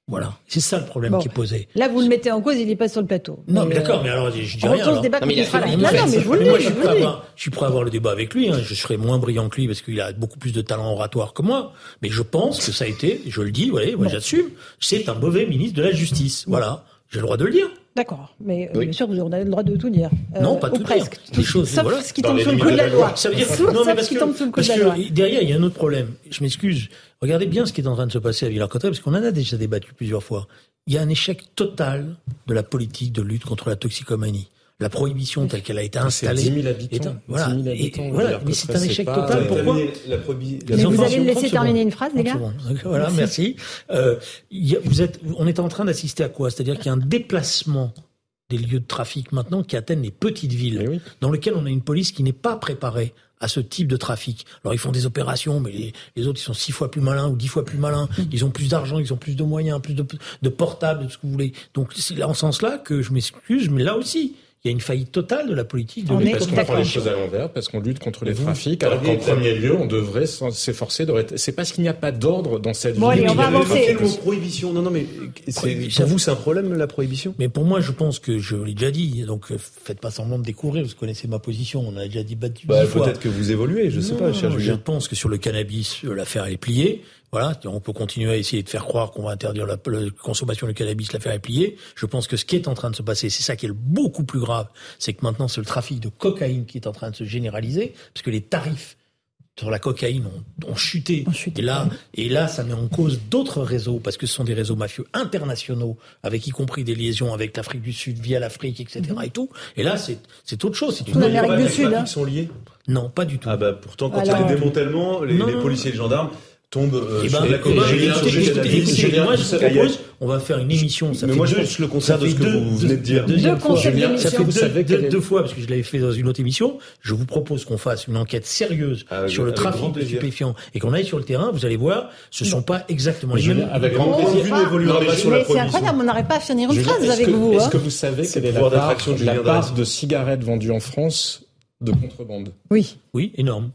Voilà, 0.09 0.39
c'est 0.47 0.61
ça 0.61 0.79
le 0.79 0.87
problème 0.87 1.19
qui 1.19 1.27
est 1.27 1.33
posé. 1.33 1.67
Là, 1.75 1.89
vous 1.89 2.01
le 2.01 2.07
mettez 2.07 2.31
en 2.31 2.41
cause, 2.41 2.55
il 2.55 2.69
n'est 2.69 2.77
pas 2.77 2.89
sur 2.89 3.01
le 3.01 3.09
plateau. 3.09 3.43
Non, 3.49 3.67
mais, 3.67 3.75
d'accord, 3.75 4.05
mais 4.05 4.11
alors 4.11 4.31
je 4.31 4.57
dis 4.57 4.65
rien. 4.65 4.85
Alors. 4.85 5.01
Débat 5.01 5.19
non, 5.19 5.27
mais 5.27 5.35
il 5.35 5.41
a 5.41 5.67
non, 5.67 5.77
non, 5.79 5.89
mais 5.93 6.21
je 6.21 6.25
vous 6.25 6.35
le 6.35 6.45
dis. 6.45 6.49
Moi, 6.49 6.59
je 6.61 6.65
suis, 6.67 6.75
prêt 6.75 6.87
à 6.87 6.93
avoir, 6.93 7.25
je 7.35 7.43
suis 7.43 7.51
prêt 7.51 7.65
à 7.65 7.69
avoir 7.69 7.83
le 7.83 7.91
débat 7.91 8.13
avec 8.13 8.33
lui. 8.33 8.49
Hein. 8.49 8.61
Je 8.63 8.75
serai 8.77 8.99
moins 8.99 9.19
brillant 9.19 9.49
que 9.49 9.57
lui 9.57 9.67
parce 9.67 9.83
qu'il 9.83 10.01
a 10.01 10.13
beaucoup 10.13 10.39
plus 10.39 10.53
de 10.53 10.61
talent 10.61 10.93
oratoire 10.93 11.33
que 11.33 11.43
moi. 11.43 11.73
Mais 12.03 12.09
je 12.09 12.23
pense 12.23 12.65
que 12.65 12.71
ça 12.71 12.85
a 12.85 12.87
été, 12.87 13.21
je 13.27 13.43
le 13.43 13.51
dis, 13.51 13.69
voyez, 13.69 13.97
moi 13.97 14.07
j'assume, 14.07 14.47
c'est 14.79 15.09
un 15.09 15.15
mauvais 15.15 15.45
ministre 15.45 15.77
de 15.77 15.83
la 15.83 15.91
Justice. 15.91 16.45
Voilà. 16.47 16.85
J'ai 17.09 17.19
le 17.19 17.23
droit 17.23 17.37
de 17.37 17.45
le 17.45 17.53
dire. 17.53 17.69
D'accord, 17.95 18.35
mais 18.41 18.71
euh, 18.75 18.81
bien 18.81 18.93
sûr, 18.93 19.07
vous 19.07 19.19
avez 19.19 19.45
le 19.45 19.51
droit 19.51 19.63
de 19.63 19.77
tout 19.77 19.89
dire. 19.89 20.11
Euh, 20.35 20.41
non, 20.41 20.57
pas 20.57 20.71
tout 20.71 20.83
presque. 20.83 21.19
Dire. 21.33 21.45
choses, 21.45 21.71
sauf 21.71 21.85
voilà. 21.85 22.03
ce 22.03 22.13
qui 22.13 22.21
tombe 22.21 22.39
sous 22.39 22.51
le 22.51 22.59
coup 22.59 22.71
de 22.71 22.77
la 22.77 22.89
loi. 22.89 23.13
Ça 23.17 23.31
veut 23.31 23.37
dire 23.37 23.47
sauf, 23.47 23.73
non, 23.73 23.85
mais 23.87 23.95
parce 23.95 24.09
ce 24.09 24.13
qui 24.13 24.19
tombe 24.19 24.35
sous 24.35 24.45
le 24.45 24.51
coup 24.51 24.61
de 24.61 24.69
la 24.69 24.77
loi. 24.77 24.95
Derrière, 25.11 25.43
il 25.43 25.49
y 25.49 25.53
a 25.53 25.57
un 25.57 25.63
autre 25.63 25.77
problème. 25.77 26.09
Je 26.29 26.43
m'excuse. 26.43 26.89
Regardez 27.23 27.47
bien 27.47 27.65
ce 27.65 27.73
qui 27.73 27.81
est 27.81 27.87
en 27.87 27.95
train 27.95 28.07
de 28.07 28.13
se 28.13 28.19
passer 28.19 28.47
à 28.47 28.49
Villers-Cotterêts, 28.49 28.91
parce 28.91 29.01
qu'on 29.01 29.13
en 29.13 29.23
a 29.23 29.31
déjà 29.31 29.57
débattu 29.57 29.95
plusieurs 29.95 30.23
fois. 30.23 30.47
Il 30.87 30.95
y 30.95 30.99
a 30.99 31.01
un 31.01 31.09
échec 31.09 31.55
total 31.55 32.17
de 32.47 32.55
la 32.55 32.63
politique 32.63 33.13
de 33.13 33.23
lutte 33.23 33.45
contre 33.45 33.71
la 33.71 33.77
toxicomanie 33.77 34.51
la 34.79 34.89
prohibition 34.91 35.47
telle 35.47 35.63
qu'elle 35.63 35.79
a 35.79 35.83
été 35.83 35.99
installée. 35.99 36.43
C'est 36.43 36.51
10 36.51 36.63
000 36.63 36.69
habitants. 36.69 37.17
voilà. 37.29 37.49
10 37.49 37.63
000 37.63 37.75
habitants 37.75 38.11
voilà. 38.11 38.41
Mais 38.45 38.53
c'est 38.53 38.77
un 38.77 38.83
échec 38.83 39.07
total. 39.07 39.47
Pourquoi 39.47 39.77
la 40.07 40.19
Mais 40.69 40.85
vous 40.85 41.03
allez 41.03 41.21
me 41.21 41.25
laisser 41.27 41.51
terminer 41.51 41.83
une 41.83 41.91
phrase, 41.91 42.13
les 42.15 42.25
gars 42.25 42.39
Voilà, 42.85 43.11
merci. 43.11 43.57
Euh, 43.91 44.17
vous 44.85 45.03
êtes, 45.03 45.21
on 45.37 45.47
est 45.47 45.61
en 45.61 45.69
train 45.69 45.85
d'assister 45.85 46.25
à 46.25 46.29
quoi? 46.29 46.51
C'est-à-dire 46.51 46.77
qu'il 46.77 46.87
y 46.87 46.89
a 46.91 46.93
un 46.93 46.99
déplacement 46.99 47.95
des 48.49 48.59
lieux 48.59 48.81
de 48.81 48.87
trafic 48.87 49.33
maintenant 49.33 49.63
qui 49.63 49.77
atteignent 49.77 50.03
les 50.03 50.11
petites 50.11 50.53
villes, 50.53 51.01
dans 51.21 51.31
lesquelles 51.31 51.55
on 51.57 51.67
a 51.67 51.71
une 51.71 51.83
police 51.83 52.13
qui 52.13 52.23
n'est 52.23 52.33
pas 52.33 52.57
préparée 52.57 53.13
à 53.41 53.49
ce 53.49 53.61
type 53.61 53.89
de 53.89 53.97
trafic. 53.97 54.47
Alors 54.65 54.75
ils 54.75 54.79
font 54.79 54.93
des 54.93 55.05
opérations, 55.05 55.61
mais 55.61 55.71
les, 55.73 55.93
les, 56.17 56.27
autres 56.27 56.41
ils 56.41 56.45
sont 56.45 56.55
six 56.55 56.73
fois 56.73 56.91
plus 56.91 57.01
malins 57.01 57.29
ou 57.29 57.37
dix 57.37 57.49
fois 57.49 57.65
plus 57.65 57.77
malins. 57.77 58.09
Ils 58.33 58.45
ont 58.45 58.51
plus 58.51 58.69
d'argent, 58.69 58.99
ils 58.99 59.13
ont 59.13 59.19
plus 59.19 59.37
de 59.37 59.43
moyens, 59.43 59.81
plus 59.81 59.95
de, 59.95 60.07
de 60.43 60.49
portables, 60.49 61.07
de 61.07 61.11
ce 61.11 61.19
que 61.19 61.23
vous 61.27 61.33
voulez. 61.33 61.53
Donc 61.75 61.93
c'est 61.95 62.15
là 62.15 62.29
en 62.29 62.35
ce 62.35 62.41
sens-là 62.41 62.79
que 62.79 63.03
je 63.03 63.13
m'excuse, 63.13 63.69
mais 63.69 63.83
là 63.83 63.97
aussi 63.97 64.37
il 64.67 64.71
y 64.71 64.73
a 64.73 64.73
une 64.73 64.81
faillite 64.81 65.13
totale 65.13 65.49
de 65.49 65.55
la 65.55 65.65
politique 65.65 66.07
de 66.07 66.13
on 66.13 66.19
Parce 66.19 66.47
qu'on 66.47 66.65
prend 66.65 66.77
les 66.77 66.85
choses 66.85 67.07
à 67.07 67.13
l'envers, 67.13 67.51
parce 67.51 67.69
qu'on 67.69 67.81
lutte 67.81 68.01
contre 68.01 68.25
les 68.25 68.35
trafics, 68.35 68.83
alors 68.83 69.01
qu'en 69.01 69.17
premier 69.17 69.55
lieu, 69.55 69.77
on 69.77 69.87
devrait 69.87 70.27
s'efforcer 70.27 71.07
de... 71.07 71.15
C'est 71.37 71.53
parce 71.53 71.71
qu'il 71.71 71.83
n'y 71.83 71.89
a 71.89 71.95
pas 71.95 72.11
d'ordre 72.11 72.59
dans 72.59 72.75
cette 72.75 72.99
bon, 72.99 73.09
Allez, 73.09 73.29
on 73.29 73.35
va 73.35 73.47
avancer. 73.47 73.97
Prohibition. 74.21 74.73
Non, 74.73 74.83
non, 74.83 74.91
mais 74.91 75.07
pour 75.95 76.07
vous, 76.07 76.19
c'est 76.19 76.31
un 76.31 76.37
problème, 76.37 76.75
la 76.75 76.87
prohibition? 76.87 77.35
Mais 77.39 77.49
pour 77.49 77.65
moi, 77.65 77.81
je 77.81 77.93
pense 77.93 78.19
que 78.19 78.39
je 78.39 78.57
l'ai 78.57 78.75
déjà 78.75 78.91
dit, 78.91 79.23
donc 79.23 79.53
euh, 79.53 79.57
faites 79.59 80.01
pas 80.01 80.11
semblant 80.11 80.39
de 80.39 80.45
découvrir, 80.45 80.85
vous 80.85 80.95
connaissez 80.99 81.29
ma 81.29 81.39
position, 81.39 81.85
on 81.87 81.97
a 81.97 82.07
déjà 82.07 82.23
débattu 82.23 82.67
bah, 82.67 82.85
Peut-être 82.87 83.21
que 83.21 83.29
vous 83.29 83.53
évoluez, 83.53 83.91
je 83.91 83.99
ne 83.99 84.03
sais 84.03 84.15
pas, 84.15 84.33
cher 84.33 84.59
Je 84.59 84.73
pense 84.73 85.07
que 85.07 85.15
sur 85.15 85.29
le 85.29 85.39
cannabis, 85.39 86.05
euh, 86.05 86.15
l'affaire 86.15 86.47
est 86.47 86.57
pliée. 86.57 87.03
Voilà, 87.33 87.59
on 87.65 87.81
peut 87.81 87.93
continuer 87.93 88.31
à 88.31 88.37
essayer 88.37 88.63
de 88.63 88.69
faire 88.69 88.85
croire 88.85 89.11
qu'on 89.11 89.25
va 89.25 89.33
interdire 89.33 89.67
la, 89.67 89.77
consommation 90.23 90.67
de 90.67 90.73
cannabis, 90.73 91.13
l'affaire 91.13 91.33
est 91.33 91.41
pliée. 91.41 91.77
Je 91.95 92.07
pense 92.07 92.27
que 92.27 92.37
ce 92.37 92.45
qui 92.45 92.57
est 92.57 92.69
en 92.69 92.75
train 92.75 92.91
de 92.91 92.97
se 92.97 93.03
passer, 93.03 93.31
c'est 93.31 93.43
ça 93.43 93.57
qui 93.57 93.67
est 93.67 93.73
beaucoup 93.73 94.25
plus 94.25 94.41
grave, 94.41 94.69
c'est 94.99 95.13
que 95.13 95.25
maintenant 95.25 95.49
c'est 95.49 95.61
le 95.61 95.67
trafic 95.67 96.01
de 96.01 96.09
cocaïne 96.09 96.67
qui 96.67 96.79
est 96.79 96.87
en 96.87 96.93
train 96.93 97.11
de 97.11 97.17
se 97.17 97.25
généraliser, 97.25 97.95
parce 98.15 98.23
que 98.23 98.31
les 98.31 98.43
tarifs 98.43 98.97
sur 99.59 99.71
la 99.71 99.79
cocaïne 99.79 100.27
ont, 100.67 100.75
chuté. 100.75 101.25
Et 101.57 101.63
là, 101.63 101.89
et 102.13 102.29
là, 102.29 102.47
ça 102.47 102.63
met 102.63 102.75
en 102.75 102.89
cause 102.89 103.21
d'autres 103.31 103.63
réseaux 103.63 103.99
parce 103.99 104.19
que 104.19 104.27
ce 104.27 104.35
sont 104.35 104.45
des 104.45 104.53
réseaux 104.53 104.77
mafieux 104.77 105.07
internationaux, 105.15 105.97
avec 106.23 106.47
y 106.47 106.51
compris 106.51 106.85
des 106.85 106.95
liaisons 106.95 107.33
avec 107.33 107.57
l'Afrique 107.57 107.81
du 107.81 107.95
Sud 107.95 108.19
via 108.19 108.39
l'Afrique, 108.39 108.81
etc. 108.81 109.03
Mhm. 109.09 109.23
Et 109.25 109.31
tout. 109.31 109.49
Et 109.79 109.83
là, 109.83 109.97
c'est 109.97 110.19
c'est 110.45 110.63
autre 110.65 110.77
chose. 110.77 111.03
C'est 111.07 111.15
l'Amérique 111.15 111.67
du 111.67 111.73
Sud. 111.73 111.87
Hein. 111.87 112.05
sont 112.05 112.25
liés? 112.25 112.51
Non, 112.87 113.09
pas 113.09 113.25
du 113.25 113.39
tout. 113.39 113.49
Ah 113.51 113.57
bah 113.57 113.73
pourtant, 113.73 114.11
quand 114.11 114.21
il 114.21 114.27
y 114.27 114.31
a 114.31 114.43
des 114.43 114.55
démantèlements, 114.55 115.23
les, 115.23 115.39
les 115.39 115.53
policiers 115.55 115.89
et 115.89 115.93
les 115.93 115.99
gendarmes 115.99 116.31
tombe 116.71 116.95
euh, 116.95 117.23
eh 117.25 117.29
ben, 117.29 117.43
sur 118.85 119.13
la 119.13 119.25
moi, 119.25 119.37
je 119.37 119.57
propose, 119.57 120.01
on 120.21 120.27
va 120.27 120.41
faire 120.41 120.59
une 120.59 120.71
émission. 120.71 121.15
Ça 121.15 121.27
mais 121.27 121.33
fait 121.33 121.39
moi, 121.39 121.47
deux, 121.47 121.65
je 121.65 121.81
le 121.81 121.89
concerne 121.89 122.21
de 122.21 122.29
ce 122.29 122.35
que 122.35 122.45
vous 122.45 122.77
venez 122.77 122.97
de 122.97 123.03
dire. 123.03 123.27
Deux 123.27 123.57
fois. 123.57 123.77
Ça 123.77 124.69
fait 124.71 124.85
deux, 124.85 125.09
deux, 125.09 125.21
fois, 125.21 125.43
parce 125.43 125.55
que 125.55 125.61
je 125.61 125.69
l'avais 125.69 125.83
fait 125.83 125.99
dans 125.99 126.13
une 126.13 126.27
autre 126.29 126.41
émission. 126.41 126.79
Je 127.01 127.15
vous 127.15 127.25
propose 127.25 127.65
qu'on 127.65 127.79
fasse 127.79 128.09
une 128.09 128.17
enquête 128.17 128.47
sérieuse 128.47 129.05
ah, 129.11 129.29
sur 129.29 129.45
le 129.45 129.53
trafic 129.53 129.93
de 129.93 130.03
stupéfiants 130.03 130.55
et 130.75 130.81
qu'on 130.81 130.93
aille 130.93 131.07
sur 131.07 131.19
le 131.19 131.25
terrain. 131.25 131.51
Vous 131.53 131.65
allez 131.65 131.77
voir, 131.77 132.11
ce 132.31 132.45
ne 132.45 132.49
sont 132.49 132.63
pas 132.63 132.85
exactement 132.89 133.35
les 133.35 133.47
mêmes. 133.47 133.69
Avec 133.73 133.95
grand 133.95 134.15
plaisir. 134.15 134.45
C'est 135.47 135.59
incroyable, 135.59 135.99
on 136.01 136.05
n'arrête 136.05 136.29
pas 136.29 136.37
à 136.37 136.41
finir 136.41 136.71
une 136.73 136.81
phrase 136.81 137.09
avec 137.09 137.29
vous. 137.29 137.53
Est-ce 137.53 137.67
hein. 137.67 137.71
que 137.71 137.77
vous 137.77 137.91
savez 137.91 138.27
quelle 138.27 138.47
est 138.47 139.25
la 139.25 139.35
part 139.37 139.73
de 139.73 139.85
cigarettes 139.85 140.43
vendues 140.43 140.73
en 140.73 140.81
France 140.81 141.45
de 141.81 141.93
contrebande? 141.93 142.53
Oui. 142.71 142.97
Oui, 143.15 143.33
énorme. 143.37 143.71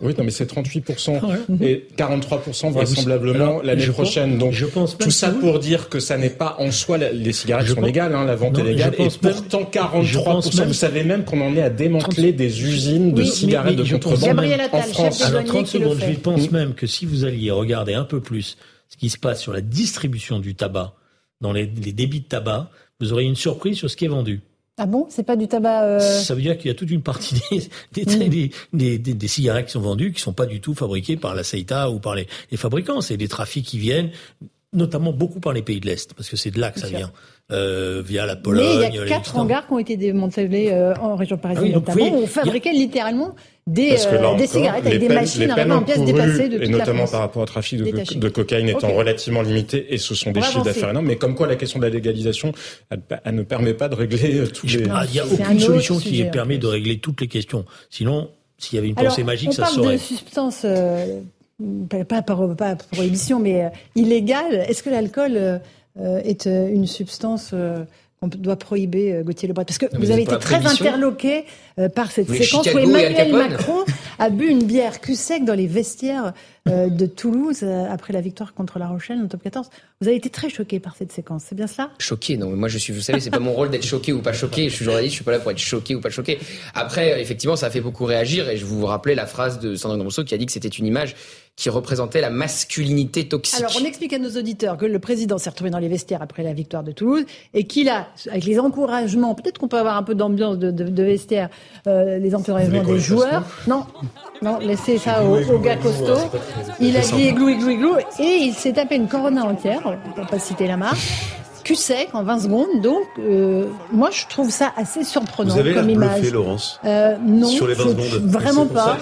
Oui, 0.00 0.14
non, 0.18 0.24
mais 0.24 0.32
c'est 0.32 0.52
38% 0.52 1.20
ah 1.22 1.28
et 1.60 1.86
43% 1.96 2.72
vraisemblablement 2.72 3.62
l'année 3.62 3.86
prochaine. 3.86 4.36
Donc, 4.36 4.52
je 4.52 4.66
pense 4.66 4.98
tout 4.98 5.12
ça 5.12 5.30
pour 5.30 5.60
dire 5.60 5.88
que 5.88 6.00
ça 6.00 6.18
n'est 6.18 6.30
pas 6.30 6.56
en 6.58 6.72
soi, 6.72 6.98
les 6.98 7.32
cigarettes 7.32 7.68
sont 7.68 7.80
légales, 7.80 8.14
hein, 8.14 8.24
la 8.24 8.34
vente 8.34 8.58
est 8.58 8.64
légale, 8.64 8.94
et 8.98 9.08
pourtant 9.08 9.62
43%, 9.62 10.66
vous 10.66 10.72
savez 10.72 11.04
même 11.04 11.24
qu'on 11.24 11.40
en 11.40 11.56
est 11.56 11.62
à 11.62 11.70
démanteler 11.70 12.32
des 12.32 12.62
usines 12.64 13.14
de 13.14 13.22
cigarettes 13.22 13.76
de 13.76 13.84
contrebande 13.84 14.44
en 14.72 14.82
France. 14.82 15.22
Alors 15.22 15.44
30 15.44 15.66
secondes, 15.66 15.98
je 16.00 16.18
pense 16.18 16.50
même 16.50 16.74
que 16.74 16.86
si 16.86 17.06
vous 17.06 17.24
alliez 17.24 17.50
regarder 17.50 17.94
un 17.94 18.04
peu 18.04 18.20
plus 18.20 18.56
ce 18.88 18.96
qui 18.96 19.08
se 19.08 19.18
passe 19.18 19.40
sur 19.40 19.52
la 19.52 19.60
distribution 19.60 20.38
du 20.40 20.54
tabac, 20.54 20.94
dans 21.40 21.52
les, 21.52 21.66
les 21.66 21.92
débits 21.92 22.20
de 22.20 22.26
tabac, 22.26 22.70
vous 23.00 23.12
aurez 23.12 23.24
une 23.24 23.36
surprise 23.36 23.76
sur 23.76 23.90
ce 23.90 23.96
qui 23.96 24.06
est 24.06 24.08
vendu. 24.08 24.42
Ah 24.78 24.86
bon? 24.86 25.06
C'est 25.08 25.22
pas 25.22 25.36
du 25.36 25.48
tabac 25.48 25.84
euh... 25.84 26.00
Ça 26.00 26.34
veut 26.34 26.42
dire 26.42 26.58
qu'il 26.58 26.68
y 26.68 26.70
a 26.70 26.74
toute 26.74 26.90
une 26.90 27.02
partie 27.02 27.34
des, 27.50 28.04
des, 28.04 28.28
des, 28.28 28.98
des, 28.98 29.14
des, 29.14 29.28
cigarettes 29.28 29.66
qui 29.66 29.72
sont 29.72 29.80
vendues 29.80 30.12
qui 30.12 30.20
sont 30.20 30.34
pas 30.34 30.46
du 30.46 30.60
tout 30.60 30.74
fabriquées 30.74 31.16
par 31.16 31.34
la 31.34 31.44
CETA 31.44 31.90
ou 31.90 31.98
par 31.98 32.14
les, 32.14 32.26
les 32.50 32.56
fabricants. 32.56 33.00
C'est 33.00 33.16
des 33.16 33.28
trafics 33.28 33.64
qui 33.64 33.78
viennent 33.78 34.10
notamment 34.72 35.12
beaucoup 35.12 35.40
par 35.40 35.52
les 35.52 35.62
pays 35.62 35.80
de 35.80 35.86
l'Est, 35.86 36.12
parce 36.14 36.28
que 36.28 36.36
c'est 36.36 36.50
de 36.50 36.60
là 36.60 36.70
que 36.70 36.80
ça 36.80 36.88
vient. 36.88 37.10
Euh, 37.52 38.02
via 38.04 38.26
la 38.26 38.34
Pologne. 38.34 38.66
Mais 38.80 38.88
il 38.88 38.94
y 38.96 38.98
a 38.98 39.06
quatre 39.06 39.38
hangars 39.38 39.68
qui 39.68 39.72
ont 39.72 39.78
été 39.78 39.96
démantelés 39.96 40.70
euh, 40.72 40.96
en 40.96 41.14
région 41.14 41.36
parisienne, 41.36 41.74
ah 41.76 41.78
notamment, 41.78 42.18
où 42.18 42.22
on 42.24 42.26
fabriquait 42.26 42.72
littéralement 42.72 43.36
des, 43.68 43.92
euh, 44.04 44.34
des 44.36 44.48
cigarettes 44.48 44.84
avec 44.84 44.98
des 44.98 45.08
machines 45.08 45.52
en 45.52 45.82
pièces 45.82 46.04
dépassées 46.04 46.48
de 46.48 46.58
toute 46.58 46.66
Et 46.66 46.68
notamment 46.68 47.06
par 47.06 47.20
rapport 47.20 47.42
au 47.42 47.46
trafic 47.46 47.78
de, 47.78 48.18
de 48.18 48.28
cocaïne 48.30 48.68
étant 48.68 48.92
relativement 48.92 49.42
limité, 49.42 49.94
et 49.94 49.98
ce 49.98 50.16
sont 50.16 50.32
des 50.32 50.42
chiffres 50.42 50.64
d'affaires 50.64 50.90
énormes. 50.90 51.06
Mais 51.06 51.14
comme 51.14 51.36
quoi, 51.36 51.46
la 51.46 51.54
question 51.54 51.78
de 51.78 51.84
la 51.84 51.90
légalisation, 51.90 52.50
elle, 52.90 53.34
ne 53.36 53.42
permet 53.42 53.74
pas 53.74 53.88
de 53.88 53.94
régler 53.94 54.42
tous 54.52 54.66
les... 54.66 54.82
Il 54.82 55.12
n'y 55.12 55.20
a 55.20 55.24
aucune 55.24 55.60
solution 55.60 55.98
qui 55.98 56.24
permet 56.24 56.58
de 56.58 56.66
régler 56.66 56.98
toutes 56.98 57.20
les 57.20 57.28
questions. 57.28 57.64
Sinon, 57.90 58.28
s'il 58.58 58.74
y 58.74 58.78
avait 58.80 58.88
une 58.88 58.96
pensée 58.96 59.22
magique, 59.22 59.52
ça 59.52 59.66
serait... 59.66 59.78
On 59.78 59.82
parle 59.84 59.94
de 59.94 59.98
substances, 59.98 60.66
pas, 62.08 62.22
par, 62.22 62.56
pas 62.56 62.74
prohibition, 62.74 63.38
mais 63.38 63.70
illégales. 63.94 64.64
Est-ce 64.68 64.82
que 64.82 64.90
l'alcool 64.90 65.36
euh, 65.36 65.58
est 66.02 66.46
euh, 66.46 66.68
une 66.68 66.86
substance 66.86 67.50
euh, 67.52 67.84
qu'on 68.20 68.28
doit 68.28 68.56
prohiber, 68.56 69.22
Gauthier 69.24 69.46
Lebret 69.46 69.66
Parce 69.66 69.76
que 69.76 69.86
vous 69.94 70.10
avez 70.10 70.22
été 70.22 70.38
très 70.38 70.66
interloqué 70.66 71.44
par 71.94 72.10
cette 72.10 72.30
séquence 72.30 72.66
où 72.72 72.78
Emmanuel 72.78 73.30
Macron 73.30 73.84
a 74.18 74.30
bu 74.30 74.46
une 74.46 74.64
bière 74.64 75.02
cul 75.02 75.14
sec 75.14 75.44
dans 75.44 75.52
les 75.52 75.66
vestiaires 75.66 76.32
de 76.64 77.04
Toulouse 77.04 77.62
après 77.62 78.14
la 78.14 78.22
victoire 78.22 78.54
contre 78.54 78.78
La 78.78 78.88
Rochelle 78.88 79.18
en 79.20 79.28
top 79.28 79.42
14. 79.42 79.68
Vous 80.00 80.08
avez 80.08 80.16
été 80.16 80.30
très 80.30 80.48
choqué 80.48 80.80
par 80.80 80.96
cette 80.96 81.12
séquence, 81.12 81.44
c'est 81.46 81.54
bien 81.54 81.66
cela? 81.66 81.90
Choqué, 81.98 82.38
non. 82.38 82.48
Moi, 82.56 82.68
je 82.68 82.78
suis, 82.78 82.94
vous 82.94 83.02
savez, 83.02 83.20
c'est 83.20 83.28
pas 83.28 83.38
mon 83.38 83.52
rôle 83.52 83.68
d'être 83.68 83.84
choqué 83.84 84.14
ou 84.14 84.22
pas 84.22 84.32
choqué. 84.32 84.70
Je 84.70 84.76
suis 84.76 84.84
journaliste, 84.86 85.10
je 85.10 85.16
suis 85.16 85.24
pas 85.24 85.32
là 85.32 85.38
pour 85.38 85.50
être 85.50 85.58
choqué 85.58 85.94
ou 85.94 86.00
pas 86.00 86.08
choqué. 86.08 86.38
Après, 86.74 87.20
effectivement, 87.20 87.56
ça 87.56 87.66
a 87.66 87.70
fait 87.70 87.82
beaucoup 87.82 88.06
réagir 88.06 88.48
et 88.48 88.56
je 88.56 88.64
vous 88.64 88.86
rappelais 88.86 89.14
la 89.14 89.26
phrase 89.26 89.58
de 89.58 89.74
Sandrine 89.74 90.00
Rousseau 90.00 90.24
qui 90.24 90.34
a 90.34 90.38
dit 90.38 90.46
que 90.46 90.52
c'était 90.52 90.68
une 90.68 90.86
image 90.86 91.16
qui 91.56 91.70
représentait 91.70 92.20
la 92.20 92.28
masculinité 92.28 93.26
toxique. 93.26 93.60
Alors, 93.60 93.72
on 93.80 93.84
explique 93.84 94.12
à 94.12 94.18
nos 94.18 94.28
auditeurs 94.30 94.76
que 94.76 94.84
le 94.84 94.98
président 94.98 95.38
s'est 95.38 95.48
retrouvé 95.48 95.70
dans 95.70 95.78
les 95.78 95.88
vestiaires 95.88 96.20
après 96.20 96.42
la 96.42 96.52
victoire 96.52 96.82
de 96.82 96.92
Toulouse 96.92 97.24
et 97.54 97.64
qu'il 97.64 97.88
a, 97.88 98.08
avec 98.30 98.44
les 98.44 98.58
encouragements, 98.58 99.34
peut-être 99.34 99.58
qu'on 99.58 99.68
peut 99.68 99.78
avoir 99.78 99.96
un 99.96 100.02
peu 100.02 100.14
d'ambiance 100.14 100.58
de, 100.58 100.70
de, 100.70 100.84
de, 100.84 101.02
vestiaire, 101.02 101.48
euh, 101.86 102.18
les 102.18 102.34
encouragements 102.34 102.84
des 102.84 102.98
joueurs. 102.98 103.42
Non, 103.66 103.86
non, 104.42 104.58
laissez 104.58 104.98
ça 104.98 105.24
au, 105.24 105.58
gars 105.58 105.76
costaud. 105.76 106.28
Il 106.78 106.94
a 106.94 107.00
dit 107.00 107.22
igloo, 107.22 107.48
igloo, 107.48 107.70
igloo, 107.70 107.96
et 108.18 108.36
il 108.42 108.52
s'est 108.52 108.74
tapé 108.74 108.96
une 108.96 109.08
corona 109.08 109.46
entière, 109.46 109.80
on 109.86 110.20
va 110.20 110.26
pas 110.26 110.38
citer 110.38 110.66
la 110.66 110.76
marque 110.76 110.98
cul 111.66 111.74
sec 111.74 112.10
en 112.12 112.22
20 112.22 112.40
secondes. 112.40 112.80
Donc, 112.80 113.02
euh, 113.18 113.64
moi, 113.92 114.10
je 114.12 114.24
trouve 114.28 114.50
ça 114.50 114.72
assez 114.76 115.02
surprenant 115.02 115.52
Vous 115.52 115.58
avez 115.58 115.74
comme 115.74 115.90
image. 115.90 116.20
Bluffé, 116.20 116.32
Laurence 116.32 116.80
euh, 116.84 117.16
non, 117.26 117.48
sur 117.48 117.66
les 117.66 117.74
20 117.74 117.82
secondes. 117.82 118.22
Vraiment 118.24 118.66
pas. 118.66 118.96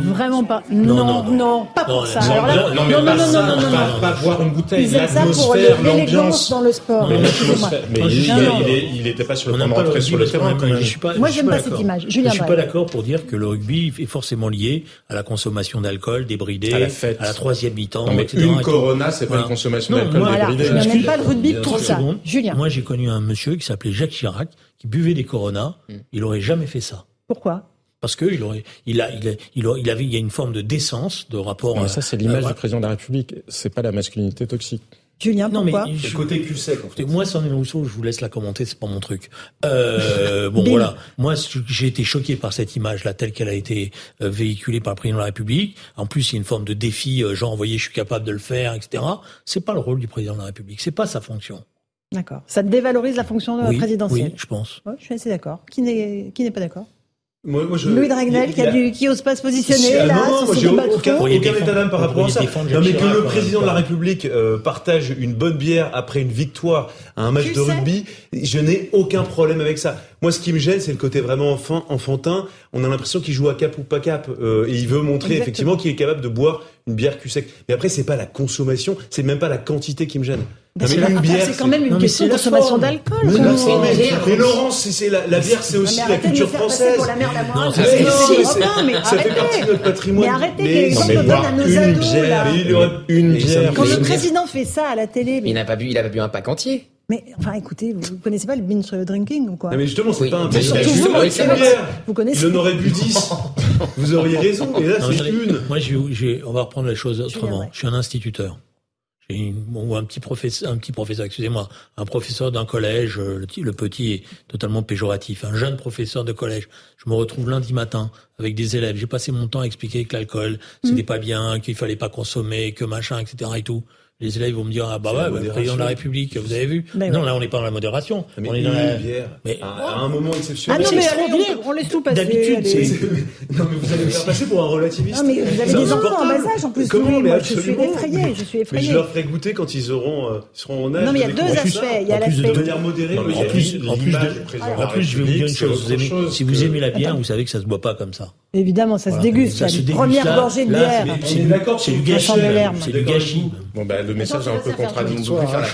Vraiment 0.00 0.44
pas. 0.44 0.62
Non, 0.70 1.04
non, 1.04 1.24
non, 1.24 1.66
pas 1.74 1.84
pour 1.84 2.06
ça. 2.06 2.20
Alors 2.20 2.46
là, 2.46 2.56
non, 2.74 2.84
non, 2.84 3.02
non, 3.02 3.16
non, 3.16 3.56
non, 3.56 3.70
non, 3.70 4.00
pas 4.00 4.12
boire 4.22 4.40
une 4.42 4.50
bouteille. 4.50 4.84
Ils 4.84 4.94
aiment 4.94 5.08
ça 5.08 5.24
pour 5.24 5.56
l'élégance 5.56 6.48
dans 6.48 6.60
le 6.60 6.72
sport. 6.72 7.08
Mais 7.08 8.00
il 8.94 9.02
n'était 9.02 9.24
pas 9.24 9.34
sur 9.34 9.50
le 9.50 9.58
point 9.58 9.82
d'entrer 9.82 10.00
sur 10.00 10.16
le 10.16 10.26
terrain. 10.26 10.56
Moi, 11.18 11.28
j'aime 11.30 11.48
pas 11.48 11.58
cette 11.58 11.80
image. 11.80 12.06
Je 12.08 12.28
suis 12.28 12.38
pas 12.38 12.56
d'accord 12.56 12.86
pour 12.86 13.02
dire 13.02 13.26
que 13.26 13.34
le 13.34 13.48
rugby 13.48 13.92
est 13.98 14.06
forcément 14.06 14.48
lié 14.48 14.84
à 15.08 15.14
la 15.14 15.24
consommation 15.24 15.80
d'alcool 15.80 16.26
débridé, 16.26 16.72
à 16.72 17.24
la 17.24 17.34
troisième 17.34 17.74
mi-temps. 17.74 18.06
Une 18.34 18.60
Corona, 18.60 19.10
c'est 19.10 19.26
pas 19.26 19.38
une 19.38 19.44
consommation 19.44 19.96
d'alcool 19.96 20.22
débridé. 20.38 20.64
Je 20.64 20.88
n'aime 20.88 21.04
pas 21.04 21.16
le 21.16 21.24
rugby 21.24 21.54
Julien. 22.24 22.54
Moi, 22.54 22.68
j'ai 22.68 22.82
connu 22.82 23.08
un 23.08 23.20
monsieur 23.20 23.56
qui 23.56 23.64
s'appelait 23.64 23.92
Jacques 23.92 24.10
Chirac, 24.10 24.50
qui 24.78 24.86
buvait 24.86 25.14
des 25.14 25.24
Corona. 25.24 25.76
Mm. 25.88 25.94
Il 26.12 26.24
aurait 26.24 26.40
jamais 26.40 26.66
fait 26.66 26.80
ça. 26.80 27.06
Pourquoi? 27.26 27.70
Parce 28.00 28.16
que 28.16 28.24
il 28.24 28.42
aurait, 28.42 28.64
il 28.86 29.00
a, 29.02 29.10
il, 29.10 29.36
il, 29.54 29.90
avait, 29.90 30.04
il 30.04 30.12
y 30.12 30.16
a 30.16 30.18
une 30.18 30.30
forme 30.30 30.52
de 30.52 30.62
décence, 30.62 31.28
de 31.28 31.36
rapport. 31.36 31.88
ça, 31.88 32.00
c'est 32.00 32.16
l'image 32.16 32.46
du 32.46 32.54
président 32.54 32.78
de 32.78 32.84
la 32.84 32.90
République. 32.90 33.34
C'est 33.48 33.74
pas 33.74 33.82
la 33.82 33.92
masculinité 33.92 34.46
toxique. 34.46 34.82
Julien, 35.20 35.50
pourquoi? 35.50 35.84
non, 35.84 35.92
mais 35.92 35.98
je, 35.98 36.16
côté 36.16 36.40
cul 36.40 36.56
sec. 36.56 36.82
En 36.82 36.88
fait. 36.88 37.04
Moi, 37.04 37.26
Sandrine 37.26 37.52
Rousseau, 37.52 37.84
je 37.84 37.90
vous 37.90 38.02
laisse 38.02 38.22
la 38.22 38.30
commenter, 38.30 38.64
c'est 38.64 38.78
pas 38.78 38.86
mon 38.86 39.00
truc. 39.00 39.28
Euh, 39.66 40.48
bon, 40.48 40.64
voilà. 40.68 40.96
Moi, 41.18 41.34
j'ai 41.66 41.88
été 41.88 42.04
choqué 42.04 42.36
par 42.36 42.54
cette 42.54 42.74
image-là, 42.74 43.12
telle 43.12 43.32
qu'elle 43.32 43.50
a 43.50 43.54
été 43.54 43.92
euh, 44.22 44.30
véhiculée 44.30 44.80
par 44.80 44.94
le 44.94 44.96
président 44.96 45.18
de 45.18 45.20
la 45.20 45.26
République. 45.26 45.76
En 45.96 46.06
plus, 46.06 46.30
il 46.30 46.36
y 46.36 46.36
a 46.36 46.38
une 46.38 46.44
forme 46.44 46.64
de 46.64 46.72
défi, 46.72 47.22
euh, 47.22 47.34
genre, 47.34 47.54
voyez, 47.54 47.76
je 47.76 47.84
suis 47.84 47.92
capable 47.92 48.24
de 48.24 48.32
le 48.32 48.38
faire, 48.38 48.72
etc. 48.72 49.02
C'est 49.44 49.60
pas 49.60 49.74
le 49.74 49.80
rôle 49.80 50.00
du 50.00 50.08
président 50.08 50.32
de 50.32 50.38
la 50.38 50.46
République. 50.46 50.80
C'est 50.80 50.90
pas 50.90 51.06
sa 51.06 51.20
fonction. 51.20 51.62
D'accord. 52.12 52.42
Ça 52.46 52.62
dévalorise 52.62 53.16
la 53.16 53.24
fonction 53.24 53.56
de 53.56 53.68
oui, 53.68 53.78
présidentielle. 53.78 54.30
Oui, 54.32 54.34
je 54.36 54.46
pense. 54.46 54.82
je 54.98 55.04
suis 55.04 55.14
assez 55.14 55.28
d'accord. 55.28 55.64
Qui 55.70 55.82
n'est 55.82 56.32
qui 56.34 56.42
n'est 56.42 56.50
pas 56.50 56.60
d'accord 56.60 56.86
moi, 57.42 57.64
moi, 57.64 57.78
je, 57.78 57.88
Louis 57.88 58.06
Dragnel 58.06 58.52
qui, 58.52 58.60
a 58.60 58.70
dû, 58.70 58.90
qui 58.90 59.08
ose 59.08 59.22
pas 59.22 59.34
se 59.34 59.40
positionner 59.40 59.94
là, 60.04 60.14
non, 60.14 60.42
non, 60.42 60.44
moi 60.44 60.54
j'ai 60.54 60.68
aucun, 60.68 61.16
aucun 61.16 61.54
état 61.54 61.72
d'âme 61.72 61.88
par 61.88 62.00
rapport 62.00 62.26
à 62.26 62.28
ça. 62.28 62.42
Non 62.42 62.80
mais 62.82 62.92
que 62.92 63.04
le 63.06 63.24
président 63.24 63.62
de 63.62 63.66
la 63.66 63.72
République 63.72 64.26
euh, 64.26 64.58
partage 64.58 65.14
une 65.18 65.32
bonne 65.32 65.56
bière 65.56 65.90
après 65.94 66.20
une 66.20 66.28
victoire 66.28 66.90
à 67.16 67.22
un 67.22 67.30
match 67.30 67.50
de 67.54 67.60
rugby, 67.60 68.04
je 68.34 68.58
n'ai 68.58 68.90
aucun 68.92 69.22
problème 69.22 69.62
avec 69.62 69.78
ça. 69.78 69.96
Moi, 70.20 70.32
ce 70.32 70.40
qui 70.40 70.52
me 70.52 70.58
gêne, 70.58 70.80
c'est 70.80 70.92
le 70.92 70.98
côté 70.98 71.22
vraiment 71.22 71.50
enfant, 71.50 71.86
enfantin. 71.88 72.46
On 72.74 72.84
a 72.84 72.88
l'impression 72.88 73.20
qu'il 73.20 73.32
joue 73.32 73.48
à 73.48 73.54
cap 73.54 73.78
ou 73.78 73.84
pas 73.84 74.00
cap, 74.00 74.28
euh, 74.28 74.66
et 74.68 74.76
il 74.76 74.86
veut 74.86 75.00
montrer 75.00 75.38
effectivement 75.38 75.76
qu'il 75.76 75.90
est 75.90 75.96
capable 75.96 76.20
de 76.20 76.28
boire 76.28 76.62
une 76.86 76.94
bière 76.94 77.18
cul 77.18 77.30
sec. 77.30 77.48
Mais 77.68 77.74
après, 77.74 77.88
c'est 77.88 78.04
pas 78.04 78.16
la 78.16 78.26
consommation, 78.26 78.98
c'est 79.08 79.22
même 79.22 79.38
pas 79.38 79.48
la 79.48 79.56
quantité 79.56 80.06
qui 80.06 80.18
me 80.18 80.24
gêne. 80.24 80.44
C'est 80.86 81.58
quand 81.58 81.66
même 81.66 81.84
une 81.84 81.98
question 81.98 82.26
de 82.26 82.30
consommation 82.30 82.78
d'alcool. 82.78 83.18
Mais, 83.24 83.32
mais, 84.26 84.36
Laurence, 84.36 84.88
c'est 84.88 85.08
la, 85.08 85.26
la, 85.26 85.40
bière, 85.40 85.62
c'est 85.62 85.76
aussi 85.76 86.00
la 86.08 86.16
culture 86.16 86.48
française. 86.48 86.96
Pour 86.96 87.06
la 87.06 87.16
ça 89.04 89.18
fait 89.18 89.34
partie 89.34 89.62
de 89.62 89.66
notre 89.66 89.82
patrimoine. 89.82 90.28
Mais 90.28 90.34
arrêtez, 90.34 90.62
mais. 90.62 90.90
Une 93.08 93.34
bière. 93.34 93.72
Quand 93.74 93.84
le 93.84 94.00
président 94.00 94.46
fait 94.46 94.64
ça 94.64 94.88
à 94.88 94.94
la 94.94 95.06
télé. 95.06 95.42
Il 95.44 95.54
n'a 95.54 95.64
pas 95.64 95.76
bu, 95.76 95.86
il 95.86 95.98
a 95.98 96.02
pas 96.02 96.08
bu 96.08 96.20
un 96.20 96.28
pack 96.28 96.48
entier. 96.48 96.86
Mais 97.08 97.24
enfin, 97.40 97.54
écoutez, 97.54 97.92
vous, 97.92 98.14
ne 98.14 98.18
connaissez 98.18 98.46
pas 98.46 98.54
le 98.54 98.62
binge 98.62 98.88
drinking 98.92 99.48
ou 99.48 99.56
quoi? 99.56 99.70
Non, 99.70 99.76
Mais 99.76 99.86
justement, 99.86 100.12
c'est 100.12 100.30
pas 100.30 100.38
un 100.38 100.48
binge 100.48 100.72
Vous 102.06 102.14
connaissez 102.14 102.46
Il 102.46 102.52
en 102.52 102.54
aurait 102.54 102.74
bu 102.74 102.88
10. 102.88 103.32
vous 103.96 104.14
auriez 104.14 104.38
raison. 104.38 104.72
Et 104.78 104.86
là, 104.86 104.98
c'est 105.00 105.28
une. 105.28 105.60
Moi, 105.68 105.78
on 106.46 106.52
va 106.52 106.62
reprendre 106.62 106.88
les 106.88 106.94
choses 106.94 107.20
autrement. 107.20 107.68
Je 107.72 107.78
suis 107.78 107.88
un 107.88 107.94
instituteur. 107.94 108.58
Ou 109.72 109.94
un 109.96 110.04
petit 110.04 110.20
professeur, 110.20 110.72
un 110.72 110.78
petit 110.78 110.92
professeur, 110.92 111.26
excusez-moi, 111.26 111.68
un 111.96 112.04
professeur 112.04 112.52
d'un 112.52 112.64
collège, 112.64 113.18
le, 113.18 113.46
le, 113.56 113.72
petit 113.72 114.12
est 114.12 114.22
totalement 114.48 114.82
péjoratif, 114.82 115.44
un 115.44 115.54
jeune 115.54 115.76
professeur 115.76 116.24
de 116.24 116.32
collège. 116.32 116.68
Je 116.96 117.08
me 117.08 117.14
retrouve 117.14 117.48
lundi 117.48 117.72
matin 117.72 118.10
avec 118.38 118.54
des 118.54 118.76
élèves. 118.76 118.96
J'ai 118.96 119.06
passé 119.06 119.32
mon 119.32 119.48
temps 119.48 119.60
à 119.60 119.66
expliquer 119.66 120.04
que 120.04 120.16
l'alcool, 120.16 120.58
c'était 120.84 121.02
mmh. 121.02 121.06
pas 121.06 121.18
bien, 121.18 121.60
qu'il 121.60 121.74
fallait 121.74 121.96
pas 121.96 122.08
consommer, 122.08 122.72
que 122.72 122.84
machin, 122.84 123.18
etc. 123.18 123.50
et 123.56 123.62
tout 123.62 123.84
les 124.20 124.36
élèves 124.36 124.54
vont 124.54 124.64
me 124.64 124.70
dire 124.70 124.86
ah 124.90 124.98
bah 124.98 125.12
ouais, 125.12 125.40
bah, 125.40 125.50
président 125.50 125.74
de 125.74 125.78
la 125.78 125.86
République, 125.86 126.36
vous 126.36 126.52
avez 126.52 126.66
vu 126.66 126.84
ben 126.94 127.10
Non, 127.10 127.22
là 127.22 127.34
on 127.34 127.40
n'est 127.40 127.48
pas 127.48 127.56
dans 127.56 127.64
la 127.64 127.70
modération. 127.70 128.26
Mais 128.38 128.50
on 128.50 128.54
est 128.54 128.62
dans 128.62 128.72
la 128.72 128.96
bière. 128.96 129.28
Mais 129.44 129.58
à, 129.62 130.00
un 130.00 130.08
moment 130.08 130.32
exceptionnel. 130.34 130.82
Ah 130.84 130.90
non 130.90 130.98
mais 130.98 131.08
allez, 131.08 131.56
on, 131.64 131.68
on 131.68 131.72
laisse 131.72 131.88
tout 131.88 132.02
passer. 132.02 132.16
D'habitude, 132.16 132.66
c'est 132.66 133.00
non 133.58 133.66
mais 133.70 133.76
vous 133.80 133.92
allez 133.94 134.04
me 134.04 134.10
faire 134.10 134.24
passer 134.26 134.46
pour 134.46 134.62
un 134.62 134.66
relativiste. 134.66 135.22
Non 135.22 135.26
mais 135.26 135.40
vous 135.40 135.60
avez 135.60 135.72
des 135.72 135.92
enfants 135.92 136.22
en 136.22 136.26
bas 136.26 136.34
âge 136.34 136.64
en 136.64 136.70
plus. 136.70 136.88
Comment 136.88 137.20
mais 137.20 137.40
Je 137.40 137.60
suis 137.60 137.70
effrayé, 137.70 138.34
je 138.34 138.44
suis 138.44 138.58
effrayé. 138.58 138.82
Mais 138.82 138.88
je 138.88 138.94
leur 138.94 139.08
ferai 139.08 139.22
goûter 139.24 139.54
quand 139.54 139.74
ils 139.74 139.90
auront 139.90 140.32
euh, 140.32 140.40
seront 140.52 140.84
en 140.84 140.94
âge. 140.94 141.06
Non 141.06 141.12
mais 141.12 141.20
il 141.20 141.26
y 141.26 141.30
a 141.30 141.32
deux 141.32 141.58
aspects, 141.58 141.84
il 142.02 142.08
y 142.08 142.12
a 142.12 142.20
l'aspect 142.20 142.52
de 142.52 142.58
manière 142.58 142.78
modérée. 142.78 143.18
En 143.18 143.24
plus, 143.24 143.80
en 143.88 143.96
plus, 143.96 144.14
en 144.16 144.86
plus, 144.88 145.02
je 145.02 145.18
vais 145.18 145.24
vous 145.24 145.32
dire 145.32 145.46
une 145.46 145.54
chose. 145.54 146.30
Si 146.30 146.44
vous 146.44 146.64
aimez 146.64 146.80
la 146.80 146.90
bière, 146.90 147.16
vous 147.16 147.24
savez 147.24 147.44
que 147.44 147.50
ça 147.50 147.60
se 147.60 147.66
boit 147.66 147.80
pas 147.80 147.94
comme 147.94 148.12
ça. 148.12 148.34
Évidemment, 148.52 148.98
ça 148.98 149.12
se 149.12 149.20
déguste. 149.20 149.60
La 149.60 149.94
première 149.94 150.24
gorgée 150.34 150.66
de 150.66 150.70
bière. 150.70 151.06
C'est 151.24 151.92
du 151.92 152.02
gâchis. 152.02 152.32
C'est 152.80 152.92
du 152.92 153.02
gâchis. 153.02 153.50
Bon 154.10 154.14
ben 154.14 154.14
le 154.14 154.14
message 154.14 154.46
est 154.46 154.50
un 154.50 154.58
peu 154.58 154.72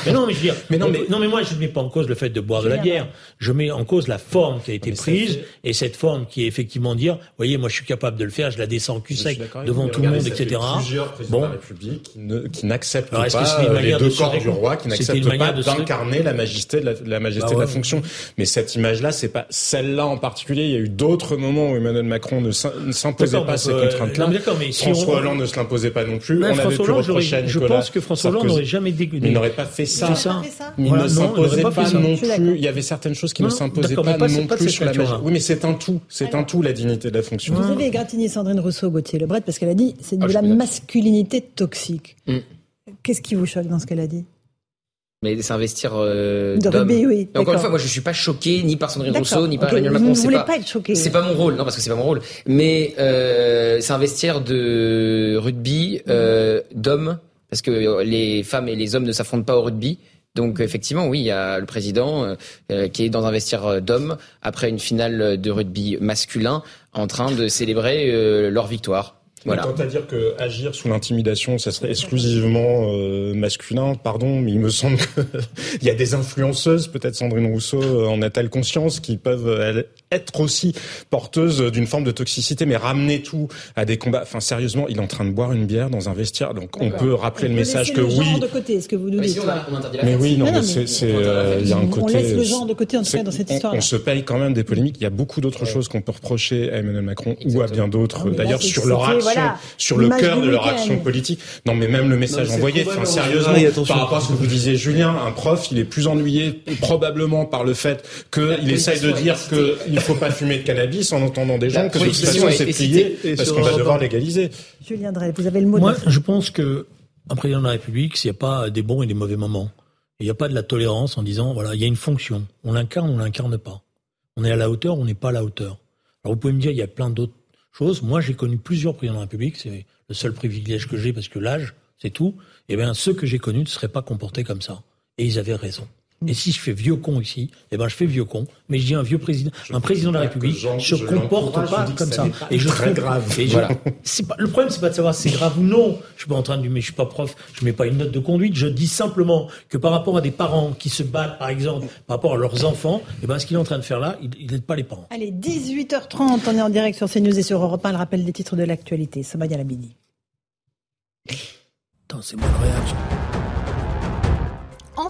mais 0.07 0.13
non, 0.13 0.27
mais 0.27 0.33
je 0.33 0.39
veux 0.39 0.43
dire, 0.43 0.55
mais 0.71 0.79
non, 0.79 0.89
mais, 0.89 1.05
non, 1.09 1.19
mais 1.19 1.29
moi, 1.29 1.43
je 1.43 1.55
ne 1.55 1.61
mets 1.61 1.69
pas 1.69 1.81
en 1.81 1.89
cause 1.89 2.09
le 2.09 2.15
fait 2.15 2.29
de 2.29 2.41
boire 2.41 2.63
de 2.63 2.69
la 2.69 2.77
bière. 2.77 3.09
Je 3.39 3.53
mets 3.53 3.71
en 3.71 3.85
cause 3.85 4.09
la 4.09 4.19
forme 4.19 4.61
qui 4.61 4.71
a 4.71 4.75
été 4.75 4.93
prise 4.93 5.41
et 5.65 5.73
cette 5.73 5.97
forme 5.97 6.27
qui 6.27 6.45
est 6.45 6.47
effectivement 6.47 6.95
dire, 6.95 7.15
vous 7.15 7.21
voyez, 7.39 7.59
moi, 7.59 7.69
je 7.69 7.75
suis 7.75 7.85
capable 7.85 8.17
de 8.17 8.25
le 8.25 8.31
faire, 8.31 8.51
je 8.51 8.59
la 8.59 8.67
descends 8.67 9.01
cul 9.01 9.17
sec 9.17 9.41
devant 9.65 9.89
tout 9.89 10.03
le 10.03 10.11
monde, 10.11 10.27
etc. 10.27 10.57
Bon. 11.29 11.41
de 11.41 11.45
la 11.45 11.51
République 11.51 12.11
qui 12.53 12.67
n'acceptent 12.67 13.11
pas 13.11 13.27
les 13.81 13.97
deux 13.97 14.11
corps 14.11 14.37
du 14.39 14.49
roi, 14.49 14.77
qui 14.77 14.89
n'acceptent 14.89 15.39
pas 15.39 15.53
d'incarner 15.53 16.23
la 16.23 16.33
majesté 16.33 16.81
de 16.81 16.95
la, 17.05 17.21
majesté 17.21 17.55
de 17.55 17.61
la 17.61 17.67
bah 17.67 17.73
fonction. 17.73 18.03
Mais 18.39 18.45
cette 18.45 18.75
image-là, 18.75 19.13
c'est 19.13 19.29
pas 19.29 19.47
celle-là 19.51 20.07
en 20.07 20.19
particulier. 20.19 20.65
Il 20.65 20.71
y 20.71 20.77
a 20.77 20.81
eu 20.81 20.89
d'autres 20.89 21.37
moments 21.37 21.71
où 21.71 21.77
Emmanuel 21.77 22.05
Macron 22.05 22.41
ne 22.41 22.51
s'imposait 22.51 23.45
pas 23.45 23.57
ces 23.57 23.73
contraintes-là. 23.73 24.31
François 24.73 25.17
Hollande 25.17 25.39
ne 25.39 25.47
se 25.47 25.57
l'imposait 25.57 25.91
pas 25.91 26.05
non 26.05 26.19
plus. 26.19 26.43
On 26.43 26.59
avait 26.59 26.77
pu 26.77 26.91
reprocher 26.91 27.37
à 27.37 27.43
Nicolas. 27.43 27.83
François 28.31 28.41
Hollande 28.41 28.49
n'aurait 28.49 28.65
jamais 28.65 28.91
il 28.91 29.33
n'aurait 29.33 29.51
pas 29.51 29.65
fait 29.65 29.87
ça. 29.87 30.15
il 30.79 30.93
ne 30.93 31.09
s'imposait 31.09 31.63
pas, 31.63 31.91
non 31.93 32.17
plus. 32.17 32.57
Il 32.57 32.65
y 32.65 32.69
avait 32.69 32.83
certaines 32.83 33.15
choses 33.15 33.33
qui 33.33 33.43
ne 33.43 33.49
s'imposaient 33.49 33.95
pas, 33.95 34.17
non 34.29 34.47
plus 34.47 34.71
sur 34.71 34.85
la 34.85 34.93
magie. 34.93 35.13
Oui, 35.23 35.33
mais 35.33 35.41
c'est 35.41 35.65
un 35.65 35.75
tout. 35.75 36.01
C'est 36.09 36.35
un 36.35 36.45
tout, 36.45 36.63
la 36.63 36.73
dignité 36.73 37.11
de 37.11 37.17
la 37.17 37.23
fonction. 37.23 37.55
Vous 37.55 37.73
avez 37.73 37.87
égratigné 37.87 38.29
Sandrine 38.29 38.61
Rousseau, 38.61 38.91
Gauthier 38.91 39.19
Lebret, 39.19 39.41
parce 39.41 39.59
qu'elle 39.59 39.69
a 39.69 39.75
dit 39.75 39.95
c'est 40.01 40.19
de 40.19 40.25
ah, 40.25 40.29
la 40.29 40.43
masculinité 40.43 41.41
toxique. 41.41 42.17
Mm. 42.27 42.39
Qu'est-ce 43.03 43.23
qui 43.23 43.35
vous 43.35 43.47
choque 43.47 43.67
dans 43.67 43.79
ce 43.79 43.87
qu'elle 43.87 44.01
a 44.01 44.07
dit? 44.07 44.25
Mais 45.23 45.41
s'investir 45.41 45.93
euh, 45.95 46.59
d'hommes. 46.59 46.89
Oui, 46.91 47.29
encore 47.35 47.55
une 47.55 47.61
fois, 47.61 47.71
moi 47.71 47.79
je 47.79 47.87
suis 47.87 48.03
pas 48.03 48.13
choqué 48.13 48.63
ni 48.63 48.77
par 48.77 48.91
Sandrine 48.91 49.17
Rousseau 49.17 49.49
ni 49.49 49.57
par 49.57 49.71
Emmanuel 49.71 49.93
Macron. 49.93 50.13
Vous 50.13 50.21
ne 50.21 50.23
voulez 50.23 50.45
pas, 50.47 50.57
être 50.57 50.69
choqué. 50.69 50.95
C'est 50.95 51.11
pas 51.11 51.23
mon 51.23 51.33
rôle, 51.33 51.55
non 51.55 51.65
parce 51.65 51.77
que 51.77 51.83
c'est 51.83 51.91
pas 51.91 51.97
mon 51.97 52.03
rôle. 52.03 52.21
Mais 52.47 52.95
euh, 52.99 53.81
s'investir 53.81 54.43
de 54.43 55.37
rugby 55.39 56.03
euh, 56.09 56.61
d'hommes 56.75 57.19
parce 57.57 57.63
que 57.63 58.03
les 58.03 58.43
femmes 58.43 58.69
et 58.69 58.77
les 58.77 58.95
hommes 58.95 59.05
ne 59.05 59.13
s'affrontent 59.13 59.45
pas 59.45 59.57
au 59.57 59.63
rugby. 59.63 59.99
Donc 60.35 60.61
effectivement, 60.61 61.07
oui, 61.09 61.21
il 61.21 61.25
y 61.25 61.31
a 61.31 61.59
le 61.59 61.65
président 61.65 62.37
qui 62.93 63.05
est 63.05 63.09
dans 63.09 63.25
un 63.25 63.31
vestiaire 63.31 63.81
d'hommes 63.81 64.19
après 64.43 64.69
une 64.69 64.79
finale 64.79 65.41
de 65.41 65.51
rugby 65.51 65.97
masculin 65.99 66.63
en 66.93 67.07
train 67.07 67.33
de 67.33 67.49
célébrer 67.49 68.51
leur 68.51 68.67
victoire. 68.67 69.17
Voilà. 69.47 69.63
Quant 69.63 69.81
à 69.81 69.87
dire 69.87 70.07
que 70.09 70.35
agir 70.39 70.75
sous 70.75 70.89
l'intimidation, 70.89 71.57
ça 71.57 71.71
serait 71.71 71.91
exclusivement 71.91 72.91
euh, 72.93 73.33
masculin, 73.33 73.95
pardon, 73.95 74.41
mais 74.41 74.51
il 74.51 74.59
me 74.59 74.71
semble 74.71 74.97
qu'il 74.99 75.83
y 75.83 75.91
a 75.91 75.95
des 75.95 76.15
influenceuses, 76.15 76.89
peut-être 76.89 77.15
Sandrine 77.15 77.53
Rousseau 77.53 77.81
euh, 77.81 78.09
en 78.09 78.21
a-t-elle 78.23 78.51
conscience, 78.51 78.99
qui 78.99 79.17
peuvent 79.17 79.85
être 80.13 80.41
aussi 80.41 80.75
porteuses 81.11 81.61
d'une 81.73 81.87
forme 81.87 82.05
de 82.05 82.13
toxicité, 82.13 82.65
mais 82.65 82.77
ramener 82.77 83.23
tout 83.23 83.49
à 83.75 83.85
des 83.85 83.97
combats. 83.97 84.21
Enfin, 84.23 84.41
sérieusement, 84.41 84.87
il 84.89 84.99
est 84.99 85.01
en 85.01 85.07
train 85.07 85.25
de 85.25 85.31
boire 85.31 85.53
une 85.53 85.67
bière 85.67 85.91
dans 85.91 86.09
un 86.09 86.15
vestiaire, 86.15 86.55
donc 86.55 86.81
on 86.81 86.91
peut 86.91 87.15
rappeler 87.15 87.49
le 87.49 87.55
message 87.55 87.93
que 87.93 88.01
le 88.01 88.07
oui. 88.07 88.25
Genre 88.25 88.39
de 88.39 88.47
côté, 88.47 88.81
ce 88.81 88.89
que 88.89 88.97
vous 88.97 89.11
nous 89.11 89.21
dites. 89.21 89.41
mais 90.05 90.15
oui, 90.15 90.37
non, 90.37 90.53
mais, 90.53 90.63
c'est, 90.63 90.87
euh, 91.03 91.59
il 91.61 91.69
y 91.69 91.73
a 91.73 91.77
un 91.77 91.87
côté. 91.87 92.03
On 92.03 92.19
laisse 92.19 92.35
le 92.35 92.43
genre 92.45 92.67
de 92.67 92.75
côté 92.75 92.97
en 92.97 93.03
tout 93.03 93.13
cas 93.13 93.23
dans 93.23 93.31
cette 93.31 93.51
histoire. 93.51 93.75
On 93.75 93.81
se 93.81 93.97
paye 93.97 94.23
quand 94.23 94.39
même 94.39 94.55
des 94.55 94.65
polémiques. 94.65 94.97
Il 95.01 95.03
y 95.03 95.07
a 95.07 95.11
beaucoup 95.11 95.41
d'autres 95.41 95.65
choses 95.65 95.89
qu'on 95.89 96.03
peut 96.03 96.13
reprocher 96.13 96.71
à 96.71 96.77
Emmanuel 96.77 97.03
Macron 97.03 97.37
ou 97.45 97.63
à 97.63 97.67
bien 97.67 97.89
d'autres, 97.89 98.31
d'ailleurs, 98.31 98.63
sur 98.63 98.87
leur 98.87 99.09
action 99.09 99.43
sur 99.79 99.99
le 99.99 100.09
cœur 100.09 100.41
de 100.41 100.49
leur 100.49 100.67
action 100.67 100.99
politique. 100.99 101.41
Non, 101.67 101.75
mais 101.75 101.89
même 101.89 102.09
le 102.09 102.17
message 102.17 102.51
envoyé, 102.51 102.85
enfin, 102.87 103.05
sérieusement, 103.05 103.55
par 103.87 104.01
rapport 104.01 104.19
à 104.19 104.21
ce 104.21 104.29
que 104.29 104.35
vous 104.35 104.47
disiez, 104.47 104.77
Julien, 104.77 105.15
un 105.27 105.33
prof, 105.33 105.69
il 105.71 105.79
est 105.79 105.85
plus 105.85 106.07
ennuyé 106.07 106.63
probablement 106.81 107.45
par 107.45 107.65
le 107.65 107.75
fait 107.75 108.05
qu'il 108.33 108.71
essaye 108.71 109.01
de 109.01 109.11
dire 109.11 109.37
qu'il 110.01 110.11
ne 110.11 110.15
faut 110.15 110.21
pas 110.21 110.31
fumer 110.31 110.59
de 110.59 110.63
cannabis 110.63 111.13
en 111.13 111.23
entendant 111.23 111.59
des 111.59 111.71
gens 111.71 111.89
que 111.89 111.99
de 111.99 112.05
toute 112.05 112.15
façon 112.15 112.49
c'est 112.51 112.67
plié 112.67 113.19
parce 113.37 113.53
qu'on 113.53 113.63
va 113.63 113.77
devoir 113.77 113.99
légaliser. 113.99 114.51
Julien 114.87 115.13
Drey, 115.13 115.33
vous 115.37 115.47
avez 115.47 115.61
le 115.61 115.67
mot. 115.67 115.79
Moi, 115.79 115.95
je 116.07 116.19
pense 116.19 116.51
que 116.51 116.87
un 117.29 117.35
président 117.35 117.59
de 117.61 117.65
la 117.65 117.73
République, 117.73 118.17
s'il 118.17 118.31
n'y 118.31 118.37
a 118.37 118.39
pas 118.39 118.71
des 118.71 118.83
bons 118.83 119.03
et 119.03 119.07
des 119.07 119.15
mauvais 119.15 119.37
moments, 119.37 119.71
il 120.21 120.25
n'y 120.25 120.31
a 120.31 120.35
pas 120.35 120.49
de 120.49 120.55
la 120.55 120.63
tolérance 120.63 121.19
en 121.19 121.23
disant 121.23 121.55
voilà, 121.55 121.75
il 121.75 121.81
y 121.81 121.85
a 121.85 121.89
une 121.89 121.97
fonction, 121.97 122.47
on 122.65 122.73
l'incarne, 122.73 123.11
on 123.11 123.19
l'incarne 123.19 123.59
pas. 123.59 123.83
On 124.37 124.45
est 124.45 124.51
à 124.51 124.57
la 124.57 124.71
hauteur, 124.71 124.99
on 124.99 125.05
n'est 125.05 125.15
pas 125.15 125.31
à 125.31 125.33
la 125.33 125.45
hauteur. 125.45 125.79
Alors 126.25 126.35
vous 126.35 126.41
pouvez 126.41 126.53
me 126.53 126.61
dire, 126.61 126.71
il 126.71 126.77
y 126.77 126.83
a 126.83 126.87
plein 126.87 127.11
d'autres 127.11 127.33
moi, 128.03 128.21
j'ai 128.21 128.35
connu 128.35 128.57
plusieurs 128.57 128.95
présidents 128.95 129.15
de 129.15 129.19
la 129.19 129.25
République. 129.25 129.57
C'est 129.57 129.87
le 130.09 130.15
seul 130.15 130.33
privilège 130.33 130.89
que 130.89 130.97
j'ai 130.97 131.13
parce 131.13 131.29
que 131.29 131.39
l'âge, 131.39 131.75
c'est 131.99 132.11
tout. 132.11 132.35
Eh 132.69 132.77
bien, 132.77 132.95
ceux 132.95 133.15
que 133.15 133.27
j'ai 133.27 133.39
connus 133.39 133.61
ne 133.61 133.67
seraient 133.67 133.89
pas 133.89 134.03
comportés 134.03 134.45
comme 134.45 134.63
ça. 134.63 134.83
Et 135.19 135.25
ils 135.25 135.39
avaient 135.39 135.55
raison. 135.55 135.89
Et 136.27 136.33
si 136.33 136.51
je 136.51 136.61
fais 136.61 136.73
vieux 136.73 136.97
con 136.97 137.21
ici, 137.21 137.51
eh 137.71 137.77
ben 137.77 137.89
je 137.89 137.95
fais 137.95 138.07
vieux 138.07 138.25
con. 138.25 138.47
Mais 138.71 138.79
je 138.79 138.87
dis 138.87 138.95
un 138.95 139.03
vieux 139.03 139.19
président, 139.19 139.51
un 139.71 139.81
président 139.81 140.11
de 140.11 140.15
la 140.15 140.23
République 140.23 140.65
ne 140.65 140.79
se 140.79 140.95
comporte 140.95 141.55
pas 141.69 141.87
comme 141.97 142.11
ça. 142.11 142.27
Et 142.51 142.59
je 142.59 142.69
très 142.69 142.95
grave. 142.95 143.39
Et 143.39 143.47
voilà. 143.47 143.69
pas, 143.69 144.37
le 144.39 144.49
problème, 144.49 144.71
c'est 144.71 144.81
pas 144.81 144.89
de 144.89 144.95
savoir 144.95 145.15
si 145.15 145.29
c'est 145.29 145.37
grave 145.37 145.59
ou 145.59 145.63
non. 145.63 145.99
Je 146.15 146.23
suis 146.23 146.29
pas 146.29 146.37
en 146.37 146.43
train 146.43 146.57
de 146.57 146.67
mais 146.69 146.81
je 146.81 146.87
suis 146.87 146.95
pas 146.95 147.07
prof, 147.07 147.37
je 147.53 147.65
mets 147.65 147.73
pas 147.73 147.87
une 147.87 147.99
note 147.99 148.13
de 148.13 148.19
conduite. 148.19 148.55
Je 148.55 148.67
dis 148.67 148.89
simplement 148.89 149.49
que 149.69 149.77
par 149.77 149.93
rapport 149.93 150.17
à 150.17 150.21
des 150.23 150.31
parents 150.31 150.73
qui 150.73 150.89
se 150.89 151.03
battent, 151.03 151.39
par 151.39 151.51
exemple, 151.51 151.87
par 152.07 152.17
rapport 152.17 152.35
à 152.35 152.37
leurs 152.39 152.65
enfants, 152.65 153.03
eh 153.23 153.27
ben 153.27 153.39
ce 153.39 153.45
qu'il 153.45 153.57
est 153.57 153.61
en 153.61 153.65
train 153.65 153.79
de 153.79 153.85
faire 153.85 154.01
là, 154.01 154.17
il 154.23 154.51
n'aide 154.51 154.65
pas 154.65 154.75
les 154.75 154.85
parents. 154.85 155.07
Allez, 155.11 155.31
18h30, 155.31 156.41
on 156.47 156.55
est 156.55 156.63
en 156.63 156.71
direct 156.71 156.97
sur 156.97 157.11
CNews 157.11 157.39
et 157.39 157.43
sur 157.43 157.63
Europe 157.63 157.85
1. 157.85 157.93
Le 157.93 157.99
rappel 157.99 158.25
des 158.25 158.33
titres 158.33 158.57
de 158.57 158.65
l'actualité. 158.65 159.23
Ça 159.23 159.37
va, 159.39 159.47
la 159.47 159.65
midi. 159.65 159.95
Attends, 162.09 162.23
c'est 162.23 162.37
bonne 162.37 162.49
réaction 162.63 163.26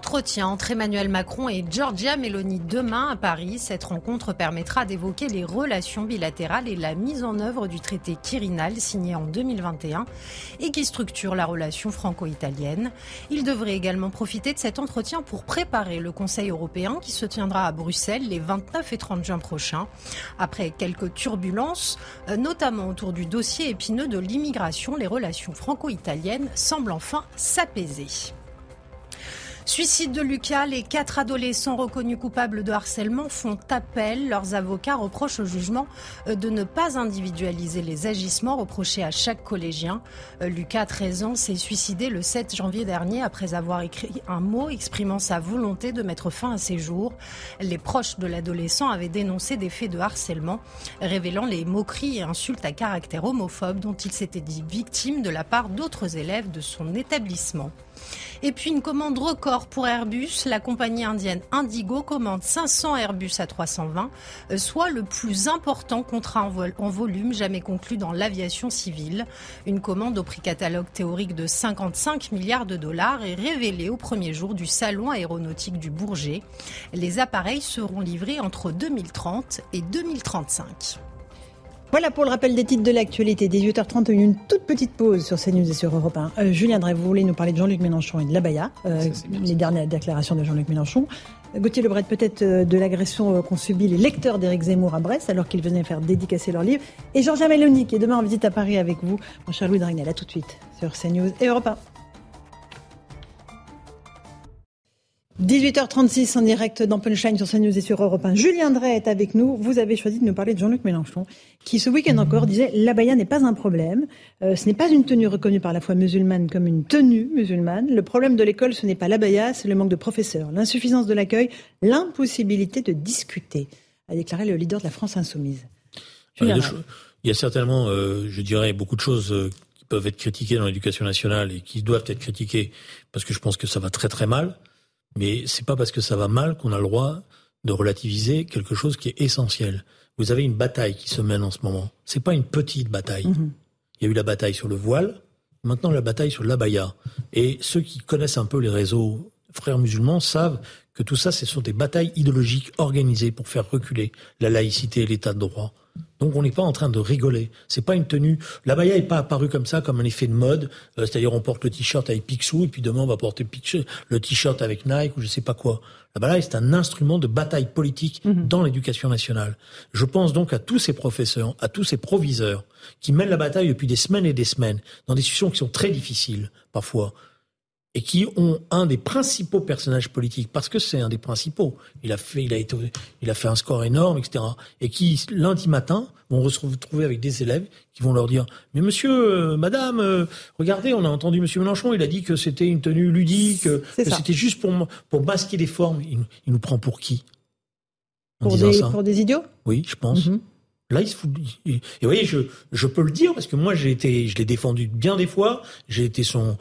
entretien 0.06 0.46
entre 0.46 0.70
Emmanuel 0.70 1.08
Macron 1.08 1.48
et 1.48 1.64
Giorgia 1.68 2.16
Meloni 2.16 2.60
demain 2.60 3.08
à 3.08 3.16
Paris. 3.16 3.58
Cette 3.58 3.82
rencontre 3.82 4.32
permettra 4.32 4.84
d'évoquer 4.84 5.26
les 5.26 5.42
relations 5.42 6.02
bilatérales 6.02 6.68
et 6.68 6.76
la 6.76 6.94
mise 6.94 7.24
en 7.24 7.40
œuvre 7.40 7.66
du 7.66 7.80
traité 7.80 8.16
Quirinal 8.22 8.76
signé 8.76 9.16
en 9.16 9.24
2021 9.24 10.06
et 10.60 10.70
qui 10.70 10.84
structure 10.84 11.34
la 11.34 11.44
relation 11.44 11.90
franco-italienne. 11.90 12.92
Il 13.30 13.42
devrait 13.42 13.74
également 13.74 14.10
profiter 14.10 14.52
de 14.52 14.60
cet 14.60 14.78
entretien 14.78 15.22
pour 15.22 15.42
préparer 15.42 15.98
le 15.98 16.12
Conseil 16.12 16.50
européen 16.50 17.00
qui 17.02 17.10
se 17.10 17.26
tiendra 17.26 17.66
à 17.66 17.72
Bruxelles 17.72 18.28
les 18.28 18.38
29 18.38 18.92
et 18.92 18.98
30 18.98 19.24
juin 19.24 19.40
prochains. 19.40 19.88
Après 20.38 20.70
quelques 20.70 21.14
turbulences, 21.14 21.98
euh, 22.28 22.36
notamment 22.36 22.86
autour 22.86 23.12
du 23.12 23.26
dossier 23.26 23.70
épineux 23.70 24.06
de 24.06 24.20
l'immigration, 24.20 24.94
les 24.94 25.08
relations 25.08 25.52
franco-italiennes 25.52 26.48
semblent 26.54 26.92
enfin 26.92 27.24
s'apaiser. 27.34 28.06
Suicide 29.68 30.12
de 30.12 30.22
Lucas, 30.22 30.64
les 30.64 30.84
quatre 30.84 31.18
adolescents 31.18 31.74
reconnus 31.74 32.18
coupables 32.20 32.62
de 32.62 32.70
harcèlement 32.70 33.28
font 33.28 33.59
appel. 33.68 34.28
Leurs 34.28 34.55
avocats 34.55 34.94
reprochent 34.94 35.40
au 35.40 35.44
jugement 35.44 35.88
euh, 36.28 36.36
de 36.36 36.51
ne 36.51 36.62
pas 36.62 36.97
individualiser 36.97 37.82
les 37.82 38.06
agissements 38.06 38.56
reprochés 38.56 39.02
à 39.02 39.10
chaque 39.10 39.43
collégien. 39.43 40.02
Euh, 40.40 40.48
Lucas, 40.48 40.86
13 40.86 41.24
ans, 41.24 41.34
s'est 41.34 41.56
suicidé 41.56 42.10
le 42.10 42.22
7 42.22 42.55
janvier 42.55 42.84
dernier 42.84 43.22
après 43.22 43.55
avoir 43.55 43.80
écrit 43.80 44.22
un 44.28 44.38
mot 44.38 44.68
exprimant 44.68 45.18
sa 45.18 45.40
volonté 45.40 45.90
de 45.90 46.05
mettre 46.05 46.30
fin 46.30 46.52
à 46.52 46.59
ses 46.59 46.78
jours. 46.78 47.12
Les 47.60 47.76
proches 47.76 48.20
de 48.20 48.28
l'adolescent 48.28 48.88
avaient 48.88 49.09
dénoncé 49.09 49.56
des 49.56 49.68
faits 49.68 49.90
de 49.90 49.98
harcèlement, 49.98 50.60
révélant 51.01 51.44
les 51.44 51.64
moqueries 51.64 52.18
et 52.18 52.22
insultes 52.22 52.64
à 52.64 52.70
caractère 52.70 53.24
homophobe 53.24 53.80
dont 53.80 53.94
il 53.94 54.12
s'était 54.12 54.40
dit 54.40 54.62
victime 54.70 55.22
de 55.22 55.30
la 55.30 55.43
part 55.43 55.70
d'autres 55.70 56.16
élèves 56.16 56.52
de 56.52 56.60
son 56.60 56.94
établissement. 56.94 57.72
Et 58.42 58.52
puis 58.52 58.70
une 58.70 58.82
commande 58.82 59.18
record 59.18 59.66
pour 59.66 59.86
Airbus. 59.86 60.44
La 60.46 60.60
compagnie 60.60 61.04
indienne 61.04 61.40
Indigo 61.52 62.02
commande 62.02 62.42
500 62.42 62.96
Airbus 62.96 63.32
à 63.38 63.46
320, 63.46 64.10
euh, 64.50 64.58
soit 64.58 64.90
le 64.90 65.02
plus 65.02 65.48
important 65.48 66.02
contrat 66.02 66.42
en, 66.78 66.88
volume 66.88 67.32
jamais 67.32 67.60
conclu 67.60 67.96
dans 67.96 68.12
l'aviation 68.12 68.70
civile. 68.70 69.26
Une 69.66 69.80
commande 69.80 70.18
au 70.18 70.22
prix 70.22 70.40
catalogue 70.40 70.90
théorique 70.92 71.34
de 71.34 71.46
55 71.46 72.32
milliards 72.32 72.66
de 72.66 72.76
dollars 72.76 73.24
est 73.24 73.34
révélée 73.34 73.88
au 73.88 73.96
premier 73.96 74.34
jour 74.34 74.54
du 74.54 74.66
salon 74.66 75.10
aéronautique 75.10 75.78
du 75.78 75.90
Bourget. 75.90 76.42
Les 76.92 77.18
appareils 77.18 77.62
seront 77.62 78.00
livrés 78.00 78.40
entre 78.40 78.70
2030 78.70 79.62
et 79.72 79.80
2035. 79.80 80.98
Voilà 81.92 82.10
pour 82.10 82.24
le 82.24 82.30
rappel 82.30 82.54
des 82.54 82.64
titres 82.64 82.82
de 82.82 82.90
l'actualité. 82.90 83.48
18h30, 83.48 84.10
une 84.10 84.34
toute 84.34 84.62
petite 84.62 84.90
pause 84.92 85.24
sur 85.24 85.38
CNews 85.38 85.70
et 85.70 85.72
sur 85.72 85.94
Europe 85.94 86.16
1. 86.16 86.32
Euh, 86.38 86.52
Julien 86.52 86.80
Drey, 86.80 86.94
vous 86.94 87.04
voulez 87.04 87.22
nous 87.22 87.32
parler 87.32 87.52
de 87.52 87.58
Jean-Luc 87.58 87.80
Mélenchon 87.80 88.18
et 88.18 88.24
de 88.24 88.32
l'Abaya, 88.32 88.72
euh, 88.86 89.08
les 89.30 89.54
dernières 89.54 89.86
déclarations 89.86 90.34
de 90.34 90.42
Jean-Luc 90.42 90.68
Mélenchon. 90.68 91.06
Gauthier 91.56 91.82
Lebret, 91.82 92.02
peut-être 92.02 92.42
euh, 92.42 92.64
de 92.64 92.76
l'agression 92.76 93.40
qu'ont 93.42 93.56
subi 93.56 93.86
les 93.86 93.96
lecteurs 93.96 94.38
d'Éric 94.38 94.62
Zemmour 94.62 94.94
à 94.94 95.00
Brest 95.00 95.30
alors 95.30 95.46
qu'ils 95.46 95.62
venaient 95.62 95.84
faire 95.84 96.00
dédicacer 96.00 96.50
leur 96.50 96.64
livre. 96.64 96.82
Et 97.14 97.22
Georges 97.22 97.40
Mélanie, 97.48 97.86
qui 97.86 97.94
est 97.94 98.00
demain 98.00 98.16
en 98.16 98.22
visite 98.22 98.44
à 98.44 98.50
Paris 98.50 98.78
avec 98.78 98.98
vous. 99.02 99.18
Mon 99.46 99.52
cher 99.52 99.68
Louis 99.68 99.78
Dragnel, 99.78 100.08
à 100.08 100.12
tout 100.12 100.24
de 100.24 100.30
suite 100.30 100.58
sur 100.78 100.92
CNews 100.92 101.30
et 101.40 101.46
Europe 101.46 101.68
1. 101.68 101.95
18h36 105.44 106.38
en 106.38 106.42
direct 106.42 106.82
dans 106.82 106.98
Punchline 106.98 107.36
sur 107.36 107.46
CNews 107.46 107.76
et 107.76 107.82
sur 107.82 108.02
Europe 108.02 108.24
1. 108.24 108.34
Julien 108.34 108.70
Drey 108.70 108.96
est 108.96 109.06
avec 109.06 109.34
nous. 109.34 109.54
Vous 109.58 109.78
avez 109.78 109.94
choisi 109.94 110.18
de 110.18 110.24
nous 110.24 110.32
parler 110.32 110.54
de 110.54 110.58
Jean-Luc 110.58 110.82
Mélenchon, 110.82 111.26
qui 111.62 111.78
ce 111.78 111.90
week-end 111.90 112.16
encore 112.16 112.46
disait 112.46 112.70
l'abaya 112.72 113.14
n'est 113.14 113.26
pas 113.26 113.44
un 113.44 113.52
problème. 113.52 114.06
Euh, 114.42 114.56
ce 114.56 114.64
n'est 114.64 114.74
pas 114.74 114.88
une 114.88 115.04
tenue 115.04 115.26
reconnue 115.26 115.60
par 115.60 115.74
la 115.74 115.82
foi 115.82 115.94
musulmane 115.94 116.48
comme 116.48 116.66
une 116.66 116.84
tenue 116.84 117.28
musulmane. 117.34 117.94
Le 117.94 118.00
problème 118.00 118.36
de 118.36 118.42
l'école, 118.44 118.72
ce 118.72 118.86
n'est 118.86 118.94
pas 118.94 119.08
l'abaya, 119.08 119.52
c'est 119.52 119.68
le 119.68 119.74
manque 119.74 119.90
de 119.90 119.96
professeurs, 119.96 120.50
l'insuffisance 120.52 121.06
de 121.06 121.12
l'accueil, 121.12 121.50
l'impossibilité 121.82 122.80
de 122.80 122.92
discuter, 122.92 123.68
a 124.08 124.14
déclaré 124.14 124.46
le 124.46 124.56
leader 124.56 124.78
de 124.78 124.84
la 124.84 124.90
France 124.90 125.18
insoumise. 125.18 125.66
il 126.40 126.48
y 127.24 127.30
a 127.30 127.34
certainement, 127.34 127.88
euh, 127.88 128.26
je 128.30 128.40
dirais, 128.40 128.72
beaucoup 128.72 128.96
de 128.96 129.02
choses 129.02 129.32
euh, 129.32 129.50
qui 129.74 129.84
peuvent 129.84 130.06
être 130.06 130.16
critiquées 130.16 130.56
dans 130.56 130.64
l'éducation 130.64 131.04
nationale 131.04 131.52
et 131.52 131.60
qui 131.60 131.82
doivent 131.82 132.04
être 132.06 132.20
critiquées 132.20 132.72
parce 133.12 133.26
que 133.26 133.34
je 133.34 133.38
pense 133.38 133.58
que 133.58 133.66
ça 133.66 133.80
va 133.80 133.90
très 133.90 134.08
très 134.08 134.26
mal. 134.26 134.56
Mais 135.16 135.44
c'est 135.47 135.64
pas 135.64 135.76
parce 135.76 135.93
que 135.93 136.01
ça 136.01 136.16
va 136.16 136.28
mal 136.28 136.56
qu'on 136.56 136.72
a 136.72 136.76
le 136.76 136.84
droit 136.84 137.22
de 137.64 137.72
relativiser 137.72 138.44
quelque 138.44 138.74
chose 138.74 138.97
qui 138.97 139.09
est 139.09 139.20
essentiel. 139.20 139.84
Vous 140.18 140.32
avez 140.32 140.44
une 140.44 140.55
bataille 140.55 140.94
qui 140.94 141.09
se 141.09 141.20
mène 141.20 141.43
en 141.43 141.51
ce 141.51 141.59
moment. 141.62 141.90
C'est 142.05 142.20
pas 142.20 142.34
une 142.34 142.44
petite 142.44 142.88
bataille. 142.88 143.26
Mhm. 143.26 143.52
Il 144.01 144.05
y 144.05 144.06
a 144.09 144.10
eu 144.10 144.14
la 144.14 144.22
bataille 144.22 144.55
sur 144.55 144.68
le 144.68 144.76
voile, 144.76 145.20
maintenant 145.64 145.90
la 145.90 146.01
bataille 146.01 146.30
sur 146.30 146.44
l'abaya. 146.44 146.94
Et 147.32 147.59
ceux 147.60 147.80
qui 147.80 147.98
connaissent 147.98 148.38
un 148.38 148.47
peu 148.47 148.59
les 148.59 148.68
réseaux 148.68 149.30
frères 149.52 149.78
musulmans 149.78 150.20
savent 150.20 150.60
que 150.94 151.02
tout 151.02 151.16
ça, 151.16 151.32
ce 151.32 151.44
sont 151.44 151.60
des 151.60 151.72
batailles 151.72 152.12
idéologiques 152.16 152.72
organisées 152.78 153.32
pour 153.32 153.48
faire 153.48 153.70
reculer 153.70 154.12
la 154.40 154.51
laïcité 154.51 155.02
et 155.02 155.06
l'état 155.06 155.34
de 155.34 155.38
droit. 155.38 155.74
Donc 156.20 156.35
on 156.35 156.43
n'est 156.43 156.51
pas 156.51 156.62
en 156.62 156.73
train 156.73 156.89
de 156.89 156.98
rigoler. 156.98 157.51
C'est 157.68 157.85
pas 157.85 157.94
une 157.94 158.06
tenue. 158.06 158.39
La 158.64 158.74
baya 158.74 158.94
n'est 158.94 159.02
pas 159.02 159.18
apparue 159.18 159.48
comme 159.48 159.66
ça, 159.66 159.81
comme 159.81 160.01
un 160.01 160.05
effet 160.05 160.27
de 160.27 160.32
mode. 160.32 160.70
Euh, 160.98 161.06
c'est-à-dire 161.06 161.32
on 161.32 161.40
porte 161.40 161.64
le 161.64 161.70
t-shirt 161.70 162.09
avec 162.09 162.27
Picsou 162.27 162.64
et 162.64 162.68
puis 162.68 162.82
demain 162.82 163.01
on 163.01 163.06
va 163.06 163.16
porter 163.16 163.47
le 164.09 164.20
t-shirt 164.20 164.62
avec 164.62 164.86
Nike 164.86 165.16
ou 165.16 165.20
je 165.20 165.27
sais 165.27 165.40
pas 165.40 165.55
quoi. 165.55 165.81
La 166.14 166.20
baya 166.20 166.40
c'est 166.40 166.55
un 166.55 166.73
instrument 166.73 167.18
de 167.18 167.27
bataille 167.27 167.66
politique 167.66 168.23
mhm. 168.24 168.48
dans 168.48 168.62
l'éducation 168.62 169.09
nationale. 169.09 169.56
Je 169.93 170.05
pense 170.05 170.32
donc 170.32 170.52
à 170.52 170.59
tous 170.59 170.78
ces 170.78 170.94
professeurs, 170.94 171.55
à 171.60 171.68
tous 171.68 171.85
ces 171.85 171.97
proviseurs 171.98 172.64
qui 173.01 173.12
mènent 173.12 173.28
la 173.28 173.36
bataille 173.36 173.68
depuis 173.68 173.86
des 173.86 173.97
semaines 173.97 174.27
et 174.27 174.32
des 174.32 174.44
semaines 174.44 174.81
dans 175.06 175.14
des 175.14 175.23
situations 175.23 175.51
qui 175.51 175.59
sont 175.59 175.68
très 175.68 175.90
difficiles 175.90 176.51
parfois 176.73 177.12
et 177.97 178.02
qui 178.02 178.27
ont 178.36 178.60
un 178.70 178.85
des 178.85 178.98
principaux 178.98 179.60
personnages 179.60 180.10
politiques, 180.10 180.51
parce 180.52 180.68
que 180.68 180.78
c'est 180.78 181.01
un 181.01 181.09
des 181.09 181.16
principaux. 181.16 181.78
Il 182.05 182.12
a 182.12 182.18
fait, 182.18 182.44
il 182.44 182.52
a 182.52 182.59
été, 182.59 182.77
il 183.23 183.31
a 183.31 183.35
fait 183.35 183.48
un 183.48 183.56
score 183.56 183.85
énorme, 183.85 184.18
etc. 184.18 184.44
Et 184.82 184.90
qui 184.90 185.18
lundi 185.31 185.66
matin 185.66 186.06
vont 186.28 186.47
se 186.51 186.60
retrouver 186.60 187.06
avec 187.06 187.20
des 187.20 187.43
élèves 187.43 187.64
qui 187.94 188.02
vont 188.02 188.12
leur 188.12 188.27
dire 188.27 188.44
mais 188.74 188.82
monsieur, 188.82 189.10
euh, 189.10 189.56
madame, 189.56 190.01
euh, 190.01 190.27
regardez, 190.59 190.93
on 190.93 191.06
a 191.06 191.09
entendu 191.09 191.40
monsieur 191.40 191.60
Mélenchon, 191.60 191.94
il 191.94 192.02
a 192.02 192.06
dit 192.06 192.23
que 192.23 192.36
c'était 192.36 192.66
une 192.66 192.82
tenue 192.82 193.10
ludique, 193.10 193.62
que 193.62 193.82
c'était 193.97 194.35
juste 194.35 194.60
pour 194.60 194.74
pour 195.09 195.24
masquer 195.24 195.56
les 195.56 195.66
formes. 195.66 196.02
Il, 196.02 196.18
nous 196.52 196.59
prend 196.59 196.78
pour 196.78 197.01
qui? 197.01 197.24
Pour 198.40 198.59
des, 198.59 198.81
pour 198.90 199.05
des 199.05 199.23
idiots? 199.23 199.44
Oui, 199.64 199.85
je 199.89 199.97
pense. 199.97 200.27
Mhm. 200.27 200.40
Là, 200.90 201.01
il 201.01 201.09
se 201.09 201.16
fout. 201.16 201.31
Et 201.64 201.73
vous 201.73 201.81
voyez, 202.02 202.24
je, 202.24 202.39
je 202.70 202.86
peux 202.86 203.02
le 203.02 203.10
dire 203.10 203.35
parce 203.35 203.48
que 203.48 203.56
moi, 203.56 203.74
j'ai 203.74 203.90
été, 203.90 204.28
je 204.28 204.36
l'ai 204.36 204.44
défendu 204.44 204.86
bien 204.86 205.16
des 205.16 205.27
fois. 205.27 205.62
J'ai 205.89 206.05
été 206.05 206.23
son 206.23 206.56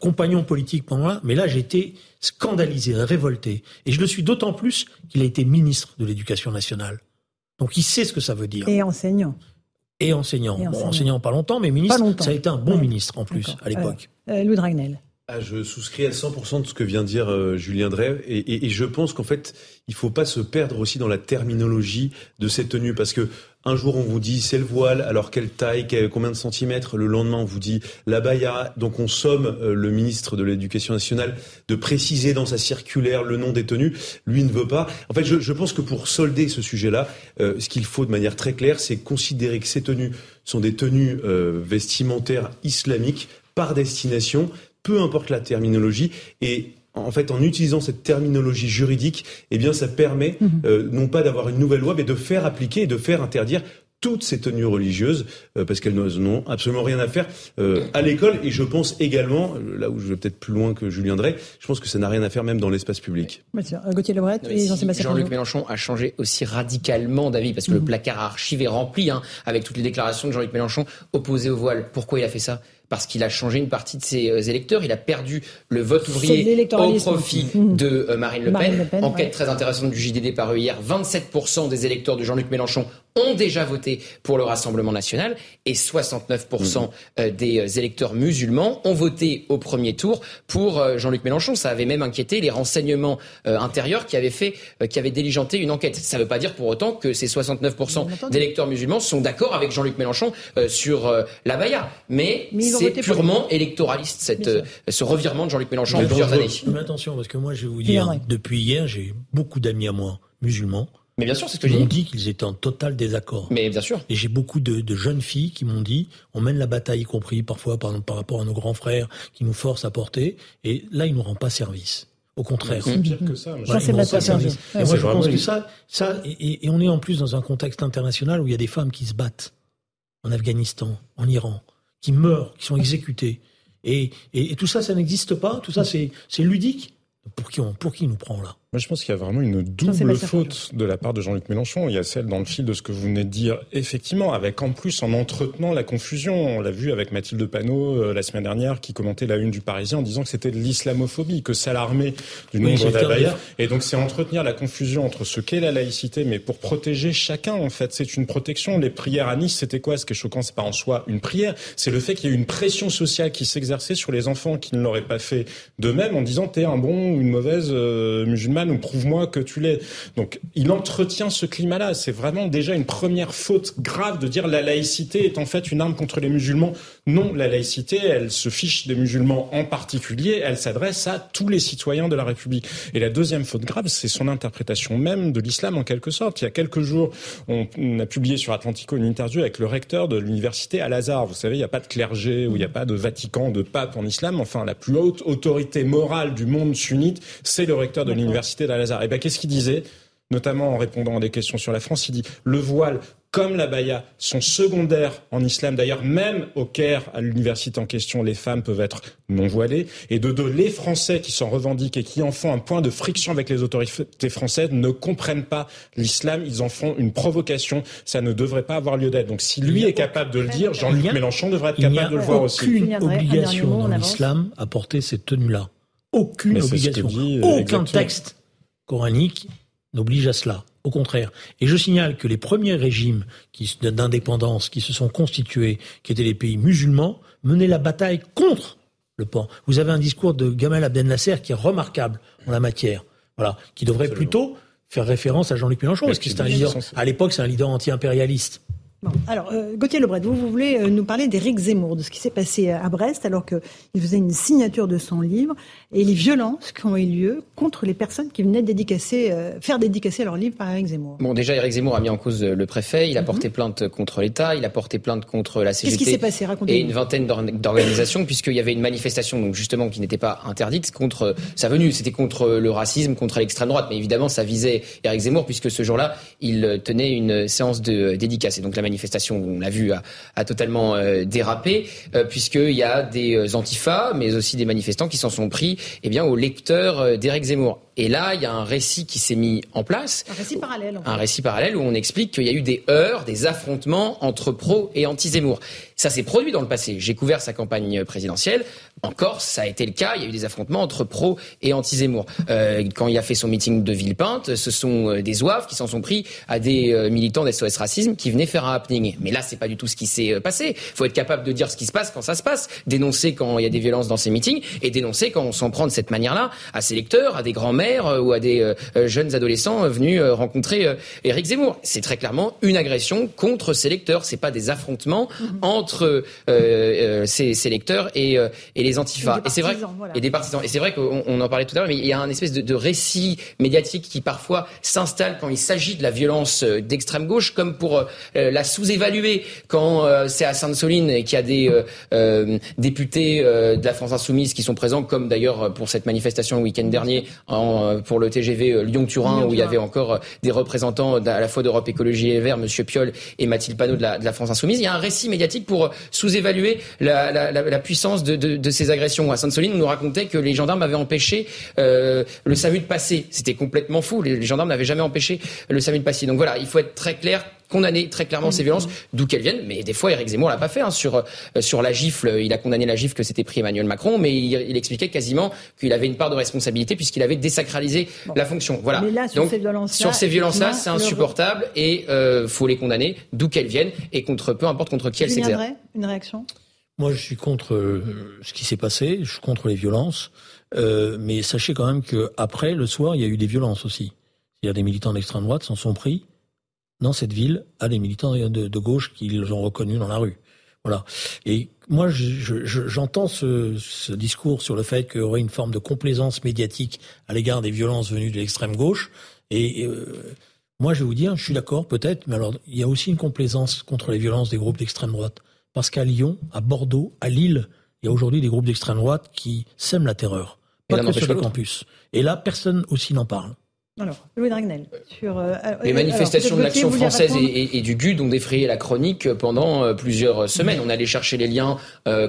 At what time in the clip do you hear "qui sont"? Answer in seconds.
132.54-132.76, 344.54-344.74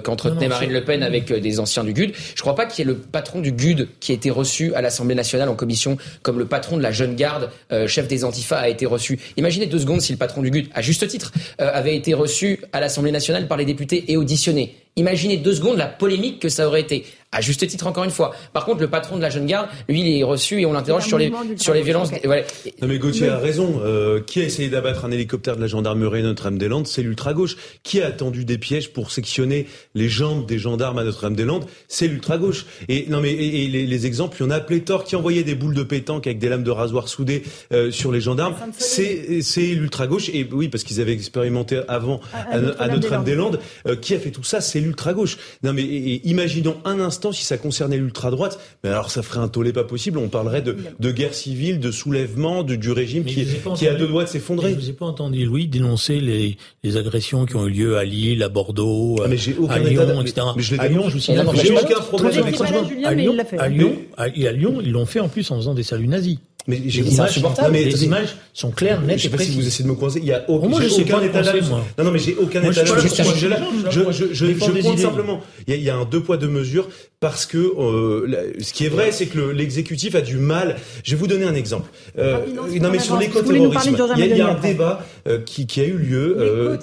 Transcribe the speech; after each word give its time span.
qu'entretenait 0.04 0.50
Marine 0.50 0.74
Le 0.74 0.84
Pen 0.84 1.04
avec 1.04 1.32
des 1.32 1.60
anciens 1.62 1.86
du 1.86 1.94
GUD. 1.94 2.12
Je 2.14 2.34
ne 2.34 2.42
crois 2.42 2.56
pas 2.56 2.66
qu'il 2.66 2.86
y 2.86 2.90
ait 2.90 2.92
le 2.92 2.98
patron 2.98 3.40
du 3.40 3.54
GUD 3.54 3.88
qui 4.02 4.12
a 4.12 4.16
été 4.16 4.30
reçu 4.30 4.74
à 4.76 4.82
l'Assemblée 4.82 5.16
nationale 5.16 5.48
en 5.48 5.56
commission 5.56 5.98
comme 6.22 6.38
le 6.38 6.46
patron 6.46 6.76
de 6.76 6.82
la 6.84 6.92
jeune 6.92 7.16
garde, 7.16 7.50
chef 7.88 8.10
des 8.10 8.26
Antifas, 8.26 8.58
a 8.58 8.68
été 8.68 8.86
reçu. 8.86 9.18
Imaginez 9.38 9.66
deux 9.66 9.80
secondes 9.80 10.02
si 10.02 10.12
le 10.12 10.18
patron 10.18 10.42
du 10.42 10.52
GUD, 10.52 10.68
à 10.74 10.82
juste 10.82 11.08
titre, 11.08 11.32
avait 11.60 11.96
été 11.96 12.14
reçu 12.14 12.60
à 12.74 12.82
l'Assemblée 12.82 13.12
nationale 13.12 13.48
par 13.48 13.58
les 13.58 13.66
députés 13.66 14.12
et 14.12 14.18
auditionné. 14.18 14.76
Imaginez 14.96 15.38
deux 15.38 15.56
secondes 15.56 15.78
la 15.78 15.88
polémique 15.88 16.40
que 16.40 16.50
ça 16.50 16.68
aurait 16.68 16.82
été. 16.82 17.06
À 17.34 17.42
juste 17.42 17.66
titre, 17.68 17.88
encore 17.88 18.04
une 18.04 18.12
fois. 18.12 18.36
Par 18.54 18.64
contre, 18.64 18.82
le 18.82 18.88
patron 18.88 19.18
de 19.18 19.22
la 19.22 19.32
jeune 19.32 19.48
garde, 19.48 19.68
lui, 19.90 20.02
il 20.02 20.20
est 20.20 20.24
reçu 20.24 20.62
et 20.62 20.66
on 20.66 20.74
l'interroge 20.74 21.08
sur 21.08 21.18
les, 21.18 21.32
sur 21.58 21.74
les 21.74 21.82
violences. 21.82 22.12
Non, 22.12 22.88
mais 22.88 23.00
Gauthier 23.00 23.30
a 23.30 23.40
raison. 23.40 23.82
Euh, 23.84 24.22
qui 24.22 24.40
a 24.40 24.44
essayé 24.44 24.70
d'abattre 24.70 25.06
un 25.06 25.12
hélicoptère 25.12 25.56
de 25.56 25.62
la 25.62 25.68
gendarmerie 25.68 26.22
Notre-Dame-des-Landes? 26.22 26.88
C'est 26.88 27.02
l'ultra-gauche. 27.02 27.58
Qui 27.84 28.02
a 28.02 28.12
tendu 28.12 28.46
des 28.46 28.58
pièges 28.58 28.94
pour 28.94 29.12
sectionner 29.12 29.68
les 29.96 30.10
jambes 30.10 30.46
des 30.46 30.60
gendarmes 30.60 31.00
à 31.00 31.04
Notre-Dame-des-Landes? 31.04 31.66
C'est 31.88 32.08
l'ultra-gauche. 32.08 32.66
Et, 32.88 33.06
non, 33.10 33.20
mais, 33.20 33.32
et, 33.32 33.68
les, 33.68 34.06
exemples, 34.06 34.38
il 34.40 34.44
y 34.44 34.46
en 34.46 34.52
a 34.52 34.60
pléthore 34.60 35.04
qui 35.04 35.16
envoyait 35.16 35.44
des 35.44 35.56
boules 35.56 35.74
de 35.74 35.84
pétanque 35.84 36.28
avec 36.28 36.40
des 36.40 36.50
lames 36.50 36.64
de 36.64 36.72
rasoir 36.72 37.08
soudées 37.08 37.44
euh, 37.72 37.92
sur 37.92 38.12
les 38.12 38.22
gendarmes. 38.22 38.56
C'est, 38.78 39.42
c'est 39.42 39.68
l'ultra-gauche. 39.74 40.30
Et 40.30 40.48
oui, 40.52 40.70
parce 40.70 40.84
qu'ils 40.84 41.02
avaient 41.02 41.14
expérimenté 41.14 41.82
avant 41.88 42.22
à, 42.52 42.88
Notre-Dame-des-Landes. 42.88 43.60
Euh, 43.88 43.96
qui 43.96 44.14
a 44.14 44.20
fait 44.20 44.32
tout 44.32 44.44
ça? 44.44 44.62
C'est 44.62 44.80
l'ultra-gauche. 44.80 45.38
Non, 45.64 45.74
mais 45.74 45.84
imaginons 45.84 46.78
un 46.86 47.00
instant 47.00 47.23
si 47.32 47.44
ça 47.44 47.58
concernait 47.58 47.98
l'ultra-droite, 47.98 48.60
mais 48.84 48.90
alors 48.90 49.10
ça 49.12 49.22
ferait 49.22 49.40
un 49.40 49.48
tollé 49.48 49.74
pas 49.74 49.84
possible. 49.84 50.18
On 50.18 50.30
parlerait 50.30 50.62
de, 50.62 50.76
de 51.00 51.12
guerre 51.12 51.34
civile, 51.34 51.80
de 51.80 51.92
soulèvement, 51.92 52.64
de, 52.64 52.76
du 52.76 52.92
régime 52.92 53.26
qui, 53.26 53.46
qui 53.76 53.88
a 53.88 53.94
deux 53.94 54.08
doigts 54.08 54.24
de 54.24 54.30
s'effondrer. 54.30 54.72
Je 54.72 54.80
vous 54.80 54.90
ai 54.90 54.94
pas 54.94 55.06
entendu, 55.06 55.46
Louis, 55.46 55.68
dénoncer 55.68 56.20
les, 56.20 56.58
les 56.84 56.98
agressions 56.98 57.46
qui 57.46 57.56
ont 57.56 57.68
eu 57.68 57.72
lieu 57.72 57.98
à 57.98 58.04
Lille, 58.04 58.44
à 58.44 58.50
Bordeaux, 58.50 59.18
ah, 59.24 59.28
mais 59.28 59.38
à 59.70 59.80
Lyon, 59.80 60.22
etc. 60.22 60.48
Mais 60.56 60.64
je 60.64 60.76
à 60.80 60.88
Lyon, 60.88 61.06
je 61.08 61.14
vous 61.14 61.20
signale, 61.20 61.48
j'ai 61.56 61.72
aucun 61.72 62.02
problème 62.02 62.44
avec 62.44 62.56
ça. 62.56 62.66
À 63.06 63.14
Lyon, 63.14 63.36
à 63.58 63.70
Lyon, 63.70 63.96
à 64.18 64.28
Lyon, 64.28 64.82
ils 64.84 64.92
l'ont 64.92 65.06
fait 65.06 65.20
en 65.20 65.30
plus 65.30 65.50
en 65.52 65.58
faisant 65.58 65.74
des 65.74 65.84
saluts 65.84 66.08
nazis. 66.08 66.38
Mais 66.68 66.82
j'ai 66.86 67.02
les 67.02 67.14
images, 67.14 67.44
mais 67.72 67.84
les 67.84 68.06
images 68.06 68.36
sont 68.54 68.72
claires, 68.72 69.02
nettes 69.02 69.18
Je 69.18 69.24
sais 69.24 69.30
pas 69.30 69.44
si 69.44 69.52
vous 69.52 69.68
essayez 69.68 69.84
de 69.84 69.90
me 69.90 69.96
croiser. 69.96 70.20
Il 70.20 70.26
y 70.26 70.34
a 70.34 70.50
aucun, 70.50 70.70
aucun 70.70 71.22
état 71.22 71.42
d'âme. 71.42 71.60
Non, 71.98 72.04
non, 72.06 72.12
mais 72.12 72.20
j'ai 72.20 72.36
aucun 72.36 72.62
état 72.64 72.84
d'âme. 72.84 72.98
Je, 73.92 74.00
je, 74.12 74.34
je, 74.34 74.46
je 74.46 74.82
compte 74.82 75.00
simplement. 75.00 75.42
Il 75.68 75.74
y, 75.74 75.74
a, 75.74 75.78
il 75.78 75.84
y 75.84 75.90
a 75.90 75.96
un 75.96 76.06
deux 76.06 76.22
poids 76.24 76.38
deux 76.38 76.48
mesures 76.48 76.88
parce 77.20 77.46
que 77.46 77.58
euh, 77.58 78.54
ce 78.60 78.74
qui 78.74 78.86
est 78.86 78.90
vrai, 78.90 79.12
c'est 79.12 79.26
que 79.28 79.40
l'exécutif 79.40 80.16
a 80.16 80.22
du 80.22 80.38
mal. 80.38 80.78
Je 81.04 81.12
vais 81.12 81.18
vous 81.18 81.28
donner 81.28 81.46
un 81.46 81.56
exemple. 81.56 81.90
Euh, 82.18 82.40
non, 82.56 82.90
mais 82.92 83.00
sur 83.00 83.18
l'écoterrorisme, 83.18 83.98
il, 84.18 84.26
il 84.26 84.38
y 84.38 84.42
a 84.42 84.50
un 84.50 84.60
débat 84.60 85.06
euh, 85.28 85.40
qui, 85.40 85.68
qui 85.68 85.82
a 85.82 85.86
eu 85.86 85.98
lieu 85.98 86.78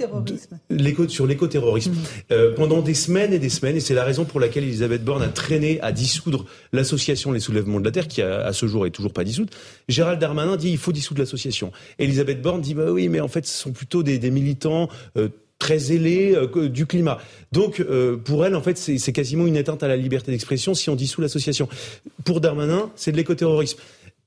sur 1.08 1.26
l'écoterrorisme 1.26 1.94
euh, 2.32 2.54
pendant 2.54 2.82
des 2.82 2.94
semaines 2.94 3.32
et 3.32 3.38
des 3.38 3.48
semaines, 3.48 3.76
et 3.76 3.80
c'est 3.80 3.94
la 3.94 4.04
raison 4.04 4.24
pour 4.24 4.40
laquelle 4.40 4.64
Elisabeth 4.64 5.04
Borne 5.04 5.22
a 5.22 5.28
traîné 5.28 5.80
à 5.82 5.92
dissoudre 5.92 6.44
l'association 6.72 7.32
Les 7.32 7.40
Soulèvements 7.40 7.80
de 7.80 7.84
la 7.84 7.90
Terre, 7.90 8.08
qui 8.08 8.22
à, 8.22 8.44
à 8.44 8.52
ce 8.52 8.66
jour 8.66 8.86
est 8.86 8.90
toujours 8.90 9.12
pas 9.12 9.24
dissoute. 9.24 9.50
Gérald 9.88 10.20
Darmanin 10.20 10.56
dit 10.56 10.70
il 10.70 10.78
faut 10.78 10.92
dissoudre 10.92 11.20
l'association. 11.20 11.72
Elisabeth 11.98 12.42
Borne 12.42 12.60
dit 12.60 12.74
bah 12.74 12.90
oui, 12.90 13.08
mais 13.08 13.20
en 13.20 13.28
fait 13.28 13.46
ce 13.46 13.56
sont 13.56 13.72
plutôt 13.72 14.02
des, 14.02 14.18
des 14.18 14.30
militants 14.30 14.88
euh, 15.16 15.28
très 15.60 15.78
zélés 15.78 16.34
euh, 16.34 16.68
du 16.68 16.86
climat. 16.86 17.18
Donc 17.52 17.78
euh, 17.78 18.16
pour 18.16 18.44
elle, 18.44 18.56
en 18.56 18.62
fait, 18.62 18.76
c'est 18.76 19.12
quasiment 19.12 19.46
une 19.46 19.56
éteinte 19.56 19.84
à 19.84 19.88
la 19.88 19.96
liberté 19.96 20.32
d'expression 20.32 20.74
si 20.74 20.90
on 20.90 20.96
dissout 20.96 21.20
l'association. 21.20 21.68
Pour 22.24 22.40
Darmanin, 22.40 22.90
c'est 22.96 23.12
de 23.12 23.16
l'écoterrorisme. 23.16 23.78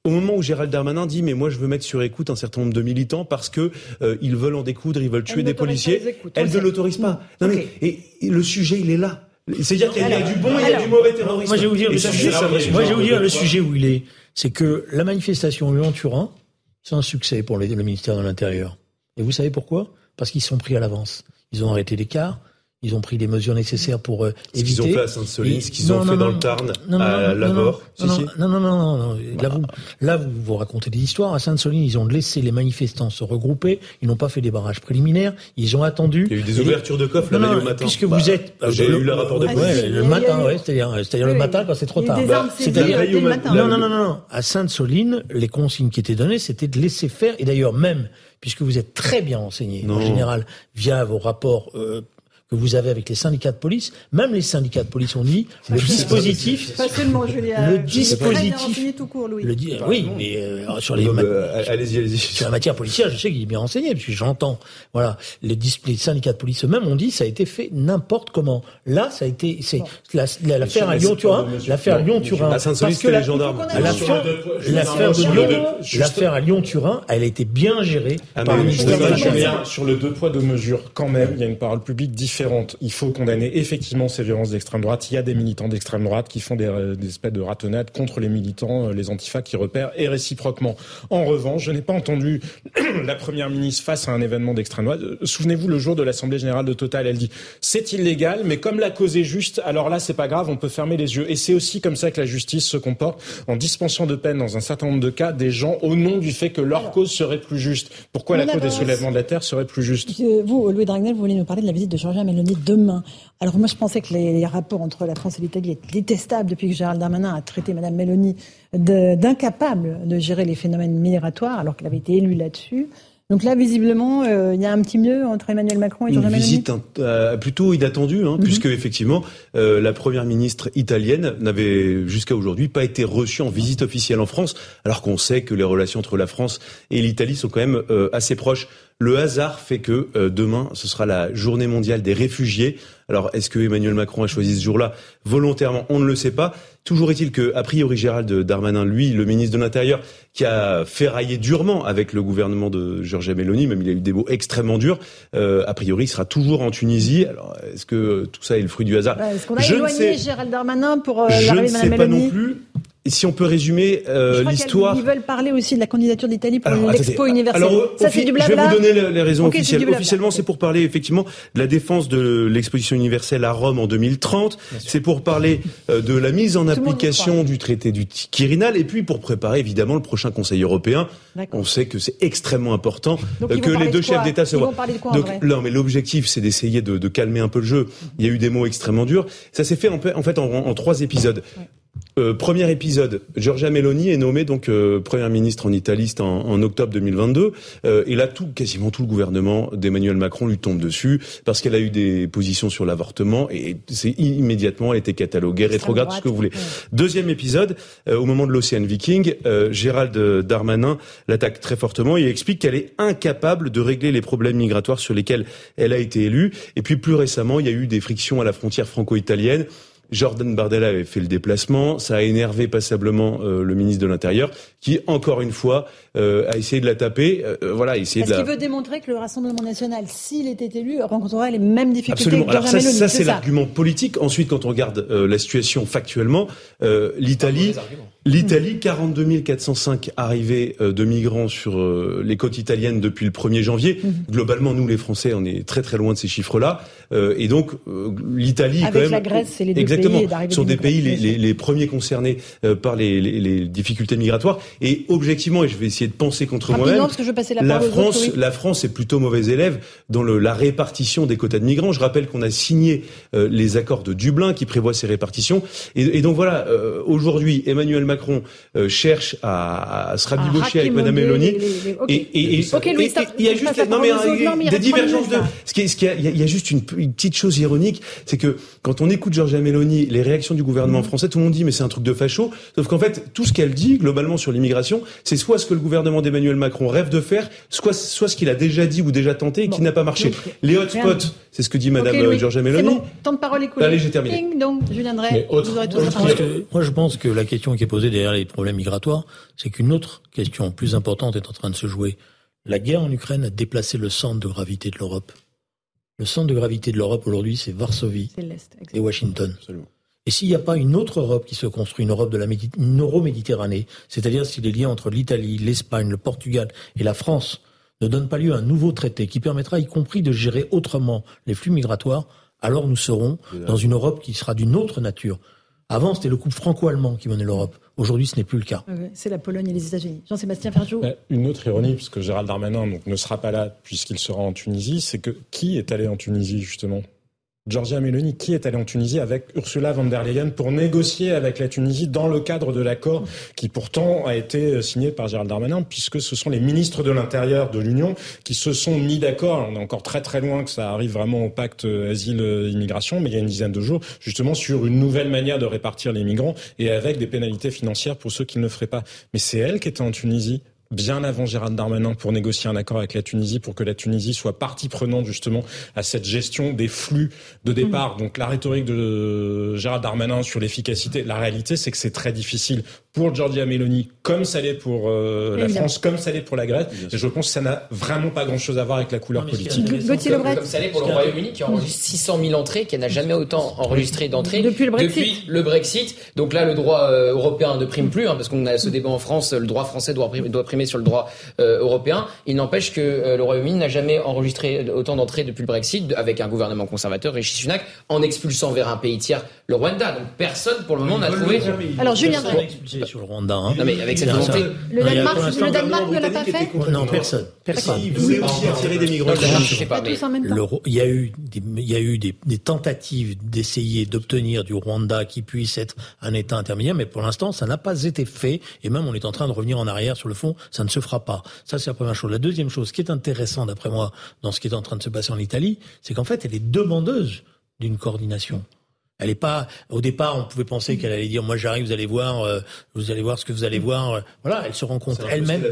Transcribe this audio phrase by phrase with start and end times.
[0.06, 2.62] au moment où Gérald Darmanin dit mais moi je veux mettre sur écoute un certain
[2.62, 3.72] nombre de militants parce que
[4.02, 6.02] euh, ils veulent en découdre, ils veulent tuer des policiers,
[6.36, 7.22] elle ne l'autorise pas.
[7.42, 9.28] Non mais et, le sujet il est là.
[9.62, 11.50] C'est-à-dire qu'il y a du bon, il y a du mauvais terrorisme.
[11.50, 13.76] Moi je vais vous dire, le sujet, moi, je vais vous dire le sujet où
[13.76, 14.04] il est,
[14.36, 16.32] c'est que la manifestation Lyon-Turin,
[16.82, 18.78] c'est un succès pour le ministère de l'Intérieur.
[19.18, 19.94] Et vous savez pourquoi?
[20.18, 21.24] Parce qu'ils sont pris à l'avance.
[21.52, 22.40] Ils ont arrêté les cars,
[22.84, 24.76] ils ont pris les mesures nécessaires pour euh, éviter.
[24.76, 27.82] Ce qu'ils ont fait à Sainte-Soline, ce qu'ils ont fait dans le Tarn, à Lavore.
[28.00, 29.62] Non, non, non, non, non, Là, vous,
[30.02, 31.34] là, vous vous racontez des histoires.
[31.34, 33.80] À Sainte-Soline, ils ont laissé les manifestants se regrouper.
[34.02, 35.34] Ils n'ont pas fait des barrages préliminaires.
[35.56, 36.28] Ils ont attendu.
[36.30, 37.86] Il y a eu des ouvertures de coffres la veille au matin.
[37.86, 38.54] Puisque vous bah, êtes.
[38.70, 39.84] J'ai eu le rapport de police.
[39.86, 42.20] le matin, ouais, c'est-à-dire, c'est-à-dire le matin quand c'est trop tard.
[42.58, 43.56] C'est-à-dire le matin.
[43.56, 44.18] Non, non, non, non.
[44.30, 47.36] À Sainte-Soline, les consignes qui étaient données, c'était de laisser faire.
[47.40, 48.10] Et d'ailleurs, même
[48.44, 50.46] puisque vous êtes très bien renseigné en général
[50.76, 52.02] via vos rapports euh,
[52.54, 55.48] que vous avez avec les syndicats de police, même les syndicats de police ont dit
[55.70, 56.76] le dispositif.
[56.76, 57.72] Pas seulement, Julien.
[57.72, 58.96] Le dispositif.
[58.96, 59.44] tout court, Louis.
[59.44, 59.56] Le
[59.88, 61.08] oui, mais euh, sur les.
[61.08, 62.18] Euh, allez-y, allez-y.
[62.18, 64.60] Sur la matière policière, je sais qu'il est bien renseigné, parce que j'entends.
[64.94, 68.64] Voilà, les, les, syndicats de police eux-mêmes ont dit ça a été fait n'importe comment.
[68.86, 69.82] Là, ça a été, c'est
[70.14, 72.52] l'affaire à Lyon-Turin, l'affaire Lyon-Turin.
[72.52, 73.66] À Saint-Solis, les gendarmes.
[73.80, 75.66] L'affaire de Lyon,
[75.98, 79.66] l'affaire à Lyon-Turin, elle a été bien gérée ah, par le ministère de l'Intérieur.
[79.66, 82.43] Sur le deux poids deux mesures, quand même, il y a une parole publique différente
[82.82, 85.12] il faut condamner effectivement ces violences d'extrême droite.
[85.12, 88.20] Il y a des militants d'extrême droite qui font des, euh, espèces de ratonnades contre
[88.20, 90.76] les militants, euh, les antifas qui repèrent, et réciproquement.
[91.10, 92.42] En revanche, je n'ai pas entendu
[93.06, 95.02] la première ministre face à un événement d'extrême droite.
[95.02, 97.30] Euh, souvenez-vous, le jour de l'Assemblée générale de Total, elle dit
[97.62, 100.70] c'est illégal, mais comme la cause est juste, alors là, c'est pas grave, on peut
[100.70, 101.30] fermer les yeux.
[101.30, 104.58] Et c'est aussi comme ça que la justice se comporte en dispensant de peine dans
[104.58, 107.40] un certain nombre de cas des gens au nom du fait que leur cause serait
[107.40, 107.92] plus juste.
[108.12, 110.22] Pourquoi la cause des soulèvements de la terre serait plus juste?
[110.46, 113.04] Vous, Louis Dragnel, vous voulez nous parler de la visite de Georgia Meloni demain.
[113.40, 116.70] Alors moi, je pensais que les, rapports entre la France et l'Italie étaient détestables depuis
[116.70, 118.36] que Gérald Darmanin a traité Mme Meloni
[118.74, 122.90] d'incapable de, gérer les phénomènes migratoires, alors qu'elle avait été élue là-dessus.
[123.30, 126.30] Donc là, visiblement, euh, il y a un petit mieux entre Emmanuel Macron et Giorgia
[126.30, 126.44] Meloni.
[126.44, 128.44] Une visite euh, plutôt inattendue, hein, mhm.
[128.44, 129.24] puisque effectivement,
[129.56, 134.26] euh, la première ministre italienne n'avait jusqu'à aujourd'hui pas été reçue en visite officielle en
[134.26, 136.60] France, alors qu'on sait que les relations entre la France
[136.92, 137.82] et l'Italie sont quand même
[138.12, 138.68] assez proches.
[139.00, 142.78] Le hasard fait que euh, demain, ce sera la journée mondiale des réfugiés.
[143.14, 145.86] Alors, est-ce que Emmanuel Macron a choisi ce jour-là volontairement?
[145.90, 146.56] On ne le sait pas.
[146.84, 150.00] Toujours est-il que, a priori, Gérald Darmanin, lui, le ministre de l'Intérieur,
[150.34, 154.14] qui a ferraillé durement avec le gouvernement de Giorgia Meloni, même il a eu des
[154.14, 154.98] mots extrêmement durs,
[155.36, 157.26] euh, a priori, il sera toujours en Tunisie.
[157.26, 159.22] Alors, est-ce que tout ça est le fruit du hasard?
[159.22, 162.64] Est-ce qu'on a éloigné Gérald Darmanin pour euh, Je ne sais pas non plus
[163.06, 164.96] si on peut résumer euh, l'histoire.
[164.96, 167.64] Ils veulent parler aussi de la candidature d'Italie pour l'expo universelle.
[167.64, 168.56] Alors, Ça, c'est du blabla.
[168.56, 169.88] Je vais vous donner les raisons officielles.
[169.90, 171.26] Officiellement, c'est pour parler effectivement
[171.56, 174.58] de la défense de l'exposition universelle à Rome en 2030.
[174.80, 179.04] C'est pour parler euh, de la mise en application du traité du Quirinal et puis
[179.04, 181.08] pour préparer évidemment le prochain Conseil européen.
[181.52, 184.74] On sait que c'est extrêmement important euh, que les deux chefs d'État se voient.
[185.14, 187.88] Donc, non, mais l'objectif, c'est d'essayer de, de, calmer un peu le jeu.
[188.18, 189.26] Il y a eu des mots extrêmement durs.
[189.52, 191.44] Ça s'est fait en, en fait en, en, trois épisodes.
[192.20, 196.62] Euh, premier épisode, Giorgia Meloni est nommée donc euh, première ministre en Italie en, en
[196.62, 197.54] octobre 2022
[197.86, 201.74] euh, et là tout quasiment tout le gouvernement d'Emmanuel Macron lui tombe dessus parce qu'elle
[201.74, 206.22] a eu des positions sur l'avortement et c'est immédiatement elle était cataloguée rétrograde tout ce
[206.22, 206.52] que vous voulez.
[206.92, 207.76] Deuxième épisode,
[208.08, 209.34] au moment de l'Océan Viking,
[209.72, 210.16] Gérald
[210.46, 215.16] Darmanin l'attaque très fortement et explique qu'elle est incapable de régler les problèmes migratoires sur
[215.16, 215.46] lesquels
[215.78, 216.52] elle a été élue.
[216.76, 219.66] Et puis plus récemment il y a eu des frictions à la frontière franco-italienne
[220.14, 224.52] Jordan Bardella avait fait le déplacement, ça a énervé passablement euh, le ministre de l'Intérieur,
[224.80, 227.44] qui encore une fois euh, a essayé de la taper.
[227.44, 228.44] Euh, voilà, essayé Est-ce de la...
[228.44, 232.46] qu'il veut démontrer que le Rassemblement national, s'il était élu, rencontrerait les mêmes difficultés Absolument.
[232.46, 234.22] que Alors ça, ça c'est l'argument politique.
[234.22, 236.48] Ensuite, quand on regarde la situation factuellement,
[237.18, 237.74] l'Italie,
[238.26, 241.78] l'Italie, 42 405 arrivées de migrants sur
[242.22, 244.00] les côtes italiennes depuis le 1er janvier.
[244.04, 244.14] Mhm.
[244.30, 246.82] Globalement, nous les Français, on est très très loin de ces chiffres-là.
[247.12, 247.72] et donc
[248.36, 249.74] l'Italie, quand même, la Grèce, c'est les
[250.06, 250.50] Exactement.
[250.50, 254.60] sont des pays les, les, premiers concernés euh, par les, les, difficultés migratoires.
[254.82, 257.08] Et objectivement, et je vais essayer de penser contre moi-même,
[257.62, 261.66] la, France, la France est plutôt mauvais élève dans le, la répartition des quotas de
[261.66, 261.92] migrants.
[261.92, 263.04] Je rappelle qu'on a signé
[263.36, 265.64] euh, les accords de Dublin qui prévoient ces répartitions.
[265.96, 268.44] Et, et donc voilà, euh, aujourd'hui, Emmanuel Macron
[268.88, 271.48] cherche à, à se rabibocher avec Madame Meloni.
[272.08, 272.66] Et, et,
[273.38, 274.00] il y a juste non,
[274.56, 275.38] mais, des divergences de.
[275.66, 278.58] Ce qui, ce qui il y a juste une, une petite chose ironique, c'est que
[278.82, 281.04] quand on écoute Georges Meloni Meloni, les réactions du gouvernement mm.
[281.04, 282.52] français, tout le monde dit mais c'est un truc de facho.
[282.76, 285.80] Sauf qu'en fait, tout ce qu'elle dit globalement sur l'immigration, c'est soit ce que le
[285.80, 289.36] gouvernement d'Emmanuel Macron rêve de faire, soit, soit ce qu'il a déjà dit ou déjà
[289.36, 290.32] tenté et qui n'a pas marché.
[290.62, 292.88] les hotspots, c'est ce que dit Madame okay, Giorgia Meloni.
[292.88, 293.02] Bon.
[293.22, 293.86] Temps de parole écoulé.
[293.86, 294.56] Allez, j'ai terminé.
[294.60, 295.48] donc, Julien Drey,
[296.72, 299.26] Moi, je pense que la question qui est posée derrière les problèmes migratoires,
[299.58, 302.18] c'est qu'une autre question plus importante est en train de se jouer.
[302.66, 305.34] La guerre en Ukraine a déplacé le centre de gravité de l'Europe.
[306.20, 308.32] Le centre de gravité de l'Europe aujourd'hui, c'est Varsovie
[308.94, 309.56] et Washington.
[310.26, 312.46] Et s'il n'y a pas une autre Europe qui se construit, une Europe de la
[312.78, 317.62] une Euro-Méditerranée, c'est-à-dire si les liens entre l'Italie, l'Espagne, le Portugal et la France
[318.00, 321.24] ne donnent pas lieu à un nouveau traité qui permettra y compris de gérer autrement
[321.48, 322.28] les flux migratoires,
[322.62, 325.40] alors nous serons dans une Europe qui sera d'une autre nature.
[325.90, 327.76] Avant, c'était le couple franco-allemand qui menait l'Europe.
[327.98, 328.84] Aujourd'hui, ce n'est plus le cas.
[329.14, 330.24] C'est la Pologne et les États-Unis.
[330.28, 331.02] Jean-Sébastien Ferjou.
[331.30, 335.02] Une autre ironie, puisque Gérald Darmanin donc, ne sera pas là puisqu'il sera en Tunisie,
[335.02, 337.02] c'est que qui est allé en Tunisie justement?
[337.66, 341.60] Georgia Meloni, qui est allée en Tunisie avec Ursula von der Leyen pour négocier avec
[341.60, 343.24] la Tunisie dans le cadre de l'accord
[343.56, 347.72] qui pourtant a été signé par Gérald Darmanin, puisque ce sont les ministres de l'Intérieur
[347.72, 349.66] de l'Union qui se sont mis d'accord.
[349.72, 353.34] On est encore très très loin que ça arrive vraiment au pacte asile-immigration, mais il
[353.34, 356.56] y a une dizaine de jours, justement sur une nouvelle manière de répartir les migrants
[356.80, 359.06] et avec des pénalités financières pour ceux qui ne le feraient pas.
[359.34, 362.98] Mais c'est elle qui était en Tunisie bien avant Gérald Darmanin pour négocier un accord
[362.98, 365.64] avec la Tunisie pour que la Tunisie soit partie prenante justement
[365.96, 367.32] à cette gestion des flux
[367.66, 368.16] de départ.
[368.16, 368.20] Mmh.
[368.20, 372.84] Donc la rhétorique de Gérald Darmanin sur l'efficacité, la réalité c'est que c'est très difficile
[373.14, 376.66] pour Giorgia Meloni, comme ça l'est pour euh, la France, comme ça l'est pour la
[376.66, 376.88] Grèce.
[377.12, 379.88] Et je pense que ça n'a vraiment pas grand-chose à voir avec la couleur politique.
[379.88, 380.02] Comme,
[380.64, 384.30] ça l'est pour le Royaume-Uni qui enregistre 600 000 entrées, qui n'a jamais autant enregistré
[384.30, 386.16] d'entrées depuis, depuis le Brexit.
[386.36, 389.10] Donc là, le droit euh, européen ne prime plus, hein, parce qu'on a ce débat
[389.10, 391.30] en France, le droit français doit primer, doit primer sur le droit
[391.60, 392.26] euh, européen.
[392.48, 396.48] Il n'empêche que le Royaume-Uni n'a jamais enregistré autant d'entrées depuis le Brexit, avec un
[396.48, 400.14] gouvernement conservateur, Rishi Sunak, en expulsant vers un pays tiers le Rwanda.
[400.14, 401.62] Donc personne, pour le moment, n'a trouvé.
[402.00, 402.42] Alors Julien
[403.06, 403.56] sur le Rwanda.
[403.56, 403.76] Hein.
[403.78, 404.66] Non, mais avec cette volonté.
[404.92, 407.46] Le Danemark, le Danemark ne l'a pas fait Non, personne.
[407.64, 408.02] Personne.
[408.04, 409.34] Il voulait aussi attirer des migrants.
[410.86, 414.74] Il y a eu des, il y a eu des, des tentatives d'essayer d'obtenir du
[414.74, 418.62] Rwanda qui puisse être un État intermédiaire, mais pour l'instant, ça n'a pas été fait.
[418.84, 420.56] Et même, on est en train de revenir en arrière sur le fond.
[420.72, 421.44] Ça ne se fera pas.
[421.66, 422.32] Ça, c'est la première chose.
[422.32, 424.12] La deuxième chose, qui est intéressant, d'après moi,
[424.42, 426.56] dans ce qui est en train de se passer en Italie, c'est qu'en fait, elle
[426.56, 427.44] est demandeuse
[427.80, 428.64] d'une coordination.
[429.20, 429.68] Elle est pas.
[429.90, 432.60] Au départ, on pouvait penser qu'elle allait dire moi j'arrive, vous allez voir, euh,
[432.96, 434.22] vous allez voir ce que vous allez voir.
[434.44, 435.64] Voilà, elle se rend compte elle-même.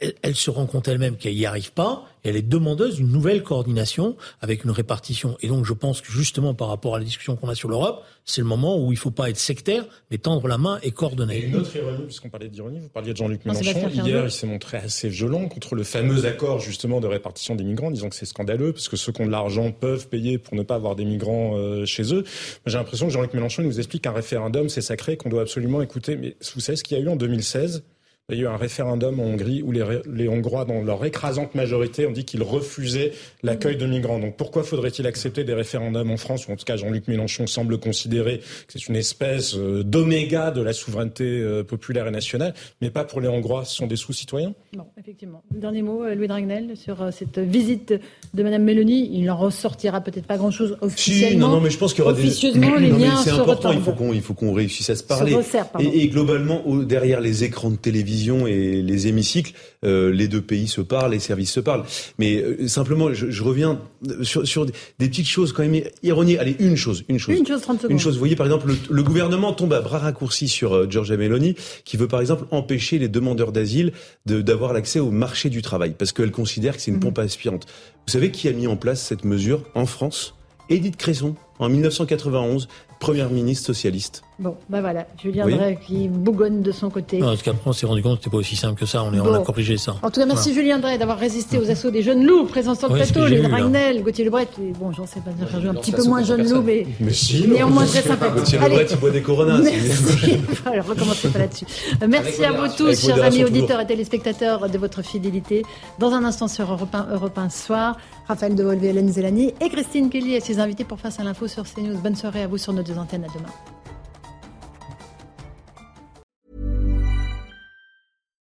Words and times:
Elle, 0.00 0.14
elle, 0.22 0.34
se 0.34 0.50
rend 0.50 0.66
compte 0.66 0.88
elle-même 0.88 1.16
qu'elle 1.16 1.34
y 1.34 1.46
arrive 1.46 1.72
pas 1.72 2.04
elle 2.28 2.36
est 2.36 2.42
demandeuse 2.42 2.96
d'une 2.96 3.10
nouvelle 3.10 3.42
coordination 3.42 4.16
avec 4.40 4.64
une 4.64 4.70
répartition. 4.70 5.36
Et 5.40 5.48
donc, 5.48 5.64
je 5.64 5.72
pense 5.72 6.00
que 6.00 6.10
justement, 6.10 6.54
par 6.54 6.68
rapport 6.68 6.96
à 6.96 6.98
la 6.98 7.04
discussion 7.04 7.36
qu'on 7.36 7.48
a 7.48 7.54
sur 7.54 7.68
l'Europe, 7.68 8.04
c'est 8.24 8.40
le 8.40 8.46
moment 8.46 8.78
où 8.78 8.92
il 8.92 8.96
ne 8.96 9.00
faut 9.00 9.10
pas 9.10 9.30
être 9.30 9.38
sectaire, 9.38 9.84
mais 10.10 10.18
tendre 10.18 10.48
la 10.48 10.58
main 10.58 10.78
et 10.82 10.90
coordonner. 10.90 11.38
Et 11.38 11.46
une 11.46 11.56
autre 11.56 11.74
ironie, 11.76 12.04
puisqu'on 12.04 12.28
parlait 12.28 12.48
d'ironie, 12.48 12.80
vous 12.80 12.88
parliez 12.88 13.12
de 13.12 13.16
Jean-Luc 13.16 13.44
Mélenchon. 13.44 13.88
Hier, 13.88 14.24
il 14.24 14.30
s'est 14.30 14.46
montré 14.46 14.78
assez 14.78 15.08
violent 15.08 15.48
contre 15.48 15.74
le 15.74 15.84
fameux 15.84 16.24
accord, 16.26 16.60
justement, 16.60 17.00
de 17.00 17.06
répartition 17.06 17.54
des 17.54 17.64
migrants, 17.64 17.90
disant 17.90 18.08
que 18.08 18.16
c'est 18.16 18.26
scandaleux, 18.26 18.72
parce 18.72 18.88
que 18.88 18.96
ceux 18.96 19.12
qui 19.12 19.22
ont 19.22 19.26
de 19.26 19.30
l'argent 19.30 19.70
peuvent 19.70 20.08
payer 20.08 20.38
pour 20.38 20.54
ne 20.56 20.62
pas 20.62 20.74
avoir 20.74 20.96
des 20.96 21.04
migrants 21.04 21.56
euh, 21.56 21.86
chez 21.86 22.12
eux. 22.12 22.24
J'ai 22.66 22.78
l'impression 22.78 23.06
que 23.06 23.12
Jean-Luc 23.12 23.34
Mélenchon 23.34 23.62
nous 23.62 23.78
explique 23.78 24.02
qu'un 24.02 24.12
référendum, 24.12 24.68
c'est 24.68 24.82
sacré, 24.82 25.16
qu'on 25.16 25.28
doit 25.28 25.42
absolument 25.42 25.80
écouter. 25.82 26.16
Mais 26.16 26.36
vous 26.54 26.60
savez 26.60 26.76
ce 26.76 26.82
qu'il 26.82 26.98
y 26.98 27.00
a 27.00 27.04
eu 27.04 27.08
en 27.08 27.16
2016 27.16 27.84
il 28.32 28.38
y 28.38 28.40
a 28.40 28.42
eu 28.42 28.48
un 28.48 28.56
référendum 28.56 29.20
en 29.20 29.22
Hongrie 29.22 29.62
où 29.62 29.70
les, 29.70 29.84
les 30.12 30.28
Hongrois, 30.28 30.64
dans 30.64 30.82
leur 30.82 31.04
écrasante 31.04 31.54
majorité, 31.54 32.08
ont 32.08 32.10
dit 32.10 32.24
qu'ils 32.24 32.42
refusaient 32.42 33.12
l'accueil 33.44 33.76
de 33.76 33.86
migrants. 33.86 34.18
Donc 34.18 34.36
pourquoi 34.36 34.64
faudrait-il 34.64 35.06
accepter 35.06 35.44
des 35.44 35.54
référendums 35.54 36.10
en 36.10 36.16
France, 36.16 36.48
où 36.48 36.50
en 36.50 36.56
tout 36.56 36.64
cas 36.64 36.76
Jean-Luc 36.76 37.06
Mélenchon 37.06 37.46
semble 37.46 37.78
considérer 37.78 38.38
que 38.38 38.72
c'est 38.72 38.88
une 38.88 38.96
espèce 38.96 39.54
euh, 39.54 39.84
d'oméga 39.84 40.50
de 40.50 40.60
la 40.60 40.72
souveraineté 40.72 41.22
euh, 41.22 41.62
populaire 41.62 42.08
et 42.08 42.10
nationale, 42.10 42.54
mais 42.80 42.90
pas 42.90 43.04
pour 43.04 43.20
les 43.20 43.28
Hongrois, 43.28 43.64
ce 43.64 43.76
sont 43.76 43.86
des 43.86 43.94
sous-citoyens? 43.94 44.54
Non, 44.76 44.88
effectivement. 44.98 45.44
Dernier 45.52 45.82
mot, 45.82 46.02
euh, 46.02 46.16
Louis 46.16 46.26
Dragnel, 46.26 46.76
sur 46.76 47.12
cette 47.12 47.38
visite 47.38 47.94
de 48.34 48.42
Mme 48.42 48.64
Mélanie. 48.64 49.08
Il 49.12 49.26
n'en 49.26 49.36
ressortira 49.36 50.00
peut-être 50.00 50.26
pas 50.26 50.36
grand-chose 50.36 50.76
officiellement. 50.80 51.30
Si, 51.30 51.36
non, 51.36 51.48
non, 51.48 51.60
mais 51.60 51.70
je 51.70 51.78
pense 51.78 51.94
qu'il 51.94 52.02
y 52.02 52.04
aura 52.04 52.12
des... 52.12 52.22
les 52.24 52.90
liens 52.90 53.18
C'est 53.22 53.30
important, 53.30 53.70
il 54.12 54.20
faut 54.20 54.34
qu'on 54.34 54.52
réussisse 54.52 54.90
à 54.90 54.96
se 54.96 55.04
parler. 55.04 55.36
et, 55.78 56.02
et, 56.02 56.08
globalement, 56.08 56.64
derrière 56.82 57.20
les 57.20 57.44
écrans 57.44 57.70
de 57.70 57.76
télévision, 57.76 58.15
et 58.46 58.82
les 58.82 59.06
hémicycles, 59.06 59.52
euh, 59.84 60.10
les 60.12 60.28
deux 60.28 60.40
pays 60.40 60.68
se 60.68 60.80
parlent, 60.80 61.12
les 61.12 61.18
services 61.18 61.52
se 61.52 61.60
parlent. 61.60 61.84
Mais 62.18 62.36
euh, 62.36 62.68
simplement, 62.68 63.12
je, 63.12 63.42
reviens 63.42 63.80
sur, 64.22 64.46
sur, 64.46 64.66
des 64.66 64.72
petites 64.98 65.28
choses 65.28 65.52
quand 65.52 65.62
même 65.62 65.82
ironiques. 66.02 66.38
Allez, 66.38 66.56
une 66.58 66.76
chose, 66.76 67.04
une 67.08 67.18
chose. 67.18 67.38
Une 67.38 67.46
chose, 67.46 67.60
30 67.60 67.80
secondes. 67.80 67.92
Une 67.92 67.98
chose, 67.98 68.14
vous 68.14 68.20
voyez, 68.20 68.36
par 68.36 68.46
exemple, 68.46 68.72
le, 68.88 69.02
gouvernement 69.02 69.52
tombe 69.52 69.72
à 69.72 69.80
bras 69.80 69.98
raccourcis 69.98 70.48
sur 70.48 70.74
euh, 70.74 70.86
Giorgia 70.88 71.16
Meloni, 71.16 71.54
qui 71.84 71.96
veut 71.96 72.08
par 72.08 72.20
exemple 72.20 72.46
empêcher 72.50 72.98
les 72.98 73.08
demandeurs 73.08 73.52
d'asile 73.52 73.92
d'avoir 74.26 74.72
l'accès 74.72 74.98
au 74.98 75.10
marché 75.10 75.50
du 75.50 75.62
travail, 75.62 75.94
parce 75.96 76.12
qu'elle 76.12 76.30
considère 76.32 76.76
que 76.76 76.82
c'est 76.82 76.90
une 76.90 76.96
mhm. 76.96 77.02
pompe 77.02 77.18
aspirante. 77.18 77.66
Vous 78.06 78.12
savez 78.12 78.30
qui 78.30 78.48
a 78.48 78.52
mis 78.52 78.66
en 78.66 78.76
place 78.76 79.02
cette 79.02 79.24
mesure 79.24 79.62
en 79.74 79.86
France? 79.86 80.34
Édith 80.68 80.96
Cresson, 80.96 81.36
en 81.58 81.68
1991, 81.68 82.68
première 82.98 83.30
ministre 83.30 83.66
socialiste. 83.66 84.22
Bon, 84.38 84.54
ben 84.68 84.82
voilà, 84.82 85.06
Julien 85.16 85.48
Drey 85.48 85.78
qui 85.86 86.08
bougonne 86.08 86.60
de 86.60 86.70
son 86.70 86.90
côté. 86.90 87.18
Non, 87.20 87.28
parce 87.28 87.42
qu'après 87.42 87.62
on 87.64 87.72
s'est 87.72 87.86
rendu 87.86 88.02
compte 88.02 88.18
que 88.18 88.24
c'était 88.24 88.30
pas 88.30 88.36
aussi 88.36 88.54
simple 88.54 88.78
que 88.78 88.84
ça, 88.84 89.02
on, 89.02 89.14
est, 89.14 89.20
on 89.20 89.32
a 89.32 89.38
corrigé 89.38 89.78
ça. 89.78 89.96
En 90.02 90.10
tout 90.10 90.20
cas, 90.20 90.26
merci 90.26 90.52
Julien 90.52 90.78
Drey 90.78 90.98
d'avoir 90.98 91.18
résisté 91.18 91.56
aux 91.58 91.70
assauts 91.70 91.90
des 91.90 92.02
jeunes 92.02 92.26
loups 92.26 92.44
présents 92.44 92.74
sur 92.74 92.90
le 92.90 92.96
plateau, 92.96 93.26
les 93.26 93.46
Ragnel, 93.46 94.02
Gauthier 94.02 94.26
Lebret, 94.26 94.46
bon, 94.78 94.92
j'en 94.92 95.06
sais 95.06 95.20
pas 95.20 95.30
dire, 95.30 95.70
un 95.70 95.74
petit 95.74 95.92
peu 95.92 96.04
moins 96.04 96.22
jeune 96.22 96.46
loup, 96.46 96.60
mais, 96.60 96.86
mais 97.00 97.14
si, 97.14 97.48
néanmoins 97.48 97.86
très 97.86 98.02
sympathique. 98.02 98.36
Gauthier 98.36 98.58
Lebret, 98.58 98.86
il 98.90 98.96
boit 98.98 99.10
des 99.10 99.22
coronas. 99.22 99.58
Merci, 99.62 100.36
alors 100.66 100.86
recommencez 100.86 101.28
pas 101.28 101.38
là-dessus. 101.38 101.64
Merci 102.06 102.44
à 102.44 102.52
vous 102.52 102.74
tous, 102.76 103.06
chers 103.06 103.22
amis 103.22 103.42
auditeurs 103.42 103.80
et 103.80 103.86
téléspectateurs, 103.86 104.68
de 104.68 104.76
votre 104.76 105.00
fidélité. 105.02 105.64
Dans 105.98 106.12
un 106.12 106.24
instant 106.24 106.48
sur 106.48 106.70
Europe 106.70 106.94
1, 106.94 107.08
Europe 107.12 107.38
1 107.38 107.48
soir, 107.48 107.96
Raphaël 108.28 108.54
Devolvé, 108.54 108.88
Hélène 108.88 109.10
Zelani 109.10 109.54
et 109.60 109.68
Christine 109.70 110.10
Kelly 110.10 110.34
et 110.34 110.40
ses 110.40 110.58
invités 110.58 110.84
pour 110.84 110.96
Face 110.98 111.20
à 111.20 111.24
l'info 111.24 111.46
sur 111.46 111.64
CNews. 111.64 111.98
Bonne 112.02 112.16
soirée 112.16 112.42
à 112.42 112.46
vous 112.46 112.58
sur 112.58 112.72
nos 112.72 112.82
deux 112.82 112.98
antennes. 112.98 113.24
À 113.24 113.28
demain. 113.28 113.75